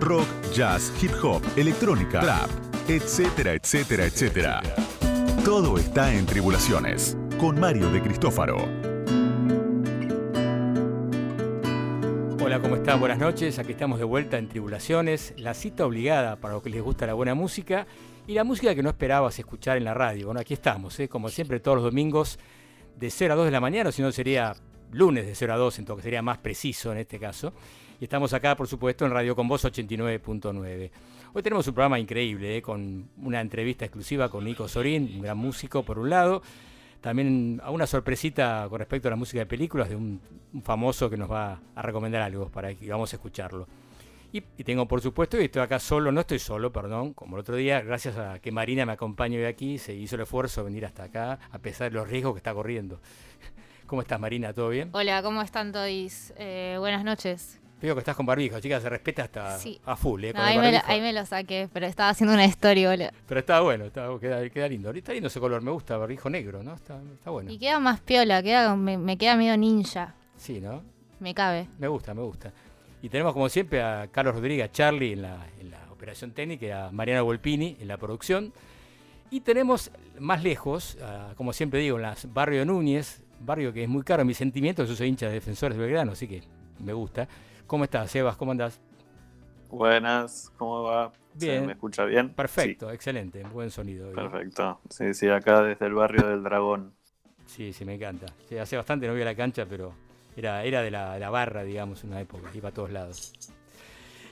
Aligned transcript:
rock, 0.00 0.26
jazz, 0.52 0.92
hip 1.02 1.12
hop, 1.22 1.42
electrónica, 1.56 2.20
rap, 2.20 2.50
etcétera, 2.88 3.52
etcétera, 3.52 4.06
etcétera. 4.06 4.62
Todo 5.44 5.76
está 5.76 6.14
en 6.14 6.26
Tribulaciones, 6.26 7.16
con 7.38 7.60
Mario 7.60 7.90
de 7.90 8.00
Cristófaro. 8.00 8.56
Hola, 12.42 12.60
¿cómo 12.60 12.76
están? 12.76 12.98
Buenas 12.98 13.18
noches. 13.18 13.58
Aquí 13.58 13.72
estamos 13.72 13.98
de 13.98 14.04
vuelta 14.04 14.38
en 14.38 14.48
Tribulaciones, 14.48 15.34
la 15.36 15.54
cita 15.54 15.86
obligada 15.86 16.36
para 16.36 16.54
los 16.54 16.62
que 16.62 16.70
les 16.70 16.82
gusta 16.82 17.06
la 17.06 17.14
buena 17.14 17.34
música 17.34 17.86
y 18.26 18.34
la 18.34 18.44
música 18.44 18.74
que 18.74 18.82
no 18.82 18.88
esperabas 18.88 19.38
escuchar 19.38 19.76
en 19.76 19.84
la 19.84 19.94
radio. 19.94 20.26
Bueno, 20.26 20.40
aquí 20.40 20.54
estamos, 20.54 20.98
¿eh? 20.98 21.08
como 21.08 21.28
siempre, 21.28 21.60
todos 21.60 21.76
los 21.76 21.84
domingos 21.84 22.38
de 22.96 23.10
0 23.10 23.34
a 23.34 23.36
2 23.36 23.46
de 23.46 23.50
la 23.52 23.60
mañana, 23.60 23.90
o 23.90 23.92
si 23.92 24.02
no 24.02 24.10
sería 24.12 24.54
lunes 24.92 25.26
de 25.26 25.34
0 25.34 25.54
a 25.54 25.56
2, 25.56 25.78
entonces 25.78 26.04
sería 26.04 26.22
más 26.22 26.38
preciso 26.38 26.90
en 26.90 26.98
este 26.98 27.18
caso. 27.18 27.52
Y 28.00 28.04
estamos 28.04 28.32
acá, 28.32 28.56
por 28.56 28.66
supuesto, 28.66 29.04
en 29.04 29.12
Radio 29.12 29.36
Con 29.36 29.46
Voz 29.46 29.62
89.9. 29.62 30.90
Hoy 31.34 31.42
tenemos 31.42 31.68
un 31.68 31.74
programa 31.74 31.98
increíble, 31.98 32.56
¿eh? 32.56 32.62
con 32.62 33.10
una 33.18 33.42
entrevista 33.42 33.84
exclusiva 33.84 34.30
con 34.30 34.42
Nico 34.42 34.66
Sorín, 34.68 35.16
un 35.16 35.20
gran 35.20 35.36
músico, 35.36 35.82
por 35.82 35.98
un 35.98 36.08
lado. 36.08 36.40
También 37.02 37.60
a 37.62 37.70
una 37.70 37.86
sorpresita 37.86 38.66
con 38.70 38.78
respecto 38.78 39.08
a 39.08 39.10
la 39.10 39.16
música 39.16 39.40
de 39.40 39.46
películas 39.46 39.90
de 39.90 39.96
un, 39.96 40.18
famoso 40.64 41.10
que 41.10 41.18
nos 41.18 41.30
va 41.30 41.60
a 41.74 41.82
recomendar 41.82 42.22
algo 42.22 42.48
para 42.48 42.74
que 42.74 42.90
vamos 42.90 43.12
a 43.12 43.16
escucharlo. 43.16 43.68
Y, 44.32 44.40
tengo, 44.40 44.88
por 44.88 45.02
supuesto, 45.02 45.38
y 45.38 45.44
estoy 45.44 45.60
acá 45.60 45.78
solo, 45.78 46.10
no 46.10 46.22
estoy 46.22 46.38
solo, 46.38 46.72
perdón, 46.72 47.12
como 47.12 47.36
el 47.36 47.40
otro 47.40 47.56
día, 47.56 47.82
gracias 47.82 48.16
a 48.16 48.38
que 48.38 48.50
Marina 48.50 48.86
me 48.86 48.92
acompañe 48.92 49.36
hoy 49.36 49.44
aquí, 49.44 49.76
se 49.76 49.92
hizo 49.92 50.14
el 50.14 50.22
esfuerzo 50.22 50.62
de 50.62 50.70
venir 50.70 50.86
hasta 50.86 51.02
acá, 51.02 51.38
a 51.50 51.58
pesar 51.58 51.90
de 51.90 51.98
los 51.98 52.08
riesgos 52.08 52.32
que 52.32 52.38
está 52.38 52.54
corriendo. 52.54 52.98
¿Cómo 53.86 54.00
estás, 54.00 54.18
Marina? 54.18 54.54
¿Todo 54.54 54.70
bien? 54.70 54.88
Hola, 54.92 55.22
¿cómo 55.22 55.42
están 55.42 55.72
todos? 55.72 55.86
Eh, 55.88 56.76
buenas 56.78 57.04
noches. 57.04 57.59
Veo 57.80 57.94
que 57.94 58.00
estás 58.00 58.14
con 58.14 58.26
barbijo, 58.26 58.60
chicas, 58.60 58.82
se 58.82 58.90
respeta 58.90 59.24
hasta 59.24 59.58
a 59.86 59.96
full, 59.96 60.24
¿eh? 60.24 60.32
ahí, 60.36 61.00
me 61.00 61.12
lo, 61.12 61.24
saqué, 61.24 61.68
pero 61.72 61.86
estaba 61.86 62.10
haciendo 62.10 62.34
una 62.34 62.44
historia, 62.44 62.90
boludo. 62.90 63.08
Pero 63.26 63.40
está 63.40 63.60
bueno, 63.60 63.86
está, 63.86 64.08
queda, 64.20 64.68
lindo. 64.68 64.90
Está 64.90 65.12
lindo 65.12 65.28
ese 65.28 65.40
color, 65.40 65.62
me 65.62 65.70
gusta, 65.70 65.96
barbijo 65.96 66.28
negro, 66.28 66.62
¿no? 66.62 66.74
Está, 66.74 67.00
bueno. 67.26 67.50
Y 67.50 67.58
queda 67.58 67.78
más 67.80 68.00
piola, 68.00 68.42
queda, 68.42 68.76
me, 68.76 69.16
queda 69.16 69.36
medio 69.36 69.56
ninja. 69.56 70.14
Sí, 70.36 70.60
¿no? 70.60 70.82
Me 71.20 71.34
cabe. 71.34 71.68
Me 71.78 71.88
gusta, 71.88 72.12
me 72.12 72.22
gusta. 72.22 72.52
Y 73.02 73.08
tenemos 73.08 73.32
como 73.32 73.48
siempre 73.48 73.82
a 73.82 74.08
Carlos 74.12 74.34
Rodríguez, 74.34 74.70
Charlie 74.72 75.14
en 75.14 75.22
la, 75.22 75.46
en 75.58 75.70
la 75.70 75.78
operación 75.90 76.32
técnica, 76.32 76.66
y 76.66 76.70
a 76.70 76.90
Mariana 76.90 77.22
Volpini 77.22 77.78
en 77.80 77.88
la 77.88 77.96
producción. 77.96 78.52
Y 79.30 79.40
tenemos 79.40 79.90
más 80.18 80.42
lejos, 80.42 80.98
como 81.36 81.52
siempre 81.54 81.80
digo, 81.80 81.96
en 81.96 82.02
las 82.02 82.30
Barrio 82.32 82.66
Núñez, 82.66 83.22
barrio 83.40 83.72
que 83.72 83.84
es 83.84 83.88
muy 83.88 84.02
caro 84.02 84.22
en 84.22 84.28
mis 84.28 84.36
sentimientos, 84.36 84.88
yo 84.88 84.94
soy 84.96 85.08
hincha 85.08 85.28
de 85.28 85.34
defensores 85.34 85.78
de 85.78 85.84
Belgrano, 85.84 86.12
así 86.12 86.26
que 86.26 86.42
me 86.78 86.92
gusta. 86.92 87.28
¿Cómo 87.70 87.84
estás, 87.84 88.10
Sebas? 88.10 88.36
¿Cómo 88.36 88.50
andás? 88.50 88.80
Buenas, 89.68 90.52
¿cómo 90.58 90.82
va? 90.82 91.12
Bien. 91.34 91.66
¿Me 91.66 91.74
escucha 91.74 92.04
bien? 92.04 92.30
Perfecto, 92.30 92.90
excelente, 92.90 93.44
buen 93.44 93.70
sonido. 93.70 94.10
Perfecto. 94.10 94.80
Sí, 94.88 95.14
sí, 95.14 95.28
acá 95.28 95.62
desde 95.62 95.86
el 95.86 95.94
barrio 95.94 96.26
del 96.26 96.42
Dragón. 96.42 96.92
Sí, 97.46 97.72
sí, 97.72 97.84
me 97.84 97.94
encanta. 97.94 98.26
hace 98.60 98.76
bastante 98.76 99.06
no 99.06 99.12
voy 99.12 99.22
a 99.22 99.26
la 99.26 99.36
cancha, 99.36 99.66
pero 99.66 99.94
era, 100.36 100.64
era 100.64 100.82
de 100.82 100.90
la, 100.90 101.30
barra, 101.30 101.62
digamos, 101.62 102.02
en 102.02 102.10
una 102.10 102.20
época, 102.20 102.50
iba 102.52 102.70
a 102.70 102.72
todos 102.72 102.90
lados. 102.90 103.32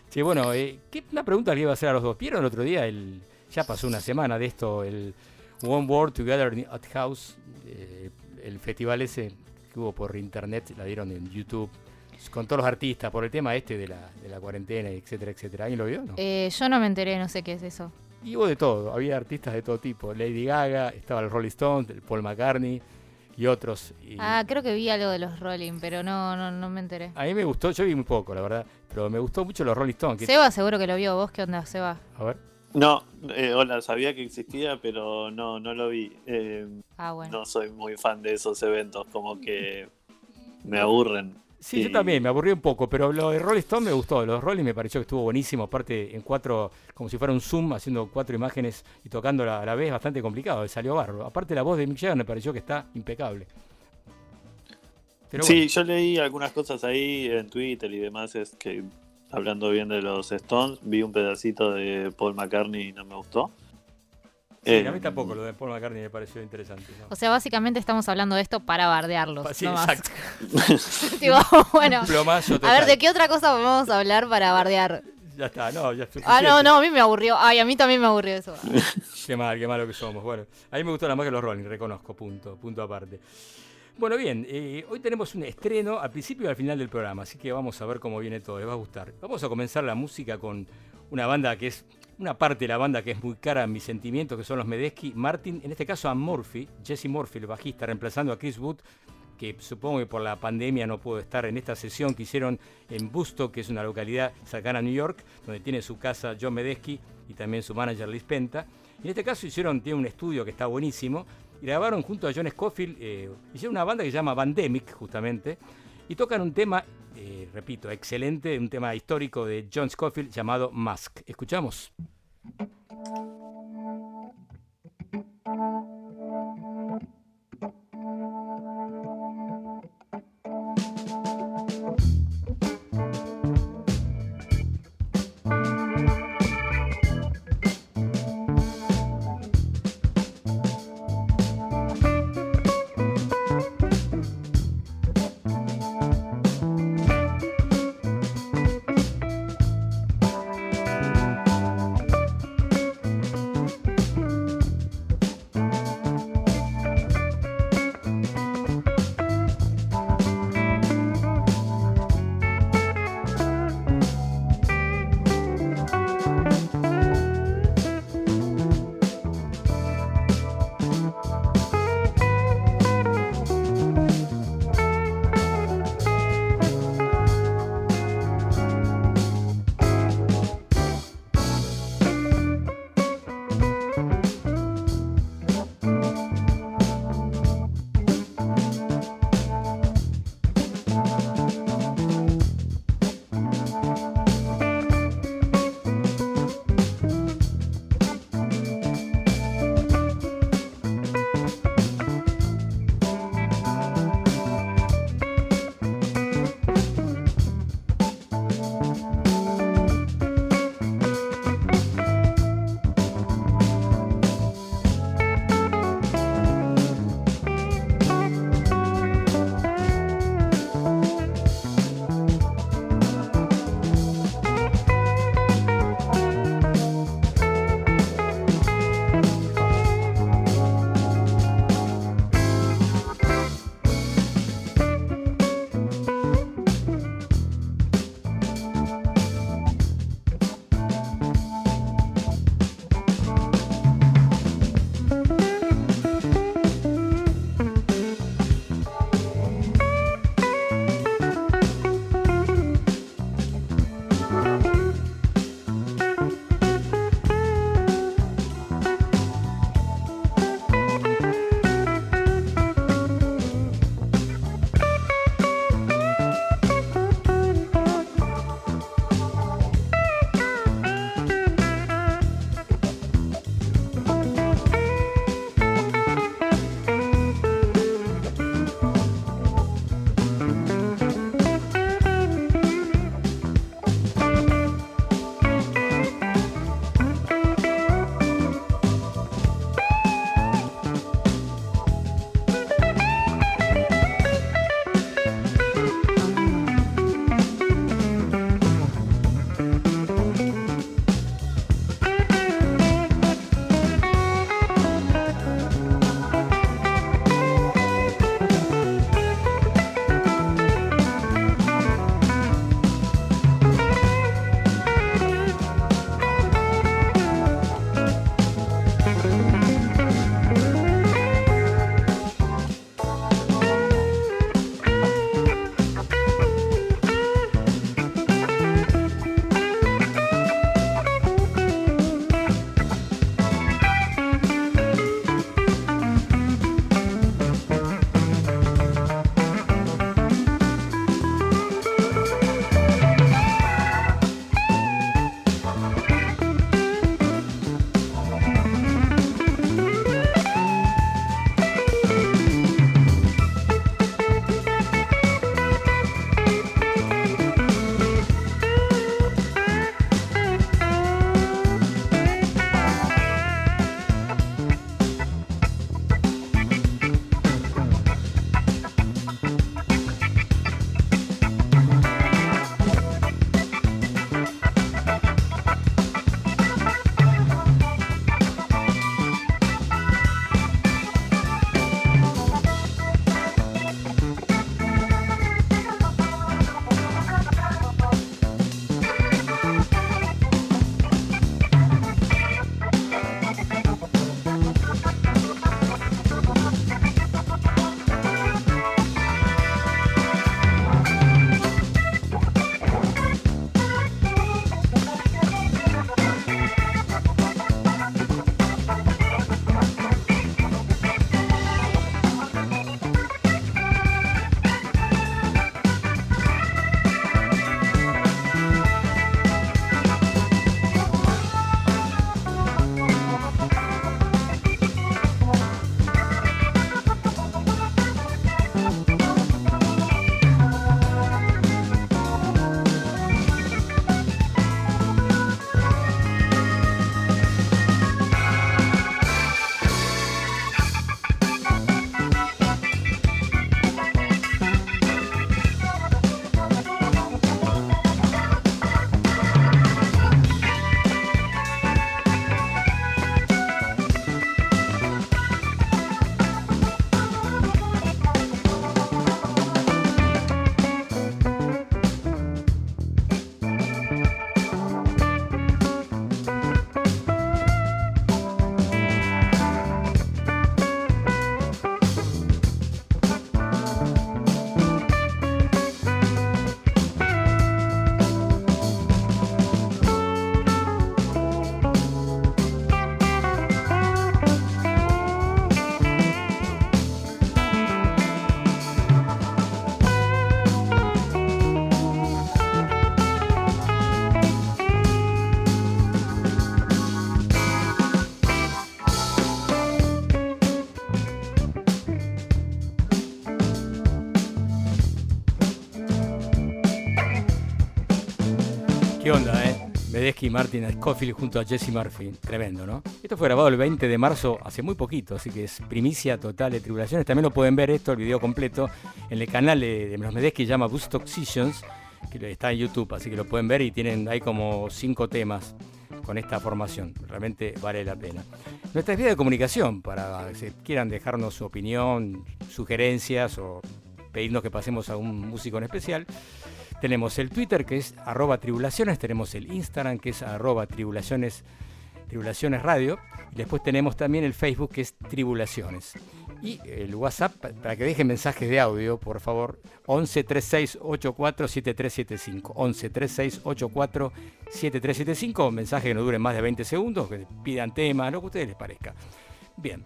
Sí, 0.08 0.20
bueno, 0.20 0.52
eh, 0.52 0.80
¿qué, 0.90 1.04
una 1.12 1.22
pregunta 1.22 1.54
que 1.54 1.60
iba 1.60 1.70
a 1.70 1.74
hacer 1.74 1.90
a 1.90 1.92
los 1.92 2.02
dos. 2.02 2.18
¿Vieron 2.18 2.40
el 2.40 2.46
otro 2.46 2.64
día? 2.64 2.86
El, 2.86 3.22
ya 3.52 3.62
pasó 3.62 3.86
una 3.86 4.00
semana 4.00 4.36
de 4.36 4.46
esto, 4.46 4.82
el 4.82 5.14
One 5.62 5.86
World 5.86 6.12
Together 6.12 6.66
at 6.72 6.82
House, 6.92 7.38
eh, 7.66 8.10
el 8.42 8.58
festival 8.58 9.00
ese 9.00 9.32
que 9.72 9.78
hubo 9.78 9.92
por 9.92 10.16
internet, 10.16 10.74
la 10.76 10.82
dieron 10.82 11.12
en 11.12 11.30
YouTube 11.30 11.70
con 12.30 12.46
todos 12.46 12.58
los 12.58 12.66
artistas 12.66 13.10
por 13.10 13.24
el 13.24 13.30
tema 13.30 13.54
este 13.54 13.78
de 13.78 13.88
la, 13.88 14.10
de 14.20 14.28
la 14.28 14.40
cuarentena, 14.40 14.90
etcétera, 14.90 15.30
etcétera. 15.30 15.64
¿Alguien 15.64 15.78
lo 15.78 15.86
vio? 15.86 16.02
No? 16.02 16.14
Eh, 16.16 16.50
yo 16.50 16.68
no 16.68 16.80
me 16.80 16.86
enteré, 16.86 17.18
no 17.18 17.28
sé 17.28 17.42
qué 17.42 17.52
es 17.52 17.62
eso. 17.62 17.92
Y 18.24 18.36
hubo 18.36 18.46
de 18.46 18.56
todo, 18.56 18.92
había 18.92 19.16
artistas 19.16 19.54
de 19.54 19.62
todo 19.62 19.78
tipo. 19.78 20.12
Lady 20.12 20.44
Gaga, 20.44 20.88
estaba 20.88 21.20
el 21.20 21.30
Rolling 21.30 21.48
Stone, 21.48 21.86
el 21.90 22.02
Paul 22.02 22.22
McCartney 22.22 22.82
y 23.36 23.46
otros. 23.46 23.94
Ah, 24.18 24.42
creo 24.46 24.62
que 24.62 24.74
vi 24.74 24.90
algo 24.90 25.08
de 25.10 25.20
los 25.20 25.38
Rolling, 25.38 25.78
pero 25.80 26.02
no, 26.02 26.36
no, 26.36 26.50
no 26.50 26.68
me 26.68 26.80
enteré. 26.80 27.12
A 27.14 27.24
mí 27.24 27.34
me 27.34 27.44
gustó, 27.44 27.70
yo 27.70 27.84
vi 27.84 27.94
muy 27.94 28.04
poco, 28.04 28.34
la 28.34 28.40
verdad, 28.40 28.66
pero 28.88 29.08
me 29.08 29.20
gustó 29.20 29.44
mucho 29.44 29.64
los 29.64 29.76
Rolling 29.76 29.92
Stones. 29.92 30.26
Seba 30.26 30.50
seguro 30.50 30.78
que 30.78 30.88
lo 30.88 30.96
vio, 30.96 31.14
¿vos 31.14 31.30
qué 31.30 31.42
onda, 31.42 31.64
Seba? 31.64 32.00
A 32.18 32.24
ver. 32.24 32.36
No, 32.74 33.02
eh, 33.34 33.54
hola, 33.54 33.80
sabía 33.80 34.14
que 34.14 34.24
existía, 34.24 34.78
pero 34.82 35.30
no, 35.30 35.58
no 35.60 35.72
lo 35.72 35.88
vi. 35.88 36.12
Eh, 36.26 36.66
ah, 36.98 37.12
bueno. 37.12 37.38
No 37.38 37.44
soy 37.46 37.70
muy 37.70 37.96
fan 37.96 38.20
de 38.20 38.34
esos 38.34 38.62
eventos, 38.62 39.06
como 39.06 39.40
que 39.40 39.88
me 40.64 40.80
aburren. 40.80 41.36
Sí, 41.60 41.82
yo 41.82 41.90
también, 41.90 42.22
me 42.22 42.28
aburrí 42.28 42.52
un 42.52 42.60
poco, 42.60 42.88
pero 42.88 43.12
lo 43.12 43.30
de 43.30 43.40
Rolling 43.40 43.58
Stone 43.58 43.86
me 43.86 43.92
gustó. 43.92 44.24
Lo 44.24 44.34
de 44.34 44.40
Rolling 44.40 44.62
me 44.62 44.74
pareció 44.74 45.00
que 45.00 45.02
estuvo 45.02 45.22
buenísimo, 45.22 45.64
aparte 45.64 46.14
en 46.14 46.22
cuatro, 46.22 46.70
como 46.94 47.08
si 47.08 47.18
fuera 47.18 47.32
un 47.32 47.40
zoom, 47.40 47.72
haciendo 47.72 48.08
cuatro 48.12 48.36
imágenes 48.36 48.84
y 49.04 49.08
tocando 49.08 49.42
a 49.42 49.66
la 49.66 49.74
vez, 49.74 49.90
bastante 49.90 50.22
complicado, 50.22 50.66
salió 50.68 50.94
barro. 50.94 51.26
Aparte 51.26 51.54
la 51.54 51.62
voz 51.62 51.78
de 51.78 51.86
Mick 51.86 51.98
Jagger 51.98 52.16
me 52.16 52.24
pareció 52.24 52.52
que 52.52 52.60
está 52.60 52.86
impecable. 52.94 53.46
sí, 55.40 55.66
yo 55.66 55.82
leí 55.82 56.18
algunas 56.18 56.52
cosas 56.52 56.84
ahí 56.84 57.26
en 57.26 57.50
Twitter 57.50 57.92
y 57.92 57.98
demás, 57.98 58.36
es 58.36 58.54
que 58.56 58.84
hablando 59.32 59.70
bien 59.70 59.88
de 59.88 60.00
los 60.00 60.30
Stones, 60.30 60.78
vi 60.82 61.02
un 61.02 61.12
pedacito 61.12 61.72
de 61.72 62.12
Paul 62.16 62.34
McCartney 62.34 62.88
y 62.88 62.92
no 62.92 63.04
me 63.04 63.16
gustó. 63.16 63.50
Sí, 64.68 64.86
a 64.86 64.92
mí 64.92 65.00
tampoco 65.00 65.34
lo 65.34 65.44
de 65.44 65.54
Paul 65.54 65.70
McCartney 65.70 66.02
me 66.02 66.10
pareció 66.10 66.42
interesante. 66.42 66.84
O 67.08 67.16
sea, 67.16 67.30
básicamente 67.30 67.80
estamos 67.80 68.08
hablando 68.08 68.36
de 68.36 68.42
esto 68.42 68.60
para 68.60 68.86
bardearlos. 68.86 69.48
Sí, 69.56 69.66
exacto. 69.66 70.10
bueno, 71.72 72.02
a 72.02 72.72
ver, 72.72 72.84
¿de 72.84 72.98
qué 72.98 73.08
otra 73.08 73.28
cosa 73.28 73.54
vamos 73.54 73.88
a 73.88 73.98
hablar 73.98 74.28
para 74.28 74.52
bardear? 74.52 75.02
Ya 75.38 75.46
está, 75.46 75.70
no, 75.70 75.92
ya 75.92 76.08
Ah, 76.24 76.42
no, 76.42 76.62
no, 76.64 76.76
a 76.76 76.80
mí 76.80 76.90
me 76.90 77.00
aburrió. 77.00 77.36
Ay, 77.38 77.60
a 77.60 77.64
mí 77.64 77.76
también 77.76 78.00
me 78.00 78.08
aburrió 78.08 78.34
eso. 78.34 78.54
qué 79.26 79.36
mal, 79.36 79.58
qué 79.58 79.68
malo 79.68 79.86
que 79.86 79.92
somos. 79.92 80.22
Bueno, 80.22 80.44
a 80.70 80.76
mí 80.76 80.84
me 80.84 80.90
gustó 80.90 81.06
la 81.06 81.14
más 81.14 81.24
que 81.24 81.30
los 81.30 81.42
Rolling, 81.42 81.64
reconozco, 81.64 82.14
punto, 82.14 82.56
punto 82.56 82.82
aparte. 82.82 83.20
Bueno, 83.96 84.16
bien, 84.16 84.46
eh, 84.48 84.84
hoy 84.90 85.00
tenemos 85.00 85.34
un 85.34 85.44
estreno 85.44 85.98
al 85.98 86.10
principio 86.10 86.46
y 86.46 86.48
al 86.48 86.56
final 86.56 86.78
del 86.78 86.88
programa, 86.88 87.22
así 87.22 87.38
que 87.38 87.50
vamos 87.52 87.80
a 87.80 87.86
ver 87.86 88.00
cómo 88.00 88.18
viene 88.18 88.40
todo, 88.40 88.58
les 88.58 88.68
va 88.68 88.72
a 88.72 88.76
gustar. 88.76 89.12
Vamos 89.20 89.42
a 89.42 89.48
comenzar 89.48 89.82
la 89.84 89.94
música 89.94 90.38
con 90.38 90.66
una 91.10 91.26
banda 91.26 91.56
que 91.56 91.68
es 91.68 91.84
una 92.18 92.36
parte 92.36 92.64
de 92.64 92.68
la 92.68 92.78
banda 92.78 93.02
que 93.02 93.12
es 93.12 93.22
muy 93.22 93.36
cara 93.36 93.62
a 93.62 93.66
mis 93.66 93.84
sentimientos, 93.84 94.36
que 94.36 94.44
son 94.44 94.58
los 94.58 94.66
Medeski, 94.66 95.12
Martin, 95.14 95.60
en 95.64 95.70
este 95.70 95.86
caso 95.86 96.08
a 96.08 96.14
Murphy, 96.14 96.68
Jesse 96.84 97.06
Murphy, 97.06 97.38
el 97.38 97.46
bajista, 97.46 97.86
reemplazando 97.86 98.32
a 98.32 98.38
Chris 98.38 98.58
Wood, 98.58 98.78
que 99.38 99.54
supongo 99.60 100.00
que 100.00 100.06
por 100.06 100.20
la 100.20 100.36
pandemia 100.36 100.86
no 100.86 100.98
pudo 100.98 101.20
estar 101.20 101.46
en 101.46 101.56
esta 101.56 101.76
sesión 101.76 102.14
que 102.14 102.24
hicieron 102.24 102.58
en 102.90 103.12
Busto, 103.12 103.52
que 103.52 103.60
es 103.60 103.68
una 103.68 103.84
localidad 103.84 104.32
cercana 104.44 104.80
a 104.80 104.82
New 104.82 104.92
York, 104.92 105.24
donde 105.46 105.60
tiene 105.60 105.80
su 105.80 105.96
casa 105.96 106.36
John 106.40 106.54
Medeski 106.54 106.98
y 107.28 107.34
también 107.34 107.62
su 107.62 107.72
manager 107.72 108.08
Liz 108.08 108.24
Penta. 108.24 108.66
En 109.02 109.08
este 109.08 109.22
caso 109.22 109.46
hicieron, 109.46 109.80
tiene 109.80 109.98
un 109.98 110.06
estudio 110.06 110.44
que 110.44 110.50
está 110.50 110.66
buenísimo, 110.66 111.24
y 111.62 111.66
grabaron 111.66 112.02
junto 112.02 112.26
a 112.26 112.32
John 112.34 112.48
Scofield, 112.48 112.96
eh, 113.00 113.30
hicieron 113.54 113.74
una 113.74 113.84
banda 113.84 114.02
que 114.02 114.10
se 114.10 114.14
llama 114.14 114.34
Bandemic, 114.34 114.92
justamente, 114.92 115.56
y 116.08 116.16
tocan 116.16 116.40
un 116.40 116.52
tema 116.52 116.84
eh, 117.16 117.48
repito, 117.52 117.90
excelente, 117.90 118.56
un 118.58 118.68
tema 118.68 118.94
histórico 118.94 119.44
de 119.44 119.68
John 119.74 119.90
Scofield 119.90 120.30
llamado 120.30 120.70
Mask. 120.70 121.20
Escuchamos. 121.26 121.92
Medesky 510.28 510.48
y 510.48 510.50
Martin 510.50 510.92
Scofield 510.92 511.32
junto 511.32 511.58
a 511.58 511.64
Jesse 511.64 511.88
Murphy. 511.88 512.32
Tremendo, 512.32 512.86
¿no? 512.86 513.02
Esto 513.22 513.38
fue 513.38 513.48
grabado 513.48 513.68
el 513.68 513.78
20 513.78 514.08
de 514.08 514.18
marzo, 514.18 514.58
hace 514.62 514.82
muy 514.82 514.94
poquito, 514.94 515.36
así 515.36 515.48
que 515.48 515.64
es 515.64 515.80
primicia 515.88 516.38
total 516.38 516.72
de 516.72 516.80
Tribulaciones. 516.80 517.26
También 517.26 517.44
lo 517.44 517.50
pueden 517.50 517.74
ver 517.74 517.88
esto, 517.88 518.12
el 518.12 518.18
video 518.18 518.38
completo, 518.38 518.90
en 519.30 519.40
el 519.40 519.48
canal 519.48 519.80
de, 519.80 520.18
los 520.18 520.34
Medesky, 520.34 520.66
llama 520.66 520.86
Boost 520.86 521.14
Oxygens, 521.14 521.82
que 522.30 522.50
está 522.50 522.72
en 522.72 522.78
YouTube, 522.78 523.14
así 523.14 523.30
que 523.30 523.36
lo 523.36 523.46
pueden 523.46 523.68
ver 523.68 523.80
y 523.80 523.90
tienen 523.90 524.28
ahí 524.28 524.38
como 524.38 524.90
cinco 524.90 525.30
temas 525.30 525.74
con 526.26 526.36
esta 526.36 526.60
formación. 526.60 527.14
Realmente 527.26 527.72
vale 527.80 528.04
la 528.04 528.14
pena. 528.14 528.44
Nuestra 528.92 529.16
vía 529.16 529.28
de 529.28 529.36
comunicación, 529.36 530.02
para 530.02 530.54
si 530.54 530.72
quieran 530.84 531.08
dejarnos 531.08 531.54
su 531.54 531.64
opinión, 531.64 532.44
sugerencias 532.68 533.56
o 533.56 533.80
pedirnos 534.30 534.62
que 534.62 534.70
pasemos 534.70 535.08
a 535.08 535.16
un 535.16 535.48
músico 535.48 535.78
en 535.78 535.84
especial, 535.84 536.26
tenemos 537.00 537.38
el 537.38 537.50
Twitter 537.50 537.84
que 537.84 537.96
es 537.96 538.14
arroba 538.24 538.58
tribulaciones, 538.58 539.18
tenemos 539.18 539.54
el 539.54 539.72
Instagram 539.72 540.18
que 540.18 540.30
es 540.30 540.42
arroba 540.42 540.86
tribulaciones, 540.86 541.64
radio, 542.82 543.18
y 543.52 543.56
después 543.56 543.82
tenemos 543.82 544.16
también 544.16 544.44
el 544.44 544.54
Facebook 544.54 544.92
que 544.92 545.00
es 545.00 545.14
tribulaciones. 545.14 546.14
Y 546.60 546.80
el 546.86 547.14
WhatsApp, 547.14 547.54
para 547.54 547.94
que 547.94 548.04
dejen 548.04 548.26
mensajes 548.26 548.68
de 548.68 548.80
audio, 548.80 549.18
por 549.18 549.38
favor, 549.38 549.80
11 550.06 550.42
36 550.42 550.98
84 551.00 551.68
7375. 551.68 552.72
11 552.74 553.10
36 553.10 553.60
84 553.62 554.32
7375. 554.70 555.70
Mensaje 555.70 556.08
que 556.08 556.14
no 556.14 556.22
dure 556.22 556.38
más 556.40 556.54
de 556.56 556.62
20 556.62 556.84
segundos, 556.84 557.28
que 557.28 557.46
pidan 557.62 557.94
tema, 557.94 558.30
lo 558.30 558.40
que 558.40 558.44
a 558.44 558.46
ustedes 558.46 558.68
les 558.68 558.76
parezca. 558.76 559.14
Bien. 559.76 560.04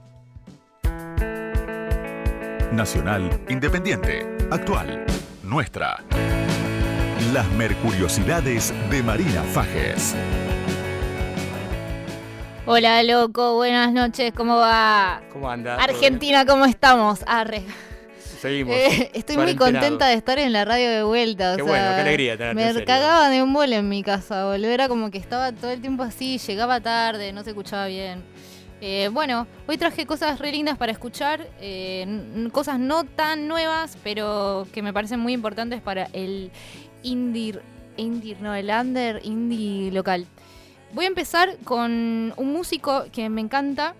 Nacional, 2.72 3.44
independiente, 3.48 4.26
actual, 4.50 5.04
nuestra. 5.42 6.04
Las 7.30 7.48
Mercuriosidades 7.52 8.74
de 8.90 9.02
Marina 9.02 9.42
Fajes. 9.44 10.14
Hola, 12.66 13.02
loco, 13.04 13.54
buenas 13.54 13.92
noches, 13.92 14.32
¿cómo 14.34 14.56
va? 14.56 15.22
¿Cómo 15.32 15.48
anda? 15.48 15.76
Argentina, 15.76 16.44
¿cómo 16.44 16.64
estamos? 16.64 17.22
Arre. 17.26 17.62
Seguimos. 18.40 18.74
Eh, 18.74 19.10
estoy 19.14 19.36
muy 19.36 19.54
contenta 19.54 20.08
de 20.08 20.14
estar 20.14 20.38
en 20.40 20.52
la 20.52 20.64
radio 20.64 20.90
de 20.90 21.04
vuelta. 21.04 21.54
Qué 21.54 21.62
bueno, 21.62 21.94
qué 21.94 22.00
alegría 22.00 22.36
tenerte 22.36 22.80
Me 22.80 22.84
cagaba 22.84 23.28
de 23.28 23.40
un 23.40 23.52
bol 23.52 23.72
en 23.72 23.88
mi 23.88 24.02
casa, 24.02 24.46
boludo. 24.46 24.70
Era 24.70 24.88
como 24.88 25.10
que 25.12 25.18
estaba 25.18 25.52
todo 25.52 25.70
el 25.70 25.80
tiempo 25.80 26.02
así, 26.02 26.38
llegaba 26.38 26.80
tarde, 26.80 27.32
no 27.32 27.44
se 27.44 27.50
escuchaba 27.50 27.86
bien. 27.86 28.24
Eh, 28.80 29.10
bueno, 29.12 29.46
hoy 29.68 29.78
traje 29.78 30.06
cosas 30.06 30.40
re 30.40 30.50
lindas 30.50 30.76
para 30.76 30.90
escuchar, 30.90 31.46
eh, 31.60 32.48
cosas 32.50 32.80
no 32.80 33.04
tan 33.04 33.46
nuevas, 33.46 33.96
pero 34.02 34.66
que 34.72 34.82
me 34.82 34.92
parecen 34.92 35.20
muy 35.20 35.34
importantes 35.34 35.80
para 35.80 36.08
el 36.12 36.50
indie, 37.02 37.60
indie, 37.96 38.36
no, 38.40 38.54
el 38.54 38.70
indie 39.22 39.90
local. 39.92 40.26
Voy 40.94 41.06
a 41.06 41.08
empezar 41.08 41.56
con 41.64 42.34
un 42.36 42.52
músico 42.52 43.04
que 43.12 43.28
me 43.30 43.40
encanta, 43.40 43.94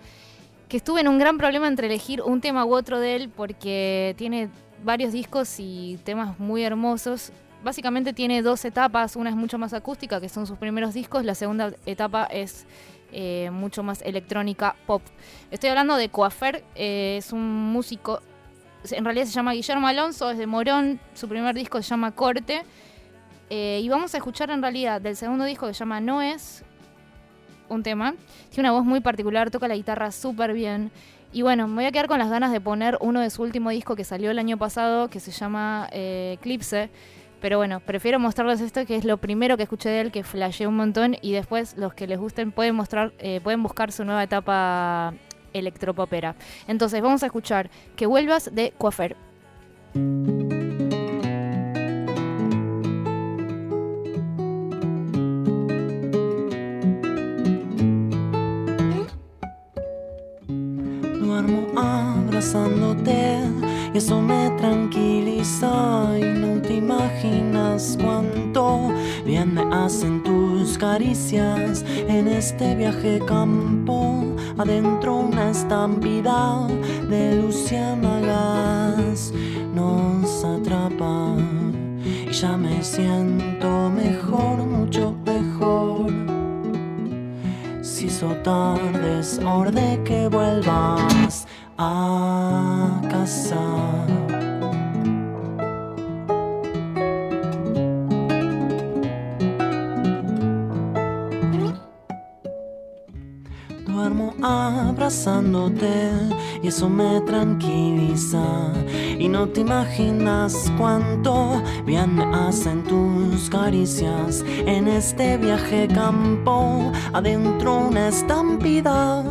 que 0.69 0.77
estuve 0.77 1.01
en 1.01 1.09
un 1.09 1.19
gran 1.19 1.39
problema 1.39 1.69
entre 1.69 1.87
elegir 1.87 2.21
un 2.21 2.41
tema 2.41 2.65
u 2.65 2.75
otro 2.75 3.01
de 3.01 3.17
él 3.17 3.31
porque 3.35 4.15
tiene 4.19 4.51
varios 4.85 5.13
discos 5.13 5.55
y 5.59 5.99
temas 6.05 6.39
muy 6.39 6.63
hermosos. 6.63 7.33
Básicamente 7.65 8.13
tiene 8.13 8.43
dos 8.43 8.65
etapas, 8.65 9.17
una 9.17 9.31
es 9.31 9.37
mucho 9.37 9.57
más 9.57 9.73
acústica, 9.73 10.21
que 10.21 10.29
son 10.29 10.47
sus 10.47 10.59
primeros 10.59 10.93
discos, 10.95 11.25
la 11.25 11.35
segunda 11.35 11.73
etapa 11.87 12.25
es 12.25 12.67
eh, 13.13 13.51
mucho 13.53 13.83
más 13.83 14.03
electrónica 14.03 14.77
pop. 14.87 15.03
Estoy 15.51 15.71
hablando 15.71 15.97
de 15.97 16.09
Coafer, 16.09 16.65
eh, 16.75 17.17
es 17.19 17.33
un 17.33 17.73
músico, 17.73 18.21
en 18.91 19.05
realidad 19.05 19.27
se 19.27 19.33
llama 19.33 19.53
Guillermo 19.53 19.87
Alonso, 19.87 20.31
es 20.31 20.39
de 20.39 20.47
Morón, 20.47 21.01
su 21.15 21.29
primer 21.29 21.55
disco 21.55 21.81
se 21.81 21.89
llama 21.89 22.11
Corte 22.13 22.65
eh, 23.55 23.81
y 23.83 23.89
vamos 23.91 24.15
a 24.15 24.17
escuchar 24.17 24.49
en 24.49 24.63
realidad 24.63 24.99
del 24.99 25.15
segundo 25.15 25.45
disco 25.45 25.67
que 25.67 25.75
se 25.75 25.81
llama 25.81 26.01
No 26.01 26.23
es 26.23 26.65
un 27.69 27.83
tema. 27.83 28.15
Tiene 28.49 28.71
una 28.71 28.79
voz 28.79 28.87
muy 28.87 29.01
particular, 29.01 29.51
toca 29.51 29.69
la 29.69 29.77
guitarra 29.77 30.11
súper 30.11 30.55
bien. 30.55 30.91
Y 31.35 31.43
bueno, 31.43 31.69
me 31.69 31.75
voy 31.75 31.85
a 31.85 31.93
quedar 31.93 32.07
con 32.09 32.19
las 32.19 32.31
ganas 32.31 32.51
de 32.51 32.63
poner 32.63 32.97
uno 33.03 33.21
de 33.21 33.29
su 33.29 33.43
último 33.43 33.69
disco 33.69 33.95
que 33.95 34.05
salió 34.05 34.31
el 34.31 34.39
año 34.39 34.57
pasado, 34.57 35.09
que 35.09 35.21
se 35.21 35.33
llama 35.33 35.87
eh, 35.93 36.39
Eclipse. 36.39 36.89
Pero 37.43 37.59
bueno, 37.59 37.81
prefiero 37.81 38.19
mostrarles 38.19 38.63
esto, 38.63 38.87
que 38.87 38.97
es 38.97 39.05
lo 39.05 39.19
primero 39.19 39.59
que 39.59 39.65
escuché 39.65 39.91
de 39.91 40.01
él, 40.01 40.13
que 40.13 40.25
flasheé 40.25 40.67
un 40.67 40.77
montón. 40.77 41.19
Y 41.21 41.33
después, 41.33 41.77
los 41.77 41.93
que 41.93 42.07
les 42.07 42.19
gusten, 42.19 42.53
pueden, 42.53 42.75
mostrar, 42.75 43.13
eh, 43.19 43.43
pueden 43.45 43.63
buscar 43.63 43.93
su 43.93 44.03
nueva 44.07 44.23
etapa 44.23 45.13
electropopera. 45.53 46.37
Entonces, 46.69 47.03
vamos 47.03 47.23
a 47.23 47.27
escuchar 47.27 47.69
Que 47.97 48.07
vuelvas 48.07 48.55
de 48.55 48.73
Coafer. 48.79 49.15
Y 63.95 63.99
eso 63.99 64.21
me 64.21 64.51
tranquiliza 64.59 66.19
y 66.19 66.25
no 66.39 66.61
te 66.61 66.77
imaginas 66.77 67.99
cuánto 68.03 68.91
bien 69.25 69.55
me 69.55 69.63
hacen 69.75 70.23
tus 70.23 70.79
caricias 70.79 71.85
en 72.09 72.29
este 72.29 72.75
viaje 72.75 73.21
campo 73.27 74.25
adentro 74.59 75.17
una 75.17 75.51
estampida 75.51 76.67
de 77.09 77.37
luciérnagas 77.43 79.33
nos 79.75 80.45
atrapa 80.45 81.37
y 82.05 82.33
ya 82.33 82.57
me 82.57 82.83
siento 82.83 83.91
mejor 83.91 84.59
mucho 84.67 85.15
mejor 85.25 86.32
hizo 88.05 88.35
tarde 88.43 89.21
hora 89.47 89.71
de 89.71 90.03
que 90.03 90.29
vuelvas 90.29 91.47
a 91.79 93.01
casa. 93.09 93.61
Duermo 103.87 104.35
abrazándote 104.43 106.32
y 106.63 106.69
eso 106.69 106.89
me 106.89 107.21
tranquiliza. 107.23 108.73
Y 109.19 109.29
no 109.29 109.49
te 109.49 109.61
imaginas 109.61 110.71
cuánto 110.79 111.63
bien 111.85 112.21
hacen 112.21 112.85
tus 112.85 113.51
caricias 113.51 114.45
en 114.67 114.89
este 114.89 115.37
viaje 115.37 115.89
campo, 115.89 116.93
adentro 117.13 117.89
una 117.89 118.09
estampida 118.09 119.23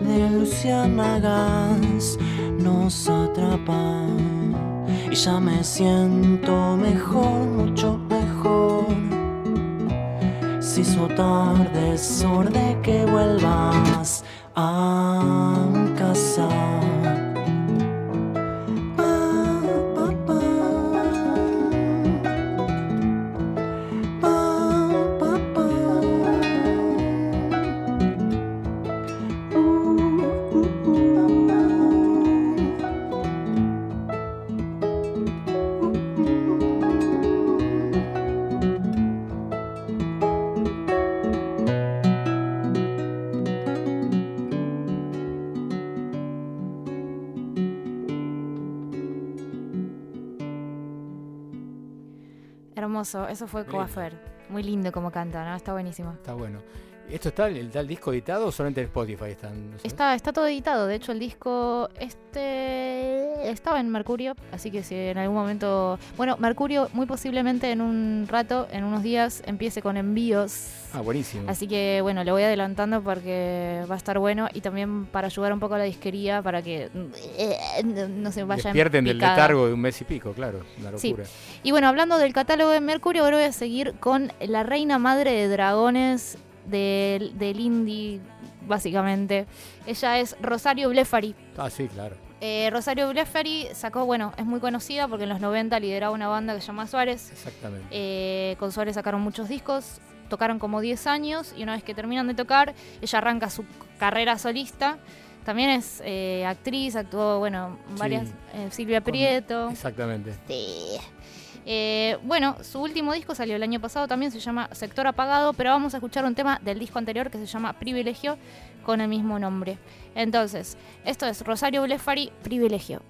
de 0.00 0.30
lucianagas 0.30 2.18
nos 2.58 3.08
atrapan 3.08 4.54
y 5.10 5.14
ya 5.14 5.38
me 5.40 5.62
siento 5.64 6.76
mejor, 6.76 7.46
mucho 7.46 7.98
mejor. 8.08 8.86
Si 10.60 10.84
su 10.84 11.08
tarde 11.08 11.94
es 11.94 12.24
que 12.82 13.04
vuelvas 13.06 14.24
a 14.54 15.66
song. 16.18 16.97
Eso 53.02 53.46
fue 53.46 53.64
Coafer. 53.64 54.14
Muy 54.48 54.62
lindo 54.62 54.92
como 54.92 55.10
canta, 55.10 55.44
¿no? 55.44 55.54
Está 55.54 55.72
buenísimo. 55.72 56.12
Está 56.12 56.34
bueno. 56.34 56.60
¿Esto 57.10 57.30
está 57.30 57.48
el 57.48 57.70
tal 57.70 57.86
disco 57.88 58.12
editado 58.12 58.46
o 58.46 58.52
solamente 58.52 58.80
en 58.82 58.86
Spotify 58.88 59.30
están? 59.30 59.70
no 59.70 59.78
sé? 59.78 59.86
Está, 59.88 60.14
está 60.14 60.32
todo 60.32 60.46
editado, 60.46 60.86
de 60.86 60.96
hecho 60.96 61.12
el 61.12 61.18
disco 61.18 61.88
este 61.98 63.50
estaba 63.50 63.80
en 63.80 63.88
Mercurio, 63.88 64.34
así 64.52 64.70
que 64.70 64.82
si 64.82 64.94
en 64.94 65.16
algún 65.18 65.36
momento, 65.36 65.98
bueno, 66.16 66.36
Mercurio 66.38 66.88
muy 66.92 67.06
posiblemente 67.06 67.70
en 67.70 67.80
un 67.80 68.26
rato, 68.28 68.68
en 68.70 68.84
unos 68.84 69.02
días 69.02 69.42
empiece 69.46 69.80
con 69.80 69.96
envíos. 69.96 70.68
Ah, 70.92 71.00
buenísimo. 71.00 71.48
Así 71.48 71.66
que 71.66 72.00
bueno, 72.02 72.24
lo 72.24 72.32
voy 72.32 72.42
adelantando 72.42 73.02
porque 73.02 73.84
va 73.90 73.94
a 73.94 73.98
estar 73.98 74.18
bueno 74.18 74.48
y 74.52 74.60
también 74.60 75.06
para 75.06 75.26
ayudar 75.26 75.52
un 75.52 75.60
poco 75.60 75.74
a 75.74 75.78
la 75.78 75.84
disquería 75.84 76.42
para 76.42 76.62
que 76.62 76.90
eh, 77.38 77.58
no 77.84 78.32
se 78.32 78.44
vayan 78.44 78.64
Despierten 78.64 79.04
del 79.04 79.18
letargo 79.18 79.66
de 79.66 79.72
un 79.74 79.80
mes 79.80 80.00
y 80.00 80.04
pico, 80.04 80.32
claro. 80.32 80.60
Una 80.80 80.96
Sí. 80.98 81.08
locura. 81.10 81.26
Y 81.62 81.70
bueno, 81.70 81.88
hablando 81.88 82.18
del 82.18 82.32
catálogo 82.32 82.70
de 82.70 82.80
Mercurio, 82.80 83.24
ahora 83.24 83.36
voy 83.36 83.46
a 83.46 83.52
seguir 83.52 83.94
con 84.00 84.32
la 84.40 84.62
reina 84.62 84.98
madre 84.98 85.32
de 85.32 85.48
dragones 85.48 86.38
del, 86.68 87.36
del 87.38 87.58
indie, 87.60 88.20
básicamente. 88.66 89.46
Ella 89.86 90.18
es 90.18 90.36
Rosario 90.40 90.88
Blefari. 90.90 91.34
Ah, 91.56 91.70
sí, 91.70 91.88
claro. 91.88 92.16
Eh, 92.40 92.68
Rosario 92.70 93.08
Blefari 93.08 93.66
sacó, 93.74 94.04
bueno, 94.06 94.32
es 94.36 94.44
muy 94.46 94.60
conocida 94.60 95.08
porque 95.08 95.24
en 95.24 95.30
los 95.30 95.40
90 95.40 95.80
lideraba 95.80 96.14
una 96.14 96.28
banda 96.28 96.54
que 96.54 96.60
se 96.60 96.68
llama 96.68 96.86
Suárez. 96.86 97.30
Exactamente. 97.32 97.86
Eh, 97.90 98.56
con 98.60 98.70
Suárez 98.70 98.94
sacaron 98.94 99.20
muchos 99.20 99.48
discos, 99.48 100.00
tocaron 100.28 100.58
como 100.60 100.80
10 100.80 101.06
años 101.08 101.52
y 101.56 101.62
una 101.64 101.72
vez 101.74 101.82
que 101.82 101.94
terminan 101.94 102.28
de 102.28 102.34
tocar, 102.34 102.74
ella 103.02 103.18
arranca 103.18 103.50
su 103.50 103.64
carrera 103.98 104.38
solista. 104.38 104.98
También 105.44 105.70
es 105.70 106.02
eh, 106.04 106.44
actriz, 106.46 106.94
actuó, 106.94 107.38
bueno, 107.38 107.78
Sí. 107.88 107.94
varias, 107.98 108.28
Silvia 108.70 109.00
Con- 109.00 109.10
Prieto. 109.12 109.70
Exactamente. 109.70 110.34
Sí. 110.46 110.98
Eh, 111.70 112.16
bueno, 112.22 112.56
su 112.62 112.80
último 112.80 113.12
disco 113.12 113.34
salió 113.34 113.54
el 113.54 113.62
año 113.62 113.78
pasado 113.78 114.08
también, 114.08 114.32
se 114.32 114.40
llama 114.40 114.70
Sector 114.72 115.06
Apagado, 115.06 115.52
pero 115.52 115.68
vamos 115.68 115.92
a 115.92 115.98
escuchar 115.98 116.24
un 116.24 116.34
tema 116.34 116.58
del 116.64 116.78
disco 116.78 116.98
anterior 116.98 117.30
que 117.30 117.36
se 117.36 117.44
llama 117.44 117.74
Privilegio 117.74 118.38
con 118.86 119.02
el 119.02 119.08
mismo 119.08 119.38
nombre. 119.38 119.76
Entonces, 120.14 120.78
esto 121.04 121.26
es 121.26 121.42
Rosario 121.42 121.82
Blefari, 121.82 122.32
Privilegio. 122.42 123.02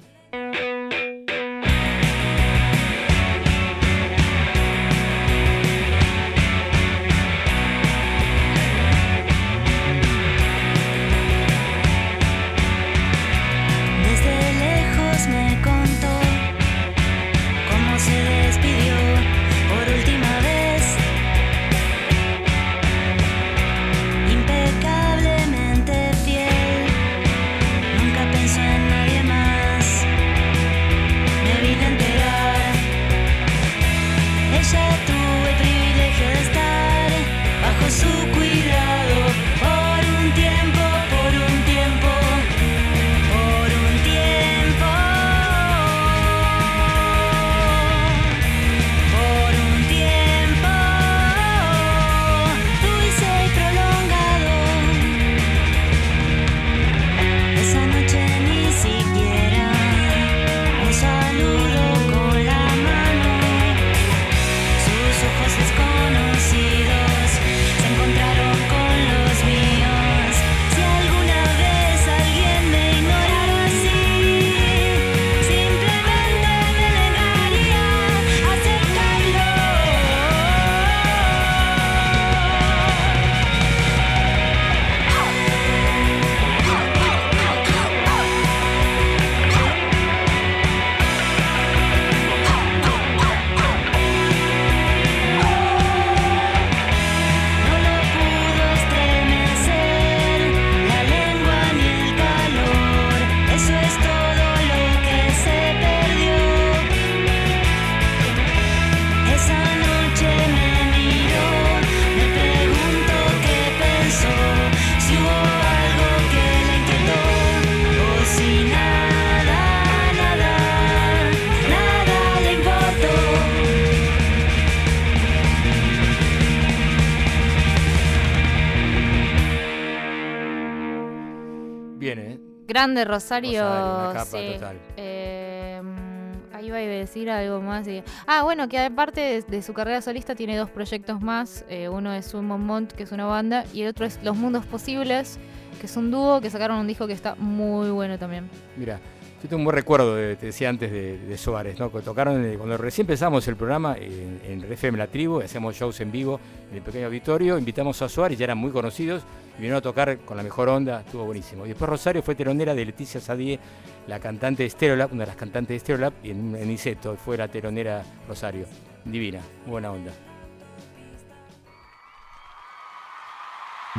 Grande 132.69 133.05
Rosario. 133.05 133.63
Rosario, 133.63 133.95
una 133.95 134.13
capa 134.13 134.25
sí. 134.27 134.51
total. 134.55 134.77
Eh, 134.97 135.81
mm, 135.83 136.55
ahí 136.55 136.67
iba 136.67 136.77
a 136.77 136.81
decir 136.81 137.31
algo 137.31 137.61
más. 137.63 137.89
y- 137.89 138.03
Ah, 138.27 138.43
bueno, 138.45 138.69
que 138.69 138.79
aparte 138.79 139.21
de, 139.21 139.43
de 139.43 139.63
su 139.63 139.73
carrera 139.73 140.03
solista 140.03 140.35
tiene 140.35 140.57
dos 140.57 140.69
proyectos 140.71 141.21
más. 141.23 141.65
Eh, 141.69 141.89
uno 141.89 142.13
es 142.13 142.35
un 142.35 142.47
Mont, 142.47 142.93
que 142.93 143.03
es 143.05 143.13
una 143.13 143.25
banda, 143.25 143.65
y 143.73 143.83
el 143.83 143.89
otro 143.89 144.05
es 144.07 144.21
Los 144.23 144.37
Mundos 144.37 144.67
Posibles, 144.67 145.39
que 145.81 145.87
es 145.87 145.97
un 145.97 146.11
dúo 146.11 146.41
que 146.41 146.51
sacaron 146.51 146.77
un 146.79 146.87
disco 146.87 147.07
que 147.07 147.13
está 147.15 147.35
muy 147.37 147.91
bueno 147.91 148.19
también. 148.19 148.51
Mira, 148.77 149.01
yo 149.43 149.49
tengo 149.49 149.59
un 149.59 149.65
buen 149.65 149.77
recuerdo, 149.77 150.17
de, 150.17 150.35
te 150.35 150.47
decía 150.47 150.69
antes, 150.69 150.91
de, 150.91 151.17
de 151.17 151.39
Suárez, 151.39 151.79
¿no? 151.79 151.93
Que 151.93 152.01
tocaron 152.01 152.45
eh, 152.45 152.57
cuando 152.57 152.77
recién 152.77 153.05
empezamos 153.05 153.47
el 153.47 153.55
programa 153.57 153.97
en, 153.97 154.41
en 154.45 154.73
FM 154.73 154.99
La 154.99 155.07
Tribu, 155.07 155.41
hacíamos 155.41 155.77
shows 155.77 156.01
en 156.01 156.11
vivo 156.11 156.41
en 156.71 156.79
el 156.79 156.83
pequeño 156.83 157.07
auditorio, 157.07 157.57
invitamos 157.57 158.03
a 158.03 158.09
Suárez, 158.09 158.37
ya 158.37 158.45
eran 158.45 158.59
muy 158.59 158.73
conocidos, 158.73 159.23
y 159.57 159.59
vinieron 159.59 159.79
a 159.79 159.83
tocar 159.83 160.19
con 160.19 160.37
la 160.37 160.43
mejor 160.43 160.69
onda, 160.69 161.01
estuvo 161.01 161.25
buenísimo. 161.25 161.67
Y 161.67 161.69
después 161.69 161.89
Rosario 161.89 162.23
fue 162.23 162.35
telonera 162.35 162.75
de 162.75 162.85
Leticia 162.85 163.21
Sadie, 163.21 163.61
la 164.09 164.19
cantante 164.19 164.65
de 164.65 164.71
Stereolab, 164.71 165.13
una 165.13 165.23
de 165.23 165.29
las 165.29 165.37
cantantes 165.37 165.75
de 165.75 165.79
Stereolab, 165.79 166.15
y 166.25 166.31
en, 166.31 166.57
en 166.57 166.71
Iseto 166.71 167.17
fue 167.17 167.37
la 167.37 167.47
telonera 167.47 168.03
Rosario. 168.27 168.67
Divina, 169.05 169.41
buena 169.67 169.93
onda. 169.93 170.13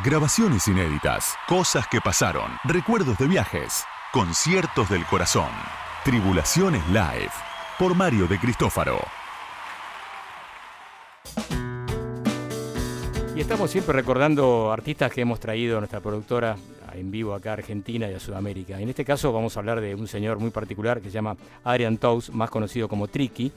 Grabaciones 0.03 0.67
inéditas, 0.67 1.35
cosas 1.47 1.85
que 1.89 1.99
pasaron, 1.99 2.49
recuerdos 2.63 3.17
de 3.17 3.27
viajes, 3.27 3.83
conciertos 4.11 4.89
del 4.89 5.05
corazón, 5.05 5.49
Tribulaciones 6.03 6.81
Live, 6.87 7.29
por 7.77 7.93
Mario 7.93 8.25
de 8.27 8.39
Cristófaro. 8.39 8.99
Y 13.35 13.39
estamos 13.39 13.69
siempre 13.69 13.93
recordando 13.93 14.71
artistas 14.71 15.11
que 15.11 15.21
hemos 15.21 15.39
traído 15.39 15.77
a 15.77 15.81
nuestra 15.81 15.99
productora 15.99 16.57
en 16.93 17.11
vivo 17.11 17.35
acá 17.35 17.51
a 17.51 17.53
Argentina 17.53 18.09
y 18.09 18.15
a 18.15 18.19
Sudamérica. 18.19 18.79
En 18.79 18.89
este 18.89 19.05
caso 19.05 19.31
vamos 19.31 19.55
a 19.55 19.59
hablar 19.59 19.79
de 19.79 19.93
un 19.93 20.07
señor 20.07 20.39
muy 20.39 20.49
particular 20.49 21.01
que 21.01 21.09
se 21.09 21.13
llama 21.13 21.37
Adrian 21.63 21.99
Tows, 21.99 22.31
más 22.31 22.49
conocido 22.49 22.89
como 22.89 23.07
Tricky. 23.07 23.51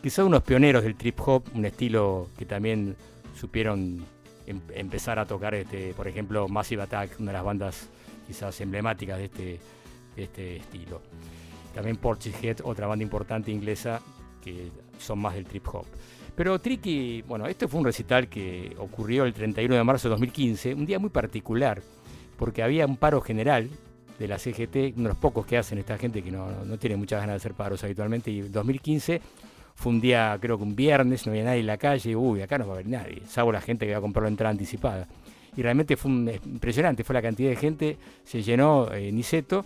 Quizá 0.00 0.24
unos 0.24 0.44
pioneros 0.44 0.84
del 0.84 0.94
trip 0.94 1.18
hop, 1.26 1.42
un 1.54 1.64
estilo 1.64 2.28
que 2.38 2.46
también 2.46 2.96
supieron 3.34 4.06
em- 4.46 4.60
empezar 4.74 5.18
a 5.18 5.26
tocar, 5.26 5.56
este, 5.56 5.92
por 5.94 6.06
ejemplo, 6.06 6.46
Massive 6.48 6.82
Attack, 6.82 7.18
una 7.18 7.32
de 7.32 7.36
las 7.36 7.44
bandas 7.44 7.88
quizás 8.32 8.58
emblemáticas 8.62 9.18
de 9.18 9.24
este, 9.26 9.60
de 10.16 10.22
este 10.22 10.56
estilo. 10.56 11.02
También 11.74 11.96
Portishead, 11.96 12.58
otra 12.64 12.86
banda 12.86 13.02
importante 13.02 13.50
inglesa 13.50 14.00
que 14.42 14.70
son 14.98 15.18
más 15.18 15.34
del 15.34 15.44
trip 15.44 15.66
hop. 15.72 15.84
Pero 16.34 16.58
Tricky, 16.58 17.22
bueno, 17.22 17.46
este 17.46 17.68
fue 17.68 17.80
un 17.80 17.84
recital 17.86 18.28
que 18.28 18.74
ocurrió 18.78 19.24
el 19.24 19.34
31 19.34 19.74
de 19.76 19.84
marzo 19.84 20.08
de 20.08 20.12
2015, 20.12 20.74
un 20.74 20.86
día 20.86 20.98
muy 20.98 21.10
particular, 21.10 21.82
porque 22.38 22.62
había 22.62 22.86
un 22.86 22.96
paro 22.96 23.20
general 23.20 23.68
de 24.18 24.28
la 24.28 24.38
CGT, 24.38 24.94
uno 24.96 25.02
de 25.04 25.08
los 25.10 25.16
pocos 25.16 25.44
que 25.44 25.58
hacen 25.58 25.78
esta 25.78 25.98
gente 25.98 26.22
que 26.22 26.30
no, 26.30 26.50
no- 26.64 26.78
tiene 26.78 26.96
muchas 26.96 27.20
ganas 27.20 27.34
de 27.34 27.36
hacer 27.36 27.52
paros 27.54 27.84
habitualmente, 27.84 28.30
y 28.30 28.40
2015 28.40 29.20
fue 29.74 29.92
un 29.92 30.00
día, 30.00 30.36
creo 30.40 30.56
que 30.56 30.64
un 30.64 30.74
viernes, 30.74 31.26
no 31.26 31.32
había 31.32 31.44
nadie 31.44 31.60
en 31.60 31.66
la 31.66 31.76
calle, 31.76 32.16
uy, 32.16 32.40
acá 32.40 32.56
no 32.58 32.66
va 32.66 32.72
a 32.72 32.74
haber 32.76 32.88
nadie, 32.88 33.22
salvo 33.26 33.52
la 33.52 33.60
gente 33.60 33.84
que 33.86 33.92
va 33.92 33.98
a 33.98 34.02
comprar 34.02 34.22
la 34.24 34.28
entrada 34.30 34.50
anticipada. 34.50 35.06
Y 35.56 35.62
realmente 35.62 35.96
fue 35.96 36.10
un- 36.10 36.30
impresionante, 36.46 37.04
fue 37.04 37.14
la 37.14 37.22
cantidad 37.22 37.50
de 37.50 37.56
gente, 37.56 37.98
se 38.24 38.42
llenó 38.42 38.92
eh, 38.92 39.10
Niceto 39.12 39.64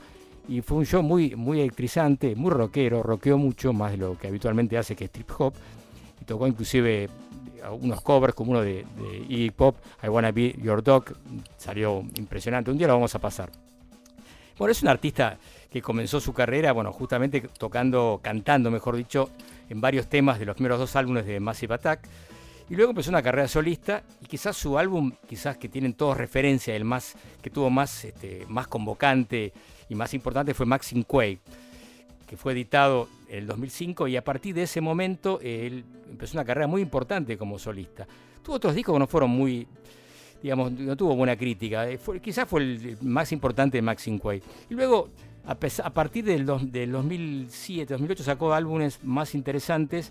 y 0.49 0.61
fue 0.61 0.79
un 0.79 0.87
show 0.87 1.03
muy, 1.03 1.35
muy 1.37 1.61
electrizante, 1.61 2.35
muy 2.37 2.51
rockero, 2.51 3.03
rockeó 3.03 3.39
mucho, 3.39 3.73
más 3.73 3.93
de 3.93 3.99
lo 3.99 4.19
que 4.19 4.29
habitualmente 4.29 4.79
hace 4.79 4.95
que 4.97 5.05
es 5.05 5.11
trip 5.11 5.31
hop, 5.39 5.55
y 6.21 6.25
tocó 6.25 6.47
inclusive 6.47 7.05
eh, 7.05 7.11
unos 7.81 8.01
covers 8.01 8.35
como 8.35 8.53
uno 8.53 8.61
de, 8.63 8.85
de 8.97 9.17
Iggy 9.29 9.51
Pop, 9.51 9.77
I 10.03 10.09
Wanna 10.09 10.33
Be 10.33 10.55
Your 10.63 10.83
Dog, 10.83 11.17
salió 11.57 12.05
impresionante, 12.17 12.71
un 12.71 12.79
día 12.79 12.87
lo 12.87 12.95
vamos 12.95 13.15
a 13.15 13.19
pasar. 13.19 13.51
Bueno, 14.59 14.73
es 14.73 14.81
un 14.83 14.89
artista 14.89 15.39
que 15.71 15.83
comenzó 15.83 16.19
su 16.19 16.33
carrera, 16.33 16.73
bueno, 16.73 16.91
justamente 16.93 17.43
tocando, 17.59 18.21
cantando, 18.23 18.71
mejor 18.71 18.97
dicho, 18.97 19.29
en 19.69 19.81
varios 19.83 20.07
temas 20.07 20.39
de 20.39 20.47
los 20.47 20.55
primeros 20.55 20.79
dos 20.79 20.97
álbumes 20.97 21.27
de 21.27 21.41
Massive 21.41 21.75
Attack. 21.75 22.09
Y 22.69 22.75
luego 22.75 22.91
empezó 22.91 23.11
una 23.11 23.23
carrera 23.23 23.47
solista 23.47 24.03
y 24.21 24.27
quizás 24.27 24.57
su 24.57 24.77
álbum, 24.77 25.13
quizás 25.29 25.57
que 25.57 25.69
tienen 25.69 25.95
todos 25.95 26.17
referencia, 26.17 26.75
el 26.75 26.85
más 26.85 27.15
que 27.41 27.49
tuvo 27.49 27.71
más, 27.71 28.05
este, 28.05 28.45
más 28.49 28.67
convocante 28.67 29.53
y 29.89 29.95
más 29.95 30.13
importante 30.15 30.53
fue 30.53 30.67
Maxine 30.67 31.05
Quay, 31.05 31.39
que 32.27 32.37
fue 32.37 32.55
editado 32.55 33.09
en 33.29 33.39
el 33.39 33.47
2005 33.47 34.09
y 34.09 34.17
a 34.17 34.25
partir 34.25 34.55
de 34.57 34.65
ese 34.65 34.81
momento 34.81 35.39
él 35.43 35.85
empezó 36.11 36.37
una 36.37 36.45
carrera 36.45 36.67
muy 36.67 36.83
importante 36.83 37.39
como 37.39 37.57
solista. 37.59 38.05
Tuvo 38.43 38.57
otros 38.57 38.75
discos 38.75 38.95
que 38.95 38.99
no 38.99 39.07
fueron 39.07 39.31
muy, 39.31 39.65
digamos, 40.43 40.73
no 40.73 40.97
tuvo 40.97 41.15
buena 41.15 41.37
crítica. 41.37 41.89
Eh, 41.89 41.99
fue- 41.99 42.21
quizás 42.21 42.49
fue 42.49 42.63
el 42.63 42.99
más 43.01 43.31
importante 43.31 43.79
de 43.79 43.83
Maxine 43.83 44.19
Quay. 44.19 44.43
Y 44.71 44.75
luego, 44.75 45.09
a, 45.47 45.55
pes- 45.55 45.79
a 45.81 45.91
partir 45.91 46.25
del, 46.25 46.45
del 46.73 46.91
2007, 46.91 47.95
2008, 47.95 48.25
sacó 48.25 48.53
álbumes 48.53 48.99
más 49.05 49.37
interesantes. 49.37 50.11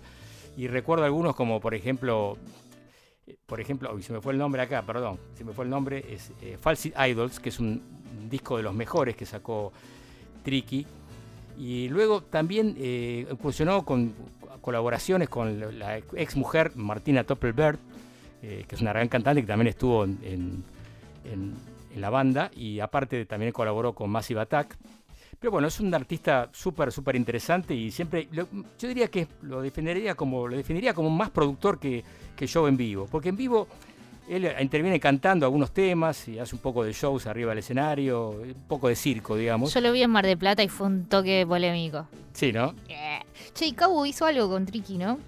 Y 0.56 0.68
recuerdo 0.68 1.04
algunos 1.04 1.34
como, 1.36 1.60
por 1.60 1.74
ejemplo, 1.74 2.38
por 3.46 3.60
ejemplo, 3.60 4.00
se 4.00 4.12
me 4.12 4.20
fue 4.20 4.32
el 4.32 4.38
nombre 4.38 4.62
acá, 4.62 4.82
perdón, 4.82 5.18
se 5.34 5.44
me 5.44 5.52
fue 5.52 5.64
el 5.64 5.70
nombre, 5.70 6.04
es 6.10 6.32
eh, 6.42 6.56
Idols, 7.08 7.40
que 7.40 7.48
es 7.50 7.58
un, 7.60 7.82
disco 8.30 8.56
de 8.56 8.62
los 8.62 8.74
mejores 8.74 9.14
que 9.14 9.26
sacó 9.26 9.72
Tricky. 10.42 10.86
Y 11.58 11.88
luego 11.88 12.22
también 12.22 12.74
eh, 12.78 13.26
con 13.84 14.14
colaboraciones 14.60 15.28
con 15.28 15.78
la 15.78 15.98
ex 15.98 16.34
mujer 16.36 16.72
Martina 16.74 17.24
Toppelberg, 17.24 17.78
eh, 18.42 18.64
que 18.66 18.74
es 18.74 18.80
una 18.80 18.92
gran 18.92 19.08
cantante 19.08 19.42
que 19.42 19.46
también 19.46 19.68
estuvo 19.68 20.04
en- 20.04 20.18
en- 21.24 21.54
en 21.94 22.00
la 22.00 22.10
banda 22.10 22.50
y 22.54 22.80
aparte 22.80 23.24
también 23.26 23.52
colaboró 23.52 23.94
con 23.94 24.10
Massive 24.10 24.40
Attack. 24.40 24.76
Pero 25.38 25.50
bueno, 25.52 25.68
es 25.68 25.78
un 25.80 25.94
artista 25.94 26.48
súper, 26.52 26.90
súper 26.90 27.14
interesante 27.16 27.74
y 27.74 27.90
siempre, 27.90 28.28
lo- 28.32 28.48
yo 28.78 28.88
diría 28.88 29.08
que 29.08 29.28
lo 29.42 29.60
definiría 29.60 30.14
como, 30.14 30.48
lo 30.48 30.56
definiría 30.56 30.94
como 30.94 31.10
más 31.10 31.30
productor 31.30 31.78
que, 31.78 32.02
que 32.34 32.46
show 32.46 32.66
en 32.66 32.76
vivo, 32.76 33.06
porque 33.10 33.28
en 33.28 33.36
vivo 33.36 33.66
él 34.28 34.50
interviene 34.60 34.98
cantando 34.98 35.46
algunos 35.46 35.70
temas 35.72 36.26
y 36.28 36.38
hace 36.38 36.56
un 36.56 36.60
poco 36.62 36.82
de 36.82 36.92
shows 36.92 37.26
arriba 37.26 37.50
del 37.50 37.58
escenario, 37.58 38.30
un 38.30 38.64
poco 38.66 38.88
de 38.88 38.96
circo, 38.96 39.36
digamos. 39.36 39.72
Yo 39.72 39.80
lo 39.80 39.92
vi 39.92 40.02
en 40.02 40.10
Mar 40.10 40.26
de 40.26 40.36
Plata 40.36 40.62
y 40.64 40.68
fue 40.68 40.86
un 40.88 41.04
toque 41.04 41.44
polémico. 41.46 42.08
Sí, 42.32 42.50
¿no? 42.52 42.74
Eh. 42.88 43.20
Che, 43.54 43.66
y 43.66 43.72
Kabu 43.72 44.04
hizo 44.06 44.24
algo 44.26 44.48
con 44.48 44.66
Triki, 44.66 44.98
¿no? 44.98 45.18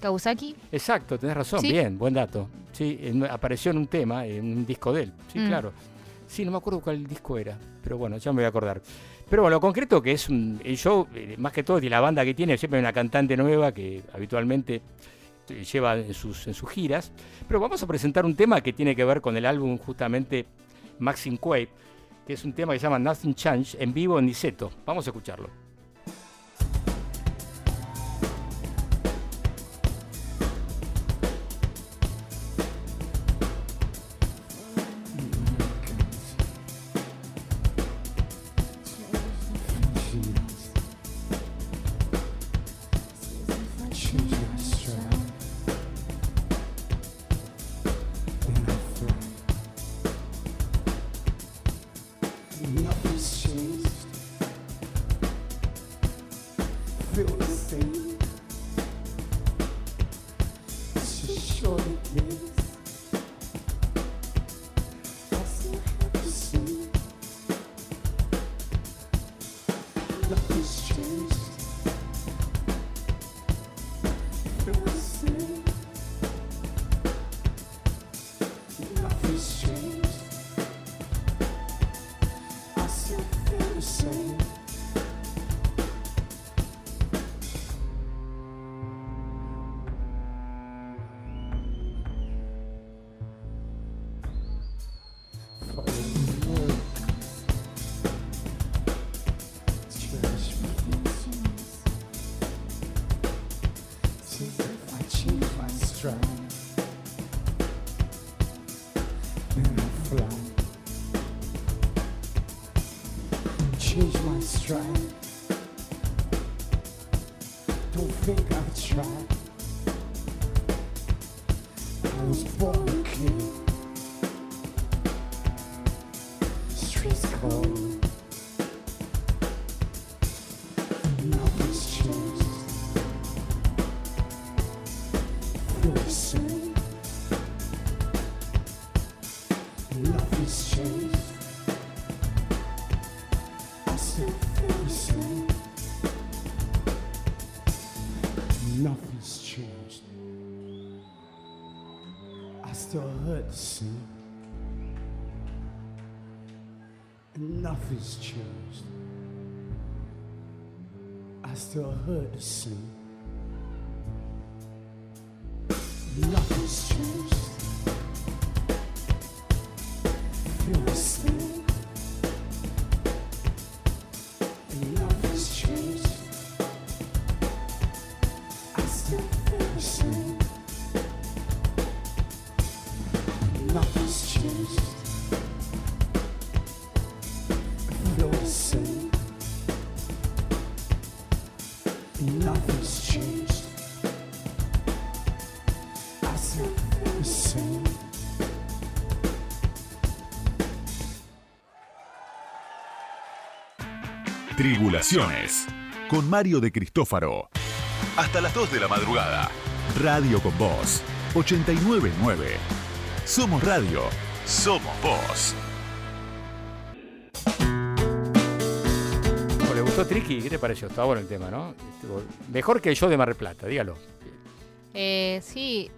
Kawasaki. 0.00 0.54
Exacto, 0.72 1.18
tenés 1.18 1.36
razón, 1.36 1.60
Sí. 1.60 1.72
bien, 1.72 1.98
buen 1.98 2.14
dato. 2.14 2.48
Sí, 2.72 2.98
en- 3.02 3.24
apareció 3.24 3.72
en 3.72 3.78
un 3.78 3.86
tema, 3.88 4.26
en 4.26 4.44
un 4.58 4.66
disco 4.66 4.92
de 4.92 5.02
él. 5.04 5.12
Sí, 5.32 5.38
Mm. 5.40 5.46
claro. 5.48 5.72
Sí, 6.26 6.44
no 6.44 6.50
me 6.50 6.56
acuerdo 6.56 6.80
cuál 6.80 7.06
disco 7.06 7.38
era, 7.38 7.56
pero 7.82 7.98
bueno, 7.98 8.16
ya 8.18 8.32
me 8.32 8.36
voy 8.36 8.44
a 8.44 8.48
acordar. 8.48 8.80
Pero 9.28 9.42
bueno, 9.42 9.56
lo 9.56 9.60
concreto 9.60 10.00
que 10.00 10.12
es 10.12 10.28
el 10.28 10.76
show, 10.76 11.08
eh, 11.14 11.34
más 11.38 11.52
que 11.52 11.64
todo, 11.64 11.78
y 11.78 11.88
la 11.88 12.00
banda 12.00 12.24
que 12.24 12.34
tiene, 12.34 12.56
siempre 12.56 12.78
hay 12.78 12.82
una 12.82 12.92
cantante 12.92 13.36
nueva 13.36 13.72
que 13.72 14.02
habitualmente 14.12 14.80
eh, 15.48 15.64
lleva 15.64 15.96
en 15.96 16.14
sus, 16.14 16.46
en 16.46 16.54
sus 16.54 16.70
giras. 16.70 17.10
Pero 17.48 17.58
vamos 17.58 17.82
a 17.82 17.86
presentar 17.86 18.24
un 18.24 18.36
tema 18.36 18.60
que 18.60 18.72
tiene 18.72 18.94
que 18.94 19.04
ver 19.04 19.20
con 19.20 19.36
el 19.36 19.44
álbum 19.44 19.78
justamente 19.78 20.46
Maxine 21.00 21.38
Quaid, 21.38 21.68
que 22.26 22.32
es 22.34 22.44
un 22.44 22.52
tema 22.52 22.72
que 22.72 22.78
se 22.78 22.84
llama 22.84 23.00
Nothing 23.00 23.34
Change, 23.34 23.76
en 23.80 23.92
vivo 23.92 24.18
en 24.18 24.26
Niceto. 24.26 24.70
Vamos 24.84 25.06
a 25.06 25.10
escucharlo. 25.10 25.65
hurt, 153.26 153.52
see? 153.52 153.86
Enough 157.34 157.72
nothing's 157.80 158.16
changed. 158.16 158.84
I 161.42 161.52
still 161.54 161.90
Hudson. 162.06 162.95
Tribulaciones. 204.70 205.64
Con 206.08 206.28
Mario 206.28 206.58
de 206.58 206.72
Cristófaro. 206.72 207.48
Hasta 208.16 208.40
las 208.40 208.52
2 208.52 208.72
de 208.72 208.80
la 208.80 208.88
madrugada. 208.88 209.48
Radio 210.02 210.40
con 210.42 210.58
Voz. 210.58 211.02
899. 211.36 212.56
Somos 213.24 213.62
radio. 213.62 214.00
Somos 214.44 214.90
voz. 215.00 215.54
¿O 219.70 219.74
¿Le 219.76 219.82
gustó 219.82 220.04
Tricky? 220.04 220.42
¿Qué 220.42 220.50
te 220.50 220.58
pareció? 220.58 220.88
Estaba 220.88 221.06
bueno 221.06 221.20
el 221.22 221.28
tema, 221.28 221.48
¿no? 221.48 221.72
Estuvo- 221.94 222.24
Mejor 222.52 222.80
que 222.80 222.88
el 222.88 222.96
show 222.96 223.08
de 223.08 223.16
Mar 223.16 223.28
del 223.28 223.36
Plata, 223.36 223.68
dígalo. 223.68 223.96
Eh, 224.94 225.40
sí, 225.44 225.88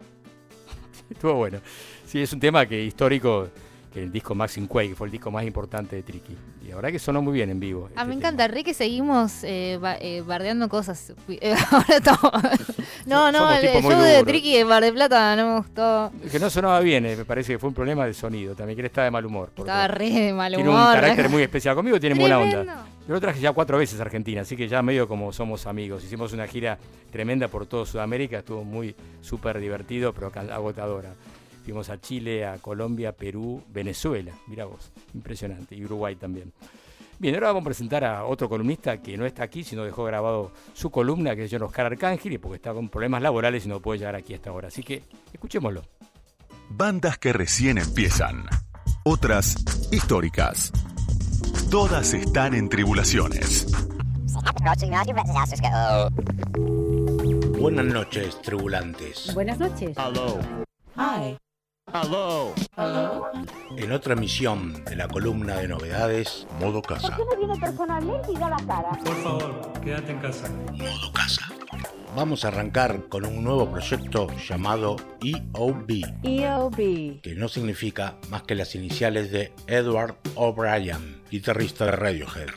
Estuvo 1.09 1.33
bueno. 1.33 1.62
Sí, 2.07 2.20
es 2.20 2.31
un 2.35 2.40
tema 2.40 2.66
que 2.66 2.85
histórico, 2.85 3.48
que 3.94 4.02
el 4.02 4.12
disco 4.12 4.35
Maxim 4.35 4.66
Quake 4.66 4.94
fue 4.94 5.07
el 5.07 5.12
disco 5.12 5.31
más 5.31 5.44
importante 5.44 5.96
de 5.96 6.02
Tricky. 6.02 6.37
Verdad 6.78 6.92
que 6.92 7.00
sonó 7.00 7.22
muy 7.22 7.32
bien 7.32 7.50
en 7.50 7.58
vivo. 7.58 7.86
Ah, 7.86 7.88
este 7.88 8.04
me 8.04 8.04
tema. 8.04 8.14
encanta, 8.14 8.46
Ricky, 8.46 8.72
seguimos 8.72 9.42
eh, 9.42 9.78
ba- 9.80 9.96
eh, 10.00 10.22
bardeando 10.24 10.68
cosas. 10.68 11.12
Eh, 11.28 11.52
ahora 11.72 11.96
estamos. 11.96 12.32
no, 13.06 13.32
no, 13.32 13.52
el, 13.52 13.82
show 13.82 14.00
de. 14.00 14.22
Tricky 14.22 14.56
de 14.58 14.62
Bar 14.62 14.84
de 14.84 14.92
Plata 14.92 15.34
no 15.34 15.48
me 15.48 15.56
gustó. 15.58 16.12
Que 16.30 16.38
no 16.38 16.48
sonaba 16.48 16.78
bien, 16.78 17.04
eh, 17.06 17.16
me 17.16 17.24
parece 17.24 17.54
que 17.54 17.58
fue 17.58 17.68
un 17.70 17.74
problema 17.74 18.06
de 18.06 18.14
sonido. 18.14 18.54
También 18.54 18.76
que 18.76 18.82
él 18.82 18.86
está 18.86 19.02
de 19.02 19.10
mal 19.10 19.26
humor. 19.26 19.50
Estaba 19.56 19.88
re 19.88 20.08
de 20.08 20.32
mal 20.32 20.54
tiene 20.54 20.68
humor. 20.68 20.86
un 20.86 20.92
carácter 20.92 21.28
muy 21.28 21.42
especial. 21.42 21.74
Conmigo 21.74 21.98
tiene 21.98 22.14
buena 22.14 22.38
onda. 22.38 22.84
Yo 23.08 23.14
lo 23.14 23.20
traje 23.20 23.40
ya 23.40 23.52
cuatro 23.52 23.76
veces 23.78 23.98
a 23.98 24.02
Argentina, 24.02 24.42
así 24.42 24.54
que 24.54 24.68
ya 24.68 24.80
medio 24.80 25.08
como 25.08 25.32
somos 25.32 25.66
amigos. 25.66 26.04
Hicimos 26.04 26.32
una 26.32 26.46
gira 26.46 26.78
tremenda 27.10 27.48
por 27.48 27.66
todo 27.66 27.86
Sudamérica, 27.86 28.38
estuvo 28.38 28.62
muy 28.62 28.94
súper 29.20 29.58
divertido, 29.58 30.12
pero 30.12 30.30
agotadora. 30.52 31.14
Fuimos 31.68 31.90
a 31.90 32.00
Chile, 32.00 32.46
a 32.46 32.57
Colombia, 32.57 33.12
Perú, 33.12 33.62
Venezuela, 33.68 34.33
mira 34.46 34.64
vos, 34.64 34.90
impresionante, 35.12 35.76
y 35.76 35.85
Uruguay 35.85 36.16
también. 36.16 36.50
Bien, 37.18 37.35
ahora 37.35 37.48
vamos 37.48 37.61
a 37.61 37.64
presentar 37.66 38.07
a 38.07 38.24
otro 38.24 38.48
columnista 38.48 39.02
que 39.02 39.18
no 39.18 39.26
está 39.26 39.42
aquí, 39.42 39.62
sino 39.62 39.85
dejó 39.85 40.04
grabado 40.04 40.50
su 40.72 40.90
columna, 40.90 41.37
que 41.37 41.44
es 41.44 41.50
John 41.52 41.64
Oscar 41.64 41.85
Arcángel, 41.85 42.33
y 42.33 42.38
porque 42.38 42.57
está 42.57 42.72
con 42.72 42.88
problemas 42.88 43.20
laborales 43.20 43.66
y 43.66 43.68
no 43.68 43.81
puede 43.81 43.98
llegar 43.98 44.14
aquí 44.14 44.33
hasta 44.33 44.48
ahora. 44.48 44.68
Así 44.68 44.83
que 44.83 45.02
escuchémoslo. 45.31 45.83
Bandas 46.70 47.18
que 47.18 47.35
recién 47.35 47.76
empiezan. 47.76 48.46
Otras 49.04 49.54
históricas. 49.92 50.72
Todas 51.70 52.14
están 52.14 52.54
en 52.54 52.70
tribulaciones. 52.70 53.66
Buenas 57.61 57.85
noches, 57.85 58.40
tribulantes. 58.40 59.35
Buenas 59.35 59.59
noches. 59.59 59.94
En 63.77 63.92
otra 63.92 64.12
emisión 64.14 64.85
de 64.85 64.96
la 64.96 65.09
columna 65.09 65.57
de 65.57 65.68
novedades, 65.68 66.46
Modo 66.61 66.83
Casa. 66.83 67.16
Por 69.05 69.16
favor, 69.22 69.72
quédate 69.83 70.12
en 70.12 70.18
casa. 70.18 70.48
Modo 70.72 71.12
Casa. 71.12 71.42
Vamos 72.16 72.44
a 72.44 72.48
arrancar 72.48 73.09
con 73.09 73.24
un 73.24 73.44
nuevo 73.44 73.70
proyecto 73.70 74.27
llamado 74.48 74.96
EOB, 75.22 76.03
EOB. 76.24 77.20
que 77.20 77.35
no 77.37 77.48
significa 77.48 78.16
más 78.31 78.42
que 78.42 78.55
las 78.55 78.74
iniciales 78.74 79.31
de 79.31 79.53
Edward 79.66 80.16
O'Brien, 80.35 81.22
guitarrista 81.31 81.85
de 81.85 81.92
Radiohead. 81.92 82.48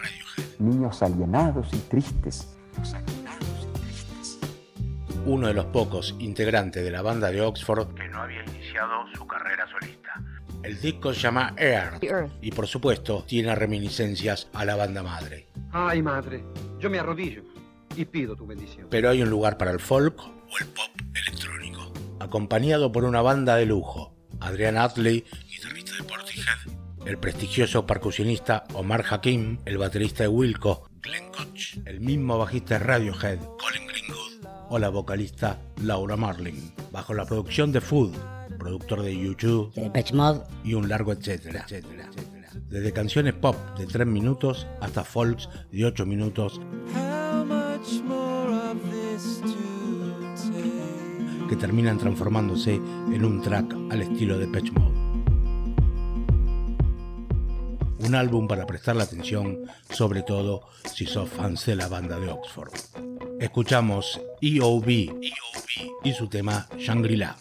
niños 0.60 1.02
alienados 1.04 1.67
y 1.74 1.78
tristes. 1.78 2.48
Uno 5.25 5.47
de 5.47 5.53
los 5.53 5.65
pocos 5.65 6.15
integrantes 6.19 6.84
de 6.84 6.91
la 6.91 7.01
banda 7.01 7.29
de 7.31 7.41
Oxford 7.41 7.93
que 7.93 8.07
no 8.10 8.21
había 8.21 8.43
iniciado 8.43 9.05
su 9.15 9.25
carrera 9.27 9.67
solista. 9.67 10.21
El 10.63 10.79
disco 10.81 11.13
se 11.13 11.21
llama 11.21 11.53
Air 11.57 11.93
Earth. 12.01 12.31
y 12.41 12.51
por 12.51 12.67
supuesto 12.67 13.23
tiene 13.27 13.53
reminiscencias 13.55 14.49
a 14.53 14.65
la 14.65 14.75
banda 14.75 15.03
madre. 15.03 15.47
Ay, 15.71 16.01
madre, 16.01 16.43
yo 16.79 16.89
me 16.89 16.99
arrodillo 16.99 17.43
y 17.95 18.05
pido 18.05 18.36
tu 18.36 18.45
bendición. 18.47 18.88
Pero 18.89 19.10
hay 19.10 19.21
un 19.21 19.29
lugar 19.29 19.57
para 19.57 19.71
el 19.71 19.79
folk 19.79 20.19
o 20.19 20.57
el 20.60 20.67
pop 20.67 20.89
electrónico. 21.13 21.93
Acompañado 22.19 22.91
por 22.91 23.03
una 23.03 23.21
banda 23.21 23.55
de 23.55 23.65
lujo. 23.65 24.15
Adrian 24.39 24.77
Atley, 24.77 25.23
guitarrista 25.47 25.95
de 25.97 26.03
Portishead. 26.03 26.57
El 27.05 27.17
prestigioso 27.17 27.86
percusionista 27.86 28.63
Omar 28.73 29.03
Hakim, 29.10 29.60
el 29.65 29.77
baterista 29.77 30.23
de 30.23 30.29
Wilco, 30.29 30.88
Glenn 31.01 31.31
Koch, 31.31 31.77
el 31.86 31.99
mismo 31.99 32.38
bajista 32.38 32.77
de 32.77 32.86
Radiohead, 32.86 33.39
Colin 33.39 33.88
Greenwood, 33.88 34.31
o 34.71 34.79
la 34.79 34.89
vocalista 34.89 35.60
Laura 35.84 36.15
Marling, 36.15 36.71
bajo 36.93 37.13
la 37.13 37.25
producción 37.25 37.73
de 37.73 37.81
Food, 37.81 38.13
productor 38.57 39.01
de 39.01 39.17
YouTube 39.17 39.69
y 40.63 40.73
un 40.73 40.88
largo 40.88 41.12
etcétera, 41.12 41.65
etcétera, 41.65 42.05
etcétera. 42.10 42.49
Desde 42.69 42.93
canciones 42.93 43.34
pop 43.34 43.55
de 43.77 43.86
3 43.86 44.07
minutos 44.07 44.65
hasta 44.79 45.03
folks 45.03 45.49
de 45.73 45.86
8 45.86 46.05
minutos 46.05 46.62
que 51.49 51.55
terminan 51.57 51.97
transformándose 51.97 52.75
en 52.75 53.25
un 53.25 53.41
track 53.41 53.75
al 53.89 54.01
estilo 54.01 54.39
de 54.39 54.47
Patch 54.47 54.71
Mode. 54.71 55.01
Un 58.04 58.16
álbum 58.16 58.48
para 58.48 58.66
prestarle 58.66 59.04
atención, 59.04 59.60
sobre 59.90 60.24
todo 60.24 60.62
si 60.94 61.06
sos 61.06 61.30
fans 61.30 61.66
de 61.66 61.76
la 61.76 61.88
banda 61.88 62.20
de 62.20 62.30
Oxford. 62.30 62.74
Escuchamos 63.40 64.20
EOB, 64.42 64.88
y 66.04 66.14
su 66.14 66.28
tema 66.28 66.68
Shangri-La. 66.78 67.38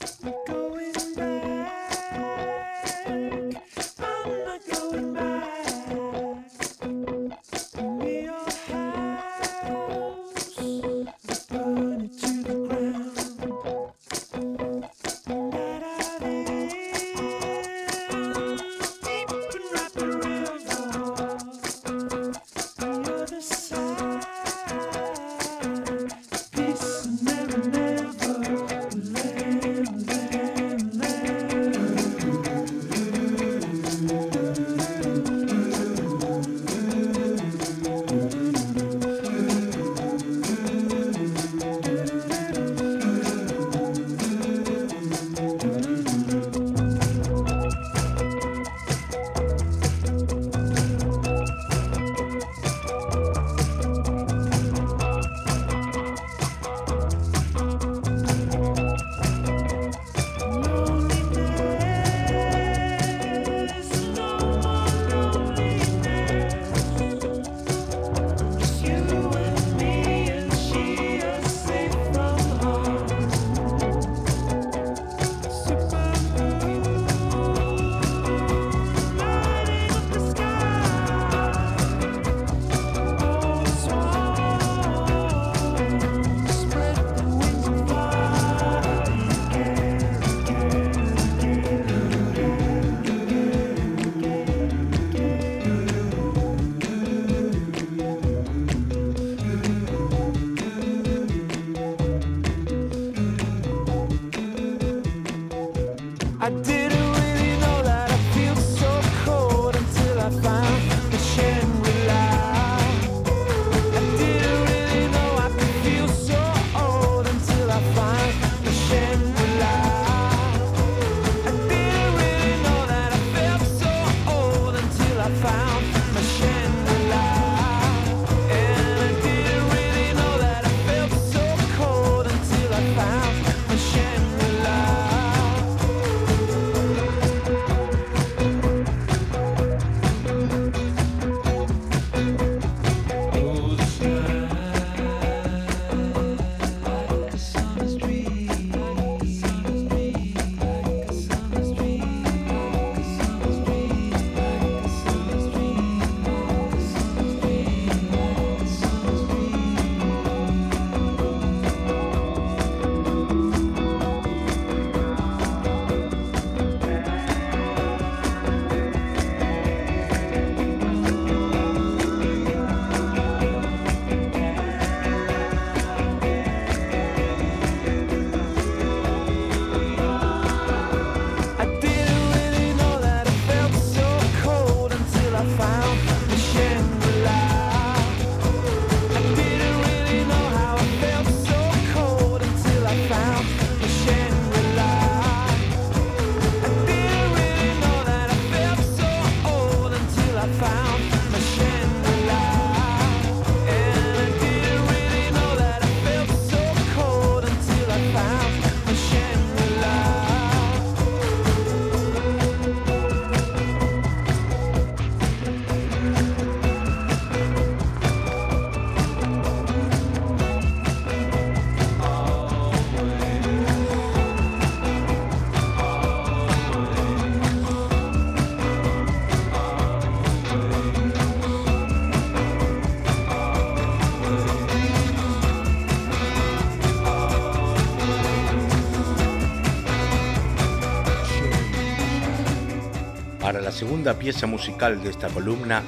Segunda 243.80 244.12
pieza 244.12 244.46
musical 244.46 245.02
de 245.02 245.08
esta 245.08 245.28
columna 245.28 245.82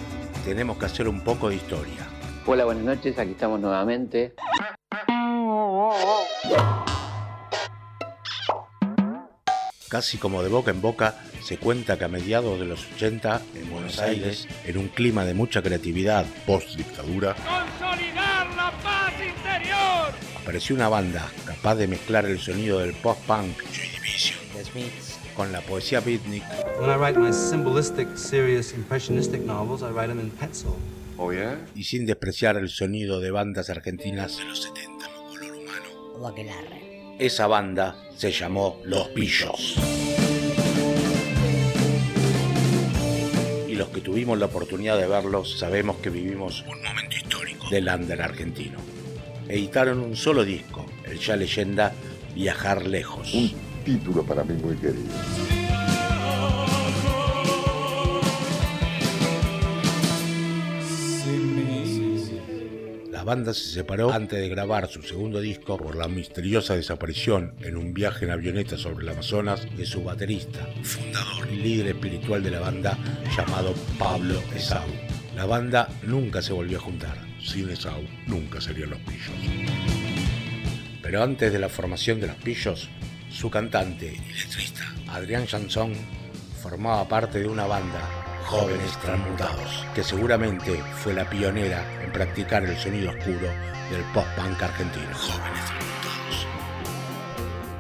tenemos 0.47 0.79
que 0.79 0.87
hacer 0.87 1.07
un 1.09 1.21
poco 1.21 1.51
de 1.51 1.57
historia. 1.57 2.09
Hola, 2.47 2.65
buenas 2.65 2.85
noches, 2.85 3.19
aquí 3.19 3.33
estamos 3.33 3.61
nuevamente. 3.61 4.33
Casi 9.91 10.17
como 10.17 10.43
de 10.43 10.49
boca 10.49 10.71
en 10.71 10.81
boca, 10.81 11.17
se 11.43 11.59
cuenta 11.59 11.99
que 11.99 12.05
a 12.07 12.09
mediados 12.09 12.59
de 12.59 12.65
los 12.65 12.91
80, 12.95 13.43
en 13.57 13.71
Buenos 13.71 13.99
Aires, 13.99 14.49
en 14.65 14.79
un 14.79 14.89
clima 14.89 15.27
de 15.27 15.35
mucha 15.35 15.61
creatividad 15.61 16.25
post-dictadura, 16.47 17.35
¡Consolidar 17.35 18.47
la 18.57 18.73
paz 18.83 19.13
interior! 19.21 20.15
apareció 20.41 20.75
una 20.77 20.89
banda 20.89 21.31
capaz 21.45 21.75
de 21.75 21.89
mezclar 21.89 22.25
el 22.25 22.39
sonido 22.39 22.79
del 22.79 22.95
post-punk 22.95 23.59
Joy 23.71 23.89
Division 23.89 24.41
The 24.55 24.65
Smiths. 24.65 25.19
con 25.37 25.53
la 25.53 25.61
poesía 25.61 26.01
beatnik 26.01 26.43
When 26.83 26.91
I 26.91 26.97
write 26.97 27.17
my 27.17 27.31
symbolistic, 27.31 28.09
serious, 28.19 28.75
impressionistic 28.75 29.47
novels, 29.47 29.85
I 29.85 29.93
write 29.93 30.09
them 30.09 30.19
in 30.19 30.31
pencil. 30.31 30.77
y 31.77 31.85
sin 31.85 32.07
despreciar 32.07 32.57
el 32.57 32.71
sonido 32.71 33.21
de 33.21 33.31
bandas 33.31 33.71
argentinas 33.71 34.37
de 34.39 34.45
los 34.47 34.65
70. 34.65 35.07
O 36.19 36.27
aquelarre. 36.27 37.15
Esa 37.21 37.47
banda 37.47 37.95
se 38.17 38.33
llamó 38.33 38.81
Los 38.85 39.07
Pillos. 39.11 39.77
Y 43.69 43.77
los 43.77 43.89
que 43.91 44.01
tuvimos 44.01 44.37
la 44.41 44.47
oportunidad 44.47 44.99
de 44.99 45.07
verlos 45.07 45.57
sabemos 45.61 45.99
que 45.99 46.11
vivimos 46.11 46.65
un 46.69 46.83
momento 46.83 47.17
histórico 47.17 47.71
del 47.71 47.87
under 47.87 48.21
argentino. 48.23 48.81
Editaron 49.47 50.01
un 50.01 50.17
solo 50.17 50.45
disco, 50.45 50.85
el 51.05 51.21
ya 51.21 51.37
leyenda 51.37 51.93
Viajar 52.35 52.85
Lejos. 52.85 53.33
Un 53.35 53.53
título 53.85 54.25
para 54.25 54.43
mí 54.43 54.61
muy 54.61 54.75
querido. 54.75 55.62
La 63.23 63.27
banda 63.27 63.55
se 63.55 63.71
separó 63.71 64.13
antes 64.13 64.41
de 64.41 64.49
grabar 64.49 64.89
su 64.89 65.01
segundo 65.01 65.41
disco 65.41 65.77
por 65.77 65.95
la 65.95 66.09
misteriosa 66.09 66.75
desaparición 66.75 67.55
en 67.61 67.77
un 67.77 67.95
viaje 67.95 68.25
en 68.25 68.33
avioneta 68.33 68.77
sobre 68.77 69.05
el 69.05 69.13
Amazonas 69.13 69.65
de 69.77 69.87
su 69.87 70.03
baterista, 70.03 70.67
fundador 70.83 71.49
y 71.53 71.55
líder 71.55 71.87
espiritual 71.87 72.43
de 72.43 72.51
la 72.51 72.59
banda 72.59 72.99
llamado 73.37 73.75
Pablo 73.97 74.43
Esau. 74.57 74.89
La 75.37 75.47
banda 75.47 75.89
nunca 76.03 76.43
se 76.43 76.53
volvió 76.53 76.79
a 76.79 76.81
juntar. 76.81 77.17
Sin 77.41 77.71
Esau 77.71 78.03
nunca 78.27 78.61
serían 78.61 78.91
los 78.91 78.99
pillos. 78.99 79.31
Pero 81.01 81.23
antes 81.23 81.53
de 81.53 81.61
la 81.61 81.69
formación 81.69 82.19
de 82.19 82.27
los 82.27 82.37
pillos, 82.39 82.89
su 83.31 83.49
cantante 83.51 84.17
y 84.17 84.33
letrista, 84.33 84.83
Adrián 85.07 85.47
Chanson, 85.47 85.95
formaba 86.61 87.07
parte 87.07 87.39
de 87.39 87.47
una 87.47 87.67
banda, 87.67 88.01
Jóvenes 88.45 88.97
Transmutados, 89.01 89.87
que 89.95 90.03
seguramente 90.03 90.83
fue 90.97 91.15
la 91.15 91.29
pionera 91.29 91.85
en 92.03 92.13
practicar 92.13 92.65
el 92.65 92.77
sonido 92.77 93.11
oscuro 93.11 93.49
del 93.91 94.03
pop-punk 94.13 94.63
argentino. 94.63 95.15
Jóvenes 95.15 95.65
Transmutados. 95.67 96.47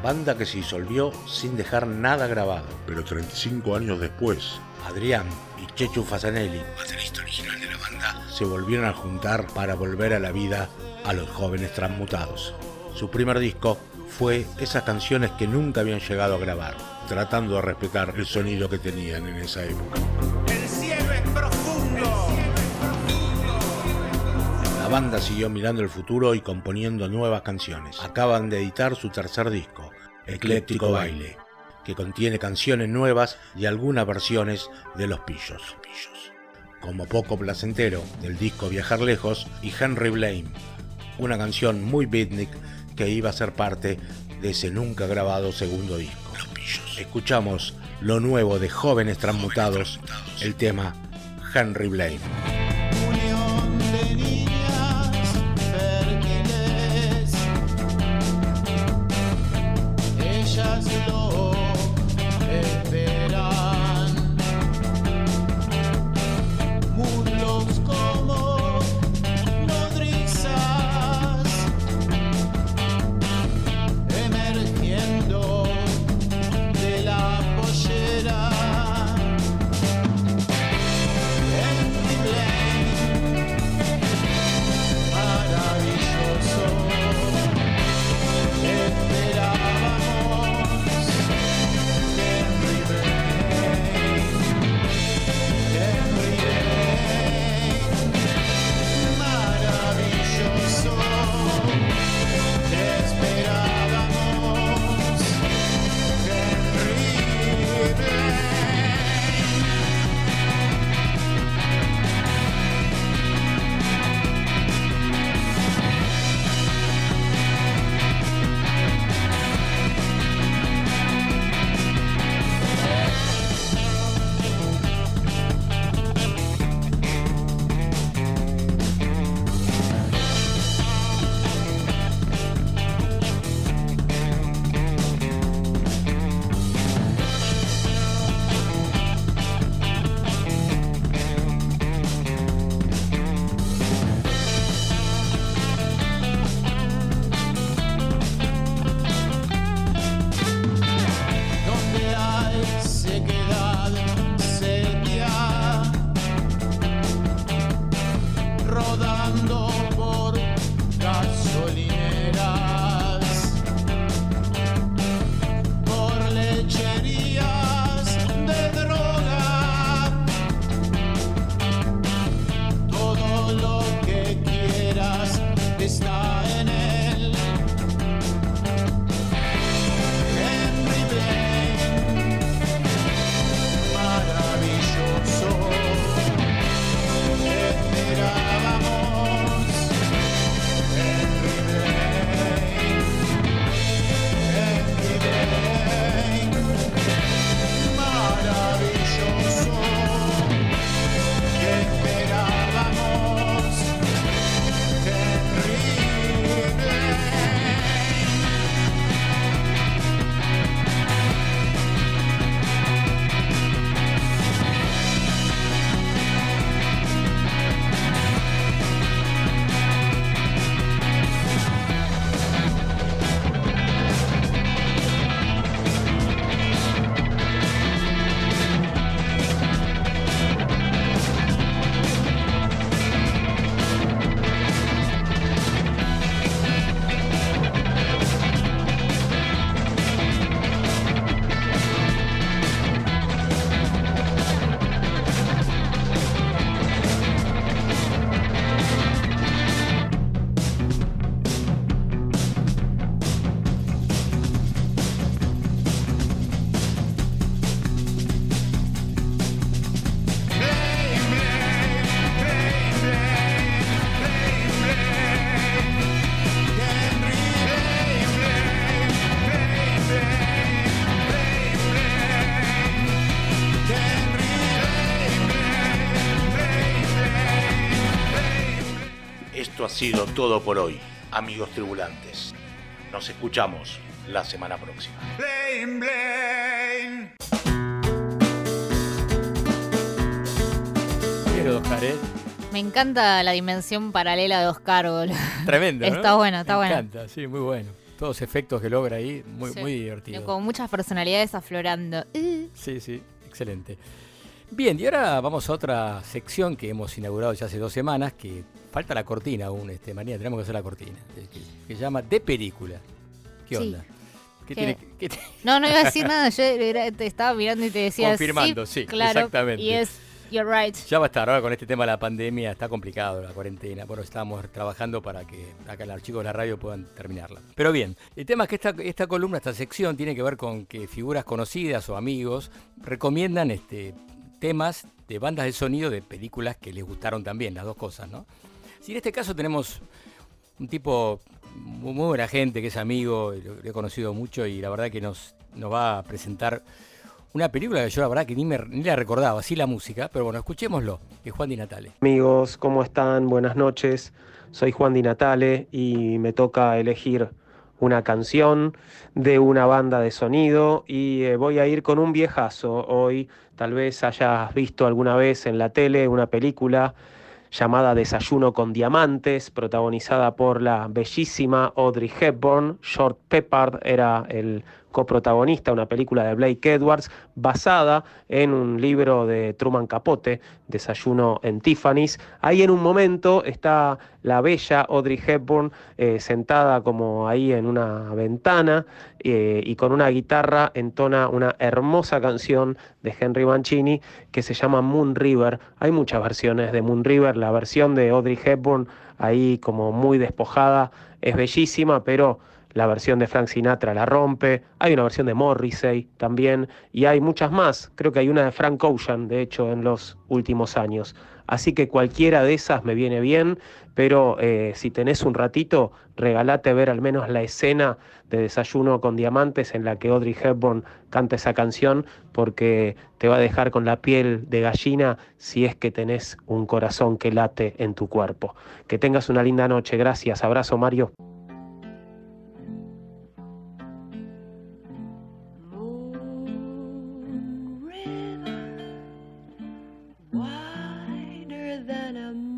Banda 0.02 0.36
que 0.36 0.46
se 0.46 0.58
disolvió 0.58 1.12
sin 1.28 1.56
dejar 1.56 1.86
nada 1.86 2.26
grabado. 2.26 2.66
Pero 2.86 3.04
35 3.04 3.76
años 3.76 4.00
después, 4.00 4.60
Adrián 4.86 5.26
y 5.62 5.72
Chechu 5.74 6.02
Fasanelli, 6.04 6.60
baterista 6.76 7.22
original 7.22 7.60
de 7.60 7.66
la 7.66 7.76
banda, 7.76 8.26
se 8.30 8.44
volvieron 8.44 8.86
a 8.86 8.94
juntar 8.94 9.46
para 9.48 9.74
volver 9.74 10.14
a 10.14 10.18
la 10.18 10.32
vida 10.32 10.68
a 11.04 11.12
los 11.12 11.28
jóvenes 11.30 11.72
transmutados. 11.72 12.54
Su 12.94 13.10
primer 13.10 13.38
disco 13.38 13.78
fue 14.08 14.46
esas 14.58 14.82
canciones 14.82 15.30
que 15.32 15.46
nunca 15.46 15.80
habían 15.80 16.00
llegado 16.00 16.34
a 16.34 16.38
grabar, 16.38 16.76
tratando 17.08 17.56
de 17.56 17.62
respetar 17.62 18.14
el 18.16 18.26
sonido 18.26 18.68
que 18.68 18.78
tenían 18.78 19.28
en 19.28 19.36
esa 19.36 19.64
época. 19.64 20.00
Banda 24.92 25.22
siguió 25.22 25.48
mirando 25.48 25.80
el 25.80 25.88
futuro 25.88 26.34
y 26.34 26.42
componiendo 26.42 27.08
nuevas 27.08 27.40
canciones. 27.40 27.98
Acaban 28.02 28.50
de 28.50 28.58
editar 28.58 28.94
su 28.94 29.08
tercer 29.08 29.48
disco, 29.48 29.90
Ecléctico 30.26 30.92
Baile, 30.92 31.38
que 31.82 31.94
contiene 31.94 32.38
canciones 32.38 32.90
nuevas 32.90 33.38
y 33.56 33.64
algunas 33.64 34.06
versiones 34.06 34.68
de 34.94 35.06
Los 35.06 35.20
Pillos. 35.20 35.62
Como 36.82 37.06
Poco 37.06 37.38
Placentero 37.38 38.02
del 38.20 38.36
disco 38.36 38.68
Viajar 38.68 39.00
Lejos 39.00 39.46
y 39.62 39.72
Henry 39.72 40.10
Blame, 40.10 40.44
una 41.16 41.38
canción 41.38 41.82
muy 41.82 42.04
beatnik 42.04 42.50
que 42.94 43.08
iba 43.08 43.30
a 43.30 43.32
ser 43.32 43.54
parte 43.54 43.98
de 44.42 44.50
ese 44.50 44.70
nunca 44.70 45.06
grabado 45.06 45.52
segundo 45.52 45.96
disco. 45.96 46.32
Escuchamos 46.98 47.74
lo 48.02 48.20
nuevo 48.20 48.58
de 48.58 48.68
Jóvenes 48.68 49.16
Transmutados, 49.16 50.00
el 50.42 50.54
tema 50.54 50.94
Henry 51.54 51.88
Blame. 51.88 52.61
Sido 280.02 280.26
todo 280.34 280.60
por 280.60 280.78
hoy, 280.78 280.98
amigos 281.30 281.70
tribulantes. 281.70 282.52
Nos 283.12 283.28
escuchamos 283.28 284.00
la 284.26 284.44
semana 284.44 284.76
próxima. 284.76 285.14
Blame, 285.38 286.00
blame. 286.00 287.32
Quiero 291.54 291.78
Oscar, 291.78 292.02
¿eh? 292.02 292.16
Me 292.72 292.80
encanta 292.80 293.44
la 293.44 293.52
dimensión 293.52 294.10
paralela 294.10 294.60
de 294.62 294.66
Oscar, 294.66 295.08
boludo. 295.08 295.36
Tremendo. 295.66 296.10
¿no? 296.10 296.16
Está 296.16 296.34
bueno, 296.34 296.58
está 296.62 296.72
Me 296.72 296.78
bueno. 296.78 296.94
encanta, 296.94 297.28
sí, 297.28 297.46
muy 297.46 297.60
bueno. 297.60 297.92
Todos 298.18 298.30
los 298.30 298.42
efectos 298.42 298.82
que 298.82 298.90
logra 298.90 299.18
ahí, 299.18 299.44
muy, 299.46 299.70
Sí. 299.72 299.78
muy 299.78 299.92
divertido. 300.00 300.44
Con 300.44 300.64
muchas 300.64 300.90
personalidades 300.90 301.54
aflorando. 301.54 302.26
Uh. 302.34 302.66
Sí, 302.74 302.98
sí, 302.98 303.22
excelente. 303.46 303.96
Bien, 304.68 304.98
y 304.98 305.04
ahora 305.04 305.40
vamos 305.40 305.70
a 305.70 305.72
otra 305.74 306.24
sección 306.24 306.74
que 306.74 306.88
hemos 306.90 307.16
inaugurado 307.18 307.52
ya 307.52 307.66
hace 307.66 307.78
dos 307.78 307.92
semanas, 307.92 308.32
que 308.32 308.64
falta 308.92 309.14
la 309.14 309.24
cortina 309.24 309.66
aún, 309.66 309.90
este, 309.90 310.14
María, 310.14 310.36
tenemos 310.36 310.58
que 310.58 310.62
hacer 310.62 310.74
la 310.74 310.82
cortina, 310.82 311.18
eh, 311.36 311.46
que, 311.88 311.94
se 311.94 312.00
llama 312.00 312.22
De 312.22 312.40
Película. 312.40 313.00
¿Qué 313.68 313.78
onda? 313.78 314.04
¿Qué 314.68 314.74
¿Qué? 314.74 314.74
tiene, 314.74 314.98
qué 315.18 315.28
No, 315.64 315.80
no 315.80 315.88
iba 315.88 316.00
a 316.00 316.04
decir 316.04 316.26
nada. 316.26 316.50
Yo 316.50 316.62
era- 316.62 317.10
te 317.10 317.26
estaba 317.26 317.54
mirando 317.54 317.84
y 317.86 317.90
te 317.90 318.00
decía. 318.00 318.28
Confirmando, 318.28 318.86
sí, 318.86 319.06
claro. 319.06 319.40
exactamente. 319.40 319.82
Y 319.82 319.92
es, 319.92 320.10
you're 320.50 320.70
right. 320.70 320.94
Ya 321.08 321.18
va 321.18 321.26
a 321.26 321.28
estar, 321.28 321.48
ahora 321.48 321.62
con 321.62 321.72
este 321.72 321.86
tema 321.86 322.04
de 322.04 322.12
la 322.12 322.18
pandemia 322.18 322.70
está 322.70 322.88
complicado 322.88 323.42
la 323.42 323.50
cuarentena. 323.50 324.04
Bueno, 324.04 324.22
estamos 324.22 324.70
trabajando 324.70 325.22
para 325.22 325.46
que 325.46 325.72
acá 325.88 326.04
los 326.04 326.22
chicos 326.22 326.40
de 326.40 326.44
la 326.44 326.52
radio 326.52 326.78
puedan 326.78 327.06
terminarla. 327.16 327.60
Pero 327.74 327.92
bien, 327.92 328.16
el 328.36 328.44
tema 328.44 328.64
es 328.64 328.68
que 328.68 328.76
esta, 328.76 328.94
esta 328.98 329.26
columna, 329.26 329.56
esta 329.56 329.72
sección, 329.72 330.16
tiene 330.16 330.34
que 330.34 330.42
ver 330.42 330.58
con 330.58 330.84
que 330.84 331.08
figuras 331.08 331.44
conocidas 331.44 332.08
o 332.10 332.16
amigos 332.16 332.70
recomiendan 332.98 333.70
este, 333.70 334.14
temas 334.60 335.06
de 335.28 335.38
bandas 335.38 335.64
de 335.64 335.72
sonido 335.72 336.10
de 336.10 336.20
películas 336.20 336.76
que 336.76 336.92
les 336.92 337.04
gustaron 337.04 337.42
también, 337.42 337.74
las 337.74 337.84
dos 337.84 337.96
cosas, 337.96 338.30
¿no? 338.30 338.46
Si 339.02 339.10
en 339.10 339.16
este 339.16 339.32
caso 339.32 339.52
tenemos 339.56 340.00
un 340.78 340.86
tipo 340.86 341.40
muy, 341.74 342.12
buena 342.12 342.46
gente 342.46 342.80
que 342.80 342.86
es 342.86 342.96
amigo, 342.96 343.52
lo, 343.52 343.74
lo 343.74 343.90
he 343.90 343.92
conocido 343.92 344.32
mucho 344.32 344.64
y 344.64 344.80
la 344.80 344.90
verdad 344.90 345.10
que 345.10 345.20
nos, 345.20 345.56
nos 345.74 345.92
va 345.92 346.18
a 346.18 346.22
presentar 346.22 346.82
una 347.52 347.68
película 347.68 348.04
que 348.04 348.10
yo 348.10 348.22
la 348.22 348.28
verdad 348.28 348.46
que 348.46 348.54
ni, 348.54 348.64
me, 348.64 348.78
ni 348.78 349.02
la 349.02 349.16
recordaba, 349.16 349.58
así 349.58 349.74
la 349.74 349.86
música, 349.86 350.30
pero 350.32 350.44
bueno, 350.44 350.60
escuchémoslo, 350.60 351.18
de 351.44 351.50
Juan 351.50 351.70
Di 351.70 351.76
Natale. 351.76 352.12
Amigos, 352.20 352.76
¿cómo 352.76 353.02
están? 353.02 353.48
Buenas 353.48 353.74
noches. 353.74 354.32
Soy 354.70 354.92
Juan 354.92 355.14
Di 355.14 355.22
Natale 355.22 355.88
y 355.90 356.38
me 356.38 356.52
toca 356.52 356.96
elegir 356.96 357.48
una 357.98 358.22
canción 358.22 358.96
de 359.34 359.58
una 359.58 359.84
banda 359.84 360.20
de 360.20 360.30
sonido 360.30 361.02
y 361.08 361.42
eh, 361.42 361.56
voy 361.56 361.80
a 361.80 361.88
ir 361.88 362.04
con 362.04 362.20
un 362.20 362.32
viejazo 362.32 363.04
hoy. 363.08 363.48
Tal 363.74 363.94
vez 363.94 364.22
hayas 364.22 364.72
visto 364.74 365.08
alguna 365.08 365.34
vez 365.34 365.66
en 365.66 365.78
la 365.78 365.88
tele 365.88 366.28
una 366.28 366.46
película 366.46 367.16
llamada 367.72 368.14
Desayuno 368.14 368.72
con 368.72 368.92
Diamantes, 368.92 369.70
protagonizada 369.70 370.54
por 370.54 370.82
la 370.82 371.08
bellísima 371.08 371.92
Audrey 371.96 372.30
Hepburn. 372.38 372.98
Short 373.02 373.38
Peppard 373.48 374.00
era 374.02 374.44
el 374.48 374.84
coprotagonista, 375.12 375.92
una 375.92 376.06
película 376.06 376.44
de 376.44 376.54
Blake 376.54 376.94
Edwards, 376.94 377.30
basada 377.54 378.24
en 378.48 378.72
un 378.72 379.00
libro 379.00 379.46
de 379.46 379.74
Truman 379.74 380.06
Capote, 380.06 380.60
Desayuno 380.88 381.60
en 381.62 381.80
Tiffany's. 381.80 382.38
Ahí 382.60 382.82
en 382.82 382.90
un 382.90 383.02
momento 383.02 383.62
está 383.64 384.18
la 384.42 384.60
bella 384.60 385.02
Audrey 385.02 385.40
Hepburn 385.46 385.92
eh, 386.18 386.40
sentada 386.40 387.00
como 387.02 387.48
ahí 387.48 387.72
en 387.72 387.86
una 387.86 388.34
ventana 388.34 389.06
eh, 389.38 389.82
y 389.84 389.96
con 389.96 390.12
una 390.12 390.28
guitarra 390.28 390.90
entona 390.94 391.48
una 391.48 391.76
hermosa 391.78 392.40
canción 392.40 392.98
de 393.22 393.34
Henry 393.38 393.64
Mancini 393.64 394.20
que 394.50 394.62
se 394.62 394.74
llama 394.74 395.00
Moon 395.00 395.34
River. 395.34 395.78
Hay 395.98 396.10
muchas 396.10 396.42
versiones 396.42 396.92
de 396.92 397.02
Moon 397.02 397.24
River, 397.24 397.56
la 397.56 397.70
versión 397.70 398.14
de 398.14 398.30
Audrey 398.30 398.58
Hepburn 398.62 399.08
ahí 399.38 399.78
como 399.78 400.12
muy 400.12 400.38
despojada 400.38 401.10
es 401.40 401.56
bellísima, 401.56 402.22
pero 402.24 402.60
la 402.94 403.06
versión 403.06 403.38
de 403.38 403.46
Frank 403.46 403.68
Sinatra 403.68 404.14
la 404.14 404.26
rompe, 404.26 404.82
hay 404.98 405.14
una 405.14 405.24
versión 405.24 405.46
de 405.46 405.54
Morrissey 405.54 406.28
también, 406.36 406.88
y 407.12 407.24
hay 407.24 407.40
muchas 407.40 407.72
más, 407.72 408.12
creo 408.14 408.32
que 408.32 408.40
hay 408.40 408.48
una 408.48 408.64
de 408.64 408.72
Frank 408.72 409.02
Ocean, 409.02 409.48
de 409.48 409.60
hecho, 409.62 409.90
en 409.90 410.04
los 410.04 410.38
últimos 410.48 410.96
años. 410.96 411.34
Así 411.66 411.94
que 411.94 412.08
cualquiera 412.08 412.64
de 412.64 412.74
esas 412.74 413.04
me 413.04 413.14
viene 413.14 413.40
bien, 413.40 413.78
pero 414.14 414.56
eh, 414.60 414.92
si 414.94 415.10
tenés 415.10 415.42
un 415.42 415.54
ratito, 415.54 416.12
regalate 416.36 416.92
ver 416.92 417.08
al 417.08 417.20
menos 417.20 417.48
la 417.48 417.62
escena 417.62 418.18
de 418.50 418.58
Desayuno 418.58 419.20
con 419.20 419.36
Diamantes 419.36 419.94
en 419.94 420.04
la 420.04 420.18
que 420.18 420.28
Audrey 420.28 420.54
Hepburn 420.60 421.04
canta 421.30 421.56
esa 421.56 421.72
canción, 421.72 422.26
porque 422.52 423.16
te 423.38 423.48
va 423.48 423.56
a 423.56 423.60
dejar 423.60 423.90
con 423.90 424.04
la 424.04 424.16
piel 424.20 424.68
de 424.68 424.82
gallina 424.82 425.38
si 425.56 425.84
es 425.86 425.96
que 425.96 426.10
tenés 426.10 426.58
un 426.66 426.86
corazón 426.86 427.38
que 427.38 427.52
late 427.52 427.94
en 427.98 428.14
tu 428.14 428.28
cuerpo. 428.28 428.74
Que 429.06 429.18
tengas 429.18 429.48
una 429.48 429.62
linda 429.62 429.88
noche, 429.88 430.16
gracias, 430.16 430.64
abrazo 430.64 430.98
Mario. 430.98 431.32
Than 442.02 442.36
a 442.36 442.71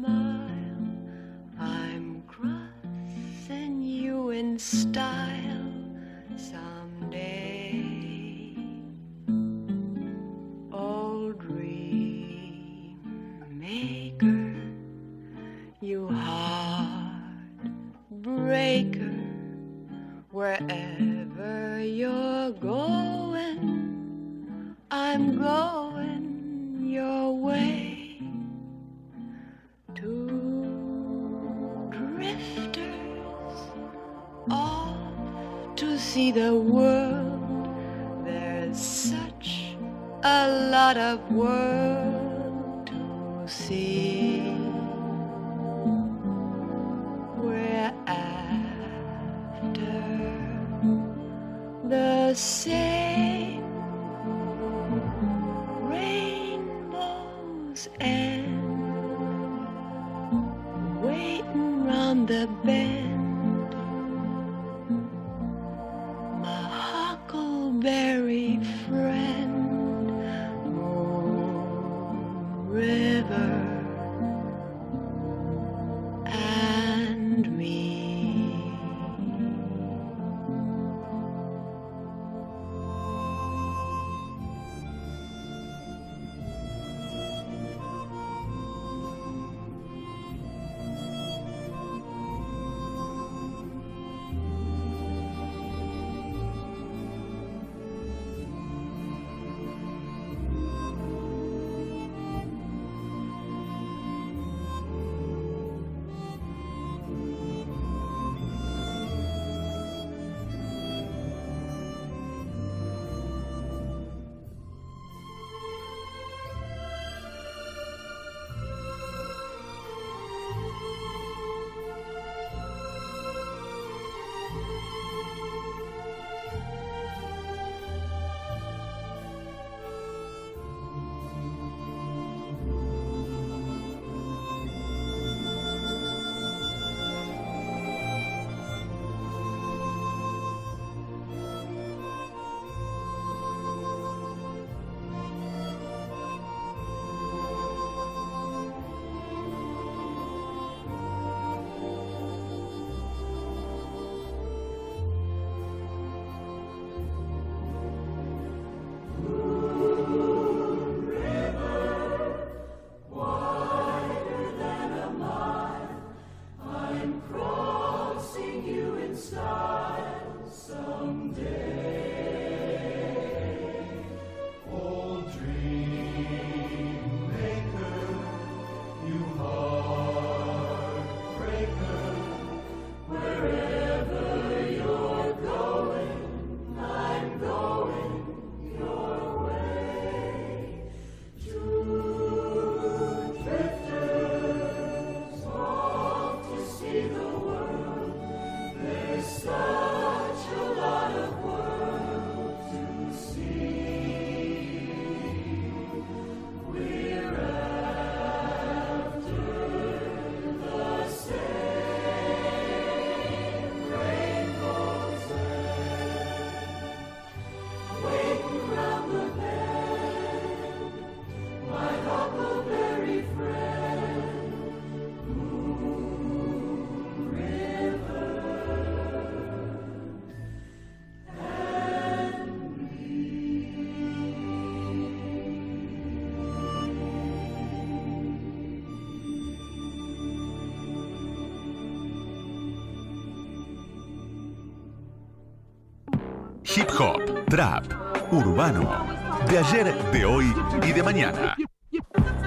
hip 246.77 246.89
hop, 246.99 247.20
trap, 247.49 247.85
urbano, 248.33 249.07
de 249.49 249.59
ayer, 249.59 249.95
de 250.12 250.25
hoy 250.25 250.53
y 250.87 250.93
de 250.93 251.03
mañana. 251.03 251.57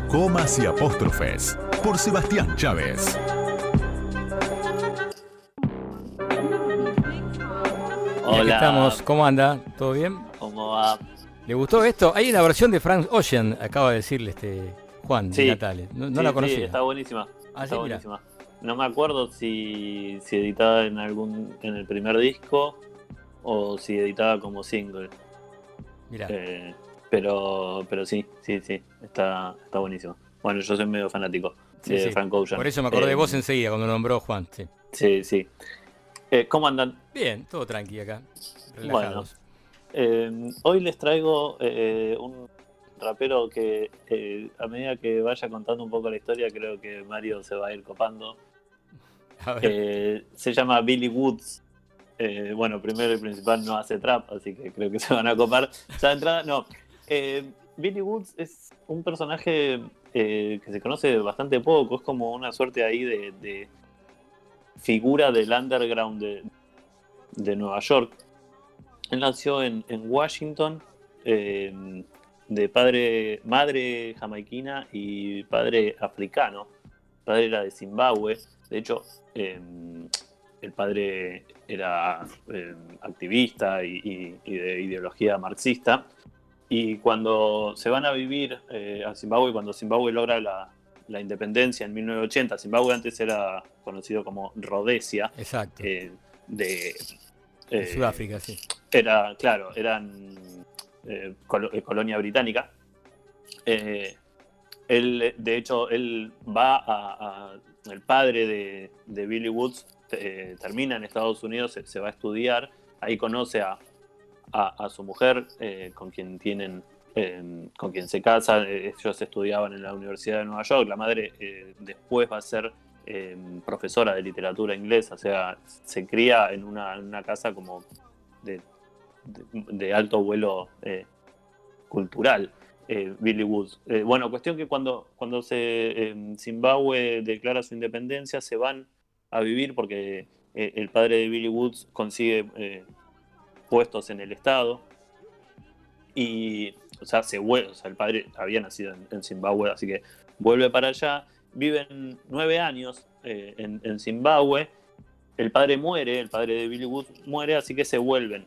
Comas 0.09 0.57
y 0.59 0.65
apóstrofes 0.65 1.57
por 1.83 1.97
Sebastián 1.97 2.55
Chávez. 2.55 3.17
Aquí 8.25 8.41
Hola. 8.41 8.53
estamos, 8.55 9.01
¿cómo 9.01 9.25
anda? 9.25 9.59
¿Todo 9.77 9.93
bien? 9.93 10.17
¿Cómo 10.39 10.69
va? 10.69 10.97
¿Le 11.45 11.53
gustó 11.53 11.83
esto? 11.83 12.11
Hay 12.15 12.29
una 12.29 12.41
versión 12.41 12.71
de 12.71 12.79
Frank 12.79 13.07
Ocean, 13.11 13.57
acaba 13.61 13.91
de 13.91 13.97
decirle 13.97 14.31
este 14.31 14.73
Juan 15.03 15.33
Sí. 15.33 15.43
de 15.45 15.51
Natale. 15.51 15.87
No, 15.93 16.09
no 16.09 16.17
Sí, 16.17 16.23
la 16.23 16.29
sí, 16.29 16.33
conocía. 16.33 16.65
está 16.65 16.81
buenísima. 16.81 17.27
Ah, 17.55 17.63
está 17.63 17.75
sí, 17.75 17.79
buenísima. 17.79 18.19
No 18.61 18.75
me 18.75 18.85
acuerdo 18.85 19.27
si, 19.31 20.19
si 20.21 20.35
editada 20.35 20.85
en 20.85 20.97
algún 20.97 21.55
en 21.61 21.75
el 21.75 21.85
primer 21.85 22.17
disco 22.17 22.77
o 23.49 23.77
si 23.77 23.97
editada 23.97 24.39
como 24.41 24.61
single. 24.61 25.09
Mirá. 26.09 26.27
Eh, 26.29 26.75
pero 27.09 27.85
pero 27.89 28.05
sí, 28.05 28.25
sí, 28.41 28.59
sí, 28.59 28.81
está, 29.01 29.55
está 29.63 29.79
buenísimo. 29.79 30.17
Bueno, 30.43 30.59
yo 30.59 30.75
soy 30.75 30.85
medio 30.85 31.09
fanático 31.09 31.53
Sí, 31.81 31.93
de 31.93 32.03
sí. 32.03 32.11
Frank 32.11 32.33
Ocean. 32.33 32.57
Por 32.59 32.67
eso 32.67 32.81
me 32.81 32.89
acordé 32.89 33.05
de 33.07 33.11
Eh, 33.13 33.15
vos 33.15 33.33
enseguida 33.33 33.69
cuando 33.69 33.87
lo 33.87 33.93
nombró 33.93 34.19
Juan. 34.19 34.47
Sí. 34.51 34.67
Sí, 34.91 35.23
sí. 35.23 35.47
Eh, 36.29 36.45
¿Cómo 36.49 36.67
andan? 36.67 36.99
Bien, 37.13 37.45
todo 37.49 37.65
tranqui 37.65 37.99
acá. 38.01 38.21
Bueno, 38.75 38.93
Relajados. 38.99 39.37
eh, 39.93 40.49
hoy 40.63 40.81
les 40.81 40.97
traigo 40.97 41.57
un 41.57 42.49
rapero 42.99 43.47
que 43.49 43.89
a 44.59 44.67
medida 44.67 44.97
que 44.97 45.21
vaya 45.21 45.47
contando 45.49 45.83
un 45.85 45.89
poco 45.89 46.09
la 46.09 46.17
historia, 46.17 46.49
creo 46.49 46.81
que 46.81 47.01
Mario 47.03 47.43
se 47.43 47.55
va 47.55 47.67
a 47.67 47.73
ir 47.73 47.83
copando. 47.83 48.35
A 49.45 49.53
ver. 49.53 50.25
Se 50.35 50.51
llama 50.51 50.81
Billy 50.81 51.07
Woods. 51.07 51.63
Eh, 52.19 52.53
bueno, 52.55 52.81
primero 52.81 53.13
y 53.13 53.17
principal 53.17 53.63
no 53.63 53.77
hace 53.77 53.99
trap, 53.99 54.31
así 54.31 54.55
que 54.55 54.71
creo 54.71 54.91
que 54.91 54.99
se 54.99 55.13
van 55.13 55.27
a 55.27 55.35
copar. 55.35 55.69
Ya 56.01 56.11
entrada, 56.11 56.43
no. 56.43 56.65
Eh, 57.07 57.43
Billy 57.77 58.01
Woods 58.01 58.33
es 58.37 58.71
un 58.87 59.03
personaje 59.03 59.81
eh, 60.13 60.59
que 60.65 60.71
se 60.71 60.81
conoce 60.81 61.17
bastante 61.19 61.59
poco, 61.59 61.95
es 61.95 62.01
como 62.01 62.33
una 62.33 62.51
suerte 62.51 62.83
ahí 62.83 63.03
de, 63.03 63.67
figura 64.77 65.31
del 65.31 65.51
underground 65.51 66.21
de, 67.35 67.55
Nueva 67.55 67.79
York. 67.79 68.11
Él 69.11 69.19
nació 69.19 69.63
en, 69.63 69.85
en 69.87 70.09
Washington, 70.09 70.81
eh, 71.23 72.03
de 72.47 72.69
padre, 72.69 73.41
madre 73.43 74.15
jamaiquina 74.19 74.87
y 74.91 75.43
padre 75.43 75.95
africano. 75.99 76.67
Padre 77.25 77.45
era 77.45 77.63
de 77.63 77.71
Zimbabue. 77.71 78.37
De 78.69 78.77
hecho, 78.77 79.03
eh, 79.35 79.59
el 80.61 80.71
padre 80.73 81.45
era 81.67 82.25
eh, 82.53 82.75
activista 83.01 83.83
y, 83.83 83.97
y- 84.03 84.35
y 84.45 84.57
de 84.57 84.81
ideología 84.81 85.37
marxista. 85.37 86.05
Y 86.69 86.97
cuando 86.97 87.73
se 87.75 87.89
van 87.89 88.05
a 88.05 88.11
vivir 88.11 88.57
eh, 88.69 89.03
a 89.05 89.15
Zimbabue, 89.15 89.53
cuando 89.53 89.71
Zimbabue 89.73 90.11
logra 90.11 90.39
la, 90.41 90.69
la 91.07 91.21
independencia 91.21 91.85
en 91.85 91.93
1980, 91.93 92.57
Zimbabue 92.57 92.93
antes 92.93 93.19
era 93.19 93.63
conocido 93.83 94.23
como 94.25 94.51
Rhodesia, 94.55 95.31
Exacto. 95.37 95.83
eh, 95.85 96.11
de, 96.47 96.93
De 97.69 97.79
eh, 97.83 97.87
Sudáfrica, 97.93 98.39
sí. 98.39 98.57
era, 98.91 99.33
claro, 99.39 99.69
eran 99.75 100.35
eh, 101.07 101.35
colonia 101.47 102.17
británica. 102.17 102.71
Él, 104.89 105.33
de 105.37 105.55
hecho, 105.57 105.89
él 105.89 106.31
va 106.47 106.77
a. 106.77 106.83
a- 107.53 107.59
el 107.91 108.01
padre 108.01 108.45
de, 108.47 108.91
de 109.05 109.25
Billy 109.27 109.47
Woods 109.47 109.87
eh, 110.11 110.55
termina 110.59 110.95
en 110.95 111.03
Estados 111.03 111.43
Unidos, 111.43 111.79
se, 111.83 111.99
va 111.99 112.07
a 112.07 112.11
estudiar. 112.11 112.69
Ahí 113.01 113.17
conoce 113.17 113.61
a, 113.61 113.77
a- 114.51 114.89
su 114.89 115.03
mujer, 115.03 115.45
eh, 115.59 115.91
con 115.93 116.09
quien 116.11 116.39
tienen. 116.39 116.83
eh, 117.15 117.67
con 117.77 117.91
quien 117.91 118.07
se 118.07 118.21
casa. 118.21 118.63
Eh, 118.63 118.93
Ellos 118.99 119.21
estudiaban 119.21 119.73
en 119.73 119.81
la 119.81 119.93
Universidad 119.93 120.39
de 120.39 120.45
Nueva 120.45 120.61
York. 120.63 120.87
La 120.87 120.95
madre 120.95 121.33
eh, 121.39 121.73
después 121.79 122.29
va 122.31 122.37
a 122.37 122.41
ser 122.41 122.71
eh, 123.07 123.35
profesora 123.65 124.13
de 124.13 124.21
literatura 124.21 124.75
inglesa. 124.75 125.15
O 125.15 125.17
sea, 125.17 125.57
se 125.65 126.05
cría 126.05 126.51
en 126.51 126.63
una, 126.63 126.97
una 126.99 127.23
casa 127.23 127.53
como 127.55 127.83
de, 128.43 128.61
alto 129.93 130.21
vuelo 130.23 130.69
cultural, 131.89 132.51
Billy 133.19 133.43
Woods. 133.43 133.79
Bueno, 134.05 134.29
cuestión 134.29 134.55
que 134.57 134.67
cuando, 134.67 135.07
cuando 135.15 135.41
se, 135.41 135.55
eh, 135.57 136.15
Zimbabue 136.37 137.21
declara 137.23 137.63
su 137.63 137.73
independencia, 137.73 138.41
se 138.41 138.55
van 138.57 138.87
a 139.31 139.41
vivir 139.41 139.75
porque 139.75 140.27
eh, 140.55 140.73
el 140.75 140.89
padre 140.89 141.17
de 141.17 141.29
Billy 141.29 141.49
Woods 141.49 141.87
consigue 141.93 142.49
eh, 142.55 142.83
puestos 143.69 144.09
en 144.09 144.21
el 144.21 144.31
Estado. 144.31 144.81
Y, 146.15 146.73
o 146.99 147.05
sea, 147.05 147.21
se 147.21 147.37
vuelve, 147.37 147.69
o 147.69 147.75
sea, 147.75 147.89
el 147.89 147.95
padre 147.95 148.25
había 148.37 148.59
nacido 148.59 148.95
en, 149.11 149.23
Zimbabue, 149.23 149.69
así 149.69 149.85
que 149.85 150.01
vuelve 150.39 150.69
para 150.69 150.87
allá. 150.87 151.27
Viven 151.53 152.19
nueve 152.29 152.59
años 152.59 153.07
eh, 153.23 153.53
en, 153.57 153.99
Zimbabue. 153.99 154.69
El 155.37 155.51
padre 155.51 155.77
muere, 155.77 156.19
el 156.19 156.29
padre 156.29 156.55
de 156.55 156.67
Billy 156.67 156.85
Woods 156.85 157.11
muere, 157.27 157.55
así 157.55 157.75
que 157.75 157.85
se 157.85 157.99
vuelven 157.99 158.45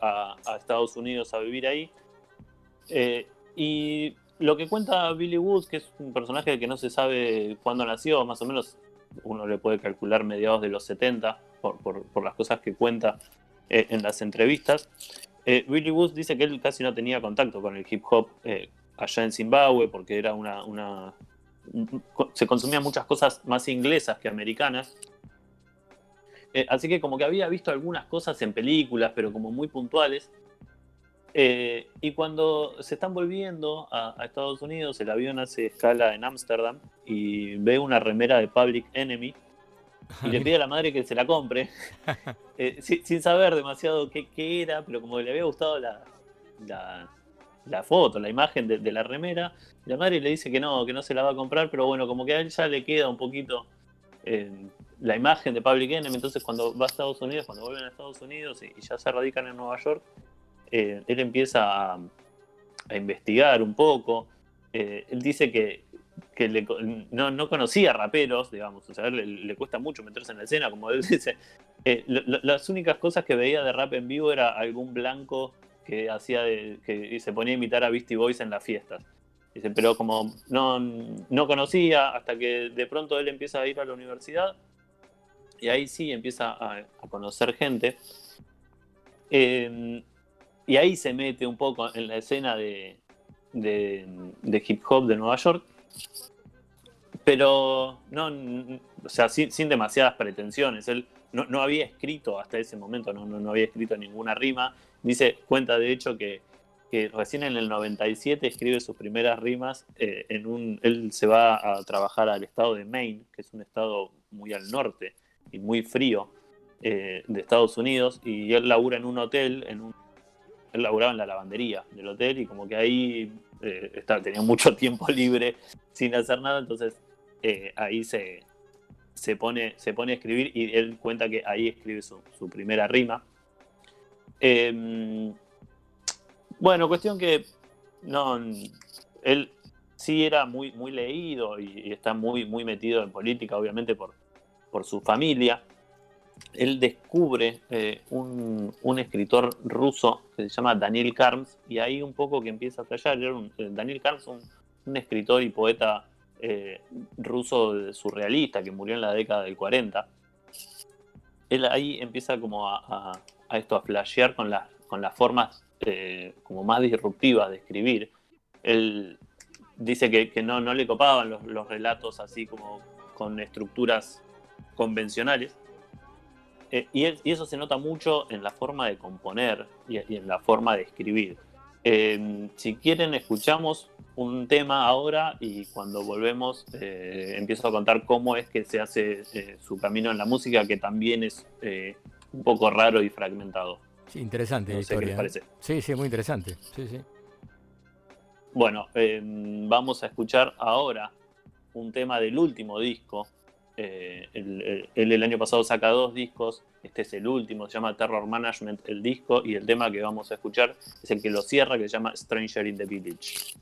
a, 0.00 0.36
a 0.46 0.56
Estados 0.56 0.96
Unidos 0.96 1.34
a 1.34 1.38
vivir 1.40 1.66
ahí. 1.66 1.90
Y 3.56 4.14
lo 4.38 4.56
que 4.56 4.68
cuenta 4.68 5.12
Billy 5.14 5.38
Woods, 5.38 5.66
que 5.66 5.78
es 5.78 5.92
un 5.98 6.12
personaje 6.12 6.60
que 6.60 6.66
no 6.68 6.76
se 6.76 6.90
sabe 6.90 7.56
cuándo 7.64 7.84
nació, 7.84 8.24
más 8.24 8.40
o 8.42 8.44
menos 8.44 8.76
uno 9.24 9.46
le 9.46 9.58
puede 9.58 9.78
calcular 9.78 10.24
mediados 10.24 10.60
de 10.62 10.68
los 10.68 10.84
70 10.84 11.38
por, 11.60 11.78
por- 11.78 12.24
las 12.24 12.34
cosas 12.34 12.60
que 12.60 12.74
cuenta 12.74 13.18
eh, 13.68 13.86
en 13.90 14.02
las 14.02 14.22
entrevistas. 14.22 14.88
Eh, 15.44 15.64
Billy 15.68 15.90
Woods 15.90 16.14
dice 16.14 16.36
que 16.36 16.44
él 16.44 16.60
casi 16.60 16.82
no 16.82 16.92
tenía 16.94 17.20
contacto 17.20 17.60
con 17.62 17.76
el 17.76 17.86
hip 17.88 18.02
hop 18.10 18.28
eh, 18.44 18.68
allá 18.96 19.24
en 19.24 19.32
Zimbabue 19.32 19.88
porque 19.88 20.18
era 20.18 20.34
una, 20.34 20.64
una- 20.64 21.14
se 22.34 22.46
consumían 22.46 22.82
muchas 22.82 23.04
cosas 23.06 23.40
más 23.44 23.66
inglesas 23.68 24.18
que 24.18 24.28
americanas. 24.28 24.96
Así 26.68 26.88
que 26.88 27.00
como 27.00 27.18
que 27.18 27.24
había 27.24 27.48
visto 27.48 27.70
algunas 27.70 28.06
cosas 28.06 28.40
en 28.40 28.52
películas, 28.54 29.12
pero 29.14 29.30
como 29.32 29.50
muy 29.50 29.68
puntuales. 29.68 30.30
Eh, 31.38 31.88
y 32.00 32.12
cuando 32.12 32.82
se 32.82 32.94
están 32.94 33.12
volviendo 33.12 33.88
a, 33.90 34.14
a 34.16 34.24
Estados 34.24 34.62
Unidos, 34.62 34.98
el 35.02 35.10
avión 35.10 35.38
hace 35.38 35.66
escala 35.66 36.14
en 36.14 36.24
Ámsterdam 36.24 36.78
y 37.04 37.56
ve 37.56 37.78
una 37.78 38.00
remera 38.00 38.38
de 38.38 38.48
Public 38.48 38.86
Enemy 38.94 39.34
y 40.22 40.28
le 40.28 40.40
pide 40.40 40.56
a 40.56 40.60
la 40.60 40.66
madre 40.66 40.94
que 40.94 41.04
se 41.04 41.14
la 41.14 41.26
compre, 41.26 41.68
eh, 42.56 42.78
sin, 42.80 43.04
sin 43.04 43.20
saber 43.20 43.54
demasiado 43.54 44.08
qué, 44.08 44.28
qué 44.30 44.62
era, 44.62 44.80
pero 44.80 45.02
como 45.02 45.20
le 45.20 45.30
había 45.30 45.44
gustado 45.44 45.78
la, 45.78 46.04
la, 46.66 47.06
la 47.66 47.82
foto, 47.82 48.18
la 48.18 48.30
imagen 48.30 48.66
de, 48.66 48.78
de 48.78 48.92
la 48.92 49.02
remera, 49.02 49.52
la 49.84 49.98
madre 49.98 50.22
le 50.22 50.30
dice 50.30 50.50
que 50.50 50.58
no, 50.58 50.86
que 50.86 50.94
no 50.94 51.02
se 51.02 51.12
la 51.12 51.22
va 51.22 51.32
a 51.32 51.36
comprar, 51.36 51.70
pero 51.70 51.84
bueno, 51.84 52.06
como 52.06 52.24
que 52.24 52.32
a 52.32 52.40
él 52.40 52.48
ya 52.48 52.66
le 52.66 52.82
queda 52.82 53.10
un 53.10 53.18
poquito 53.18 53.66
eh, 54.24 54.50
la 55.02 55.14
imagen 55.14 55.52
de 55.52 55.60
Public 55.60 55.90
Enemy, 55.90 56.14
entonces 56.14 56.42
cuando 56.42 56.74
va 56.74 56.86
a 56.86 56.88
Estados 56.88 57.20
Unidos, 57.20 57.44
cuando 57.44 57.66
vuelven 57.66 57.84
a 57.84 57.88
Estados 57.88 58.22
Unidos 58.22 58.62
y, 58.62 58.72
y 58.74 58.80
ya 58.80 58.96
se 58.96 59.12
radican 59.12 59.46
en 59.48 59.58
Nueva 59.58 59.78
York, 59.84 60.02
eh, 60.70 61.02
él 61.06 61.20
empieza 61.20 61.94
a, 61.94 61.98
investigar 62.94 63.62
un 63.62 63.74
poco. 63.74 64.26
Eh, 64.72 65.06
él 65.10 65.20
dice 65.20 65.50
que, 65.50 65.84
no, 67.10 67.30
no 67.30 67.48
conocía 67.48 67.92
raperos, 67.92 68.50
digamos, 68.50 68.88
o 68.88 68.94
sea, 68.94 69.10
le, 69.10 69.56
cuesta 69.56 69.78
mucho 69.78 70.02
meterse 70.02 70.32
en 70.32 70.38
la 70.38 70.44
escena, 70.44 70.70
como 70.70 70.90
él 70.90 71.02
dice. 71.08 71.36
Eh, 71.84 72.04
lo- 72.06 72.40
las 72.42 72.68
únicas 72.68 72.96
cosas 72.98 73.24
que 73.24 73.34
veía 73.34 73.62
de 73.62 73.72
rap 73.72 73.92
en 73.94 74.08
vivo 74.08 74.32
era 74.32 74.50
algún 74.50 74.94
blanco 74.94 75.52
que 75.84 76.10
hacía 76.10 76.44
que 76.44 77.18
se 77.20 77.32
ponía 77.32 77.54
a 77.54 77.56
imitar 77.56 77.84
a 77.84 77.90
Beastie 77.90 78.16
Boys 78.16 78.40
en 78.40 78.50
las 78.50 78.62
fiestas. 78.62 79.04
Dice, 79.54 79.70
pero 79.70 79.96
como 79.96 80.34
no, 80.48 80.78
no 80.78 81.46
conocía, 81.46 82.10
hasta 82.10 82.36
que 82.36 82.70
de 82.70 82.86
pronto 82.86 83.18
él 83.18 83.28
empieza 83.28 83.60
a 83.60 83.66
ir 83.66 83.80
a 83.80 83.84
la 83.84 83.94
universidad 83.94 84.54
y 85.58 85.68
ahí 85.68 85.88
sí 85.88 86.12
empieza 86.12 86.50
a, 86.50 86.78
a 86.78 87.08
conocer 87.08 87.54
gente. 87.54 87.96
Eh, 89.30 90.02
y 90.66 90.76
ahí 90.76 90.96
se 90.96 91.12
mete 91.12 91.46
un 91.46 91.56
poco 91.56 91.94
en 91.94 92.08
la 92.08 92.16
escena 92.16 92.56
de, 92.56 92.96
de, 93.52 94.64
hip 94.66 94.82
hop 94.88 95.06
de 95.06 95.16
Nueva 95.16 95.36
York. 95.36 95.62
Pero 97.24 97.98
no, 98.10 98.26
o 99.04 99.08
sea, 99.08 99.28
sin, 99.28 99.50
sin 99.50 99.68
demasiadas 99.68 100.14
pretensiones. 100.14 100.88
Él 100.88 101.06
no, 101.32 101.44
no 101.46 101.62
había 101.62 101.84
escrito 101.84 102.38
hasta 102.38 102.58
ese 102.58 102.76
momento, 102.76 103.12
no, 103.12 103.26
no, 103.26 103.40
no 103.40 103.50
había 103.50 103.64
escrito 103.64 103.96
ninguna 103.96 104.34
rima. 104.34 104.74
Dice, 105.02 105.38
cuenta 105.46 105.78
de 105.78 105.92
hecho 105.92 106.16
que, 106.16 106.40
que 106.90 107.08
recién 107.08 107.42
en 107.42 107.56
el 107.56 107.68
97 107.68 108.46
escribe 108.46 108.80
sus 108.80 108.96
primeras 108.96 109.38
rimas. 109.38 109.86
eh, 109.96 110.26
en 110.28 110.46
un, 110.46 110.80
él 110.82 111.12
se 111.12 111.26
va 111.26 111.56
a 111.56 111.82
trabajar 111.84 112.28
al 112.28 112.44
estado 112.44 112.74
de 112.74 112.84
Maine, 112.84 113.22
que 113.32 113.42
es 113.42 113.52
un 113.52 113.62
estado 113.62 114.10
muy 114.30 114.52
al 114.52 114.70
norte 114.70 115.14
y 115.52 115.58
muy 115.58 115.82
frío 115.82 116.28
eh, 116.82 117.24
de 117.26 117.40
Estados 117.40 117.78
Unidos, 117.78 118.20
y 118.24 118.52
él 118.52 118.68
labura 118.68 118.96
en 118.96 119.04
un 119.04 119.18
hotel, 119.18 119.64
en 119.68 119.80
un, 119.80 119.94
él 120.76 120.82
laburaba 120.82 121.12
en 121.12 121.18
la 121.18 121.26
lavandería 121.26 121.84
del 121.90 122.08
hotel, 122.08 122.38
y 122.38 122.46
como 122.46 122.68
que 122.68 122.76
ahí 122.76 123.32
eh, 123.60 124.04
tenía 124.22 124.42
mucho 124.42 124.74
tiempo 124.76 125.06
libre 125.08 125.56
sin 125.92 126.14
hacer 126.14 126.40
nada, 126.40 126.58
entonces 126.58 126.94
eh, 127.42 127.72
ahí 127.76 128.04
se, 128.04 128.40
se, 129.14 129.36
pone, 129.36 129.74
se 129.76 129.92
pone 129.92 130.12
a 130.12 130.14
escribir 130.16 130.52
y 130.54 130.74
él 130.76 130.98
cuenta 130.98 131.28
que 131.28 131.42
ahí 131.44 131.68
escribe 131.68 132.02
su, 132.02 132.20
primera 132.50 132.86
rima. 132.86 133.24
Eh, 134.40 135.32
bueno, 136.58 136.88
cuestión 136.88 137.18
que 137.18 137.44
no, 138.02 138.38
él 139.22 139.50
sí 139.96 140.24
era 140.24 140.46
muy, 140.46 140.72
muy 140.72 140.90
leído 140.90 141.58
y, 141.58 141.82
y 141.86 141.92
está 141.92 142.14
muy, 142.14 142.44
muy 142.44 142.64
metido 142.64 143.02
en 143.02 143.10
política, 143.10 143.56
obviamente 143.56 143.94
por, 143.94 144.14
por 144.70 144.84
su 144.84 145.00
familia. 145.00 145.62
Él 146.52 146.80
descubre 146.80 147.60
eh, 147.70 148.02
un, 148.10 148.74
un 148.82 148.98
escritor 148.98 149.56
ruso 149.64 150.22
que 150.36 150.44
se 150.44 150.48
llama 150.48 150.74
Daniel 150.74 151.14
Karms 151.14 151.58
y 151.68 151.78
ahí 151.78 152.02
un 152.02 152.12
poco 152.12 152.40
que 152.40 152.48
empieza 152.48 152.82
a 152.82 152.84
flashear. 152.84 153.18
Eh, 153.18 153.68
Daniel 153.70 154.00
Karms, 154.00 154.26
un, 154.26 154.40
un 154.86 154.96
escritor 154.96 155.42
y 155.42 155.50
poeta 155.50 156.06
eh, 156.40 156.80
ruso 157.16 157.92
surrealista 157.92 158.62
que 158.62 158.70
murió 158.70 158.94
en 158.94 159.00
la 159.00 159.12
década 159.12 159.42
del 159.42 159.56
40. 159.56 160.08
Él 161.48 161.64
ahí 161.66 161.98
empieza 162.00 162.38
como 162.40 162.68
a, 162.68 163.20
esto, 163.52 163.76
a 163.76 163.82
flashear 163.82 164.34
con, 164.34 164.50
las 164.50 164.68
con 164.88 165.00
las 165.00 165.14
formas 165.14 165.62
como 166.42 166.64
más 166.64 166.80
disruptivas 166.80 167.50
de 167.50 167.56
escribir. 167.56 168.10
Él 168.62 169.18
dice 169.76 170.10
que, 170.10 170.30
que 170.30 170.42
no, 170.42 170.60
no 170.60 170.74
le 170.74 170.86
copaban 170.86 171.30
los, 171.30 171.44
los 171.44 171.68
relatos 171.68 172.18
así 172.18 172.46
como 172.46 172.80
con 173.14 173.38
estructuras 173.40 174.22
convencionales. 174.74 175.56
Eh, 176.70 176.88
y, 176.92 177.04
es- 177.04 177.20
y 177.24 177.30
eso 177.32 177.46
se 177.46 177.56
nota 177.56 177.76
mucho 177.76 178.30
en 178.30 178.42
la 178.42 178.50
forma 178.50 178.88
de 178.88 178.96
componer 178.98 179.66
y, 179.88 179.98
y 180.12 180.16
en 180.16 180.26
la 180.26 180.38
forma 180.40 180.76
de 180.76 180.82
escribir. 180.82 181.36
Eh, 181.84 182.48
si 182.56 182.74
quieren, 182.76 183.14
escuchamos 183.14 183.90
un 184.16 184.48
tema 184.48 184.86
ahora 184.86 185.36
y 185.40 185.66
cuando 185.66 186.02
volvemos 186.02 186.64
eh, 186.80 187.34
empiezo 187.38 187.68
a 187.68 187.70
contar 187.70 188.04
cómo 188.04 188.36
es 188.36 188.48
que 188.48 188.64
se 188.64 188.80
hace 188.80 189.22
eh, 189.34 189.58
su 189.60 189.78
camino 189.78 190.10
en 190.10 190.18
la 190.18 190.24
música, 190.24 190.66
que 190.66 190.78
también 190.78 191.22
es 191.22 191.46
un 192.32 192.42
poco 192.42 192.70
raro 192.70 193.02
y 193.02 193.08
fragmentado. 193.10 193.78
Sí, 194.08 194.18
interesante 194.20 194.72
No 194.72 194.78
la 194.78 194.84
sé 194.84 194.88
qué 194.88 194.94
historia. 194.94 195.08
les 195.08 195.16
parece. 195.16 195.42
Sí, 195.60 195.80
sí, 195.82 195.94
muy 195.94 196.06
interesante. 196.06 196.56
Sí, 196.74 196.88
sí. 196.88 197.00
Bueno, 198.52 198.86
eh, 198.94 199.20
vamos 199.22 200.02
a 200.02 200.06
escuchar 200.06 200.54
ahora 200.58 201.10
un 201.74 201.92
tema 201.92 202.18
del 202.18 202.38
último 202.38 202.80
disco. 202.80 203.28
Eh, 203.76 204.28
él, 204.32 204.88
él 204.94 205.12
el 205.12 205.22
año 205.22 205.38
pasado 205.38 205.62
saca 205.62 205.88
dos 205.88 206.14
discos, 206.14 206.62
este 206.82 207.02
es 207.02 207.12
el 207.12 207.26
último, 207.26 207.66
se 207.66 207.74
llama 207.74 207.96
Terror 207.96 208.26
Management 208.26 208.80
el 208.88 209.02
disco, 209.02 209.42
y 209.44 209.54
el 209.54 209.66
tema 209.66 209.90
que 209.90 210.00
vamos 210.00 210.30
a 210.30 210.34
escuchar 210.34 210.74
es 211.02 211.10
el 211.10 211.20
que 211.20 211.30
lo 211.30 211.42
cierra, 211.42 211.76
que 211.76 211.88
se 211.88 211.96
llama 211.96 212.16
Stranger 212.16 212.66
in 212.66 212.78
the 212.78 212.86
Village. 212.86 213.54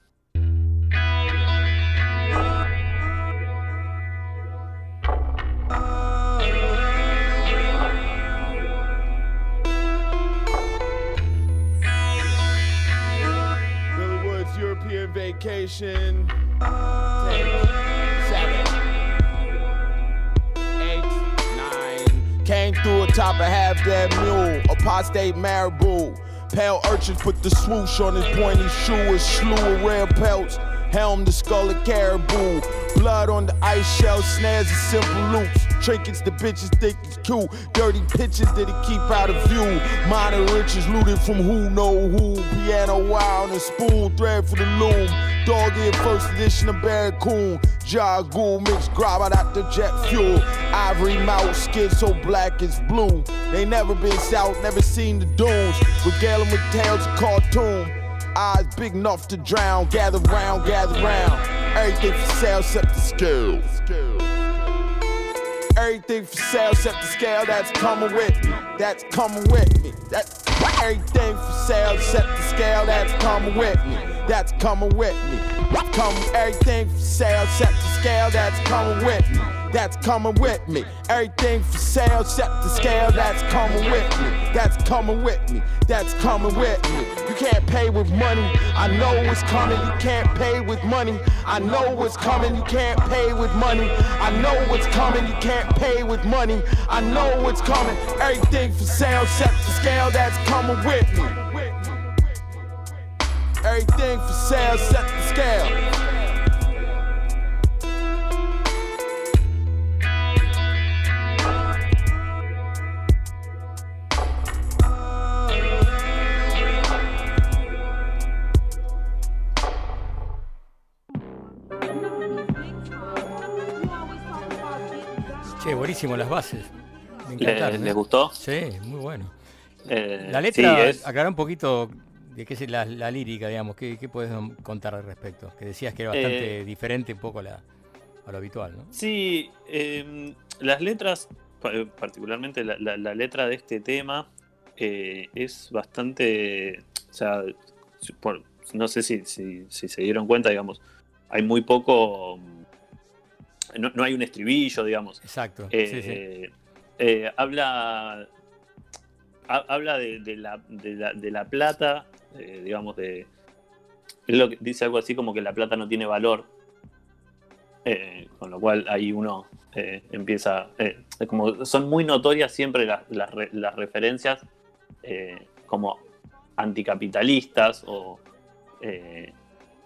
Vacation. 15.15 16.27
Came 22.75 22.83
through 22.83 23.03
atop 23.05 23.41
a 23.41 23.45
half 23.45 23.85
dead 23.85 24.11
mule, 24.16 24.61
apostate 24.70 25.37
marabou. 25.37 26.16
Pale 26.53 26.81
urchins 26.87 27.20
put 27.20 27.43
the 27.43 27.51
swoosh 27.51 28.01
on 28.01 28.14
his 28.14 28.27
pointy 28.37 28.68
shoe, 28.68 29.14
a 29.14 29.18
slew 29.18 29.53
of 29.53 29.83
rare 29.83 30.07
pelts. 30.07 30.57
Helm 30.91 31.25
the 31.25 31.33
skull 31.33 31.70
of 31.70 31.85
caribou. 31.85 32.61
Blood 32.97 33.29
on 33.29 33.47
the 33.47 33.57
ice 33.62 33.97
shell, 33.97 34.22
snares 34.22 34.68
and 34.68 34.77
simple 34.77 35.22
loops. 35.31 35.64
Trinkets 35.83 36.20
the 36.22 36.31
bitches 36.31 36.70
think 36.81 36.97
is 37.07 37.18
cute. 37.22 37.49
Dirty 37.72 38.01
pictures 38.09 38.53
that 38.55 38.68
he 38.68 38.75
keep 38.89 39.01
out 39.11 39.31
of 39.31 39.37
view. 39.49 39.81
Minor 40.09 40.45
riches 40.55 40.87
looted 40.89 41.18
from 41.20 41.37
who 41.37 41.70
know 41.70 42.09
who. 42.09 42.37
Piano 42.64 43.07
wild 43.07 43.51
and 43.51 43.61
spool 43.61 44.11
thread 44.11 44.49
for 44.49 44.57
the 44.57 44.66
loom. 44.79 45.09
Dog 45.45 45.77
ear 45.77 45.93
first 45.95 46.31
edition 46.31 46.68
of 46.68 46.81
Barracoon. 46.81 47.59
Jagoo 47.85 48.61
mixed 48.66 48.93
grab 48.95 49.20
out 49.20 49.55
the 49.55 49.62
jet 49.70 49.93
fuel. 50.09 50.41
Ivory 50.72 51.18
mouth, 51.18 51.55
skin 51.55 51.91
so 51.91 52.14
black 52.22 52.62
it's 52.62 52.81
blue. 52.89 53.22
They 53.53 53.64
never 53.64 53.95
been 53.95 54.18
south, 54.18 54.61
never 54.62 54.81
seen 54.81 55.18
the 55.18 55.27
dunes. 55.27 55.77
Regaling 56.07 56.51
with 56.51 56.62
tales 56.72 57.07
of 57.07 57.16
cartoon. 57.16 57.91
Eyes 58.37 58.66
big 58.77 58.95
enough 58.95 59.29
to 59.29 59.37
drown. 59.37 59.87
Gather 59.91 60.18
round, 60.18 60.66
gather 60.66 61.01
round. 61.03 61.33
Everything 61.77 62.12
for 62.12 62.33
sale 62.37 62.59
except 62.61 62.95
the 62.95 63.01
scale. 63.01 64.24
Everything 65.77 66.25
for 66.25 66.37
sale 66.37 66.70
except 66.70 67.01
the 67.01 67.07
scale 67.09 67.45
that's 67.47 67.70
coming 67.72 68.14
with 68.14 68.45
me. 68.45 68.51
That's 68.79 69.05
coming 69.11 69.45
with 69.51 69.83
me. 69.83 69.93
That's 70.11 70.45
everything 70.81 71.37
for 71.37 71.53
sale 71.66 71.95
except 71.95 72.29
the 72.29 72.43
scale 72.43 72.87
that's 72.87 73.12
coming 73.22 73.57
with 73.57 73.85
me. 73.87 73.97
That's 74.29 74.53
coming 74.53 74.97
with 74.97 75.14
me. 75.31 75.39
Come 75.93 76.14
everything 76.35 76.89
for 76.89 76.99
sale 76.99 77.45
except 77.45 77.72
the 77.72 78.01
scale 78.01 78.31
that's 78.31 78.59
coming 78.68 79.05
with 79.07 79.31
me. 79.31 79.53
That's 79.75 79.97
coming 79.97 80.35
with 80.37 80.68
me. 80.68 80.85
Everything 81.09 81.61
for 81.64 81.79
sale 81.79 82.20
except 82.20 82.62
the 82.62 82.68
scale 82.68 83.11
that's 83.11 83.43
coming 83.53 83.91
with 83.91 84.09
me. 84.20 84.29
That's 84.55 84.77
coming 84.89 85.25
with 85.25 85.53
me. 85.53 85.64
That's 85.89 86.14
coming 86.14 86.55
with 86.57 86.81
me. 86.93 86.99
You 87.29 87.35
can't 87.35 87.66
pay 87.66 87.91
with 87.91 88.09
money. 88.12 88.49
I 88.77 88.87
know 88.97 89.27
what's 89.27 89.43
coming. 89.43 89.77
You 89.77 89.93
can't 89.99 90.33
pay 90.39 90.61
with 90.61 90.83
money. 90.85 91.18
I 91.45 91.59
know 91.59 91.93
what's 91.93 92.16
coming. 92.16 92.55
You 92.55 92.62
can't 92.62 93.01
pay 93.11 93.33
with 93.33 93.53
money. 93.57 93.91
I 94.20 94.31
know 94.41 94.55
what's 94.70 94.87
coming. 94.95 95.27
You 95.27 95.35
can't 95.41 95.68
pay 95.75 96.05
with 96.05 96.25
money. 96.25 96.62
I 96.89 97.01
know 97.01 97.43
what's 97.43 97.61
coming. 97.61 97.97
Everything 98.20 98.70
for 98.70 98.85
sale 98.85 99.22
except 99.22 99.55
the 99.55 99.72
scale 99.72 100.09
that's 100.12 100.37
coming 100.49 100.77
with 100.87 101.18
me. 101.18 101.25
Everything 103.64 104.20
for 104.20 104.33
sale 104.35 104.79
set 104.79 105.09
the 105.09 105.22
scale. 105.35 106.03
Che, 125.65 125.75
buenísimo 125.75 126.15
las 126.17 126.29
bases. 126.29 126.65
Me 127.29 127.37
¿Les- 127.37 127.41
encantaron. 127.43 127.81
les 127.81 127.91
¿eh? 127.91 127.95
gustó? 127.95 128.31
Sí, 128.33 128.61
muy 128.83 129.01
bueno. 129.01 129.31
Eh, 129.89 130.29
La 130.31 130.41
letra, 130.43 130.77
sí, 130.77 130.83
es- 130.91 131.05
un 131.29 131.35
poquito 131.35 131.91
de 132.37 132.45
qué 132.45 132.53
es 132.55 132.71
la, 132.71 132.85
la 132.85 133.11
lírica, 133.11 133.49
digamos, 133.49 133.75
¿qué, 133.77 133.97
qué 133.99 134.09
puedes 134.09 134.31
contar 134.62 134.95
al 134.95 135.05
respecto? 135.05 135.51
Que 135.59 135.65
decías 135.67 135.95
que 135.95 136.03
era 136.03 136.11
bastante 136.12 136.61
Eh, 136.61 136.65
diferente 136.67 137.12
un 137.15 137.19
poco 137.19 137.39
a, 137.39 137.43
la, 137.45 137.61
a 138.27 138.31
lo 138.33 138.37
habitual, 138.39 138.77
¿no? 138.77 138.85
Sí, 138.91 139.51
eh, 139.69 140.35
las 140.61 140.83
letras, 140.83 141.29
pa- 141.62 141.73
particularmente 141.99 142.62
la, 142.62 142.77
la- 142.79 142.97
la 142.99 143.15
letra 143.15 143.47
de 143.47 143.55
este 143.55 143.81
tema, 143.81 144.29
eh, 144.77 145.29
es 145.35 145.71
bastante. 145.71 146.83
O 147.11 147.15
sea, 147.15 147.43
por- 148.21 148.43
no 148.75 148.87
sé 148.89 149.03
si, 149.03 149.25
si- 149.25 149.65
si 149.71 149.89
se 149.89 150.03
dieron 150.03 150.27
cuenta, 150.27 150.51
digamos, 150.51 150.83
hay 151.31 151.43
muy 151.43 151.62
poco. 151.62 152.39
No, 153.79 153.91
no 153.95 154.05
hay 154.05 154.14
un 154.14 154.22
estribillo, 154.22 154.85
digamos. 154.85 155.20
Exacto. 155.22 155.68
Eh, 155.70 155.87
sí, 155.87 156.03
sí. 156.03 156.53
eh, 156.99 157.33
habla. 157.37 158.29
ha- 159.49 159.64
Habla 159.68 159.99
de, 159.99 160.20
de 160.20 160.37
la, 160.37 160.61
de, 160.68 160.95
la, 160.95 161.12
de 161.12 161.31
la 161.31 161.45
plata, 161.45 162.07
eh, 162.39 162.62
digamos, 162.64 162.97
de. 162.97 163.27
Lo 164.27 164.49
que 164.49 164.57
dice 164.61 164.85
algo 164.85 164.99
así 164.99 165.14
como 165.14 165.35
que 165.35 165.41
la 165.43 165.53
plata 165.53 165.77
no 165.77 165.87
tiene 165.89 166.07
valor. 166.07 166.45
Eh, 167.85 168.29
con 168.39 168.51
lo 168.51 168.59
cual 168.59 168.87
ahí 168.89 169.12
uno 169.12 169.47
eh, 169.75 170.03
empieza. 170.12 170.68
eh, 170.79 170.99
como 171.27 171.64
son 171.66 171.89
muy 171.91 172.05
notorias 172.05 172.53
siempre 172.53 172.87
las, 172.87 173.03
las 173.11 173.31
las 173.53 173.75
referencias 173.77 174.41
como 175.66 175.99
anticapitalistas 176.57 177.85
o, 177.87 178.18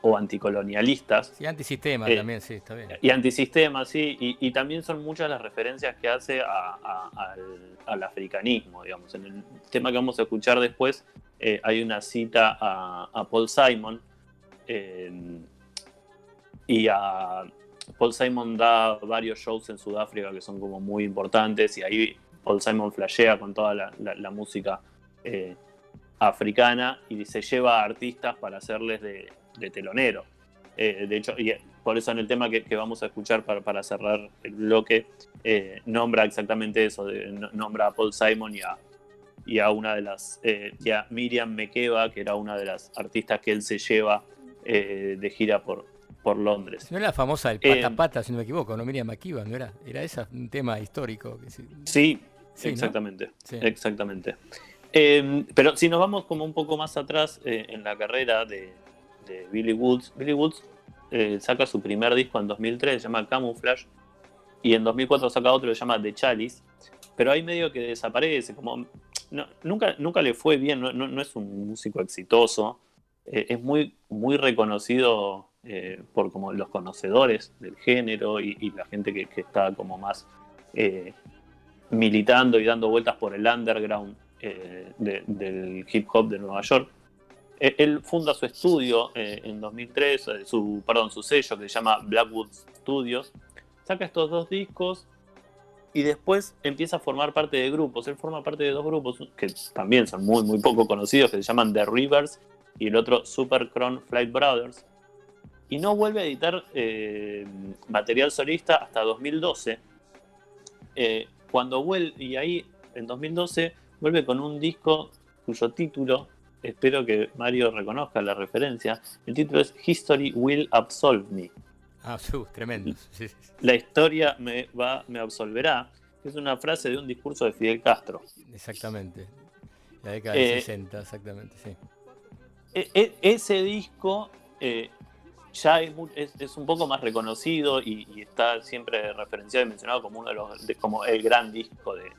o 0.01 0.17
anticolonialistas. 0.17 1.35
Sí, 1.37 1.45
antisistema 1.47 2.09
Eh, 2.09 2.17
también, 2.17 2.41
sí, 2.41 2.55
está 2.55 2.75
bien. 2.75 2.89
Y 3.03 3.11
antisistema, 3.11 3.85
sí, 3.85 4.17
y, 4.21 4.37
y 4.41 4.53
también 4.53 4.83
son 4.83 5.03
muchas 5.03 5.29
las 5.29 5.41
referencias 5.43 5.97
que 5.97 6.09
hace 6.09 6.41
a- 6.41 6.79
a- 6.83 7.11
al, 7.33 7.77
al 7.87 8.03
africanismo, 8.05 8.85
digamos. 8.85 9.13
En 9.15 9.25
el 9.27 9.45
tema 9.71 9.91
que 9.91 9.97
vamos 9.97 10.19
a 10.19 10.23
escuchar 10.23 10.61
después 10.61 11.05
eh, 11.41 11.61
hay 11.65 11.83
una 11.83 12.01
cita 12.01 12.57
a, 12.61 13.09
a 13.13 13.25
Paul 13.29 13.49
Simon, 13.49 14.01
eh, 14.67 15.11
y 16.67 16.87
a 16.89 17.45
Paul 17.99 18.13
Simon 18.13 18.57
da 18.57 18.95
varios 18.99 19.39
shows 19.39 19.69
en 19.71 19.79
Sudáfrica 19.79 20.31
que 20.33 20.41
son 20.41 20.61
como 20.61 20.79
muy 20.81 21.05
importantes, 21.05 21.77
y 21.79 21.83
ahí 21.83 22.17
Paul 22.45 22.61
Simon 22.61 22.93
flashea 22.93 23.39
con 23.39 23.53
toda 23.55 23.75
la, 23.75 23.93
la- 23.99 24.15
la 24.15 24.31
música 24.31 24.81
africana 26.19 27.01
y 27.09 27.25
se 27.25 27.41
lleva 27.43 27.81
a 27.81 27.85
artistas 27.85 28.37
para 28.37 28.59
hacerles 28.59 29.01
de, 29.01 29.29
de 29.59 29.71
telonero. 29.71 30.25
Eh, 30.77 31.07
de 31.09 31.17
hecho, 31.17 31.35
y 31.39 31.53
por 31.83 31.99
eso 31.99 32.13
en 32.13 32.19
el 32.21 32.29
tema 32.29 32.49
que, 32.49 32.63
que 32.63 32.77
vamos 32.77 33.03
a 33.03 33.07
escuchar 33.07 33.43
para, 33.45 33.61
para 33.61 33.83
cerrar 33.83 34.29
el 34.45 34.53
bloque, 34.55 35.07
eh, 35.43 35.81
nombra 35.87 36.25
exactamente 36.25 36.85
eso, 36.85 37.05
de- 37.05 37.33
nombra 37.53 37.89
a 37.89 37.91
Paul 37.93 38.13
Simon 38.13 38.55
y 38.55 38.61
a, 38.61 38.77
y 39.47 39.59
a 39.59 39.71
una 39.71 39.95
de 39.95 40.03
las, 40.03 40.39
eh, 40.43 40.73
y 40.85 40.91
a 40.91 41.07
Miriam 41.11 41.53
Mekeva, 41.55 42.11
que 42.13 42.21
era 42.21 42.35
una 42.35 42.57
de 42.57 42.65
las 42.67 42.93
artistas 42.97 43.41
que 43.41 43.51
él 43.53 43.63
se 43.63 43.79
lleva 43.79 44.23
eh, 44.65 45.17
de 45.19 45.31
gira 45.31 45.63
por, 45.65 45.87
por 46.23 46.37
Londres. 46.37 46.91
No 46.93 46.99
era 46.99 47.07
la 47.09 47.13
famosa 47.13 47.53
Eh, 47.55 47.59
pata 47.83 47.97
pata, 47.97 48.23
si 48.23 48.31
no 48.33 48.39
me 48.39 48.45
equivoco, 48.45 48.77
no 48.77 48.85
Miriam 48.85 49.07
Makiba, 49.07 49.45
no 49.45 49.57
era, 49.57 49.73
era 49.87 50.03
esa 50.03 50.29
un 50.33 50.49
tema 50.49 50.79
histórico. 50.79 51.39
que 51.41 51.51
sí. 51.51 51.65
Sí, 51.85 52.21
Sí, 52.55 52.69
¿no? 52.69 52.73
exactamente. 52.75 53.31
Sí. 53.45 53.57
Exactamente. 53.63 54.35
Eh, 54.93 55.45
pero 55.55 55.77
si 55.77 55.89
nos 55.89 56.01
vamos 56.01 56.25
como 56.25 56.45
un 56.45 56.53
poco 56.53 56.77
más 56.77 56.97
atrás 56.97 57.41
eh, 57.45 57.67
en 57.69 57.85
la 57.85 57.97
carrera 57.97 58.45
de, 58.45 58.73
de 59.29 59.47
Billy 59.53 59.73
Woods, 59.73 60.13
Billy 60.17 60.33
Woods 60.33 60.65
eh, 61.11 61.39
saca 61.41 61.67
su 61.67 61.81
primer 61.81 62.15
disco 62.15 62.41
en 62.41 62.49
2003, 62.49 63.01
se 63.01 63.09
llama 63.09 63.27
Camouflage, 63.29 63.87
y 64.63 64.75
en 64.75 64.85
2004 64.85 65.31
saca 65.31 65.53
otro 65.53 65.73
se 65.75 65.79
llama 65.79 66.01
The 66.01 66.13
Chalice, 66.15 66.63
pero 67.17 67.31
ahí 67.31 67.43
medio 67.43 67.71
que 67.73 67.81
desaparece, 67.81 68.55
como 68.55 68.87
nunca, 69.63 69.95
nunca 69.99 70.23
le 70.23 70.35
fue 70.35 70.57
bien, 70.57 70.81
no, 70.81 71.21
es 71.21 71.37
un 71.37 71.69
músico 71.69 72.01
exitoso, 72.01 72.79
eh, 73.27 73.47
es 73.49 73.63
muy, 73.63 73.95
muy 74.09 74.37
reconocido 74.37 75.49
eh, 75.65 76.03
por 76.13 76.33
como 76.33 76.53
los 76.53 76.69
conocedores 76.69 77.53
del 77.61 77.77
género 77.77 78.41
y, 78.41 78.73
la 78.77 78.85
gente 78.87 79.13
que, 79.13 79.29
está 79.41 79.75
como 79.75 79.99
más 79.99 80.27
militando 81.91 82.61
y 82.61 82.65
dando 82.65 82.89
vueltas 82.89 83.17
por 83.17 83.35
el 83.35 83.47
underground 83.47 84.15
de- 84.41 85.25
del 85.27 85.87
hip 85.91 86.07
hop 86.13 86.29
de 86.29 86.39
Nueva 86.39 86.61
York. 86.61 86.91
Eh, 87.61 87.75
Él 87.79 88.01
funda 88.03 88.35
su 88.35 88.47
estudio 88.47 89.11
eh, 89.15 89.41
en 89.45 89.61
2003, 89.61 90.29
eh, 90.29 90.45
su, 90.45 90.83
perdón, 90.87 91.11
su 91.11 91.23
sello 91.23 91.59
que 91.59 91.69
se 91.69 91.75
llama 91.75 91.99
Blackwood 91.99 92.49
Studios. 92.77 93.33
Saca 93.85 94.05
estos 94.05 94.31
dos 94.31 94.49
discos 94.49 95.07
y 95.93 96.03
después 96.03 96.55
empieza 96.63 96.97
a 96.97 97.01
formar 97.01 97.33
parte 97.33 97.57
de 97.57 97.71
grupos. 97.71 98.07
Él 98.09 98.17
forma 98.17 98.43
parte 98.43 98.65
de 98.65 98.71
dos 98.71 98.85
grupos 98.85 99.19
que 99.37 99.53
también 99.73 100.07
son 100.07 100.25
muy, 100.25 100.43
muy 100.43 100.61
poco 100.61 100.87
conocidos, 100.87 101.31
que 101.31 101.39
se 101.39 101.43
llaman 101.43 101.73
The 101.73 101.87
Rivers 101.87 102.41
y 102.79 102.89
el 102.89 102.97
otro 102.97 103.25
Super 103.25 103.71
Crown 103.71 104.03
Flight 104.09 104.31
Brothers. 104.31 104.85
Y 105.71 105.79
no 105.79 105.97
vuelve 105.97 106.21
a 106.21 106.25
editar 106.25 106.65
material 107.89 108.31
solista 108.31 108.77
hasta 108.77 109.03
2012. 109.03 109.79
Eh, 111.01 111.29
cuando 111.53 111.85
vuelve, 111.85 112.13
y 112.19 112.35
ahí 112.35 112.67
en 112.97 113.07
2012 113.07 113.73
vuelve 114.01 114.25
con 114.25 114.41
un 114.41 114.59
disco 114.59 115.11
cuyo 115.47 115.71
título, 115.71 116.27
espero 116.63 117.05
que 117.05 117.31
Mario 117.37 117.71
reconozca 117.71 118.21
la 118.23 118.35
referencia, 118.35 119.01
el 119.27 119.35
título 119.35 119.61
es 119.61 119.75
History 119.87 120.33
Will 120.35 120.69
Absolve 120.71 121.25
Me. 121.31 121.51
Ah, 122.03 122.19
tremendo. 122.55 122.93
Sí, 123.11 123.29
sí, 123.29 123.35
sí. 123.41 123.53
La 123.61 123.75
historia 123.75 124.37
me, 124.39 124.69
va, 124.79 125.05
me 125.09 125.19
absolverá, 125.19 125.91
es 126.25 126.35
una 126.37 126.57
frase 126.57 126.91
de 126.91 126.99
un 126.99 127.07
discurso 127.07 127.45
de 127.45 127.53
Fidel 127.53 127.81
Castro. 127.83 128.23
Exactamente. 128.53 129.27
La 130.03 130.13
década 130.13 130.35
de 130.37 130.59
Eh, 130.59 130.61
60, 130.61 131.01
exactamente, 131.01 131.57
sí. 131.63 131.71
E- 132.75 132.89
e- 132.95 133.15
ese 133.23 133.63
disco 133.63 134.31
eh, 134.61 134.91
ya 135.55 135.81
es, 135.81 135.95
mu- 135.95 136.09
es- 136.15 136.35
es 136.39 136.57
un 136.57 136.67
poco 136.67 136.87
más 136.87 137.01
reconocido 137.01 137.81
y, 137.81 138.07
y 138.15 138.21
está 138.23 138.61
siempre 138.63 139.13
referenciado 139.13 139.67
y 139.67 139.69
mencionado 139.71 140.03
como 140.03 140.21
uno 140.21 140.29
de 140.29 140.35
los 140.35 140.67
de- 140.67 140.75
como 140.77 141.05
el 141.05 141.23
gran 141.23 141.51
disco 141.51 141.95
de, 141.97 142.13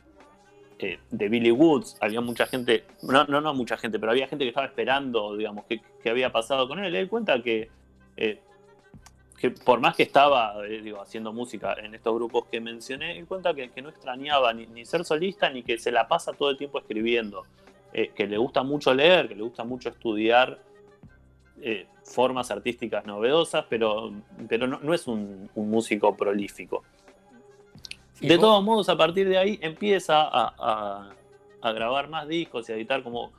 eh, 0.82 0.98
de 1.12 1.28
Billy 1.28 1.52
Woods. 1.52 1.98
Había 2.00 2.22
mucha 2.22 2.48
gente, 2.48 2.86
no, 3.04 3.26
no, 3.26 3.42
no 3.42 3.54
mucha 3.54 3.76
gente, 3.76 4.00
pero 4.00 4.14
había 4.14 4.28
gente 4.28 4.46
que 4.46 4.50
estaba 4.50 4.66
esperando, 4.66 5.36
digamos, 5.36 5.66
qué 5.66 5.82
qué 6.02 6.10
había 6.10 6.32
pasado 6.32 6.70
con 6.70 6.80
él. 6.80 6.96
Él 6.96 7.10
cuenta 7.10 7.44
que, 7.44 7.70
eh, 8.16 8.40
que 9.38 9.52
por 9.52 9.82
más 9.82 9.98
que 9.98 10.04
estaba 10.04 10.66
eh, 10.66 10.82
digo, 10.82 11.02
haciendo 11.02 11.34
música 11.34 11.74
en 11.74 11.96
estos 11.96 12.16
grupos 12.16 12.46
que 12.46 12.62
mencioné, 12.62 13.20
él 13.20 13.28
cuenta 13.28 13.54
que, 13.54 13.70
que 13.72 13.82
no 13.82 13.90
extrañaba 13.90 14.54
ni, 14.54 14.86
ser 14.86 15.04
solista 15.04 15.50
ni 15.50 15.64
que 15.64 15.78
se 15.78 15.92
la 15.92 16.08
pasa 16.08 16.32
todo 16.32 16.50
el 16.50 16.58
tiempo 16.58 16.80
escribiendo 16.80 17.44
que 17.92 18.28
le 18.28 18.38
gusta 18.38 18.62
mucho 18.62 18.94
leer, 18.94 19.28
que 19.28 19.36
le 19.36 19.42
gusta 19.42 19.64
mucho 19.64 19.90
estudiar 19.90 20.60
formas 22.04 22.52
artísticas 22.52 23.04
novedosas, 23.04 23.66
pero, 23.68 24.14
pero 24.48 24.68
no, 24.68 24.80
no 24.80 24.94
es 24.94 25.08
un 25.08 25.50
músico 25.56 26.16
prolífico. 26.16 26.84
De 28.28 28.36
vos- 28.38 28.42
todos 28.42 28.64
modos, 28.64 28.90
a 28.90 28.98
partir 28.98 29.28
de 29.30 29.38
ahí 29.38 29.60
empieza 29.62 30.22
a, 30.22 30.54
a- 30.58 31.10
a 31.62 31.72
grabar 31.74 32.10
más 32.10 32.28
discos 32.28 32.70
y 32.70 32.72
a 32.72 32.76
editar 32.76 33.04
como 33.04 33.32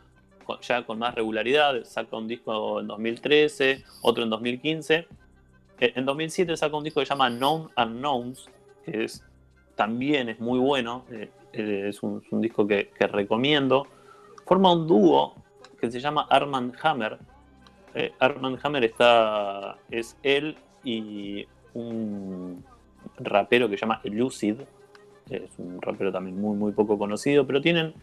ya 0.62 0.85
con 0.85 0.99
más 0.99 1.14
regularidad. 1.14 1.83
Saca 1.85 2.16
un 2.16 2.26
disco 2.26 2.81
en 2.81 2.87
2013, 2.89 3.85
otro 4.03 4.24
en 4.24 4.31
2015. 4.31 5.07
Eh, 5.78 5.93
En 5.97 6.05
2007 6.05 6.57
saca 6.57 6.76
un 6.76 6.85
disco 6.85 7.01
que 7.01 7.07
se 7.07 7.11
llama 7.14 7.31
Known 7.31 7.70
Unknowns, 7.76 8.49
que 8.85 9.05
es, 9.05 9.24
también 9.76 10.28
es 10.28 10.41
muy 10.41 10.59
bueno. 10.59 11.05
eh, 11.11 11.31
eh, 11.53 11.87
es, 11.89 12.03
un, 12.03 12.22
es 12.24 12.33
un 12.33 12.41
disco 12.41 12.66
que, 12.66 12.91
que 12.99 13.07
recomiendo. 13.07 13.87
Forma 14.45 14.72
un 14.72 14.87
dúo 14.87 15.35
que 15.81 15.91
se 15.91 16.01
llama 16.01 16.26
Armand 16.28 16.74
Hammer. 16.83 17.18
Eh, 17.95 18.12
Armand 18.18 18.59
Hammer 18.62 18.85
está, 18.85 19.76
es 19.91 20.16
él 20.22 20.57
y 20.85 21.47
un 21.74 22.64
rapero 23.21 23.68
que 23.68 23.77
se 23.77 23.83
llama 23.83 24.01
Elucid. 24.05 24.57
Es 25.29 25.59
un 25.59 25.81
rapero 25.81 26.11
también 26.11 26.41
muy, 26.41 26.57
muy 26.57 26.73
poco 26.73 26.99
conocido, 26.99 27.47
pero 27.47 27.61
tienen, 27.61 27.95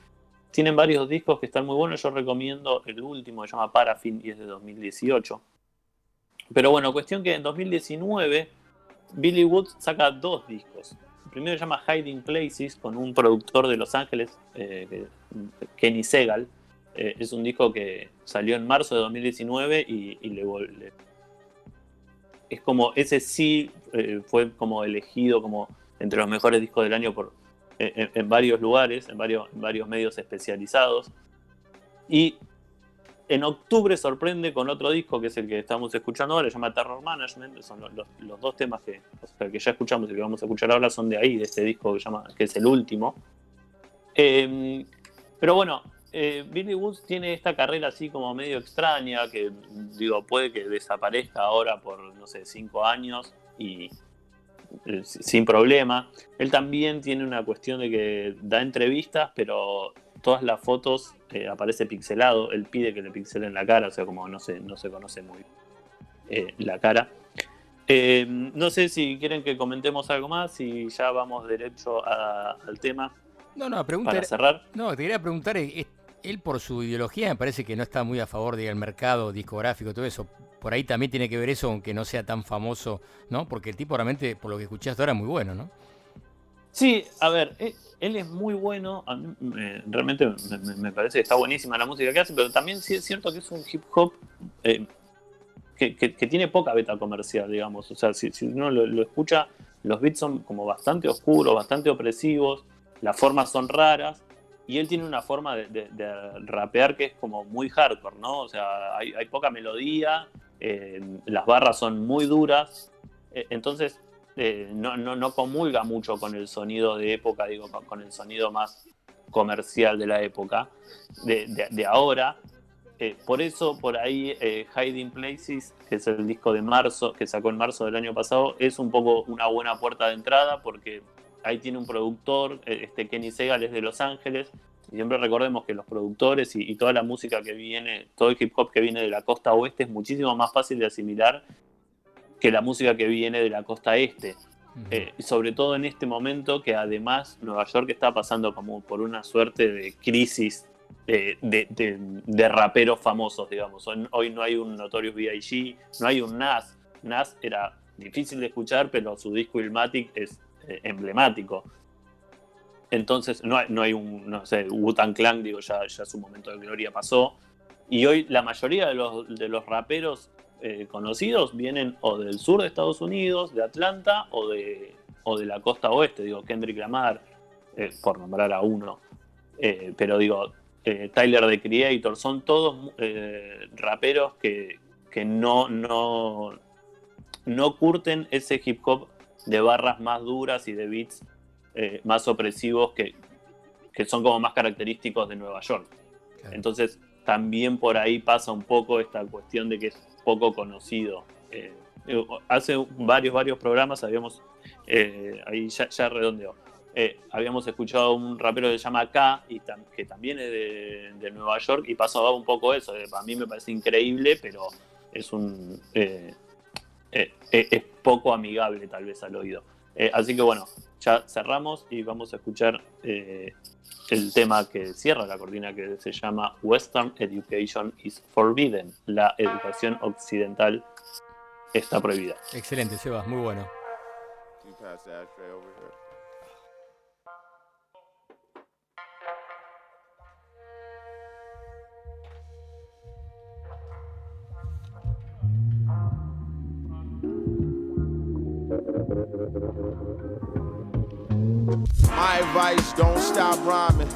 tienen 0.52 0.76
varios 0.76 1.10
discos 1.10 1.40
que 1.40 1.46
están 1.48 1.66
muy 1.66 1.76
buenos. 1.76 2.02
Yo 2.02 2.10
recomiendo 2.10 2.82
el 2.86 3.02
último, 3.02 3.42
que 3.42 3.50
se 3.50 3.56
llama 3.56 3.72
Paraffin 3.72 4.22
y 4.24 4.30
es 4.32 4.38
de 4.38 4.46
2018. 4.46 5.42
Pero 6.54 6.72
bueno, 6.72 6.94
cuestión 6.94 7.24
que 7.24 7.34
en 7.36 7.44
2019 7.44 8.48
Billy 9.14 9.44
Woods 9.44 9.76
saca 9.80 10.12
dos 10.12 10.48
discos. 10.48 10.96
El 11.26 11.32
primero 11.32 11.58
se 11.58 11.60
llama 11.60 11.84
Hiding 11.86 12.22
Places 12.22 12.76
con 12.78 12.96
un 12.96 13.14
productor 13.14 13.68
de 13.68 13.76
Los 13.78 13.94
Ángeles, 13.96 14.38
eh, 14.56 15.08
Kenny 15.76 16.04
Segal. 16.04 16.48
Eh, 16.96 17.16
es 17.20 17.34
un 17.34 17.44
disco 17.44 17.72
que 17.74 18.10
salió 18.24 18.56
en 18.56 18.66
marzo 18.66 18.96
de 18.96 19.02
2019 19.02 19.86
y, 19.88 20.16
le, 20.30 20.44
le- 20.44 20.94
es 22.50 22.62
como 22.62 22.94
ese 22.96 23.20
sí 23.20 23.72
eh, 23.94 24.22
fue 24.26 24.52
como 24.52 24.84
elegido 24.84 25.42
como 25.42 25.68
entre 26.00 26.20
los 26.20 26.28
mejores 26.28 26.62
discos 26.62 26.84
del 26.84 26.94
año 26.94 27.14
por 27.14 27.34
en, 27.80 28.30
varios 28.30 28.60
lugares, 28.60 29.08
en 29.10 29.18
varios, 29.18 29.48
medios 29.88 30.18
especializados. 30.18 31.12
Y 32.10 32.36
en 33.30 33.44
octubre 33.44 33.96
sorprende 33.98 34.54
con 34.54 34.70
otro 34.70 34.90
disco 34.90 35.20
que 35.20 35.28
es 35.28 35.38
el 35.38 35.48
que 35.48 35.60
estamos 35.60 35.94
escuchando 35.94 36.36
ahora, 36.36 36.50
se 36.50 36.54
llama 36.56 36.74
Terror 36.74 37.02
Management. 37.02 37.62
Son 37.62 37.80
los, 37.80 38.42
dos 38.42 38.56
temas 38.56 38.82
que, 38.82 39.02
que 39.52 39.60
ya 39.60 39.72
escuchamos 39.72 40.10
y 40.10 40.16
que 40.16 40.22
vamos 40.22 40.42
a 40.42 40.46
escuchar 40.46 40.72
ahora 40.72 40.90
son 40.90 41.10
de 41.10 41.18
ahí, 41.18 41.38
de 41.38 41.44
este 41.44 41.64
disco 41.64 41.94
que, 41.94 42.00
llama, 42.00 42.24
que 42.36 42.46
es 42.46 42.56
el 42.56 42.66
último. 42.66 43.16
Eh, 44.16 44.86
pero 45.40 45.54
bueno, 45.54 45.84
eh, 46.12 46.46
Billy 46.50 46.74
Woods 46.74 47.04
tiene 47.06 47.34
esta 47.34 47.56
carrera 47.56 47.90
así 47.90 48.10
como 48.10 48.34
medio 48.34 48.58
extraña, 48.58 49.30
que 49.30 49.52
digo, 49.98 50.24
puede 50.24 50.52
que 50.52 50.68
desaparezca 50.68 51.42
ahora 51.42 51.80
por, 51.82 52.00
no 52.16 52.28
sé, 52.28 52.46
cinco 52.46 52.86
años 52.86 53.34
y 53.58 53.90
eh, 54.86 55.02
sin 55.04 55.46
problema. 55.46 56.10
Él 56.38 56.52
también 56.52 57.02
tiene 57.02 57.24
una 57.24 57.44
cuestión 57.44 57.80
de 57.80 57.90
que 57.90 58.36
da 58.42 58.62
entrevistas, 58.62 59.32
pero 59.36 59.94
todas 60.22 60.44
las 60.44 60.60
fotos 60.62 61.14
eh, 61.32 61.48
aparece 61.48 61.86
pixelado. 61.86 62.52
Él 62.52 62.66
pide 62.66 62.94
que 62.94 63.02
le 63.02 63.12
pixelen 63.12 63.54
la 63.54 63.66
cara, 63.66 63.88
o 63.88 63.92
sea, 63.92 64.06
como 64.06 64.28
no 64.28 64.40
se, 64.40 64.60
no 64.60 64.78
se 64.78 64.90
conoce 64.90 65.22
muy 65.22 65.40
eh, 66.30 66.54
la 66.60 66.80
cara. 66.80 67.10
No 68.28 68.70
sé 68.70 68.90
si 68.90 69.18
quieren 69.18 69.44
que 69.44 69.56
comentemos 69.56 70.10
algo 70.10 70.28
más 70.28 70.60
y 70.60 70.90
ya 70.90 71.10
vamos 71.12 71.48
derecho 71.48 72.06
a- 72.06 72.58
al 72.68 72.80
tema. 72.82 73.16
No, 73.56 73.70
no, 73.70 73.86
pregunta. 73.86 74.12
Para 74.12 74.24
cerrar. 74.24 74.64
No, 74.76 74.90
te 74.92 74.98
quería 75.04 75.22
preguntar, 75.22 75.56
él 76.24 76.40
por 76.40 76.60
su 76.60 76.84
ideología 76.84 77.30
me 77.30 77.36
parece 77.36 77.64
que 77.64 77.76
no 77.76 77.84
está 77.84 78.04
muy 78.04 78.20
a 78.20 78.28
favor 78.28 78.56
del 78.56 78.76
mercado 78.76 79.32
discográfico, 79.32 79.94
todo 79.94 80.06
eso. 80.06 80.28
Por 80.60 80.74
ahí 80.74 80.84
también 80.84 81.12
tiene 81.12 81.30
que 81.30 81.38
ver 81.38 81.50
eso, 81.50 81.70
aunque 81.70 81.94
no 81.94 82.04
sea 82.04 82.26
tan 82.26 82.44
famoso, 82.44 83.02
¿no? 83.30 83.48
Porque 83.48 83.70
el 83.70 83.76
tipo 83.76 83.96
realmente, 83.96 84.36
por 84.36 84.52
lo 84.52 84.58
que 84.58 84.64
escuché 84.64 84.90
hasta 84.90 85.04
ahora, 85.04 85.14
es 85.14 85.18
muy 85.18 85.28
bueno, 85.28 85.54
¿no? 85.54 85.70
Sí, 86.72 87.06
a 87.22 87.30
ver, 87.30 87.56
eh, 87.60 87.74
él 88.00 88.16
es 88.16 88.28
muy 88.28 88.54
bueno, 88.54 89.04
realmente 89.88 90.28
me, 90.78 90.92
parece 90.92 91.18
que 91.18 91.24
está 91.24 91.36
buenísima 91.36 91.78
la 91.78 91.86
música 91.86 92.12
que 92.14 92.20
hace, 92.20 92.34
pero 92.34 92.52
también 92.52 92.82
sí 92.82 92.96
es 92.96 93.04
cierto 93.04 93.32
que 93.32 93.40
es 93.40 93.52
un 93.52 93.64
hip 93.72 93.84
hop 93.96 94.14
eh, 94.64 94.86
que 95.76 96.28
tiene 96.28 96.48
poca 96.48 96.74
beta 96.74 96.98
comercial, 96.98 97.52
digamos. 97.52 97.90
O 97.92 97.96
sea, 97.96 98.14
si, 98.14 98.32
si 98.32 98.48
uno 98.48 98.70
lo, 98.70 98.86
lo 98.86 99.02
escucha, 99.02 99.48
los 99.84 100.02
beats 100.02 100.20
son 100.20 100.40
como 100.40 100.66
bastante 100.66 101.08
oscuros, 101.08 101.56
bastante 101.56 101.90
opresivos, 101.90 102.64
las 103.02 103.18
formas 103.18 103.52
son 103.52 103.70
raras, 103.70 104.22
y 104.68 104.80
él 104.80 104.88
tiene 104.88 105.06
una 105.06 105.22
forma 105.22 105.56
de, 105.56 105.88
rapear 106.46 106.98
que 106.98 107.06
es 107.06 107.14
como 107.14 107.46
muy 107.46 107.70
hardcore, 107.70 108.18
¿no? 108.20 108.42
O 108.42 108.50
sea, 108.50 108.98
hay, 108.98 109.26
poca 109.32 109.50
melodía, 109.50 110.28
eh, 110.60 111.02
las 111.26 111.46
barras 111.46 111.80
son 111.80 112.06
muy 112.06 112.26
duras, 112.26 112.92
eh, 113.32 113.48
entonces 113.50 114.00
eh, 114.36 114.70
no, 114.74 114.98
no, 114.98 115.16
no 115.16 115.32
comulga 115.32 115.84
mucho 115.84 116.18
con 116.18 116.36
el 116.36 116.50
sonido 116.50 116.98
de 116.98 117.14
época, 117.14 117.46
digo, 117.46 117.72
con, 117.72 117.86
con 117.86 118.02
el 118.02 118.12
sonido 118.12 118.52
más 118.52 118.86
comercial 119.32 119.98
de 119.98 120.08
la 120.08 120.22
época, 120.22 120.68
de, 121.24 121.68
de- 121.72 121.86
ahora. 121.86 122.36
Por 123.28 123.44
eso, 123.44 123.78
por 123.78 123.96
ahí, 123.96 124.36
Hiding 124.76 125.12
Places, 125.12 125.72
que 125.88 125.98
es 125.98 126.08
el 126.08 126.26
disco 126.26 126.52
de 126.52 126.64
marzo, 126.64 127.14
que 127.14 127.28
sacó 127.28 127.52
en 127.52 127.58
marzo 127.58 127.86
del 127.86 127.96
año 127.96 128.12
pasado, 128.16 128.56
es 128.58 128.80
un 128.80 128.90
poco 128.90 129.22
una 129.28 129.46
buena 129.46 129.80
puerta 129.80 130.08
de 130.08 130.16
entrada 130.16 130.64
porque 130.64 131.04
ahí 131.44 131.60
tiene 131.60 131.78
un 131.78 131.86
productor, 131.88 132.60
eh, 132.66 132.82
este 132.84 133.08
Kenny 133.08 133.32
Segal 133.32 133.64
es 133.64 133.72
de 133.72 133.82
Los 133.82 134.02
Ángeles, 134.02 134.50
Y 134.92 134.96
siempre 134.96 135.18
recordemos 135.18 135.66
que 135.66 135.74
los 135.74 135.86
productores 135.86 136.56
y, 136.56 136.64
y 136.70 136.76
toda 136.76 136.94
la 136.94 137.04
música 137.04 137.42
que 137.42 137.54
viene, 137.54 138.08
todo 138.16 138.30
el 138.30 138.38
hip 138.40 138.54
hop 138.56 138.72
que 138.72 138.80
viene 138.82 139.02
de 139.02 139.10
la 139.10 139.22
costa 139.22 139.54
oeste 139.54 139.84
es 139.84 139.90
muchísimo 139.90 140.34
más 140.36 140.54
fácil 140.54 140.80
de 140.80 140.86
asimilar 140.86 141.44
que 142.40 142.52
la 142.52 142.62
música 142.62 142.96
que 142.96 143.08
viene 143.08 143.40
de 143.42 143.50
la 143.50 143.64
costa 143.64 143.98
este. 143.98 144.36
Eh, 144.92 145.12
sobre 145.18 145.52
todo 145.54 145.76
en 145.76 145.86
este 145.86 146.06
momento 146.06 146.62
que 146.62 146.76
además 146.76 147.40
Nueva 147.42 147.66
York 147.66 147.90
está 147.90 148.14
pasando 148.14 148.54
como 148.54 148.82
por 148.82 149.02
una 149.02 149.24
suerte 149.24 149.72
de 149.72 149.94
crisis 149.94 150.68
de, 151.08 151.36
de- 151.42 151.68
de 152.26 152.48
raperos 152.50 153.00
famosos, 153.00 153.50
digamos. 153.50 153.88
Hoy, 153.88 154.08
hoy 154.12 154.30
no 154.30 154.42
hay 154.44 154.56
un 154.56 154.76
Notorious 154.76 155.16
B.I.G., 155.16 155.76
no 156.00 156.08
hay 156.08 156.22
un 156.22 156.38
Nas. 156.38 156.78
Nas 157.02 157.36
era 157.42 157.74
difícil 157.98 158.40
de 158.40 158.46
escuchar, 158.48 158.92
pero 158.92 159.18
su 159.18 159.34
disco 159.34 159.60
Ilmatic 159.60 160.12
es 160.16 160.40
emblemático. 160.68 161.64
Entonces, 162.90 163.44
no 163.44 163.58
hay, 163.58 163.66
no 163.70 163.82
hay 163.82 163.94
un, 163.94 164.30
no 164.30 164.46
sé, 164.46 164.68
Wu-Tang 164.70 165.14
Clan, 165.14 165.44
digo, 165.44 165.60
ya, 165.60 165.86
ya 165.88 166.06
su 166.06 166.20
momento 166.20 166.52
de 166.52 166.58
gloria 166.58 166.92
pasó. 166.92 167.36
Y 167.90 168.06
hoy 168.06 168.26
la 168.30 168.42
mayoría 168.42 168.88
de 168.88 168.94
los, 168.94 169.28
de 169.28 169.50
los 169.50 169.66
raperos 169.66 170.30
eh, 170.62 170.88
conocidos 170.90 171.56
vienen 171.56 171.98
o 172.02 172.18
del 172.18 172.40
sur 172.40 172.62
de 172.62 172.68
Estados 172.68 173.02
Unidos, 173.02 173.54
de 173.54 173.64
Atlanta, 173.64 174.28
o 174.32 174.48
de, 174.48 174.96
o 175.24 175.38
de 175.38 175.46
la 175.46 175.60
costa 175.60 175.90
oeste, 175.92 176.24
digo, 176.24 176.44
Kendrick 176.44 176.78
Lamar, 176.78 177.22
eh, 177.76 177.92
por 178.02 178.20
nombrar 178.20 178.54
a 178.54 178.62
uno. 178.62 179.00
Eh, 179.58 179.94
pero 179.98 180.18
digo, 180.18 180.54
Tyler 181.14 181.46
the 181.48 181.60
Creator, 181.60 182.16
son 182.16 182.44
todos 182.44 182.94
raperos 183.76 184.36
que, 184.36 184.80
que 185.12 185.26
no, 185.26 185.68
no, 185.68 186.58
no 187.46 187.76
curten 187.76 188.26
ese 188.32 188.62
hip 188.64 188.80
hop 188.86 189.10
de 189.48 189.62
barras 189.62 190.00
más 190.00 190.22
duras 190.22 190.68
y 190.68 190.74
de 190.74 190.88
beats 190.88 191.24
eh, 191.74 192.02
más 192.04 192.28
opresivos 192.28 192.92
que, 192.94 193.16
que 193.94 194.06
son 194.06 194.22
como 194.22 194.40
más 194.40 194.54
característicos 194.54 195.28
de 195.30 195.36
Nueva 195.36 195.62
York. 195.62 195.88
Entonces, 196.52 197.00
también 197.26 197.78
por 197.78 197.98
ahí 197.98 198.20
pasa 198.20 198.52
un 198.52 198.64
poco 198.64 199.00
esta 199.00 199.26
cuestión 199.26 199.68
de 199.70 199.80
que 199.80 199.88
es 199.88 199.98
poco 200.24 200.54
conocido. 200.54 201.26
Eh, 201.52 201.74
digo, 202.06 202.40
hace 202.48 202.76
varios, 202.98 203.34
varios 203.34 203.58
programas 203.58 204.04
habíamos, 204.04 204.42
eh, 204.86 205.42
ahí 205.46 205.68
ya, 205.70 205.90
eh, 206.96 207.20
habíamos 207.32 207.68
escuchado 207.68 208.06
a 208.06 208.14
un 208.14 208.40
rapero 208.40 208.70
que 208.70 208.78
se 208.78 208.84
llama 208.84 209.12
K, 209.12 209.44
y 209.50 209.60
tam- 209.60 209.86
que 209.96 210.06
también 210.06 210.40
es 210.40 210.50
de, 210.52 211.14
de 211.20 211.32
Nueva 211.32 211.58
York, 211.60 211.86
y 211.88 211.96
pasaba 211.96 212.32
un 212.32 212.44
poco 212.44 212.74
eso. 212.74 212.96
eh, 212.96 213.06
a 213.14 213.24
mí 213.24 213.36
me 213.36 213.46
parece 213.46 213.72
increíble, 213.72 214.38
pero 214.42 214.68
es 215.12 215.32
un... 215.34 215.80
eh, 217.12 217.34
eh, 217.52 217.68
es 217.72 217.84
poco 218.02 218.34
amigable 218.34 218.88
tal 218.88 219.06
vez 219.06 219.22
al 219.24 219.36
oído. 219.36 219.64
Eh, 219.96 220.12
así 220.14 220.36
que 220.36 220.42
bueno, 220.42 220.66
ya 221.00 221.24
cerramos 221.28 221.86
y 221.90 222.04
vamos 222.04 222.34
a 222.34 222.38
escuchar 222.38 222.82
eh, 223.04 223.54
el 224.10 224.34
tema 224.34 224.70
que 224.70 224.94
cierra 224.94 225.26
la 225.26 225.38
cortina 225.38 225.74
que 225.74 225.98
se 225.98 226.12
llama 226.12 226.56
Western 226.62 227.14
Education 227.18 227.94
is 228.04 228.24
Forbidden. 228.34 228.94
La 229.08 229.34
educación 229.38 229.98
occidental 230.02 230.86
está 231.74 232.00
prohibida. 232.00 232.36
Excelente, 232.54 232.98
Sebas, 232.98 233.28
muy 233.28 233.42
bueno. 233.42 233.68
My 252.12 252.40
advice, 252.40 252.94
don't 252.94 253.20
stop 253.20 253.60
rhyming. 253.66 254.08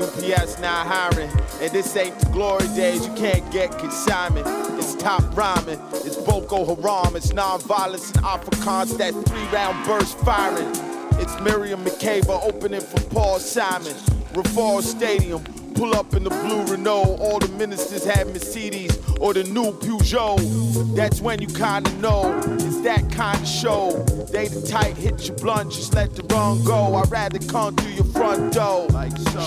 UPS 0.00 0.58
not 0.58 0.86
hiring, 0.86 1.30
and 1.60 1.70
this 1.70 1.94
ain't 1.96 2.18
the 2.18 2.30
glory 2.30 2.66
days. 2.68 3.06
You 3.06 3.12
can't 3.14 3.48
get 3.52 3.78
consignment. 3.78 4.46
It's 4.78 4.94
top 4.94 5.22
rhyming. 5.36 5.78
It's 5.92 6.16
Boko 6.16 6.64
Haram. 6.74 7.14
It's 7.14 7.34
non-violence 7.34 8.12
and 8.12 8.24
Afrikaans. 8.24 8.96
That 8.96 9.12
three-round 9.12 9.84
burst 9.86 10.18
firing. 10.20 10.70
It's 11.20 11.38
Miriam 11.40 11.84
Makeba 11.84 12.42
opening 12.42 12.80
for 12.80 13.00
Paul 13.10 13.38
Simon. 13.40 13.94
Reval 14.34 14.80
Stadium. 14.80 15.44
Pull 15.74 15.94
up 15.94 16.14
in 16.14 16.22
the 16.24 16.30
blue 16.30 16.64
Renault. 16.64 17.16
All 17.20 17.38
the 17.38 17.48
ministers 17.58 18.04
have 18.04 18.28
Mercedes 18.28 18.96
or 19.20 19.34
the 19.34 19.44
new 19.44 19.72
Peugeot. 19.72 20.94
That's 20.94 21.20
when 21.20 21.40
you 21.40 21.48
kinda 21.48 21.90
know 21.94 22.40
it's 22.54 22.80
that 22.82 23.10
kind 23.10 23.40
of 23.40 23.48
show. 23.48 23.90
They 24.30 24.48
the 24.48 24.60
tight, 24.66 24.96
hit 24.96 25.26
your 25.26 25.36
blunt, 25.36 25.72
just 25.72 25.94
let 25.94 26.14
the 26.14 26.22
run 26.34 26.62
go. 26.64 26.94
I'd 26.94 27.10
rather 27.10 27.38
come 27.38 27.74
through 27.76 27.92
your 27.92 28.04
front 28.04 28.52
door. 28.52 28.88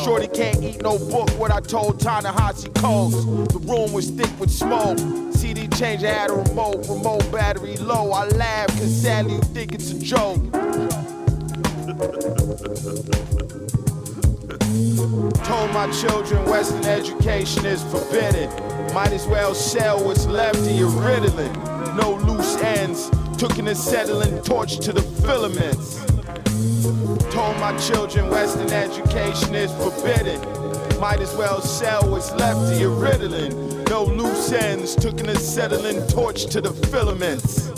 Shorty 0.04 0.28
can't 0.28 0.62
eat 0.64 0.82
no 0.82 0.98
book, 0.98 1.30
what 1.40 1.52
I 1.52 1.62
told 1.62 2.00
Ta-Nehisi 2.00 2.74
Coates. 2.76 3.24
The 3.54 3.60
room 3.60 3.94
was 3.94 4.10
thick 4.10 4.30
with 4.40 4.52
smoke. 4.52 4.98
CD 5.34 5.68
changer 5.70 6.08
had 6.08 6.30
a 6.30 6.34
remote, 6.34 6.88
remote 6.90 7.32
battery 7.32 7.78
low. 7.78 8.12
I 8.12 8.28
laugh, 8.30 8.68
cause 8.68 9.02
sadly 9.02 9.36
you 9.36 9.42
think 9.42 9.74
it's 9.74 9.92
a 9.92 10.00
joke. 10.00 10.42
Told 15.18 15.74
my 15.74 15.92
children 15.92 16.46
Western 16.46 16.86
education 16.86 17.66
is 17.66 17.82
forbidden. 17.86 18.52
Might 18.94 19.12
as 19.14 19.26
well 19.26 19.56
sell 19.56 20.04
what's 20.06 20.28
left 20.28 20.60
of 20.60 20.70
your 20.70 20.92
Ritalin. 20.92 21.96
No 21.96 22.14
loose 22.18 22.56
ends. 22.58 23.10
Took 23.36 23.58
an 23.58 23.68
acetylene 23.68 24.44
torch 24.44 24.78
to 24.78 24.94
the 24.94 25.02
filaments. 25.02 25.96
Told 27.34 27.58
my 27.58 27.76
children 27.80 28.30
Western 28.30 28.70
education 28.70 29.56
is 29.56 29.72
forbidden. 29.74 30.40
Might 31.00 31.20
as 31.20 31.36
well 31.36 31.62
sell 31.62 32.08
what's 32.12 32.32
left 32.34 32.72
of 32.72 32.80
your 32.80 32.96
Ritalin. 32.96 33.90
No 33.90 34.04
loose 34.04 34.52
ends. 34.52 34.96
Took 34.96 35.20
an 35.20 35.30
acetylene 35.30 36.06
torch 36.10 36.46
to 36.48 36.62
the 36.62 36.72
filaments. 36.90 37.70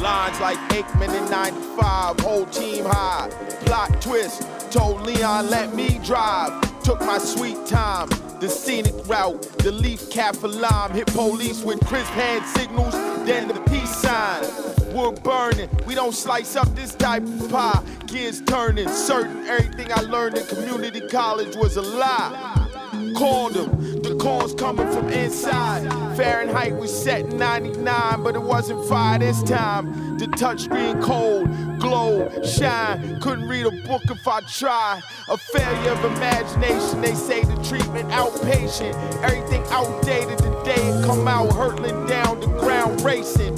Lines 0.00 0.40
like 0.40 0.58
Aikman 0.70 1.14
in 1.14 1.30
95, 1.30 2.20
whole 2.20 2.46
team 2.46 2.84
high. 2.86 3.28
Plot 3.66 4.00
twist, 4.00 4.46
told 4.70 5.02
Leon 5.02 5.50
let 5.50 5.74
me 5.74 5.98
drive. 6.04 6.52
Took 6.82 7.00
my 7.00 7.18
sweet 7.18 7.66
time, 7.66 8.08
the 8.40 8.48
scenic 8.48 8.94
route, 9.06 9.42
the 9.58 9.72
leaf 9.72 10.10
cap 10.10 10.36
for 10.36 10.48
lime. 10.48 10.92
Hit 10.92 11.06
police 11.08 11.62
with 11.62 11.84
crisp 11.86 12.10
hand 12.12 12.44
signals, 12.46 12.92
then 13.26 13.48
the 13.48 13.60
peace 13.68 13.94
sign. 13.96 14.42
Wood 14.94 15.22
burning, 15.22 15.68
we 15.86 15.94
don't 15.94 16.14
slice 16.14 16.56
up 16.56 16.74
this 16.74 16.94
type 16.94 17.22
of 17.22 17.50
pie. 17.50 17.82
Gears 18.06 18.40
turning, 18.42 18.88
certain 18.88 19.46
everything 19.46 19.92
I 19.92 20.00
learned 20.00 20.38
in 20.38 20.46
community 20.46 21.00
college 21.08 21.56
was 21.56 21.76
a 21.76 21.82
lie. 21.82 22.47
Them, 23.18 24.00
the 24.02 24.16
calls 24.20 24.54
coming 24.54 24.86
from 24.92 25.08
inside. 25.08 25.82
Fahrenheit 26.16 26.76
was 26.76 26.96
set 26.96 27.22
in 27.22 27.36
99, 27.36 28.22
but 28.22 28.36
it 28.36 28.42
wasn't 28.42 28.88
fire 28.88 29.18
this 29.18 29.42
time. 29.42 30.18
The 30.18 30.26
touchscreen 30.26 31.02
cold, 31.02 31.48
glow, 31.80 32.30
shine. 32.44 33.20
Couldn't 33.20 33.48
read 33.48 33.66
a 33.66 33.72
book 33.88 34.02
if 34.04 34.28
I 34.28 34.40
tried. 34.42 35.02
A 35.28 35.36
failure 35.36 35.90
of 35.90 36.04
imagination, 36.04 37.00
they 37.00 37.14
say 37.14 37.42
the 37.42 37.56
treatment 37.64 38.08
outpatient. 38.10 38.94
Everything 39.24 39.64
outdated 39.70 40.38
the 40.38 40.62
day 40.62 40.76
it 40.76 41.04
come 41.04 41.26
out, 41.26 41.52
hurtling 41.52 42.06
down 42.06 42.38
the 42.38 42.46
ground 42.46 43.00
racing. 43.00 43.56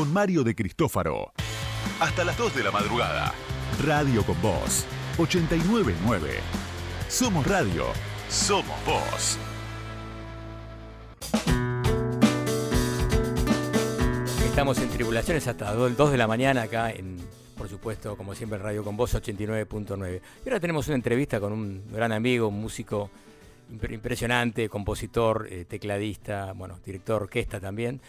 Con 0.00 0.14
Mario 0.14 0.42
de 0.44 0.54
Cristófaro. 0.54 1.34
Hasta 2.00 2.24
las 2.24 2.34
2 2.38 2.54
de 2.56 2.64
la 2.64 2.70
madrugada. 2.70 3.34
Radio 3.84 4.24
con 4.24 4.40
Voz. 4.40 4.86
899. 5.18 6.36
Somos 7.06 7.46
Radio. 7.46 7.84
Somos 8.30 8.82
Voz. 8.86 9.36
Estamos 14.46 14.78
en 14.78 14.88
Tribulaciones 14.88 15.46
hasta 15.46 15.74
2 15.74 16.10
de 16.12 16.16
la 16.16 16.26
mañana 16.26 16.62
acá 16.62 16.90
en, 16.90 17.18
por 17.58 17.68
supuesto, 17.68 18.16
como 18.16 18.34
siempre, 18.34 18.58
Radio 18.58 18.82
con 18.82 18.96
Voz 18.96 19.14
89.9. 19.14 20.20
Y 20.44 20.48
ahora 20.48 20.60
tenemos 20.60 20.86
una 20.88 20.96
entrevista 20.96 21.38
con 21.40 21.52
un 21.52 21.82
gran 21.92 22.12
amigo, 22.12 22.48
un 22.48 22.58
músico 22.58 23.10
impre- 23.70 23.92
impresionante, 23.92 24.70
compositor, 24.70 25.46
eh, 25.50 25.66
tecladista, 25.66 26.52
bueno, 26.54 26.78
director 26.86 27.18
de 27.18 27.24
orquesta 27.24 27.60
también. 27.60 28.00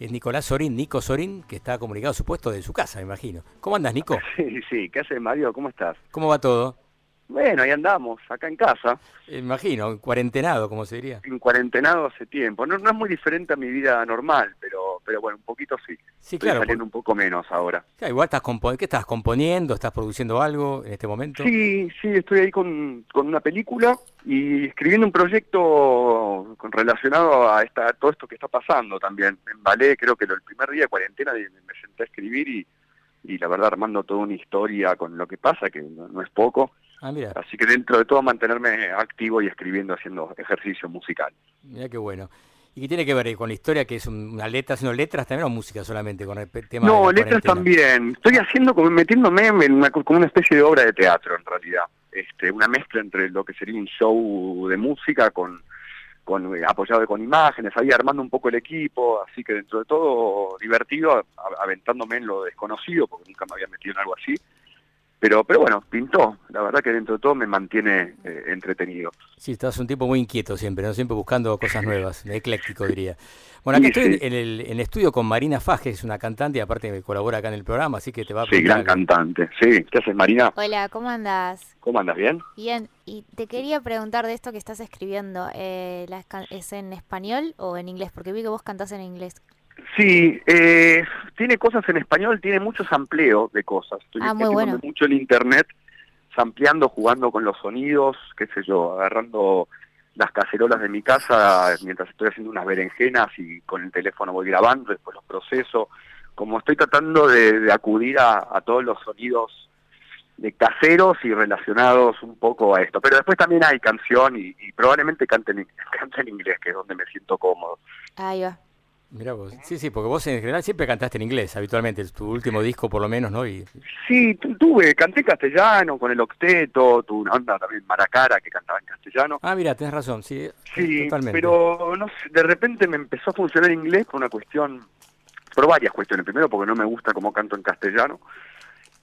Es 0.00 0.10
Nicolás 0.10 0.46
Sorín, 0.46 0.74
Nico 0.76 1.02
Sorín, 1.02 1.42
que 1.46 1.56
está 1.56 1.78
comunicado, 1.78 2.14
supuesto, 2.14 2.50
de 2.50 2.62
su 2.62 2.72
casa, 2.72 2.98
me 3.00 3.04
imagino. 3.04 3.42
¿Cómo 3.60 3.76
andas, 3.76 3.92
Nico? 3.92 4.18
Sí, 4.36 4.60
sí, 4.70 4.88
¿qué 4.88 5.00
haces, 5.00 5.20
Mario? 5.20 5.52
¿Cómo 5.52 5.68
estás? 5.68 5.94
¿Cómo 6.10 6.28
va 6.28 6.38
todo? 6.40 6.74
Bueno, 7.28 7.62
ahí 7.62 7.70
andamos, 7.70 8.18
acá 8.28 8.48
en 8.48 8.56
casa, 8.56 8.98
imagino, 9.28 10.00
cuarentenado, 10.00 10.68
como 10.68 10.84
se 10.84 10.96
diría. 10.96 11.20
en 11.22 11.38
cuarentenado 11.38 12.06
hace 12.06 12.26
tiempo. 12.26 12.66
No, 12.66 12.76
no 12.78 12.90
es 12.90 12.96
muy 12.96 13.08
diferente 13.08 13.52
a 13.52 13.56
mi 13.56 13.68
vida 13.68 14.04
normal, 14.04 14.56
pero, 14.58 15.00
pero 15.04 15.20
bueno, 15.20 15.36
un 15.38 15.44
poquito 15.44 15.76
sí. 15.86 15.94
Sí, 16.18 16.36
Estoy 16.36 16.38
claro, 16.48 16.60
saliendo 16.60 16.82
un 16.82 16.90
poco 16.90 17.14
menos 17.14 17.46
ahora. 17.50 17.84
Igual 18.00 18.24
estás 18.24 18.42
compo- 18.42 18.76
¿qué 18.76 18.86
estás 18.86 19.06
componiendo? 19.06 19.74
¿Estás 19.74 19.92
produciendo 19.92 20.42
algo 20.42 20.82
en 20.84 20.94
este 20.94 21.06
momento? 21.06 21.44
Sí, 21.44 21.88
sí, 22.02 22.08
estoy 22.08 22.40
ahí 22.40 22.50
con, 22.50 23.04
con 23.12 23.28
una 23.28 23.38
película 23.38 23.96
y 24.24 24.66
escribiendo 24.66 25.06
un 25.06 25.12
proyecto 25.12 26.56
relacionado 26.70 27.52
a 27.52 27.62
esta, 27.62 27.92
todo 27.94 28.10
esto 28.10 28.26
que 28.26 28.34
está 28.36 28.48
pasando 28.48 28.98
también. 28.98 29.38
Me 29.46 29.52
embalé, 29.52 29.96
creo 29.96 30.16
que 30.16 30.24
el 30.24 30.42
primer 30.42 30.70
día 30.70 30.82
de 30.82 30.88
cuarentena 30.88 31.32
me, 31.32 31.74
senté 31.80 32.02
a 32.02 32.06
escribir 32.06 32.48
y, 32.48 32.66
y 33.24 33.38
la 33.38 33.48
verdad 33.48 33.68
armando 33.68 34.02
toda 34.04 34.20
una 34.20 34.34
historia 34.34 34.96
con 34.96 35.16
lo 35.16 35.26
que 35.26 35.38
pasa, 35.38 35.70
que 35.70 35.82
no, 35.82 36.08
no 36.08 36.22
es 36.22 36.30
poco. 36.30 36.72
Ah, 37.02 37.12
Así 37.36 37.56
que 37.56 37.64
dentro 37.64 37.96
de 37.98 38.04
todo 38.04 38.20
mantenerme 38.20 38.90
activo 38.90 39.40
y 39.40 39.46
escribiendo, 39.46 39.94
haciendo 39.94 40.34
ejercicio 40.36 40.88
musical. 40.88 41.32
mira 41.62 41.88
qué 41.88 41.96
bueno. 41.96 42.28
¿Y 42.74 42.82
qué 42.82 42.88
tiene 42.88 43.04
que 43.06 43.14
ver 43.14 43.34
con 43.36 43.48
la 43.48 43.54
historia 43.54 43.84
que 43.84 43.96
es 43.96 44.06
un- 44.06 44.34
una 44.34 44.46
letra, 44.46 44.74
haciendo 44.74 44.92
letras 44.94 45.26
también 45.26 45.46
o 45.46 45.48
música 45.48 45.82
solamente 45.82 46.24
con 46.24 46.38
el 46.38 46.48
tema 46.68 46.86
No, 46.86 47.10
letras 47.10 47.40
cuarentena? 47.42 47.54
también. 47.54 48.10
Estoy 48.12 48.36
haciendo 48.36 48.74
como 48.74 48.90
metiéndome 48.90 49.46
en 49.48 49.72
una, 49.72 49.90
como 49.90 50.04
una 50.18 50.26
especie 50.26 50.56
de 50.58 50.62
obra 50.62 50.84
de 50.84 50.92
teatro 50.92 51.34
en 51.36 51.44
realidad. 51.44 51.82
Este, 52.12 52.50
una 52.50 52.66
mezcla 52.68 53.00
entre 53.00 53.28
lo 53.30 53.44
que 53.44 53.54
sería 53.54 53.78
un 53.78 53.86
show 53.86 54.66
de 54.68 54.76
música 54.76 55.30
con, 55.30 55.62
eh, 56.28 56.62
apoyado 56.66 57.06
con 57.06 57.22
imágenes, 57.22 57.72
ahí 57.76 57.90
armando 57.90 58.22
un 58.22 58.30
poco 58.30 58.48
el 58.48 58.56
equipo, 58.56 59.22
así 59.22 59.42
que 59.42 59.54
dentro 59.54 59.80
de 59.80 59.84
todo 59.84 60.56
divertido, 60.60 61.24
aventándome 61.60 62.16
en 62.16 62.26
lo 62.26 62.44
desconocido, 62.44 63.06
porque 63.06 63.30
nunca 63.30 63.46
me 63.46 63.54
había 63.54 63.68
metido 63.68 63.94
en 63.94 63.98
algo 64.00 64.16
así. 64.16 64.34
Pero, 65.20 65.44
pero 65.44 65.60
bueno, 65.60 65.84
pintó. 65.90 66.38
La 66.48 66.62
verdad 66.62 66.80
que 66.80 66.90
dentro 66.92 67.16
de 67.16 67.20
todo 67.20 67.34
me 67.34 67.46
mantiene 67.46 68.14
eh, 68.24 68.44
entretenido. 68.48 69.10
Sí, 69.36 69.52
estás 69.52 69.76
un 69.78 69.86
tipo 69.86 70.06
muy 70.06 70.18
inquieto 70.18 70.56
siempre, 70.56 70.84
¿no? 70.86 70.94
Siempre 70.94 71.14
buscando 71.14 71.56
cosas 71.58 71.84
nuevas, 71.84 72.24
ecléctico 72.26 72.86
diría. 72.86 73.16
Bueno, 73.62 73.76
acá 73.76 73.88
Sí, 73.92 74.00
estoy 74.00 74.14
sí. 74.18 74.24
en 74.26 74.32
el, 74.32 74.60
en 74.62 74.70
el 74.70 74.80
estudio 74.80 75.12
con 75.12 75.26
Marina 75.26 75.60
Faje, 75.60 75.90
es 75.90 76.02
una 76.02 76.16
cantante 76.18 76.56
y 76.56 76.62
aparte 76.62 76.90
me 76.90 77.02
colabora 77.02 77.36
acá 77.36 77.48
en 77.48 77.54
el 77.54 77.62
programa, 77.62 77.98
así 77.98 78.10
que 78.10 78.24
te 78.24 78.32
va 78.32 78.40
a 78.40 78.44
Sí, 78.46 78.52
preguntar 78.52 78.84
gran 78.84 79.06
cantante. 79.06 79.50
Sí, 79.60 79.84
¿qué 79.84 79.98
haces, 79.98 80.14
Marina? 80.14 80.50
Hola, 80.56 80.88
¿cómo 80.88 81.10
andás? 81.10 81.76
¿Cómo 81.80 81.98
andas? 82.00 82.16
¿Bien? 82.16 82.38
Bien, 82.56 82.88
y 83.04 83.22
te 83.36 83.46
quería 83.46 83.78
preguntar 83.82 84.24
de 84.24 84.32
esto 84.32 84.50
que 84.50 84.56
estás 84.56 84.80
escribiendo, 84.80 85.46
eh, 85.54 86.06
¿la 86.08 86.20
esca- 86.26 86.46
¿es 86.48 86.72
en 86.72 86.94
español 86.94 87.52
o 87.58 87.76
en 87.76 87.90
inglés? 87.90 88.10
Porque 88.14 88.32
vi 88.32 88.40
que 88.40 88.48
vos 88.48 88.62
cantás 88.62 88.92
en 88.92 89.02
inglés. 89.02 89.34
Sí, 89.96 90.40
eh, 90.46 91.04
tiene 91.36 91.58
cosas 91.58 91.88
en 91.88 91.96
español, 91.98 92.40
tiene 92.40 92.60
mucho 92.60 92.84
sampleo 92.84 93.50
de 93.52 93.62
cosas. 93.64 94.00
Estoy 94.04 94.22
Ah, 94.24 94.34
muy 94.34 94.48
bueno. 94.48 94.78
mucho 94.82 95.04
en 95.04 95.12
internet, 95.12 95.66
sampleando, 96.34 96.88
jugando 96.88 97.30
con 97.30 97.44
los 97.44 97.56
sonidos, 97.58 98.16
qué 98.36 98.46
sé 98.48 98.62
yo, 98.64 98.94
agarrando 98.94 99.68
las 100.14 100.32
cacerolas 100.32 100.80
de 100.80 100.88
mi 100.88 101.02
casa 101.02 101.74
mientras 101.82 102.08
estoy 102.10 102.28
haciendo 102.28 102.50
unas 102.50 102.66
berenjenas 102.66 103.28
y 103.38 103.60
con 103.62 103.82
el 103.84 103.92
teléfono 103.92 104.32
voy 104.32 104.48
grabando, 104.48 104.90
después 104.92 105.14
los 105.14 105.24
proceso. 105.24 105.88
Como 106.34 106.58
estoy 106.58 106.76
tratando 106.76 107.26
de, 107.28 107.60
de 107.60 107.72
acudir 107.72 108.18
a, 108.18 108.46
a 108.50 108.60
todos 108.60 108.84
los 108.84 108.98
sonidos 109.02 109.68
de 110.36 110.52
caseros 110.52 111.18
y 111.22 111.34
relacionados 111.34 112.22
un 112.22 112.36
poco 112.38 112.74
a 112.74 112.80
esto. 112.82 113.00
Pero 113.00 113.16
después 113.16 113.36
también 113.36 113.62
hay 113.62 113.78
canción 113.78 114.36
y, 114.36 114.56
y 114.58 114.72
probablemente 114.72 115.26
cante 115.26 115.52
en, 115.52 115.66
cante 115.98 116.22
en 116.22 116.28
inglés, 116.28 116.58
que 116.62 116.70
es 116.70 116.74
donde 116.74 116.94
me 116.94 117.04
siento 117.06 117.36
cómodo. 117.36 117.78
Ahí 118.16 118.42
va. 118.42 118.58
Mirá 119.12 119.32
vos. 119.32 119.52
Sí, 119.64 119.76
sí, 119.76 119.90
porque 119.90 120.06
vos 120.06 120.24
en 120.28 120.38
general 120.40 120.62
siempre 120.62 120.86
cantaste 120.86 121.18
en 121.18 121.22
inglés, 121.22 121.56
habitualmente, 121.56 122.04
tu 122.12 122.30
último 122.30 122.62
disco 122.62 122.88
por 122.88 123.02
lo 123.02 123.08
menos, 123.08 123.32
¿no? 123.32 123.44
Y, 123.44 123.64
Sí, 124.06 124.36
tu- 124.36 124.56
tuve, 124.56 124.94
canté 124.94 125.24
castellano 125.24 125.98
con 125.98 126.12
el 126.12 126.20
octeto, 126.20 127.02
tuve 127.02 127.22
una 127.22 127.32
onda 127.32 127.58
también 127.58 127.84
Maracara 127.86 128.40
que 128.40 128.50
cantaba 128.50 128.78
en 128.78 128.84
castellano. 128.86 129.38
Ah, 129.42 129.56
mira, 129.56 129.74
tenés 129.74 129.92
razón, 129.94 130.22
sí, 130.22 130.48
Sí, 130.76 131.04
totalmente. 131.08 131.32
pero 131.32 131.94
no 131.96 132.06
sé, 132.06 132.28
de 132.30 132.42
repente 132.44 132.86
me 132.86 132.96
empezó 132.96 133.30
a 133.30 133.34
funcionar 133.34 133.72
inglés 133.72 134.06
por 134.06 134.16
una 134.20 134.28
cuestión, 134.28 134.86
por 135.56 135.66
varias 135.66 135.92
cuestiones. 135.92 136.24
Primero 136.24 136.48
porque 136.48 136.68
no 136.68 136.76
me 136.76 136.84
gusta 136.84 137.12
cómo 137.12 137.32
canto 137.32 137.56
en 137.56 137.62
castellano 137.62 138.20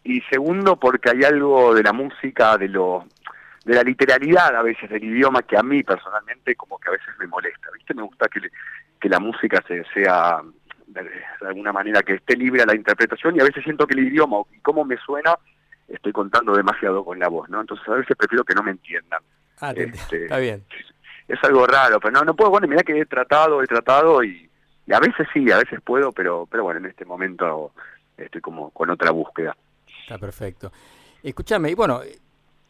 y 0.05 0.21
segundo 0.29 0.77
porque 0.77 1.09
hay 1.09 1.23
algo 1.25 1.73
de 1.75 1.83
la 1.83 1.91
música, 1.91 2.57
de 2.57 2.69
lo 2.69 3.05
de 3.67 3.75
la 3.75 3.83
literalidad 3.83 4.55
a 4.55 4.61
veces 4.63 4.89
del 4.89 5.03
idioma 5.03 5.43
que 5.43 5.57
a 5.57 5.61
mí 5.63 5.83
personalmente 5.83 6.55
como 6.55 6.79
que 6.79 6.87
a 6.89 6.93
veces 6.93 7.09
me 7.19 7.27
molesta, 7.27 7.67
¿viste? 7.73 7.93
Me 7.93 8.01
gusta 8.03 8.27
que, 8.29 8.39
le- 8.39 8.51
que 8.99 9.09
la 9.09 9.19
música 9.19 9.61
se, 9.67 9.83
sea 9.93 10.41
de, 10.87 11.03
de 11.03 11.47
alguna 11.47 11.73
manera 11.73 12.01
que 12.01 12.13
esté 12.15 12.37
libre 12.37 12.61
a 12.63 12.65
la 12.65 12.75
interpretación 12.75 13.35
y 13.35 13.41
a 13.41 13.43
veces 13.43 13.63
siento 13.63 13.85
que 13.85 13.93
el 13.93 14.07
idioma 14.07 14.37
y 14.53 14.59
cómo 14.61 14.85
me 14.85 14.97
suena 14.97 15.35
estoy 15.87 16.13
contando 16.13 16.53
demasiado 16.55 17.03
con 17.03 17.19
la 17.19 17.27
voz, 17.27 17.49
¿no? 17.49 17.59
Entonces 17.61 17.87
a 17.89 17.95
veces 17.95 18.15
prefiero 18.17 18.43
que 18.43 18.53
no 18.55 18.63
me 18.63 18.71
entiendan. 18.71 19.21
Ah, 19.59 19.73
te- 19.73 19.83
Este, 19.83 20.23
está 20.23 20.37
bien. 20.37 20.63
es 21.27 21.43
algo 21.43 21.67
raro, 21.67 21.99
pero 21.99 22.13
no, 22.13 22.21
no 22.23 22.35
puedo, 22.35 22.49
bueno, 22.51 22.67
mirá 22.67 22.83
que 22.83 22.99
he 22.99 23.05
tratado, 23.05 23.61
he 23.61 23.67
tratado 23.67 24.23
y, 24.23 24.49
y 24.85 24.93
a 24.93 24.99
veces 24.99 25.27
sí, 25.33 25.51
a 25.51 25.57
veces 25.57 25.81
puedo, 25.81 26.11
pero, 26.13 26.45
pero 26.49 26.63
bueno, 26.63 26.79
en 26.79 26.85
este 26.85 27.03
momento 27.03 27.73
estoy 28.17 28.39
como 28.39 28.69
con 28.71 28.89
otra 28.89 29.11
búsqueda. 29.11 29.55
Está 30.03 30.17
perfecto. 30.17 30.71
Escúchame, 31.21 31.69
y 31.71 31.73
bueno, 31.73 32.01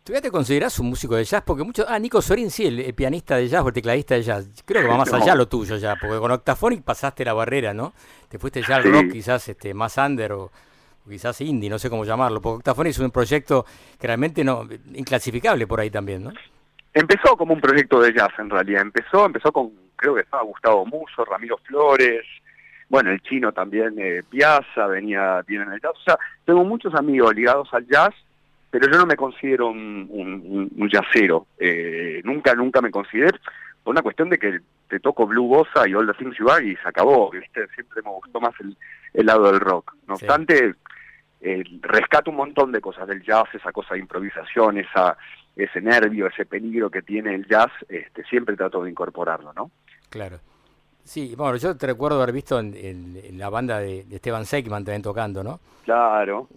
¿todavía 0.07 0.21
te 0.21 0.31
considerás 0.31 0.79
un 0.79 0.87
músico 0.89 1.15
de 1.15 1.23
jazz? 1.25 1.43
Porque 1.45 1.63
muchos... 1.63 1.85
Ah, 1.87 1.99
Nico 1.99 2.21
Sorín, 2.21 2.49
sí, 2.49 2.65
el, 2.65 2.79
el 2.79 2.93
pianista 2.93 3.35
de 3.35 3.47
jazz 3.47 3.63
o 3.63 3.67
el 3.67 3.73
tecladista 3.73 4.15
de 4.15 4.23
jazz. 4.23 4.49
Creo 4.65 4.81
que 4.81 4.87
va 4.87 4.97
más 4.97 5.11
No. 5.11 5.17
allá 5.17 5.35
lo 5.35 5.47
tuyo 5.47 5.75
ya, 5.77 5.95
porque 5.95 6.17
con 6.17 6.31
Octaphonic 6.31 6.81
pasaste 6.83 7.23
la 7.25 7.33
barrera, 7.33 7.73
¿no? 7.73 7.93
Te 8.29 8.39
fuiste 8.39 8.61
ya 8.63 8.77
al 8.77 8.83
Sí. 8.83 8.89
rock 8.89 9.11
quizás 9.11 9.47
este, 9.49 9.73
más 9.73 9.97
under 9.97 10.31
o, 10.31 10.43
o 10.45 11.09
quizás 11.09 11.39
indie, 11.41 11.69
no 11.69 11.77
sé 11.77 11.89
cómo 11.89 12.05
llamarlo, 12.05 12.41
porque 12.41 12.57
Octaphonic 12.59 12.91
es 12.91 12.99
un 12.99 13.11
proyecto 13.11 13.65
que 13.99 14.07
realmente 14.07 14.43
no 14.43 14.67
inclasificable 14.93 15.67
por 15.67 15.79
ahí 15.81 15.89
también, 15.91 16.23
¿no? 16.23 16.31
Empezó 16.93 17.37
como 17.37 17.53
un 17.53 17.61
proyecto 17.61 17.99
de 18.01 18.13
jazz 18.13 18.31
en 18.39 18.49
realidad, 18.49 18.81
empezó, 18.81 19.25
empezó 19.25 19.51
con, 19.51 19.71
creo 19.95 20.15
que 20.15 20.21
estaba 20.21 20.41
Gustavo 20.43 20.85
Muso, 20.85 21.23
Ramiro 21.25 21.57
Flores, 21.59 22.25
bueno, 22.89 23.11
el 23.11 23.21
chino 23.21 23.51
también, 23.51 23.93
eh, 23.99 24.23
Piazza, 24.27 24.87
venía 24.87 25.43
bien 25.45 25.63
en 25.63 25.73
el 25.73 25.81
jazz, 25.81 25.91
o 25.95 26.03
sea, 26.03 26.17
tengo 26.45 26.63
muchos 26.63 26.95
amigos 26.95 27.35
ligados 27.35 27.67
al 27.73 27.85
jazz, 27.87 28.13
pero 28.79 28.91
yo 28.93 28.99
no 28.99 29.05
me 29.05 29.15
considero 29.15 29.67
un, 29.69 30.69
un, 30.77 30.89
jazzero, 30.89 31.47
eh, 31.57 32.21
nunca, 32.23 32.53
nunca 32.55 32.81
me 32.81 32.91
consideré, 32.91 33.37
por 33.83 33.91
una 33.91 34.01
cuestión 34.01 34.29
de 34.29 34.37
que 34.37 34.59
te 34.87 34.99
toco 34.99 35.25
Blue 35.27 35.47
Bossa 35.47 35.87
y 35.87 35.93
All 35.93 36.07
the 36.07 36.13
Things 36.13 36.37
You 36.37 36.49
Are 36.49 36.65
y 36.65 36.75
se 36.75 36.87
acabó, 36.87 37.29
¿viste? 37.31 37.67
siempre 37.75 38.01
me 38.03 38.09
gustó 38.11 38.39
más 38.39 38.53
el, 38.59 38.77
el 39.13 39.25
lado 39.25 39.51
del 39.51 39.59
rock. 39.59 39.93
No 40.07 40.15
Sí. 40.17 40.25
obstante, 40.25 40.75
eh, 41.41 41.63
rescato 41.81 42.31
un 42.31 42.37
montón 42.37 42.71
de 42.71 42.81
cosas 42.81 43.07
del 43.07 43.21
jazz, 43.23 43.45
esa 43.53 43.71
cosa 43.71 43.93
de 43.95 43.99
improvisación, 44.01 44.77
esa 44.77 45.17
ese 45.55 45.81
nervio, 45.81 46.27
ese 46.27 46.45
peligro 46.45 46.91
que 46.91 47.01
tiene 47.01 47.33
el 47.33 47.47
jazz, 47.47 47.71
este, 47.89 48.23
siempre 48.25 48.55
trato 48.55 48.83
de 48.83 48.91
incorporarlo, 48.91 49.53
¿no? 49.53 49.71
Claro. 50.11 50.39
Sí, 51.03 51.33
bueno, 51.35 51.55
yo 51.57 51.75
te 51.75 51.87
recuerdo 51.87 52.21
haber 52.21 52.31
visto 52.33 52.59
en, 52.59 52.75
en- 52.75 53.17
en 53.23 53.37
la 53.39 53.49
banda 53.49 53.79
de, 53.79 54.03
de 54.03 54.15
Esteban 54.17 54.45
Seckman 54.45 54.83
también 54.85 55.01
tocando, 55.01 55.43
¿no? 55.43 55.59
Claro. 55.83 56.47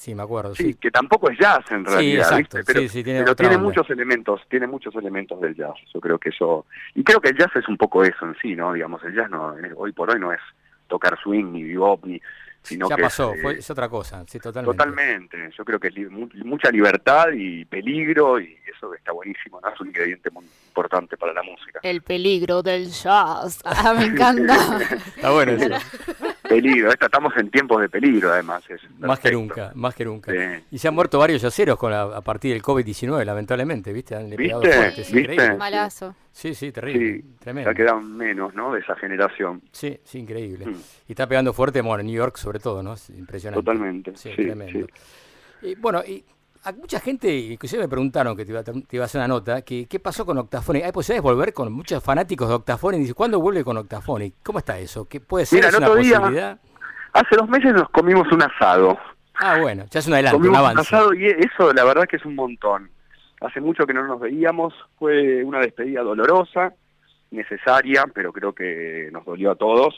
Sí, 0.00 0.14
me 0.14 0.22
acuerdo. 0.22 0.54
Sí, 0.54 0.62
Sí, 0.62 0.74
que 0.80 0.90
tampoco 0.90 1.28
es 1.30 1.38
jazz 1.38 1.58
en 1.70 1.84
Sí, 1.84 1.92
realidad, 1.92 2.22
exacto. 2.32 2.56
¿viste? 2.56 2.64
Pero, 2.72 2.80
Sí, 2.80 2.88
sí, 2.88 3.04
tiene 3.04 3.20
pero 3.20 3.36
tiene 3.36 3.58
muchos 3.58 3.90
elementos, 3.90 4.40
tiene 4.48 4.66
muchos 4.66 4.94
elementos 4.94 5.38
del 5.42 5.54
jazz. 5.54 5.74
Yo 5.92 6.00
creo 6.00 6.18
que 6.18 6.30
eso 6.30 6.64
y 6.94 7.04
creo 7.04 7.20
que 7.20 7.28
el 7.28 7.36
jazz 7.36 7.50
es 7.54 7.68
un 7.68 7.76
poco 7.76 8.02
eso 8.02 8.24
en 8.24 8.34
sí, 8.40 8.56
¿no? 8.56 8.72
Digamos, 8.72 9.04
el 9.04 9.14
jazz 9.14 9.28
no 9.28 9.58
eh, 9.58 9.72
hoy 9.76 9.92
por 9.92 10.10
hoy 10.10 10.18
no 10.18 10.32
es 10.32 10.40
tocar 10.88 11.18
swing 11.22 11.52
ni 11.52 11.64
bebop 11.64 12.02
ni 12.06 12.18
sino 12.62 12.88
ya 12.88 12.96
que 12.96 13.02
pasó, 13.02 13.32
es, 13.32 13.38
eh, 13.38 13.42
fue, 13.42 13.58
es 13.58 13.70
otra 13.70 13.90
cosa, 13.90 14.24
sí, 14.26 14.38
totalmente. 14.40 14.76
Totalmente, 14.78 15.50
yo 15.56 15.64
creo 15.66 15.78
que 15.78 15.88
es 15.88 15.94
li- 15.94 16.06
mucha 16.44 16.70
libertad 16.70 17.26
y 17.34 17.66
peligro 17.66 18.40
y 18.40 18.56
eso 18.74 18.94
está 18.94 19.12
buenísimo, 19.12 19.60
¿no? 19.62 19.68
Es 19.68 19.80
un 19.82 19.88
ingrediente 19.88 20.30
muy 20.30 20.46
importante 20.68 21.18
para 21.18 21.34
la 21.34 21.42
música. 21.42 21.80
El 21.82 22.00
peligro 22.00 22.62
del 22.62 22.86
jazz. 22.90 23.60
Ah, 23.66 23.94
me 23.98 24.04
encanta. 24.06 24.54
Está 25.16 25.30
bueno 25.30 25.52
eso. 25.52 25.74
peligro, 26.54 26.90
esta- 26.90 27.06
estamos 27.06 27.32
en 27.36 27.50
tiempos 27.50 27.80
de 27.80 27.88
peligro 27.88 28.30
además. 28.32 28.62
es 28.68 28.80
Más 28.98 29.18
que 29.20 29.32
nunca, 29.32 29.72
más 29.74 29.94
que 29.94 30.04
nunca. 30.04 30.32
Sí. 30.32 30.64
Y 30.72 30.78
se 30.78 30.88
han 30.88 30.94
muerto 30.94 31.18
varios 31.18 31.40
yaceros 31.42 31.78
con 31.78 31.90
la- 31.92 32.02
a 32.16 32.20
partir 32.20 32.52
del 32.52 32.62
COVID-19, 32.62 33.24
lamentablemente, 33.24 33.92
¿viste? 33.92 34.14
Han 34.16 34.28
pegado 34.30 34.60
¿Viste? 34.60 34.76
fuerte, 34.76 35.00
es 35.02 35.12
¿Viste? 35.12 35.54
Malazo. 35.56 36.14
Sí, 36.32 36.54
sí, 36.54 36.70
terrible, 36.72 37.16
Sí, 37.22 37.24
tremendo. 37.40 37.70
ya 37.70 37.74
quedan 37.76 38.16
menos, 38.16 38.54
¿no? 38.54 38.72
De 38.72 38.80
esa 38.80 38.94
generación. 38.96 39.62
Sí, 39.72 39.98
sí, 40.04 40.18
increíble. 40.18 40.66
Mm. 40.66 40.74
Y 41.08 41.12
está 41.12 41.26
pegando 41.26 41.52
fuerte, 41.52 41.80
bueno, 41.80 42.00
en 42.00 42.06
New 42.06 42.16
York 42.16 42.36
sobre 42.36 42.58
todo, 42.60 42.82
¿no? 42.82 42.92
Es 42.94 43.10
impresionante. 43.10 43.64
Totalmente, 43.64 44.16
Sí, 44.16 44.30
sí, 44.36 44.44
tremendo. 44.44 44.86
Y, 45.62 45.74
bueno, 45.76 46.02
y 46.06 46.24
a 46.64 46.72
mucha 46.72 47.00
gente, 47.00 47.34
inclusive 47.34 47.82
me 47.82 47.88
preguntaron 47.88 48.36
que 48.36 48.44
te 48.44 48.50
iba, 48.52 48.60
a, 48.60 48.64
te 48.64 48.72
iba 48.92 49.04
a 49.04 49.06
hacer 49.06 49.18
una 49.20 49.28
nota, 49.28 49.62
que 49.62 49.86
qué 49.86 49.98
pasó 50.00 50.26
con 50.26 50.36
Octafone. 50.38 50.84
¿Hay 50.84 50.92
posibilidades 50.92 51.24
de 51.24 51.30
volver 51.32 51.52
con 51.54 51.72
muchos 51.72 52.02
fanáticos 52.02 52.48
de 52.48 52.54
Octafone? 52.54 52.96
Y 52.98 53.00
dice, 53.00 53.14
¿cuándo 53.14 53.40
vuelve 53.40 53.64
con 53.64 53.76
Octafone? 53.76 54.32
¿Cómo 54.42 54.58
está 54.58 54.78
eso? 54.78 55.08
¿Qué 55.08 55.20
puede 55.20 55.46
ser? 55.46 55.58
Mira, 55.58 55.68
¿Es 55.68 55.74
el 55.74 55.78
una 55.78 55.88
otro 55.88 56.00
día- 56.02 56.16
posibilidad? 56.18 56.58
Hace 57.12 57.36
dos 57.36 57.48
meses 57.48 57.72
nos 57.72 57.88
comimos 57.90 58.30
un 58.30 58.42
asado. 58.42 58.98
Ah, 59.34 59.58
bueno, 59.60 59.84
ya 59.90 60.00
es 60.00 60.06
un 60.06 60.12
adelanto, 60.14 60.36
un 60.36 60.42
comimos 60.42 60.60
un 60.60 60.66
avance. 60.70 60.94
asado 60.96 61.14
y 61.14 61.26
eso 61.26 61.72
la 61.72 61.84
verdad 61.84 62.04
que 62.08 62.16
es 62.16 62.24
un 62.24 62.34
montón. 62.36 62.90
Hace 63.40 63.60
mucho 63.60 63.86
que 63.86 63.94
no 63.94 64.06
nos 64.06 64.20
veíamos, 64.20 64.74
fue 64.98 65.42
una 65.42 65.60
despedida 65.60 66.02
dolorosa, 66.02 66.74
necesaria, 67.30 68.04
pero 68.14 68.32
creo 68.32 68.52
que 68.54 69.08
nos 69.12 69.24
dolió 69.24 69.52
a 69.52 69.54
todos. 69.56 69.94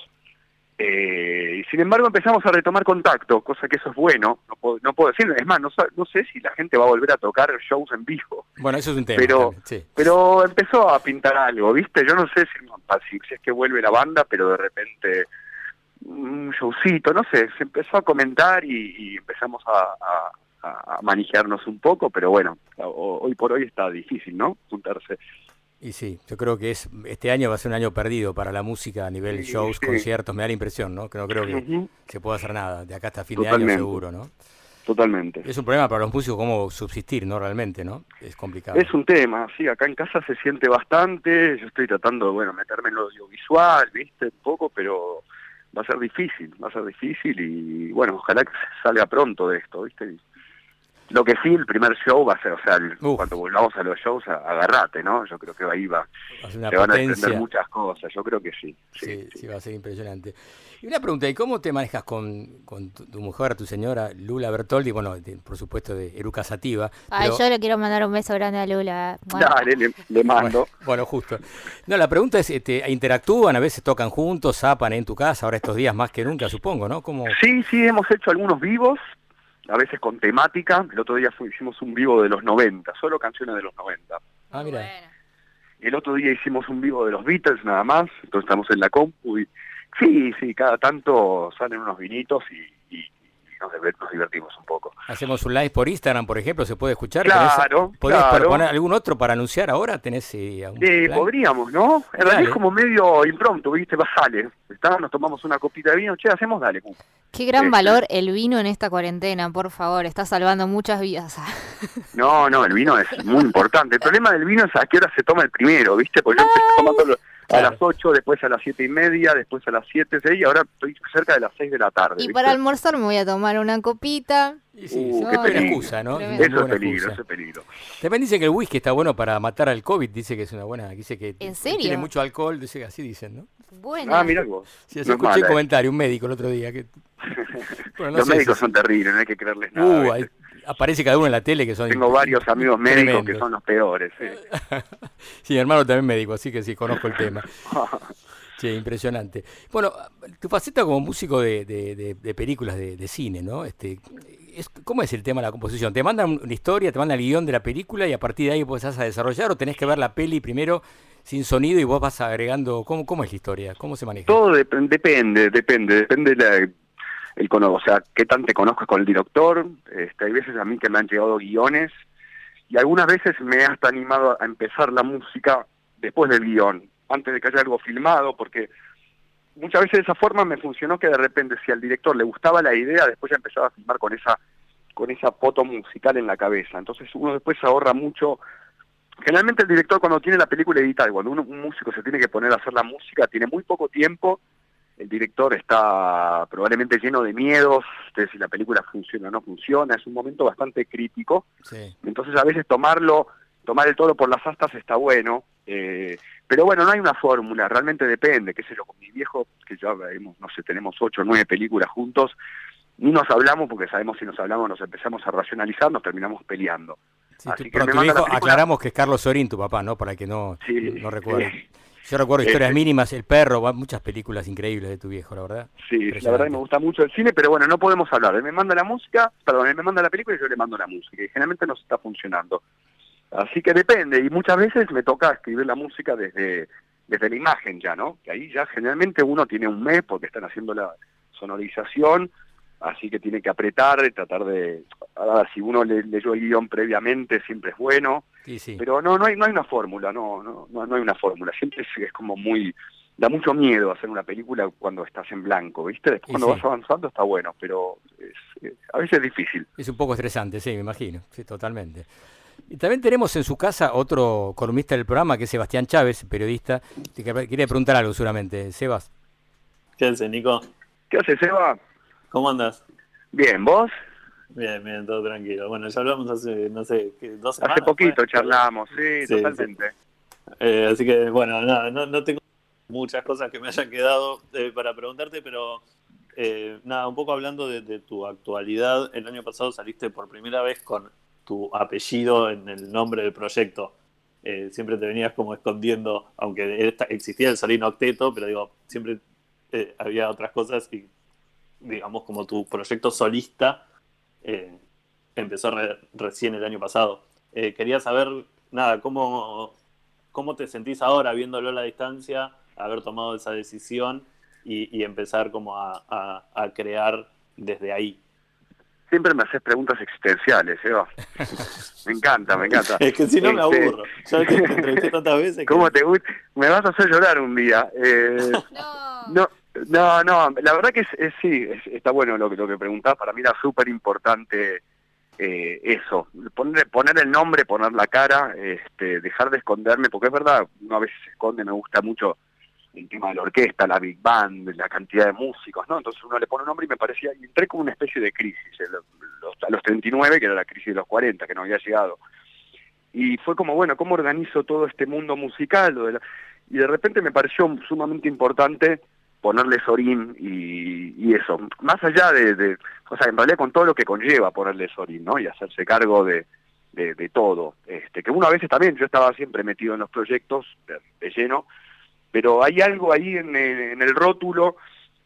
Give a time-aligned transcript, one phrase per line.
[0.78, 4.78] Eh, y sin embargo empezamos a retomar contacto, cosa que eso es bueno, no puedo,
[4.82, 7.16] no puedo decir, es más, no, no sé si la gente va a volver a
[7.18, 9.18] tocar shows en vivo, Bueno, eso es un tema.
[9.20, 9.84] pero, sí.
[9.94, 12.04] pero empezó a pintar algo, ¿viste?
[12.08, 12.46] Yo no sé
[13.10, 15.26] si, si, es que vuelve la banda, pero de repente
[16.04, 19.94] un showcito, no sé, se empezó a comentar y, y empezamos a,
[20.64, 24.56] a, manejarnos un poco, pero bueno, ho- hoy por hoy está difícil, ¿no?
[24.70, 25.18] Juntarse.
[25.82, 28.52] Y sí, yo creo que es este año va a ser un año perdido para
[28.52, 29.86] la música a nivel Sí, shows, sí.
[29.86, 31.10] conciertos, me da la impresión, ¿no?
[31.10, 34.12] Que no creo que se pueda hacer nada de acá hasta fin de año seguro,
[34.12, 34.30] ¿no?
[34.86, 35.42] Totalmente.
[35.44, 37.40] Es un problema para los músicos cómo subsistir, ¿no?
[37.40, 38.04] Realmente, ¿no?
[38.20, 38.78] Es complicado.
[38.78, 42.52] Es un tema, sí, acá en casa se siente bastante, yo estoy tratando de, bueno,
[42.52, 45.24] meterme en lo audiovisual, viste, un poco, pero
[45.76, 48.52] va a ser difícil, va a ser difícil y bueno, ojalá que
[48.84, 50.16] salga pronto de esto, viste.
[51.12, 53.82] Lo que sí, el primer show va a ser, o sea, el- cuando volvamos a
[53.82, 55.24] los shows, agarrate, ¿no?
[55.26, 55.98] Yo creo que ahí va,
[56.42, 58.76] Va a ser una se van a desprender muchas cosas, yo creo que sí.
[58.94, 60.34] Sí, sí, va a ser impresionante.
[60.80, 64.50] Y una pregunta, ¿y cómo te manejas con, con tu, tu mujer, tu señora Lula
[64.50, 64.90] Bertoldi?
[64.90, 66.90] Bueno, de- por supuesto de Eruca Sativa.
[67.10, 69.18] Ay, pero- yo le quiero mandar un beso grande a Lula.
[69.26, 70.66] Bueno, Dale, le, le mando.
[70.84, 71.38] Bueno, justo.
[71.86, 73.54] No, la pregunta es, este, ¿interactúan?
[73.54, 76.88] A veces tocan juntos, zapan en tu casa, ahora estos días más que nunca, supongo,
[76.88, 77.02] ¿no?
[77.02, 77.26] ¿Cómo?
[77.40, 78.98] Sí, sí, hemos hecho algunos vivos,
[79.68, 80.84] a veces con temática.
[80.92, 84.16] El otro día fue- hicimos un vivo de los 90, solo canciones de los 90.
[84.50, 84.80] Ah, mira.
[85.80, 88.88] El otro día hicimos un vivo de los Beatles nada más, entonces estamos en la
[88.88, 89.48] compu y
[89.98, 92.71] sí, sí, cada tanto salen unos vinitos y
[93.62, 94.92] nos, diver- nos divertimos un poco.
[95.08, 97.24] Hacemos un live por Instagram, por ejemplo, se puede escuchar.
[97.24, 98.48] Claro, ¿Tenés- ¿Podés claro.
[98.48, 99.98] poner algún otro para anunciar ahora?
[99.98, 101.96] ¿Tenés eh, algún Eh, podríamos, ¿no?
[102.12, 102.24] En Dale.
[102.24, 103.96] realidad es como medio impromptu, ¿viste?
[103.96, 104.48] Va, sale.
[104.68, 106.82] Está, nos tomamos una copita de vino, che, hacemos, dale.
[107.30, 107.70] qué gran Este.
[107.70, 110.04] valor el vino en esta cuarentena, por favor.
[110.06, 111.36] Está salvando muchas vidas.
[112.14, 113.96] No, no, el vino es muy importante.
[113.96, 116.22] El problema del vino es a qué hora se toma el primero, ¿viste?
[116.22, 116.48] Porque yo
[116.92, 117.18] empecé
[117.52, 120.44] a las 8, después a las siete y media, después a las 7, 6 y
[120.44, 122.14] ahora estoy cerca de las 6 de la tarde.
[122.18, 122.32] Y ¿viste?
[122.32, 124.56] para almorzar me voy a tomar una copita.
[124.74, 125.60] Uh, qué qué buena peligro.
[125.66, 126.16] excusa, ¿no?
[126.18, 126.44] Tremendo.
[126.44, 127.12] Eso es peligro, excusa.
[127.12, 127.64] eso es peligro.
[128.00, 130.64] También dice que el whisky está bueno para matar al COVID, dice que es una
[130.64, 131.80] buena, dice que ¿En serio?
[131.80, 133.46] tiene mucho alcohol, dice que así dicen, ¿no?
[133.80, 134.14] Bueno.
[134.14, 134.68] Ah, mira vos.
[134.86, 135.48] Sí, así No es escuché un eh.
[135.48, 136.72] comentario, un médico el otro día.
[136.72, 136.86] Que...
[137.98, 139.86] Bueno, no Los sé médicos si- son terribles, no hay que creerles nada.
[139.86, 140.26] Uh,
[140.66, 141.88] aparece cada uno en la tele que son...
[141.88, 144.12] Tengo varios amigos médicos que son los peores.
[144.18, 144.26] sí.
[145.42, 147.42] Sí, hermano también médico, así que sí, conozco el tema.
[148.58, 149.42] Sí, impresionante.
[149.72, 149.92] Bueno,
[150.38, 153.64] tu faceta como músico de, de- de- de películas de, de cine, ¿no?
[153.64, 153.98] Este,
[154.54, 155.92] es, ¿Cómo es el tema de la composición?
[155.92, 158.52] ¿Te mandan una historia, te mandan el guion de la película y a partir de
[158.52, 160.80] ahí vos vas a desarrollar o tenés que ver la peli primero
[161.24, 162.84] sin sonido y vos vas agregando?
[162.84, 163.74] ¿Cómo, cómo es la historia?
[163.74, 164.26] ¿Cómo se maneja?
[164.26, 166.68] Todo dep- depende, depende, depende la,
[167.36, 169.66] el cono- o sea, qué tan te conozco con el director.
[169.90, 171.90] Este, hay veces a mí que me han llegado guiones
[172.68, 175.66] y algunas veces me he hasta animado a empezar la música
[175.98, 178.70] después del guion, antes de que haya algo filmado, porque
[179.56, 182.62] muchas veces de esa forma me funcionó que de repente si al director le gustaba
[182.62, 184.38] la idea, después ya empezaba a filmar con esa
[184.94, 186.78] con esa foto musical en la cabeza.
[186.78, 188.38] Entonces uno después ahorra mucho.
[189.24, 192.28] Generalmente el director cuando tiene la película editada, cuando uno, un músico se tiene que
[192.28, 194.40] poner a hacer la música, tiene muy poco tiempo.
[195.02, 197.84] El director está probablemente lleno de miedos
[198.16, 199.96] de si la película funciona o no funciona.
[199.96, 201.46] Es un momento bastante crítico.
[201.64, 201.96] Sí.
[202.04, 203.26] Entonces a veces tomarlo,
[203.64, 206.16] tomar el toro por las astas está bueno, eh,
[206.46, 209.76] pero bueno, no hay una fórmula, realmente depende, qué sé yo, con mi viejo, que
[209.76, 212.32] ya hemos, no sé, tenemos ocho o nueve películas juntos,
[212.98, 216.98] ni nos hablamos porque sabemos si nos hablamos nos empezamos a racionalizar, nos terminamos peleando.
[217.38, 219.96] Sí, Así que me tu aclaramos que es Carlos Sorín, tu papá, ¿no?
[219.96, 221.10] Para que no, Sí, no.
[222.08, 225.68] Yo recuerdo historias Este- mínimas, El Perro, muchas películas increíbles de tu viejo, la verdad.
[225.88, 228.34] Sí, la verdad que me gusta mucho el cine, pero bueno, no podemos hablar.
[228.34, 230.76] Él me manda la música, perdón, él me manda la película y yo le mando
[230.76, 231.22] la música.
[231.22, 232.62] Y generalmente nos está funcionando.
[233.30, 236.68] Así que depende, y muchas veces me toca escribir la música desde,
[237.06, 238.18] desde la imagen ya, ¿no?
[238.22, 240.92] Que ahí ya generalmente uno tiene un mes porque están haciendo la
[241.30, 242.30] sonorización,
[242.82, 244.84] así que tiene que apretar tratar de...
[245.16, 248.76] A ver, si uno le, leyó el guion previamente siempre es bueno, Sí, sí.
[248.78, 251.52] pero no no hay no hay una fórmula, no no no, no hay una fórmula,
[251.58, 252.74] siempre es, es como muy
[253.16, 256.12] da mucho miedo hacer una película cuando estás en blanco, ¿viste?
[256.12, 256.52] Después cuando sí.
[256.54, 259.66] vas avanzando está bueno, pero es- es- a veces es difícil.
[259.76, 261.20] Es un poco estresante, sí, me imagino.
[261.30, 262.04] Sí, totalmente.
[262.68, 266.80] Y también tenemos en su casa otro columnista del programa, que es Sebastián Chávez, periodista.
[267.14, 268.72] Te quer- quería preguntar algo seguramente.
[268.72, 269.10] Sebas.
[269.98, 270.60] ¿Qué haces, Nico?
[271.10, 271.78] ¿Qué haces, Seba?
[272.32, 272.82] ¿Cómo andas?
[273.30, 273.90] Bien, ¿vos?
[274.48, 275.68] Bien, bien, todo tranquilo.
[275.68, 277.76] Bueno, ya hablamos hace, no sé, ¿qué, dos semanas.
[277.76, 278.26] Hace poquito fue?
[278.26, 279.92] charlamos, sí, Sí, totalmente.
[280.58, 282.40] Eh, así que, bueno, nada, no, no tengo
[282.88, 285.82] muchas cosas que me hayan quedado eh, para preguntarte, pero
[286.36, 289.10] eh, nada, un poco hablando de, de tu actualidad.
[289.14, 291.10] El año pasado saliste por primera vez con
[291.44, 293.94] tu apellido en el nombre del proyecto.
[294.44, 299.18] Eh, siempre te venías como escondiendo, aunque existía el Solino Octeto, pero digo, siempre
[299.70, 301.06] eh, había otras cosas y,
[301.82, 303.86] digamos, como tu proyecto solista
[304.42, 304.78] eh,
[305.36, 307.22] empezó re- recién el año pasado.
[307.52, 308.28] Eh, quería saber,
[308.70, 309.74] nada, cómo,
[310.30, 314.24] cómo te sentís ahora viéndolo a la distancia, haber tomado esa decisión
[314.64, 318.18] y, y empezar como a, a- a crear desde ahí.
[319.10, 321.06] Siempre me haces preguntas existenciales, Seba.
[322.06, 322.96] me encanta, me encanta.
[322.98, 324.04] Es que si no me Este, aburro.
[324.30, 326.24] Ya te entrevisté tantas veces que- ¿Cómo te gusta?
[326.54, 327.90] Me vas a hacer llorar un día.
[327.94, 329.26] Eh, no.
[329.34, 329.48] no,
[329.88, 333.16] no, la verdad que es, es- sí, es- está bueno lo lo que preguntás.
[333.16, 334.82] Para mí era súper importante
[335.38, 340.32] eh, eso, poner, poner el nombre, poner la cara, este, dejar de esconderme, porque es
[340.32, 342.36] verdad, uno a veces se esconde, me gusta mucho
[342.94, 345.96] el tema de la orquesta, la big band, la cantidad de músicos, ¿no?
[345.96, 348.78] Entonces uno le pone un nombre y me parecía, entré como una especie de crisis,
[348.80, 348.92] el-
[349.40, 352.18] los, a los 39, que era la crisis de los 40, que no había llegado.
[353.14, 356.20] Y fue como, bueno, ¿cómo organizo todo este mundo musical?
[356.70, 359.00] Y de repente me pareció sumamente importante
[359.42, 361.58] ponerle Sorín y, y eso.
[361.82, 362.78] Más allá de, de-
[363.10, 365.38] o sea, en realidad con todo lo que conlleva ponerle Sorín, ¿no?
[365.38, 366.46] Y hacerse cargo de,
[366.92, 367.74] de, de todo.
[367.86, 371.30] Este, que uno a veces también, yo estaba siempre metido en los proyectos de, de
[371.36, 371.66] lleno,
[372.30, 374.76] pero hay algo ahí en el, en el rótulo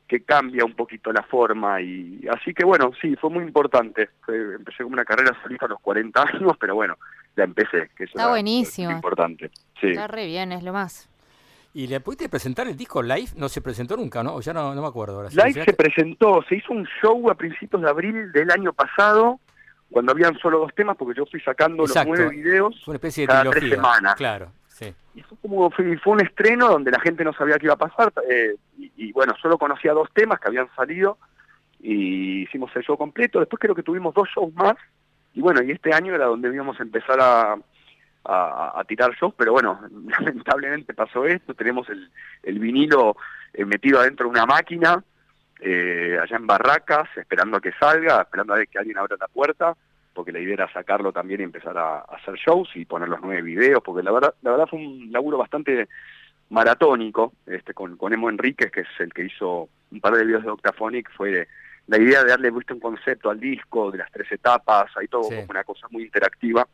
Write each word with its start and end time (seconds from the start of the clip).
que 0.08 0.22
cambia 0.22 0.64
un 0.64 0.74
poquito 0.74 1.12
la 1.12 1.22
forma 1.24 1.80
y 1.80 2.24
así 2.30 2.54
que 2.54 2.64
bueno, 2.64 2.92
sí, 3.00 3.16
fue 3.16 3.28
muy 3.28 3.44
importante. 3.44 4.08
Empecé 4.28 4.82
como 4.84 4.94
una 4.94 5.04
carrera 5.04 5.36
solista 5.42 5.66
a 5.66 5.68
los 5.68 5.80
40 5.80 6.22
años, 6.22 6.52
pero 6.58 6.74
bueno, 6.76 6.96
la 7.34 7.44
empecé, 7.44 7.90
que 7.96 8.04
eso 8.04 8.12
Está 8.12 8.22
era 8.22 8.30
buenísimo. 8.30 8.90
importante. 8.92 9.50
Sí. 9.80 9.88
Está 9.88 10.06
re 10.06 10.26
bien, 10.26 10.52
es 10.52 10.62
lo 10.62 10.72
más. 10.72 11.08
¿Y 11.76 11.88
le 11.88 12.00
pudiste 12.00 12.30
presentar 12.30 12.66
el 12.66 12.74
disco 12.74 13.02
live? 13.02 13.32
No 13.36 13.50
se 13.50 13.60
presentó 13.60 13.98
nunca, 13.98 14.22
¿no? 14.22 14.36
O 14.36 14.40
ya 14.40 14.54
no, 14.54 14.74
no 14.74 14.80
me 14.80 14.88
acuerdo. 14.88 15.16
Ahora. 15.16 15.28
¿Sí 15.28 15.36
Live 15.36 15.62
se 15.62 15.74
presentó, 15.74 16.42
se 16.48 16.56
hizo 16.56 16.72
un 16.72 16.88
show 17.02 17.28
a 17.28 17.34
principios 17.34 17.82
de 17.82 17.90
abril 17.90 18.32
del 18.32 18.50
año 18.50 18.72
pasado, 18.72 19.40
cuando 19.90 20.12
habían 20.12 20.38
solo 20.38 20.58
dos 20.58 20.74
temas, 20.74 20.96
porque 20.96 21.18
yo 21.18 21.26
fui 21.26 21.38
sacando 21.42 21.82
Exacto. 21.82 22.12
los 22.12 22.18
nueve 22.18 22.34
videos 22.34 22.82
Fue 22.82 22.92
una 22.92 22.96
especie 22.96 23.24
de 23.24 23.26
cada 23.26 23.40
trilogía. 23.42 23.60
tres 23.60 23.74
semanas. 23.74 24.14
Claro, 24.14 24.52
sí. 24.68 24.94
Y 25.16 25.20
fue, 25.20 25.36
como, 25.42 25.70
fue, 25.70 25.98
fue 25.98 26.14
un 26.14 26.22
estreno 26.22 26.68
donde 26.70 26.90
la 26.90 27.00
gente 27.00 27.22
no 27.24 27.34
sabía 27.34 27.58
qué 27.58 27.66
iba 27.66 27.74
a 27.74 27.76
pasar, 27.76 28.10
eh, 28.26 28.56
y, 28.78 28.90
y 28.96 29.12
bueno, 29.12 29.34
solo 29.42 29.58
conocía 29.58 29.92
dos 29.92 30.08
temas 30.14 30.40
que 30.40 30.48
habían 30.48 30.74
salido, 30.74 31.18
y 31.78 32.44
hicimos 32.44 32.74
el 32.74 32.84
show 32.84 32.96
completo, 32.96 33.38
después 33.38 33.60
creo 33.60 33.74
que 33.74 33.82
tuvimos 33.82 34.14
dos 34.14 34.30
shows 34.34 34.50
más, 34.54 34.76
y 35.34 35.42
bueno, 35.42 35.62
y 35.62 35.72
este 35.72 35.92
año 35.92 36.14
era 36.14 36.24
donde 36.24 36.48
íbamos 36.48 36.80
a 36.80 36.84
empezar 36.84 37.20
a, 37.20 37.58
a, 38.28 38.78
a 38.80 38.84
tirar 38.84 39.12
shows, 39.14 39.34
pero 39.36 39.52
bueno, 39.52 39.80
lamentablemente 40.20 40.94
pasó 40.94 41.24
esto, 41.24 41.54
tenemos 41.54 41.88
el, 41.88 42.10
el 42.42 42.58
vinilo 42.58 43.16
eh, 43.52 43.64
metido 43.64 44.00
adentro 44.00 44.26
de 44.26 44.30
una 44.30 44.46
máquina, 44.46 45.02
eh, 45.60 46.18
allá 46.22 46.36
en 46.36 46.46
Barracas, 46.46 47.08
esperando 47.16 47.56
a 47.56 47.60
que 47.60 47.72
salga, 47.72 48.22
esperando 48.22 48.52
a 48.54 48.58
ver 48.58 48.68
que 48.68 48.78
alguien 48.78 48.98
abra 48.98 49.16
la 49.18 49.28
puerta, 49.28 49.74
porque 50.12 50.32
la 50.32 50.40
idea 50.40 50.54
era 50.54 50.72
sacarlo 50.72 51.12
también 51.12 51.40
y 51.40 51.44
empezar 51.44 51.76
a, 51.78 51.98
a 51.98 52.16
hacer 52.16 52.34
shows 52.36 52.70
y 52.74 52.84
poner 52.84 53.08
los 53.08 53.20
nueve 53.22 53.42
videos, 53.42 53.82
porque 53.84 54.02
la 54.02 54.12
verdad, 54.12 54.34
la 54.42 54.50
verdad 54.52 54.66
fue 54.68 54.78
un 54.78 55.10
laburo 55.12 55.38
bastante 55.38 55.88
maratónico, 56.48 57.32
este, 57.46 57.74
con, 57.74 57.96
con 57.96 58.12
Emo 58.12 58.30
Enríquez, 58.30 58.70
que 58.70 58.80
es 58.80 58.88
el 59.00 59.12
que 59.12 59.24
hizo 59.24 59.68
un 59.90 60.00
par 60.00 60.14
de 60.14 60.24
videos 60.24 60.44
de 60.44 60.50
Octaphonic, 60.50 61.10
fue 61.12 61.48
la 61.88 61.98
idea 61.98 62.22
de 62.22 62.30
darle 62.30 62.50
¿viste, 62.50 62.72
un 62.72 62.80
concepto 62.80 63.30
al 63.30 63.40
disco, 63.40 63.90
de 63.90 63.98
las 63.98 64.10
tres 64.10 64.30
etapas, 64.32 64.90
ahí 64.96 65.08
todo 65.08 65.24
Sí. 65.24 65.36
como 65.36 65.46
una 65.50 65.64
cosa 65.64 65.86
muy 65.90 66.04
interactiva. 66.04 66.66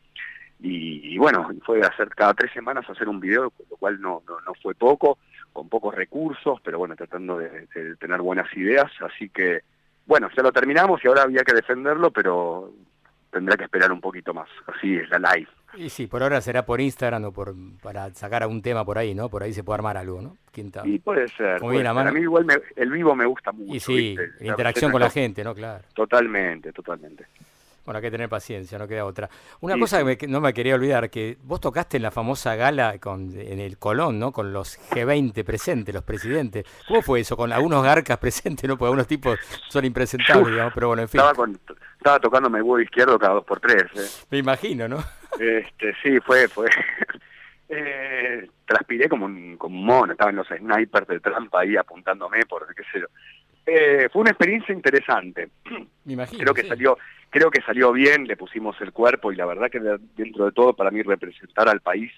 Y, 0.62 1.14
y 1.14 1.18
bueno, 1.18 1.50
fue 1.66 1.80
hacer 1.80 2.08
cada 2.10 2.34
tres 2.34 2.52
semanas 2.52 2.88
hacer 2.88 3.08
un 3.08 3.18
video, 3.18 3.52
lo 3.70 3.76
cual 3.76 4.00
no, 4.00 4.22
no, 4.28 4.40
no 4.40 4.54
fue 4.62 4.74
poco, 4.74 5.18
con 5.52 5.68
pocos 5.68 5.94
recursos, 5.94 6.60
pero 6.62 6.78
bueno, 6.78 6.94
tratando 6.94 7.38
de, 7.38 7.66
de 7.74 7.96
tener 7.96 8.20
buenas 8.22 8.46
ideas. 8.56 8.90
Así 9.00 9.28
que, 9.28 9.62
bueno, 10.06 10.28
ya 10.36 10.42
lo 10.42 10.52
terminamos 10.52 11.04
y 11.04 11.08
ahora 11.08 11.22
había 11.22 11.42
que 11.42 11.52
defenderlo, 11.52 12.10
pero 12.12 12.70
tendrá 13.30 13.56
que 13.56 13.64
esperar 13.64 13.90
un 13.90 14.00
poquito 14.00 14.32
más. 14.32 14.48
Así 14.66 14.94
es 14.96 15.08
la 15.10 15.18
live. 15.34 15.48
Y 15.74 15.88
sí, 15.88 16.06
por 16.06 16.22
ahora 16.22 16.40
será 16.42 16.64
por 16.66 16.80
Instagram 16.82 17.24
o 17.24 17.32
por 17.32 17.54
para 17.82 18.10
sacar 18.14 18.42
algún 18.42 18.60
tema 18.60 18.84
por 18.84 18.98
ahí, 18.98 19.14
¿no? 19.14 19.30
Por 19.30 19.42
ahí 19.42 19.54
se 19.54 19.64
puede 19.64 19.76
armar 19.78 19.96
algo, 19.96 20.20
¿no? 20.20 20.36
¿Quién 20.52 20.70
ta- 20.70 20.86
Y 20.86 20.98
puede 20.98 21.26
ser. 21.28 21.58
Puede 21.60 21.78
ser. 21.78 21.86
A 21.88 22.12
mí 22.12 22.20
igual 22.20 22.44
me- 22.44 22.60
el 22.76 22.90
vivo 22.90 23.14
me 23.16 23.24
gusta 23.24 23.52
mucho. 23.52 23.74
Y 23.74 23.80
sí, 23.80 24.16
¿viste? 24.16 24.44
la 24.44 24.46
interacción 24.50 24.92
con 24.92 25.00
la 25.00 25.08
gente, 25.10 25.42
¿no? 25.42 25.54
Claro. 25.54 25.82
Totalmente, 25.94 26.72
totalmente. 26.72 27.26
Bueno, 27.84 27.98
hay 27.98 28.02
que 28.02 28.10
tener 28.12 28.28
paciencia, 28.28 28.78
no 28.78 28.86
queda 28.86 29.04
otra. 29.04 29.28
Una 29.60 29.74
Sí, 29.74 29.80
cosa 29.80 30.00
sí. 30.00 30.16
que, 30.16 30.26
me- 30.28 30.32
no 30.32 30.40
me 30.40 30.54
quería 30.54 30.76
olvidar, 30.76 31.10
que 31.10 31.36
vos 31.42 31.60
tocaste 31.60 31.96
en 31.96 32.04
la 32.04 32.10
famosa 32.12 32.54
gala 32.54 32.98
con, 32.98 33.30
en 33.38 33.58
el 33.58 33.76
Colón, 33.78 34.18
¿no? 34.20 34.30
Con 34.30 34.52
los 34.52 34.78
G20 34.90 35.44
presentes, 35.44 35.92
los 35.92 36.04
presidentes. 36.04 36.64
¿Cómo 36.86 37.02
fue 37.02 37.20
eso? 37.20 37.36
Con 37.36 37.52
algunos 37.52 37.82
garcas 37.82 38.18
presentes, 38.18 38.68
¿no? 38.68 38.76
Porque 38.78 38.86
algunos 38.88 39.06
tipos 39.08 39.38
son 39.68 39.84
impresentables, 39.84 40.46
digamos, 40.52 40.72
pero 40.74 40.88
bueno, 40.88 41.02
en 41.02 41.08
fin. 41.08 41.18
Estaba, 41.20 41.34
con, 41.34 41.58
estaba 41.98 42.20
tocándome 42.20 42.62
huevo 42.62 42.80
izquierdo 42.80 43.18
cada 43.18 43.34
dos 43.34 43.44
por 43.44 43.58
tres. 43.58 43.82
¿eh? 43.96 44.24
Me 44.30 44.38
imagino, 44.38 44.86
¿no? 44.88 44.98
Este, 45.40 45.92
sí, 46.02 46.20
fue, 46.24 46.46
fue. 46.48 46.68
Eh, 47.74 48.50
transpiré 48.66 49.08
como 49.08 49.24
un, 49.24 49.56
como 49.56 49.78
un 49.78 49.86
mono, 49.86 50.12
estaban 50.12 50.36
los 50.36 50.46
snipers 50.48 51.06
de 51.08 51.20
trampa 51.20 51.60
ahí 51.60 51.74
apuntándome 51.76 52.44
por 52.46 52.66
qué 52.74 52.82
sé 52.92 53.00
yo. 53.00 53.06
Eh, 53.66 54.08
fue 54.12 54.22
una 54.22 54.30
experiencia 54.30 54.74
interesante. 54.74 55.48
Me 56.04 56.14
imagino. 56.14 56.40
Creo 56.42 56.54
que 56.54 56.62
sí. 56.62 56.68
salió, 56.68 56.98
creo 57.30 57.50
que 57.50 57.62
salió 57.62 57.92
bien, 57.92 58.26
le 58.26 58.36
pusimos 58.36 58.80
el 58.80 58.92
cuerpo 58.92 59.32
y 59.32 59.36
la 59.36 59.46
verdad 59.46 59.70
que 59.70 59.78
de- 59.80 59.98
dentro 60.16 60.46
de 60.46 60.52
todo 60.52 60.74
para 60.74 60.90
mí 60.90 61.02
representar 61.02 61.68
al 61.68 61.80
país 61.80 62.10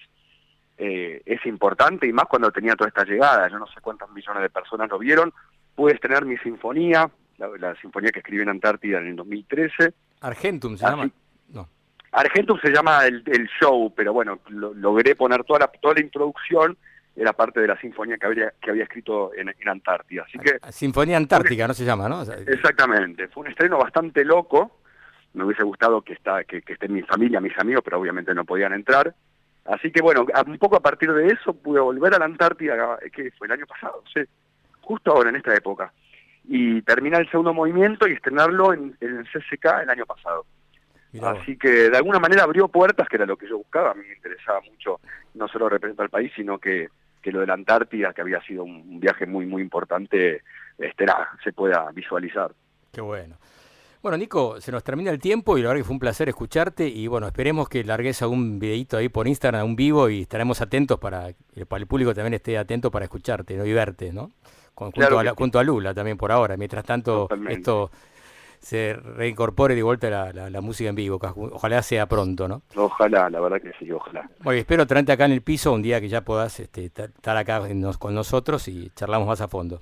eh, 0.79 1.23
es 1.25 1.45
importante 1.47 2.07
y 2.07 2.13
más 2.13 2.25
cuando 2.27 2.51
tenía 2.51 2.75
toda 2.75 2.89
esta 2.89 3.05
llegada. 3.05 3.49
Yo 3.49 3.59
no 3.59 3.67
sé 3.67 3.81
cuántos 3.81 4.11
millones 4.11 4.43
de 4.43 4.51
personas 4.51 4.89
lo 4.91 4.99
vieron. 4.99 5.33
Pude 5.75 5.93
estrenar 5.95 6.25
mi 6.25 6.37
sinfonía, 6.39 7.11
la, 7.39 7.49
la 7.59 7.75
sinfonía 7.77 8.11
que 8.11 8.21
escribí 8.21 8.43
en 8.43 8.49
Antártida 8.49 8.99
en 8.99 9.09
el 9.09 9.17
2013. 9.17 9.93
Argentum 10.23 10.77
se 10.77 10.87
Así- 10.87 10.97
llama. 10.97 11.11
No. 11.51 11.69
Argentum 12.13 12.59
se 12.61 12.71
llama 12.71 13.07
el, 13.07 13.23
el 13.27 13.49
show, 13.61 13.93
pero 13.95 14.13
bueno, 14.13 14.39
lo- 14.49 14.73
logré 14.73 15.15
poner 15.15 15.45
toda 15.45 15.59
la, 15.61 15.67
toda 15.69 15.95
la 15.95 16.01
introducción, 16.01 16.77
era 17.17 17.33
parte 17.33 17.61
de 17.61 17.69
la 17.69 17.79
sinfonía 17.81 18.17
que 18.17 18.27
había, 18.27 18.53
que 18.61 18.71
había 18.71 18.85
escrito 18.85 19.33
en, 19.35 19.49
en 19.49 19.69
Antártida. 19.69 20.25
Así 20.27 20.39
que, 20.39 20.59
Sinfonía 20.73 21.17
Antártica, 21.17 21.69
¿no 21.69 21.75
se 21.75 21.85
llama, 21.85 22.09
no? 22.09 22.21
O 22.21 22.25
sea, 22.25 22.37
exactamente, 22.47 23.29
fue 23.29 23.45
un 23.45 23.51
estreno 23.51 23.79
bastante 23.79 24.25
loco. 24.25 24.81
Me 25.35 25.45
hubiese 25.45 25.65
gustado 25.65 26.03
que, 26.03 26.13
está, 26.13 26.45
que, 26.45 26.63
que 26.63 26.75
esté 26.75 26.89
mi 26.89 27.03
familia, 27.03 27.41
mis 27.41 27.59
amigos, 27.59 27.83
pero 27.85 28.01
obviamente 28.01 28.35
no 28.35 28.45
podían 28.45 28.73
entrar. 28.73 29.15
Así 29.65 29.91
que 29.91 30.03
bueno, 30.03 30.27
un 30.47 30.59
poco 30.59 30.77
a 30.77 30.81
partir 30.81 31.13
de 31.13 31.29
eso 31.29 31.55
pude 31.55 31.81
volver 31.81 32.15
a 32.15 32.19
la 32.19 32.27
Antártida, 32.27 32.99
que 33.13 33.31
fue 33.33 33.47
el 33.47 33.53
año 33.53 33.67
pasado, 33.67 34.03
sí, 34.13 34.21
justo 34.83 35.13
ahora, 35.13 35.31
en 35.31 35.37
esta 35.37 35.55
época. 35.55 35.93
Y 36.47 36.83
terminar 36.83 37.23
el 37.23 37.31
segundo 37.31 37.55
movimiento 37.55 38.07
y 38.07 38.13
estrenarlo 38.13 38.75
en, 38.75 38.97
en 39.01 39.19
el 39.19 39.25
CCK 39.25 39.83
el 39.83 39.91
año 39.91 40.05
pasado. 40.05 40.45
mirá. 41.13 41.31
Así 41.31 41.57
que 41.57 41.89
de 41.89 41.97
alguna 41.97 42.19
manera 42.19 42.43
abrió 42.43 42.69
puertas, 42.69 43.09
que 43.09 43.17
era 43.17 43.25
lo 43.25 43.37
que 43.37 43.49
yo 43.49 43.57
buscaba. 43.57 43.93
A 43.93 43.95
mí 43.95 44.03
me 44.07 44.15
interesaba 44.15 44.61
mucho 44.61 45.01
no 45.33 45.49
solo 45.49 45.71
representar 45.71 46.05
al 46.05 46.11
país, 46.11 46.31
sino 46.37 46.59
que, 46.59 46.89
que 47.25 47.33
lo 47.33 47.41
de 47.41 47.47
la 47.47 47.55
Antártida, 47.55 48.13
que 48.13 48.21
había 48.21 48.41
sido 48.43 48.63
un 48.65 49.01
viaje 49.01 49.27
muy, 49.27 49.47
muy 49.47 49.63
importante, 49.63 50.43
este, 50.79 51.07
se 51.43 51.53
pueda 51.53 51.91
visualizar. 51.93 52.53
Qué 52.93 53.01
bueno. 53.01 53.37
Bueno, 54.03 54.19
Nico, 54.19 54.61
se 54.61 54.71
nos 54.71 54.85
termina 54.85 55.11
el 55.11 55.19
tiempo 55.19 55.57
y 55.57 55.63
la 55.63 55.69
verdad 55.69 55.81
que 55.81 55.85
fue 55.85 55.95
un 55.95 55.99
placer 55.99 56.29
escucharte 56.29 56.87
y 56.87 57.07
bueno, 57.07 57.27
esperemos 57.27 57.71
que 57.71 57.83
largues 57.85 58.21
algún 58.21 58.59
videito 58.59 58.99
ahí 58.99 59.09
por 59.09 59.27
Instagram, 59.27 59.65
un 59.65 59.77
vivo 59.77 60.11
y 60.11 60.21
estaremos 60.21 60.61
atentos 60.61 60.99
para 61.01 61.33
que 61.55 61.65
para 61.65 61.81
el 61.81 61.87
público 61.87 62.13
también 62.15 62.35
esté 62.35 62.59
atento 62.59 62.91
para 62.91 63.07
escucharte 63.07 63.57
¿no? 63.57 63.65
y 63.65 63.73
verte, 63.73 64.13
¿no? 64.13 64.31
Con- 64.75 64.91
junto, 64.93 65.09
Claro 65.09 65.19
a 65.21 65.35
junto 65.35 65.59
a 65.59 65.65
Lula 65.65 65.95
también 65.95 66.19
por 66.19 66.31
ahora. 66.31 66.57
Mientras 66.59 66.85
tanto, 66.85 67.23
Totalmente. 67.23 67.55
esto 67.55 67.91
se 68.61 68.95
reincorpore 68.95 69.75
de 69.75 69.83
vuelta 69.83 70.09
la, 70.11 70.33
la- 70.33 70.51
la 70.51 70.61
música 70.61 70.89
en 70.91 70.97
vivo. 70.97 71.19
Ojalá 71.53 71.83
sea 71.83 72.07
pronto, 72.07 72.49
¿no? 72.49 72.63
Ojalá, 72.77 73.29
la 73.31 73.41
verdad 73.41 73.61
que 73.61 73.73
sí, 73.79 73.91
ojalá. 73.91 74.29
Bueno, 74.43 74.59
espero 74.61 74.87
tenerte 74.87 75.13
acá 75.13 75.25
en 75.27 75.33
el 75.33 75.43
piso 75.43 75.73
un 75.73 75.83
día 75.83 76.01
que 76.01 76.09
ya 76.09 76.23
puedas 76.23 76.59
este, 76.61 76.91
ta- 76.91 77.05
estar 77.05 77.37
acá 77.37 77.61
con 77.99 78.15
nosotros 78.15 78.67
y 78.69 78.91
charlamos 78.95 79.27
más 79.29 79.41
a 79.41 79.49
fondo. 79.49 79.81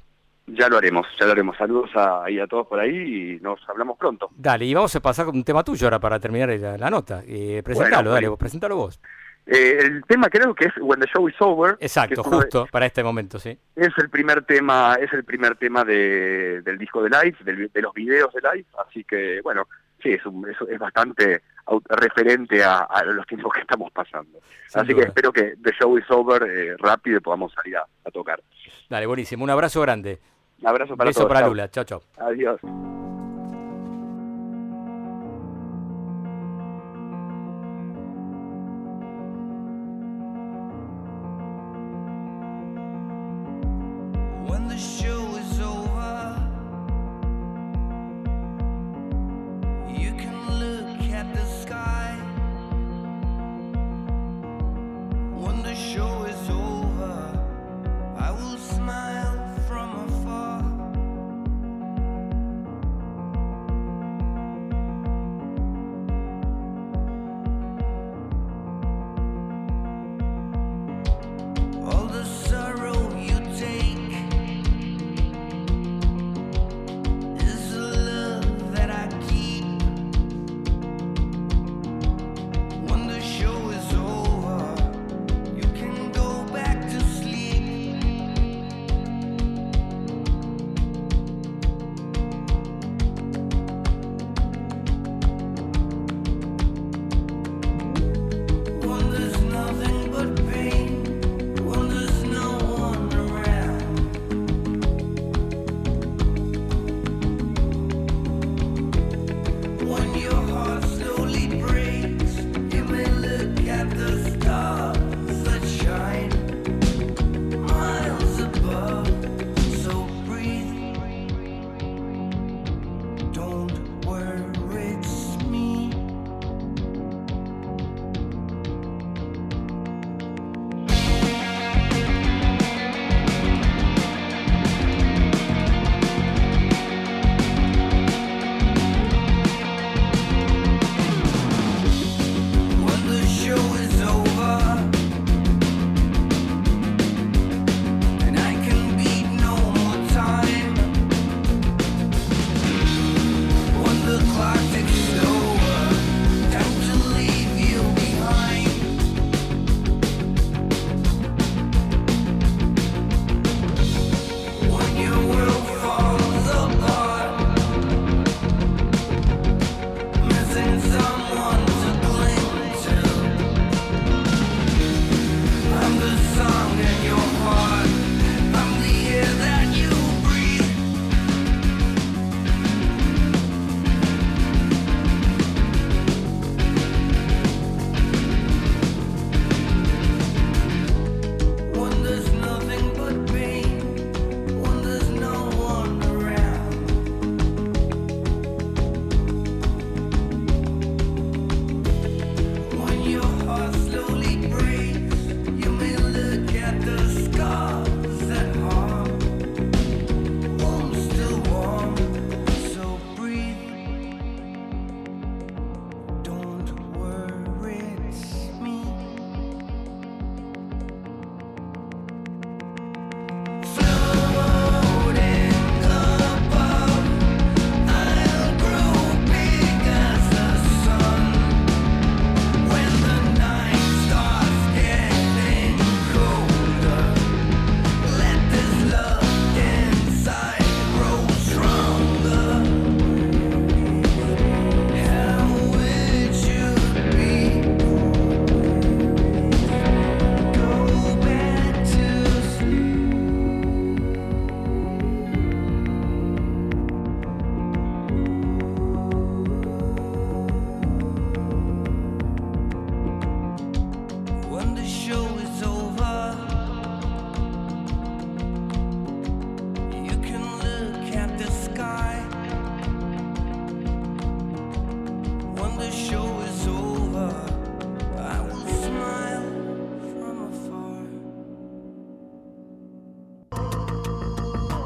Ya 0.48 0.68
lo 0.68 0.76
haremos, 0.76 1.06
ya 1.20 1.26
lo 1.26 1.32
haremos. 1.32 1.56
Saludos 1.56 1.90
a, 1.94 2.24
ahí 2.24 2.40
a 2.40 2.48
todos 2.48 2.66
por 2.66 2.80
ahí 2.80 3.36
y 3.36 3.40
nos 3.40 3.60
hablamos 3.68 3.96
pronto. 3.96 4.28
Dale, 4.36 4.64
y 4.64 4.74
vamos 4.74 4.94
a 4.96 5.00
pasar 5.00 5.24
con 5.26 5.36
un 5.36 5.44
tema 5.44 5.62
tuyo 5.62 5.86
ahora 5.86 6.00
para 6.00 6.18
terminar 6.18 6.48
la, 6.50 6.76
la 6.76 6.90
nota. 6.90 7.22
Eh, 7.26 7.62
presentalo, 7.64 8.10
Bueno, 8.10 8.26
dale, 8.30 8.36
presentalo 8.36 8.76
vos. 8.76 9.00
Eh, 9.46 9.78
el 9.82 10.04
tema 10.04 10.28
creo 10.28 10.54
que 10.54 10.66
es 10.66 10.72
When 10.80 11.00
the 11.00 11.06
Show 11.08 11.28
is 11.28 11.34
Over. 11.40 11.76
Exacto, 11.80 12.22
de- 12.22 12.28
justo 12.28 12.66
para 12.70 12.86
este 12.86 13.02
momento, 13.02 13.38
sí. 13.40 13.58
Es 13.74 13.90
el 13.98 14.08
primer 14.08 14.44
tema, 14.44 14.96
es 15.00 15.12
el 15.12 15.24
primer 15.24 15.56
tema 15.56 15.84
de, 15.84 16.62
del 16.62 16.78
disco 16.78 17.02
de 17.02 17.10
Live, 17.10 17.36
del- 17.44 17.70
de 17.72 17.82
los 17.82 17.92
videos 17.92 18.32
de 18.32 18.40
Live, 18.40 18.66
así 18.86 19.02
que 19.04 19.40
bueno, 19.42 19.66
sí, 20.02 20.10
es, 20.12 20.24
un- 20.26 20.48
es, 20.48 20.56
es 20.70 20.78
bastante 20.78 21.42
referente 21.88 22.62
a, 22.62 22.78
a 22.80 23.04
los 23.04 23.26
tiempos 23.26 23.52
que 23.52 23.60
estamos 23.62 23.90
pasando. 23.92 24.38
Sin 24.68 24.80
así 24.82 24.92
duda. 24.92 25.02
que 25.02 25.08
espero 25.08 25.32
que 25.32 25.54
The 25.62 25.72
Show 25.72 25.98
is 25.98 26.08
Over 26.10 26.42
eh, 26.44 26.76
rápido 26.78 27.16
y 27.18 27.20
podamos 27.20 27.52
salir 27.52 27.76
a, 27.76 27.84
a 28.04 28.10
tocar. 28.10 28.40
Dale, 28.88 29.06
buenísimo. 29.06 29.42
Un 29.44 29.50
abrazo 29.50 29.80
grande. 29.80 30.20
Un 30.60 30.68
abrazo 30.68 30.96
para 30.96 31.08
Beso 31.08 31.20
todos. 31.20 31.32
para. 31.32 31.48
Lula. 31.48 31.68
Chao, 31.68 31.82
chao. 31.84 32.02
Adiós. 32.18 32.60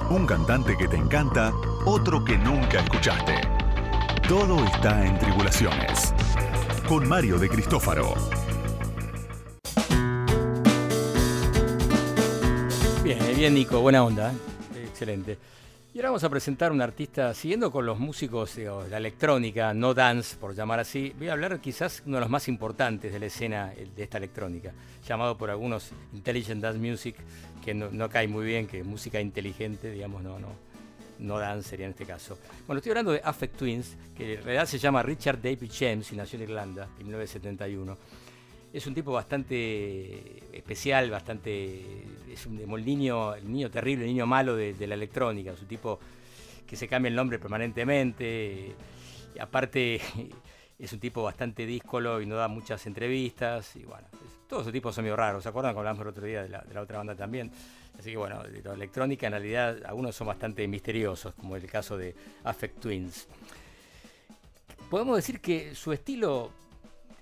Un 0.08 0.24
cantante 0.24 0.76
que 0.76 0.86
te 0.86 0.96
encanta, 0.96 1.52
otro 1.84 2.24
que 2.24 2.38
nunca 2.38 2.78
escuchaste. 2.78 3.34
Todo 4.28 4.64
está 4.64 5.04
en 5.04 5.18
Tribulaciones. 5.18 6.14
Con 6.88 7.08
Mario 7.08 7.38
de 7.38 7.48
Cristófaro. 7.48 8.14
Bien, 13.02 13.20
eh, 13.20 13.34
bien 13.34 13.54
Nico, 13.54 13.80
buena 13.80 14.04
onda. 14.04 14.32
¿eh? 14.32 14.84
Excelente. 14.84 15.38
Y 15.96 15.98
ahora 15.98 16.10
vamos 16.10 16.24
a 16.24 16.28
presentar 16.28 16.72
un 16.72 16.82
artista, 16.82 17.32
siguiendo 17.32 17.72
con 17.72 17.86
los 17.86 17.98
músicos 17.98 18.56
de 18.56 18.66
la 18.90 18.98
electrónica, 18.98 19.72
no 19.72 19.94
dance, 19.94 20.36
por 20.36 20.54
llamar 20.54 20.78
así, 20.78 21.14
voy 21.16 21.30
a 21.30 21.32
hablar 21.32 21.58
quizás 21.58 22.02
uno 22.04 22.18
de 22.18 22.20
los 22.20 22.28
más 22.28 22.48
importantes 22.48 23.10
de 23.10 23.18
la 23.18 23.24
escena 23.24 23.72
eh, 23.74 23.88
de 23.96 24.02
esta 24.02 24.18
electrónica, 24.18 24.74
llamado 25.08 25.38
por 25.38 25.48
algunos 25.48 25.92
Intelligent 26.12 26.60
Dance 26.60 26.78
Music, 26.78 27.16
que 27.64 27.72
no, 27.72 27.88
no 27.90 28.10
cae 28.10 28.28
muy 28.28 28.44
bien, 28.44 28.66
que 28.66 28.84
música 28.84 29.22
inteligente, 29.22 29.90
digamos, 29.90 30.22
no, 30.22 30.38
no, 30.38 30.48
no 31.18 31.38
dance 31.38 31.70
sería 31.70 31.86
en 31.86 31.92
este 31.92 32.04
caso. 32.04 32.38
Bueno, 32.66 32.80
estoy 32.80 32.90
hablando 32.90 33.12
de 33.12 33.22
Affect 33.24 33.56
Twins, 33.56 33.96
que 34.14 34.34
en 34.34 34.42
realidad 34.42 34.66
se 34.66 34.78
llama 34.78 35.02
Richard 35.02 35.40
David 35.40 35.72
James 35.74 36.12
y 36.12 36.16
nació 36.16 36.36
en 36.36 36.42
Irlanda 36.42 36.90
en 37.00 37.06
1971. 37.06 37.96
Es 38.76 38.86
un 38.86 38.92
tipo 38.92 39.10
bastante 39.10 40.54
especial, 40.54 41.10
bastante. 41.10 41.82
Es 42.30 42.44
un, 42.44 42.58
el, 42.58 42.84
niño, 42.84 43.34
el 43.34 43.50
niño 43.50 43.70
terrible, 43.70 44.04
el 44.04 44.10
niño 44.10 44.26
malo 44.26 44.54
de, 44.54 44.86
la 44.86 44.94
electrónica. 44.94 45.52
Es 45.52 45.62
un 45.62 45.66
tipo 45.66 45.98
que 46.66 46.76
se 46.76 46.86
cambia 46.86 47.08
el 47.08 47.14
nombre 47.14 47.38
permanentemente. 47.38 48.74
Y 49.34 49.38
aparte, 49.38 49.98
es 50.78 50.92
un 50.92 51.00
tipo 51.00 51.22
bastante 51.22 51.64
díscolo 51.64 52.20
y 52.20 52.26
no 52.26 52.36
da 52.36 52.48
muchas 52.48 52.84
entrevistas. 52.86 53.76
Y 53.76 53.84
bueno, 53.84 54.08
todos 54.46 54.64
esos 54.64 54.74
tipos 54.74 54.94
son 54.94 55.04
medio 55.04 55.16
raros. 55.16 55.42
¿Se 55.42 55.48
acuerdan 55.48 55.72
que 55.72 55.78
hablamos 55.78 56.02
el 56.02 56.08
otro 56.08 56.26
día 56.26 56.42
de 56.42 56.50
la, 56.50 56.60
de 56.60 56.74
la 56.74 56.82
otra 56.82 56.98
banda 56.98 57.14
también? 57.14 57.50
Así 57.98 58.10
que 58.10 58.18
bueno, 58.18 58.42
de 58.42 58.62
la 58.62 58.74
electrónica 58.74 59.26
en 59.26 59.32
realidad 59.32 59.78
algunos 59.86 60.14
son 60.14 60.26
bastante 60.26 60.68
misteriosos, 60.68 61.32
como 61.32 61.56
el 61.56 61.64
caso 61.64 61.96
de 61.96 62.14
Affect 62.44 62.78
Twins. 62.78 63.26
Podemos 64.90 65.16
decir 65.16 65.40
que 65.40 65.74
su 65.74 65.94
estilo 65.94 66.65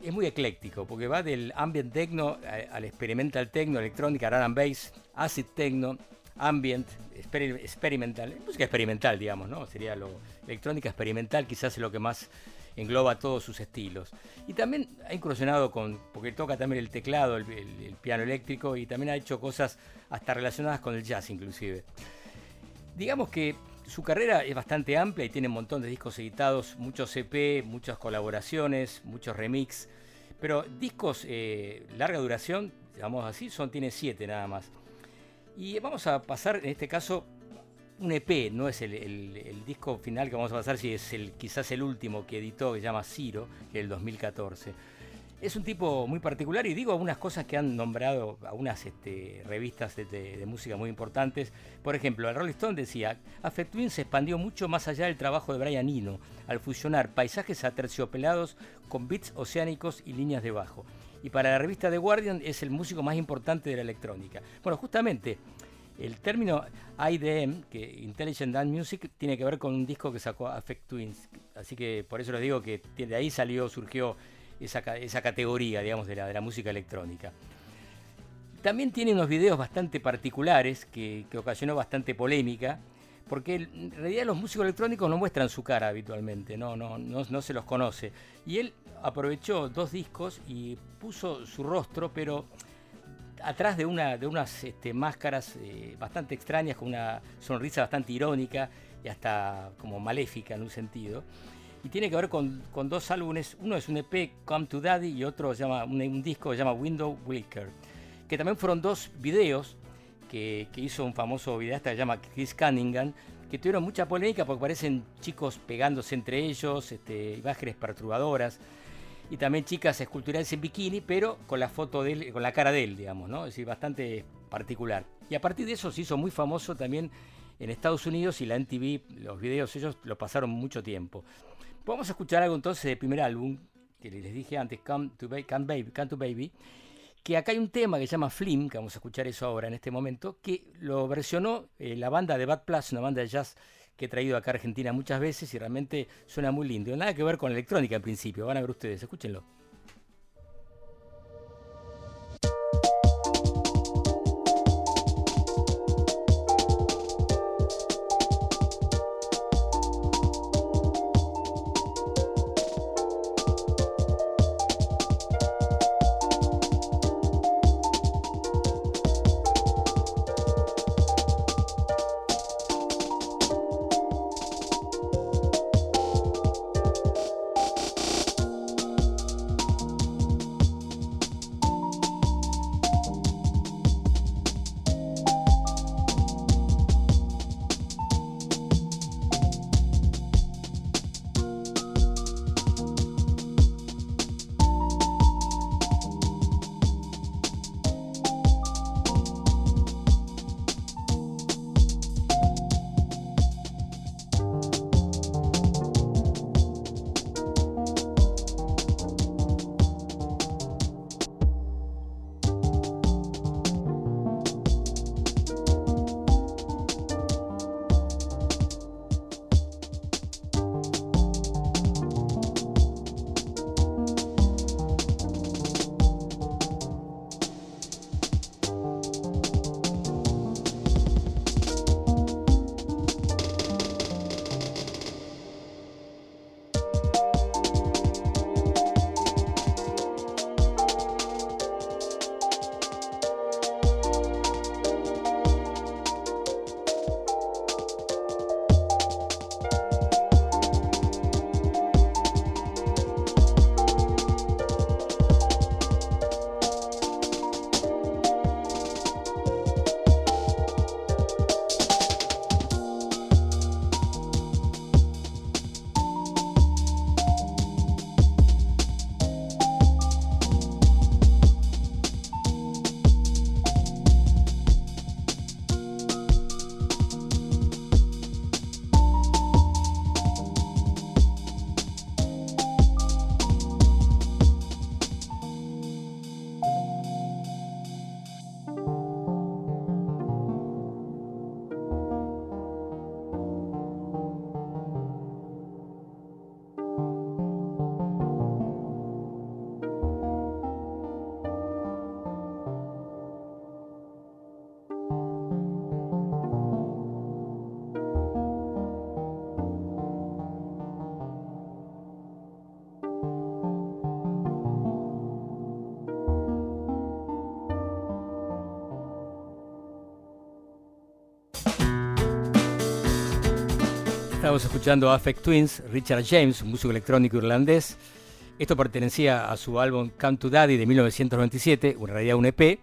es 0.02 0.12
muy 0.12 0.26
ecléctico, 0.26 0.86
porque 0.86 1.06
va 1.08 1.22
del 1.22 1.52
ambient 1.56 1.92
techno 1.92 2.38
al 2.70 2.84
experimental 2.84 3.50
techno, 3.50 3.78
electrónica, 3.78 4.30
run 4.30 4.54
bass, 4.54 4.92
acid 5.14 5.46
techno, 5.54 5.96
ambient, 6.36 6.86
exper- 7.14 7.56
experimental, 7.56 8.34
música 8.44 8.64
experimental, 8.64 9.18
digamos, 9.18 9.48
¿no? 9.48 9.66
Sería 9.66 9.96
lo 9.96 10.10
electrónica 10.46 10.88
experimental, 10.88 11.46
quizás 11.46 11.72
es 11.74 11.78
lo 11.78 11.90
que 11.90 11.98
más 11.98 12.28
engloba 12.76 13.18
todos 13.18 13.44
sus 13.44 13.60
estilos. 13.60 14.10
Y 14.48 14.52
también 14.52 14.88
ha 15.08 15.14
incursionado 15.14 15.70
con, 15.70 16.00
porque 16.12 16.32
toca 16.32 16.56
también 16.56 16.80
el 16.80 16.90
teclado, 16.90 17.36
el 17.36 17.96
piano 18.00 18.24
eléctrico, 18.24 18.76
y 18.76 18.84
también 18.84 19.10
ha 19.10 19.16
hecho 19.16 19.40
cosas 19.40 19.78
hasta 20.10 20.34
relacionadas 20.34 20.80
con 20.80 20.94
el 20.94 21.04
jazz 21.04 21.30
inclusive. 21.30 21.84
Digamos 22.96 23.28
que 23.28 23.54
su 23.86 24.02
carrera 24.02 24.44
es 24.44 24.54
bastante 24.54 24.96
amplia 24.96 25.26
y 25.26 25.28
tiene 25.28 25.48
un 25.48 25.54
montón 25.54 25.82
de 25.82 25.88
discos 25.88 26.18
editados, 26.18 26.76
muchos 26.78 27.14
EP, 27.16 27.64
muchas 27.64 27.98
colaboraciones, 27.98 29.02
muchos 29.04 29.36
remix, 29.36 29.88
pero 30.40 30.62
discos 30.62 31.24
eh, 31.26 31.86
larga 31.96 32.18
duración, 32.18 32.72
digamos 32.94 33.24
así, 33.24 33.50
son 33.50 33.70
tiene 33.70 33.90
siete 33.90 34.26
nada 34.26 34.46
más. 34.46 34.70
Y 35.56 35.78
vamos 35.78 36.06
a 36.06 36.22
pasar 36.22 36.56
en 36.56 36.66
este 36.66 36.88
caso 36.88 37.24
un 38.00 38.10
EP, 38.12 38.50
no 38.50 38.68
es 38.68 38.82
el, 38.82 39.62
disco 39.64 39.98
final 39.98 40.28
que 40.28 40.36
vamos 40.36 40.50
a 40.52 40.56
pasar, 40.56 40.78
si 40.78 40.94
es 40.94 41.12
el, 41.12 41.32
quizás 41.32 41.70
el 41.70 41.82
último 41.82 42.26
que 42.26 42.38
editó, 42.38 42.72
que 42.72 42.80
se 42.80 42.84
llama 42.84 43.04
Ciro, 43.04 43.48
que 43.70 43.78
es 43.78 43.84
el 43.84 43.88
2014. 43.88 44.74
Es 45.44 45.56
un 45.56 45.62
tipo 45.62 46.06
muy 46.06 46.20
particular 46.20 46.66
y 46.66 46.72
digo 46.72 46.92
algunas 46.92 47.18
cosas 47.18 47.44
que 47.44 47.58
han 47.58 47.76
nombrado 47.76 48.38
algunas 48.46 48.86
este, 48.86 49.42
revistas 49.44 49.94
de 49.94 50.42
música 50.46 50.74
muy 50.78 50.88
importantes. 50.88 51.52
Por 51.82 51.94
ejemplo, 51.94 52.30
el 52.30 52.34
Rolling 52.34 52.52
Stone 52.52 52.80
decía, 52.80 53.20
Affect 53.42 53.72
Twin 53.72 53.90
se 53.90 54.00
expandió 54.00 54.38
mucho 54.38 54.68
más 54.68 54.88
allá 54.88 55.04
del 55.04 55.18
trabajo 55.18 55.52
de 55.52 55.58
Brian 55.58 55.86
Eno, 55.86 56.18
al 56.46 56.60
fusionar 56.60 57.10
paisajes 57.10 57.62
aterciopelados 57.62 58.56
con 58.88 59.06
beats 59.06 59.34
oceánicos 59.36 60.02
y 60.06 60.14
líneas 60.14 60.42
de 60.42 60.50
bajo. 60.50 60.86
Y 61.22 61.28
para 61.28 61.50
la 61.50 61.58
revista 61.58 61.90
The 61.90 61.98
Guardian 61.98 62.40
es 62.42 62.62
el 62.62 62.70
músico 62.70 63.02
más 63.02 63.16
importante 63.16 63.68
de 63.68 63.76
la 63.76 63.82
electrónica. 63.82 64.40
Bueno, 64.62 64.78
justamente 64.78 65.36
el 65.98 66.20
término 66.20 66.64
IDM, 66.98 67.64
que 67.64 67.84
Intelligent 68.00 68.54
Dance 68.54 68.72
Music, 68.72 69.10
tiene 69.18 69.36
que 69.36 69.44
ver 69.44 69.58
con 69.58 69.74
un 69.74 69.84
disco 69.84 70.10
que 70.10 70.20
sacó 70.20 70.48
Affect 70.48 70.88
Twins. 70.88 71.28
Así 71.54 71.76
que 71.76 72.02
por 72.08 72.22
eso 72.22 72.32
les 72.32 72.40
digo 72.40 72.62
que 72.62 72.80
de 72.96 73.14
ahí 73.14 73.28
salió, 73.28 73.68
surgió 73.68 74.16
esa, 74.60 74.80
esa 74.96 75.22
categoría, 75.22 75.80
digamos, 75.80 76.06
de 76.06 76.16
la, 76.16 76.26
de 76.26 76.34
la 76.34 76.40
música 76.40 76.70
electrónica. 76.70 77.32
También 78.62 78.92
tiene 78.92 79.12
unos 79.12 79.28
videos 79.28 79.58
bastante 79.58 80.00
particulares 80.00 80.86
que, 80.86 81.26
que 81.30 81.38
ocasionó 81.38 81.74
bastante 81.74 82.14
polémica, 82.14 82.78
porque 83.28 83.56
en 83.56 83.90
realidad 83.90 84.24
los 84.24 84.36
músicos 84.36 84.64
electrónicos 84.64 85.08
no 85.08 85.18
muestran 85.18 85.48
su 85.48 85.62
cara 85.62 85.88
habitualmente, 85.88 86.56
no, 86.56 86.76
no, 86.76 86.98
no, 86.98 87.24
no 87.28 87.42
se 87.42 87.52
los 87.52 87.64
conoce. 87.64 88.12
Y 88.46 88.58
él 88.58 88.72
aprovechó 89.02 89.68
dos 89.68 89.92
discos 89.92 90.40
y 90.46 90.76
puso 90.98 91.44
su 91.44 91.62
rostro, 91.62 92.12
pero 92.12 92.46
atrás 93.42 93.76
de, 93.76 93.84
una, 93.84 94.16
de 94.16 94.26
unas 94.26 94.64
este, 94.64 94.94
máscaras 94.94 95.56
eh, 95.56 95.96
bastante 95.98 96.34
extrañas, 96.34 96.76
con 96.76 96.88
una 96.88 97.20
sonrisa 97.40 97.82
bastante 97.82 98.12
irónica 98.12 98.70
y 99.04 99.08
hasta 99.08 99.70
como 99.78 100.00
maléfica 100.00 100.54
en 100.54 100.62
un 100.62 100.70
sentido. 100.70 101.22
Y 101.84 101.90
tiene 101.90 102.08
que 102.08 102.16
ver 102.16 102.28
con, 102.28 102.62
con 102.72 102.88
dos 102.88 103.10
álbumes, 103.10 103.56
uno 103.60 103.76
es 103.76 103.88
un 103.88 103.98
EP, 103.98 104.32
Come 104.44 104.66
to 104.66 104.80
Daddy, 104.80 105.08
y 105.08 105.22
otro 105.24 105.54
se 105.54 105.64
llama, 105.64 105.84
un, 105.84 106.00
un 106.00 106.22
disco 106.22 106.50
que 106.50 106.56
se 106.56 106.64
llama 106.64 106.72
Window 106.72 107.18
Wilker, 107.26 107.68
que 108.26 108.38
también 108.38 108.56
fueron 108.56 108.80
dos 108.80 109.10
videos 109.18 109.76
que, 110.30 110.68
que 110.72 110.80
hizo 110.80 111.04
un 111.04 111.12
famoso 111.12 111.58
videasta 111.58 111.90
que 111.90 111.96
se 111.96 111.98
llama 111.98 112.20
Chris 112.20 112.54
Cunningham, 112.54 113.12
que 113.50 113.58
tuvieron 113.58 113.84
mucha 113.84 114.08
polémica 114.08 114.44
porque 114.44 114.60
parecen 114.62 115.04
chicos 115.20 115.58
pegándose 115.58 116.14
entre 116.14 116.38
ellos, 116.38 116.90
este, 116.90 117.34
imágenes 117.34 117.76
perturbadoras 117.76 118.58
y 119.30 119.36
también 119.36 119.64
chicas 119.64 120.00
esculturales 120.00 120.52
en 120.52 120.60
bikini, 120.60 121.00
pero 121.00 121.38
con 121.46 121.60
la 121.60 121.68
foto 121.68 122.02
de 122.02 122.12
él, 122.12 122.32
con 122.32 122.42
la 122.42 122.52
cara 122.52 122.72
de 122.72 122.84
él, 122.84 122.96
digamos, 122.96 123.28
¿no? 123.28 123.46
Es 123.46 123.52
decir, 123.52 123.66
bastante 123.66 124.24
particular. 124.50 125.04
Y 125.30 125.34
a 125.34 125.40
partir 125.40 125.66
de 125.66 125.72
eso 125.72 125.90
se 125.90 126.00
hizo 126.02 126.16
muy 126.16 126.30
famoso 126.30 126.74
también 126.74 127.10
en 127.58 127.70
Estados 127.70 128.06
Unidos 128.06 128.40
y 128.40 128.46
la 128.46 128.58
MTV, 128.58 129.20
los 129.22 129.40
videos 129.40 129.74
ellos 129.76 129.96
lo 130.02 130.18
pasaron 130.18 130.50
mucho 130.50 130.82
tiempo. 130.82 131.24
Vamos 131.86 132.08
a 132.08 132.12
escuchar 132.12 132.42
algo 132.42 132.54
entonces 132.54 132.84
del 132.84 132.96
primer 132.96 133.20
álbum, 133.20 133.58
que 134.00 134.10
les 134.10 134.32
dije 134.32 134.56
antes, 134.56 134.80
Come 134.80 135.10
to, 135.18 135.28
Come 135.28 135.66
Baby, 135.66 135.90
Come 135.94 136.06
to 136.06 136.16
Baby, 136.16 136.50
que 137.22 137.36
acá 137.36 137.52
hay 137.52 137.58
un 137.58 137.68
tema 137.68 137.98
que 137.98 138.06
se 138.06 138.12
llama 138.12 138.30
Flim, 138.30 138.70
que 138.70 138.78
vamos 138.78 138.94
a 138.94 138.98
escuchar 138.98 139.26
eso 139.26 139.44
ahora 139.44 139.68
en 139.68 139.74
este 139.74 139.90
momento, 139.90 140.38
que 140.40 140.72
lo 140.80 141.06
versionó 141.08 141.68
eh, 141.78 141.94
la 141.94 142.08
banda 142.08 142.38
de 142.38 142.46
Bad 142.46 142.64
Plus, 142.64 142.92
una 142.92 143.02
banda 143.02 143.20
de 143.20 143.28
jazz 143.28 143.54
que 143.98 144.06
he 144.06 144.08
traído 144.08 144.38
acá 144.38 144.50
a 144.50 144.54
Argentina 144.54 144.94
muchas 144.94 145.20
veces 145.20 145.52
y 145.52 145.58
realmente 145.58 146.08
suena 146.26 146.50
muy 146.50 146.66
lindo. 146.66 146.96
Nada 146.96 147.12
que 147.12 147.22
ver 147.22 147.36
con 147.36 147.52
electrónica 147.52 147.96
en 147.96 148.02
principio, 148.02 148.46
van 148.46 148.56
a 148.56 148.62
ver 148.62 148.70
ustedes, 148.70 149.02
escúchenlo. 149.02 149.44
Estamos 324.54 324.72
escuchando 324.72 325.10
Affect 325.10 325.42
Twins, 325.42 325.82
Richard 325.90 326.24
James, 326.24 326.62
un 326.62 326.70
músico 326.70 326.92
electrónico 326.92 327.38
irlandés. 327.38 327.98
Esto 328.56 328.76
pertenecía 328.76 329.50
a 329.50 329.56
su 329.56 329.80
álbum 329.80 330.10
Come 330.10 330.36
to 330.36 330.48
Daddy 330.48 330.76
de 330.76 330.86
1997, 330.86 331.96
en 331.98 332.06
realidad 332.06 332.36
un 332.36 332.46
EP. 332.46 332.78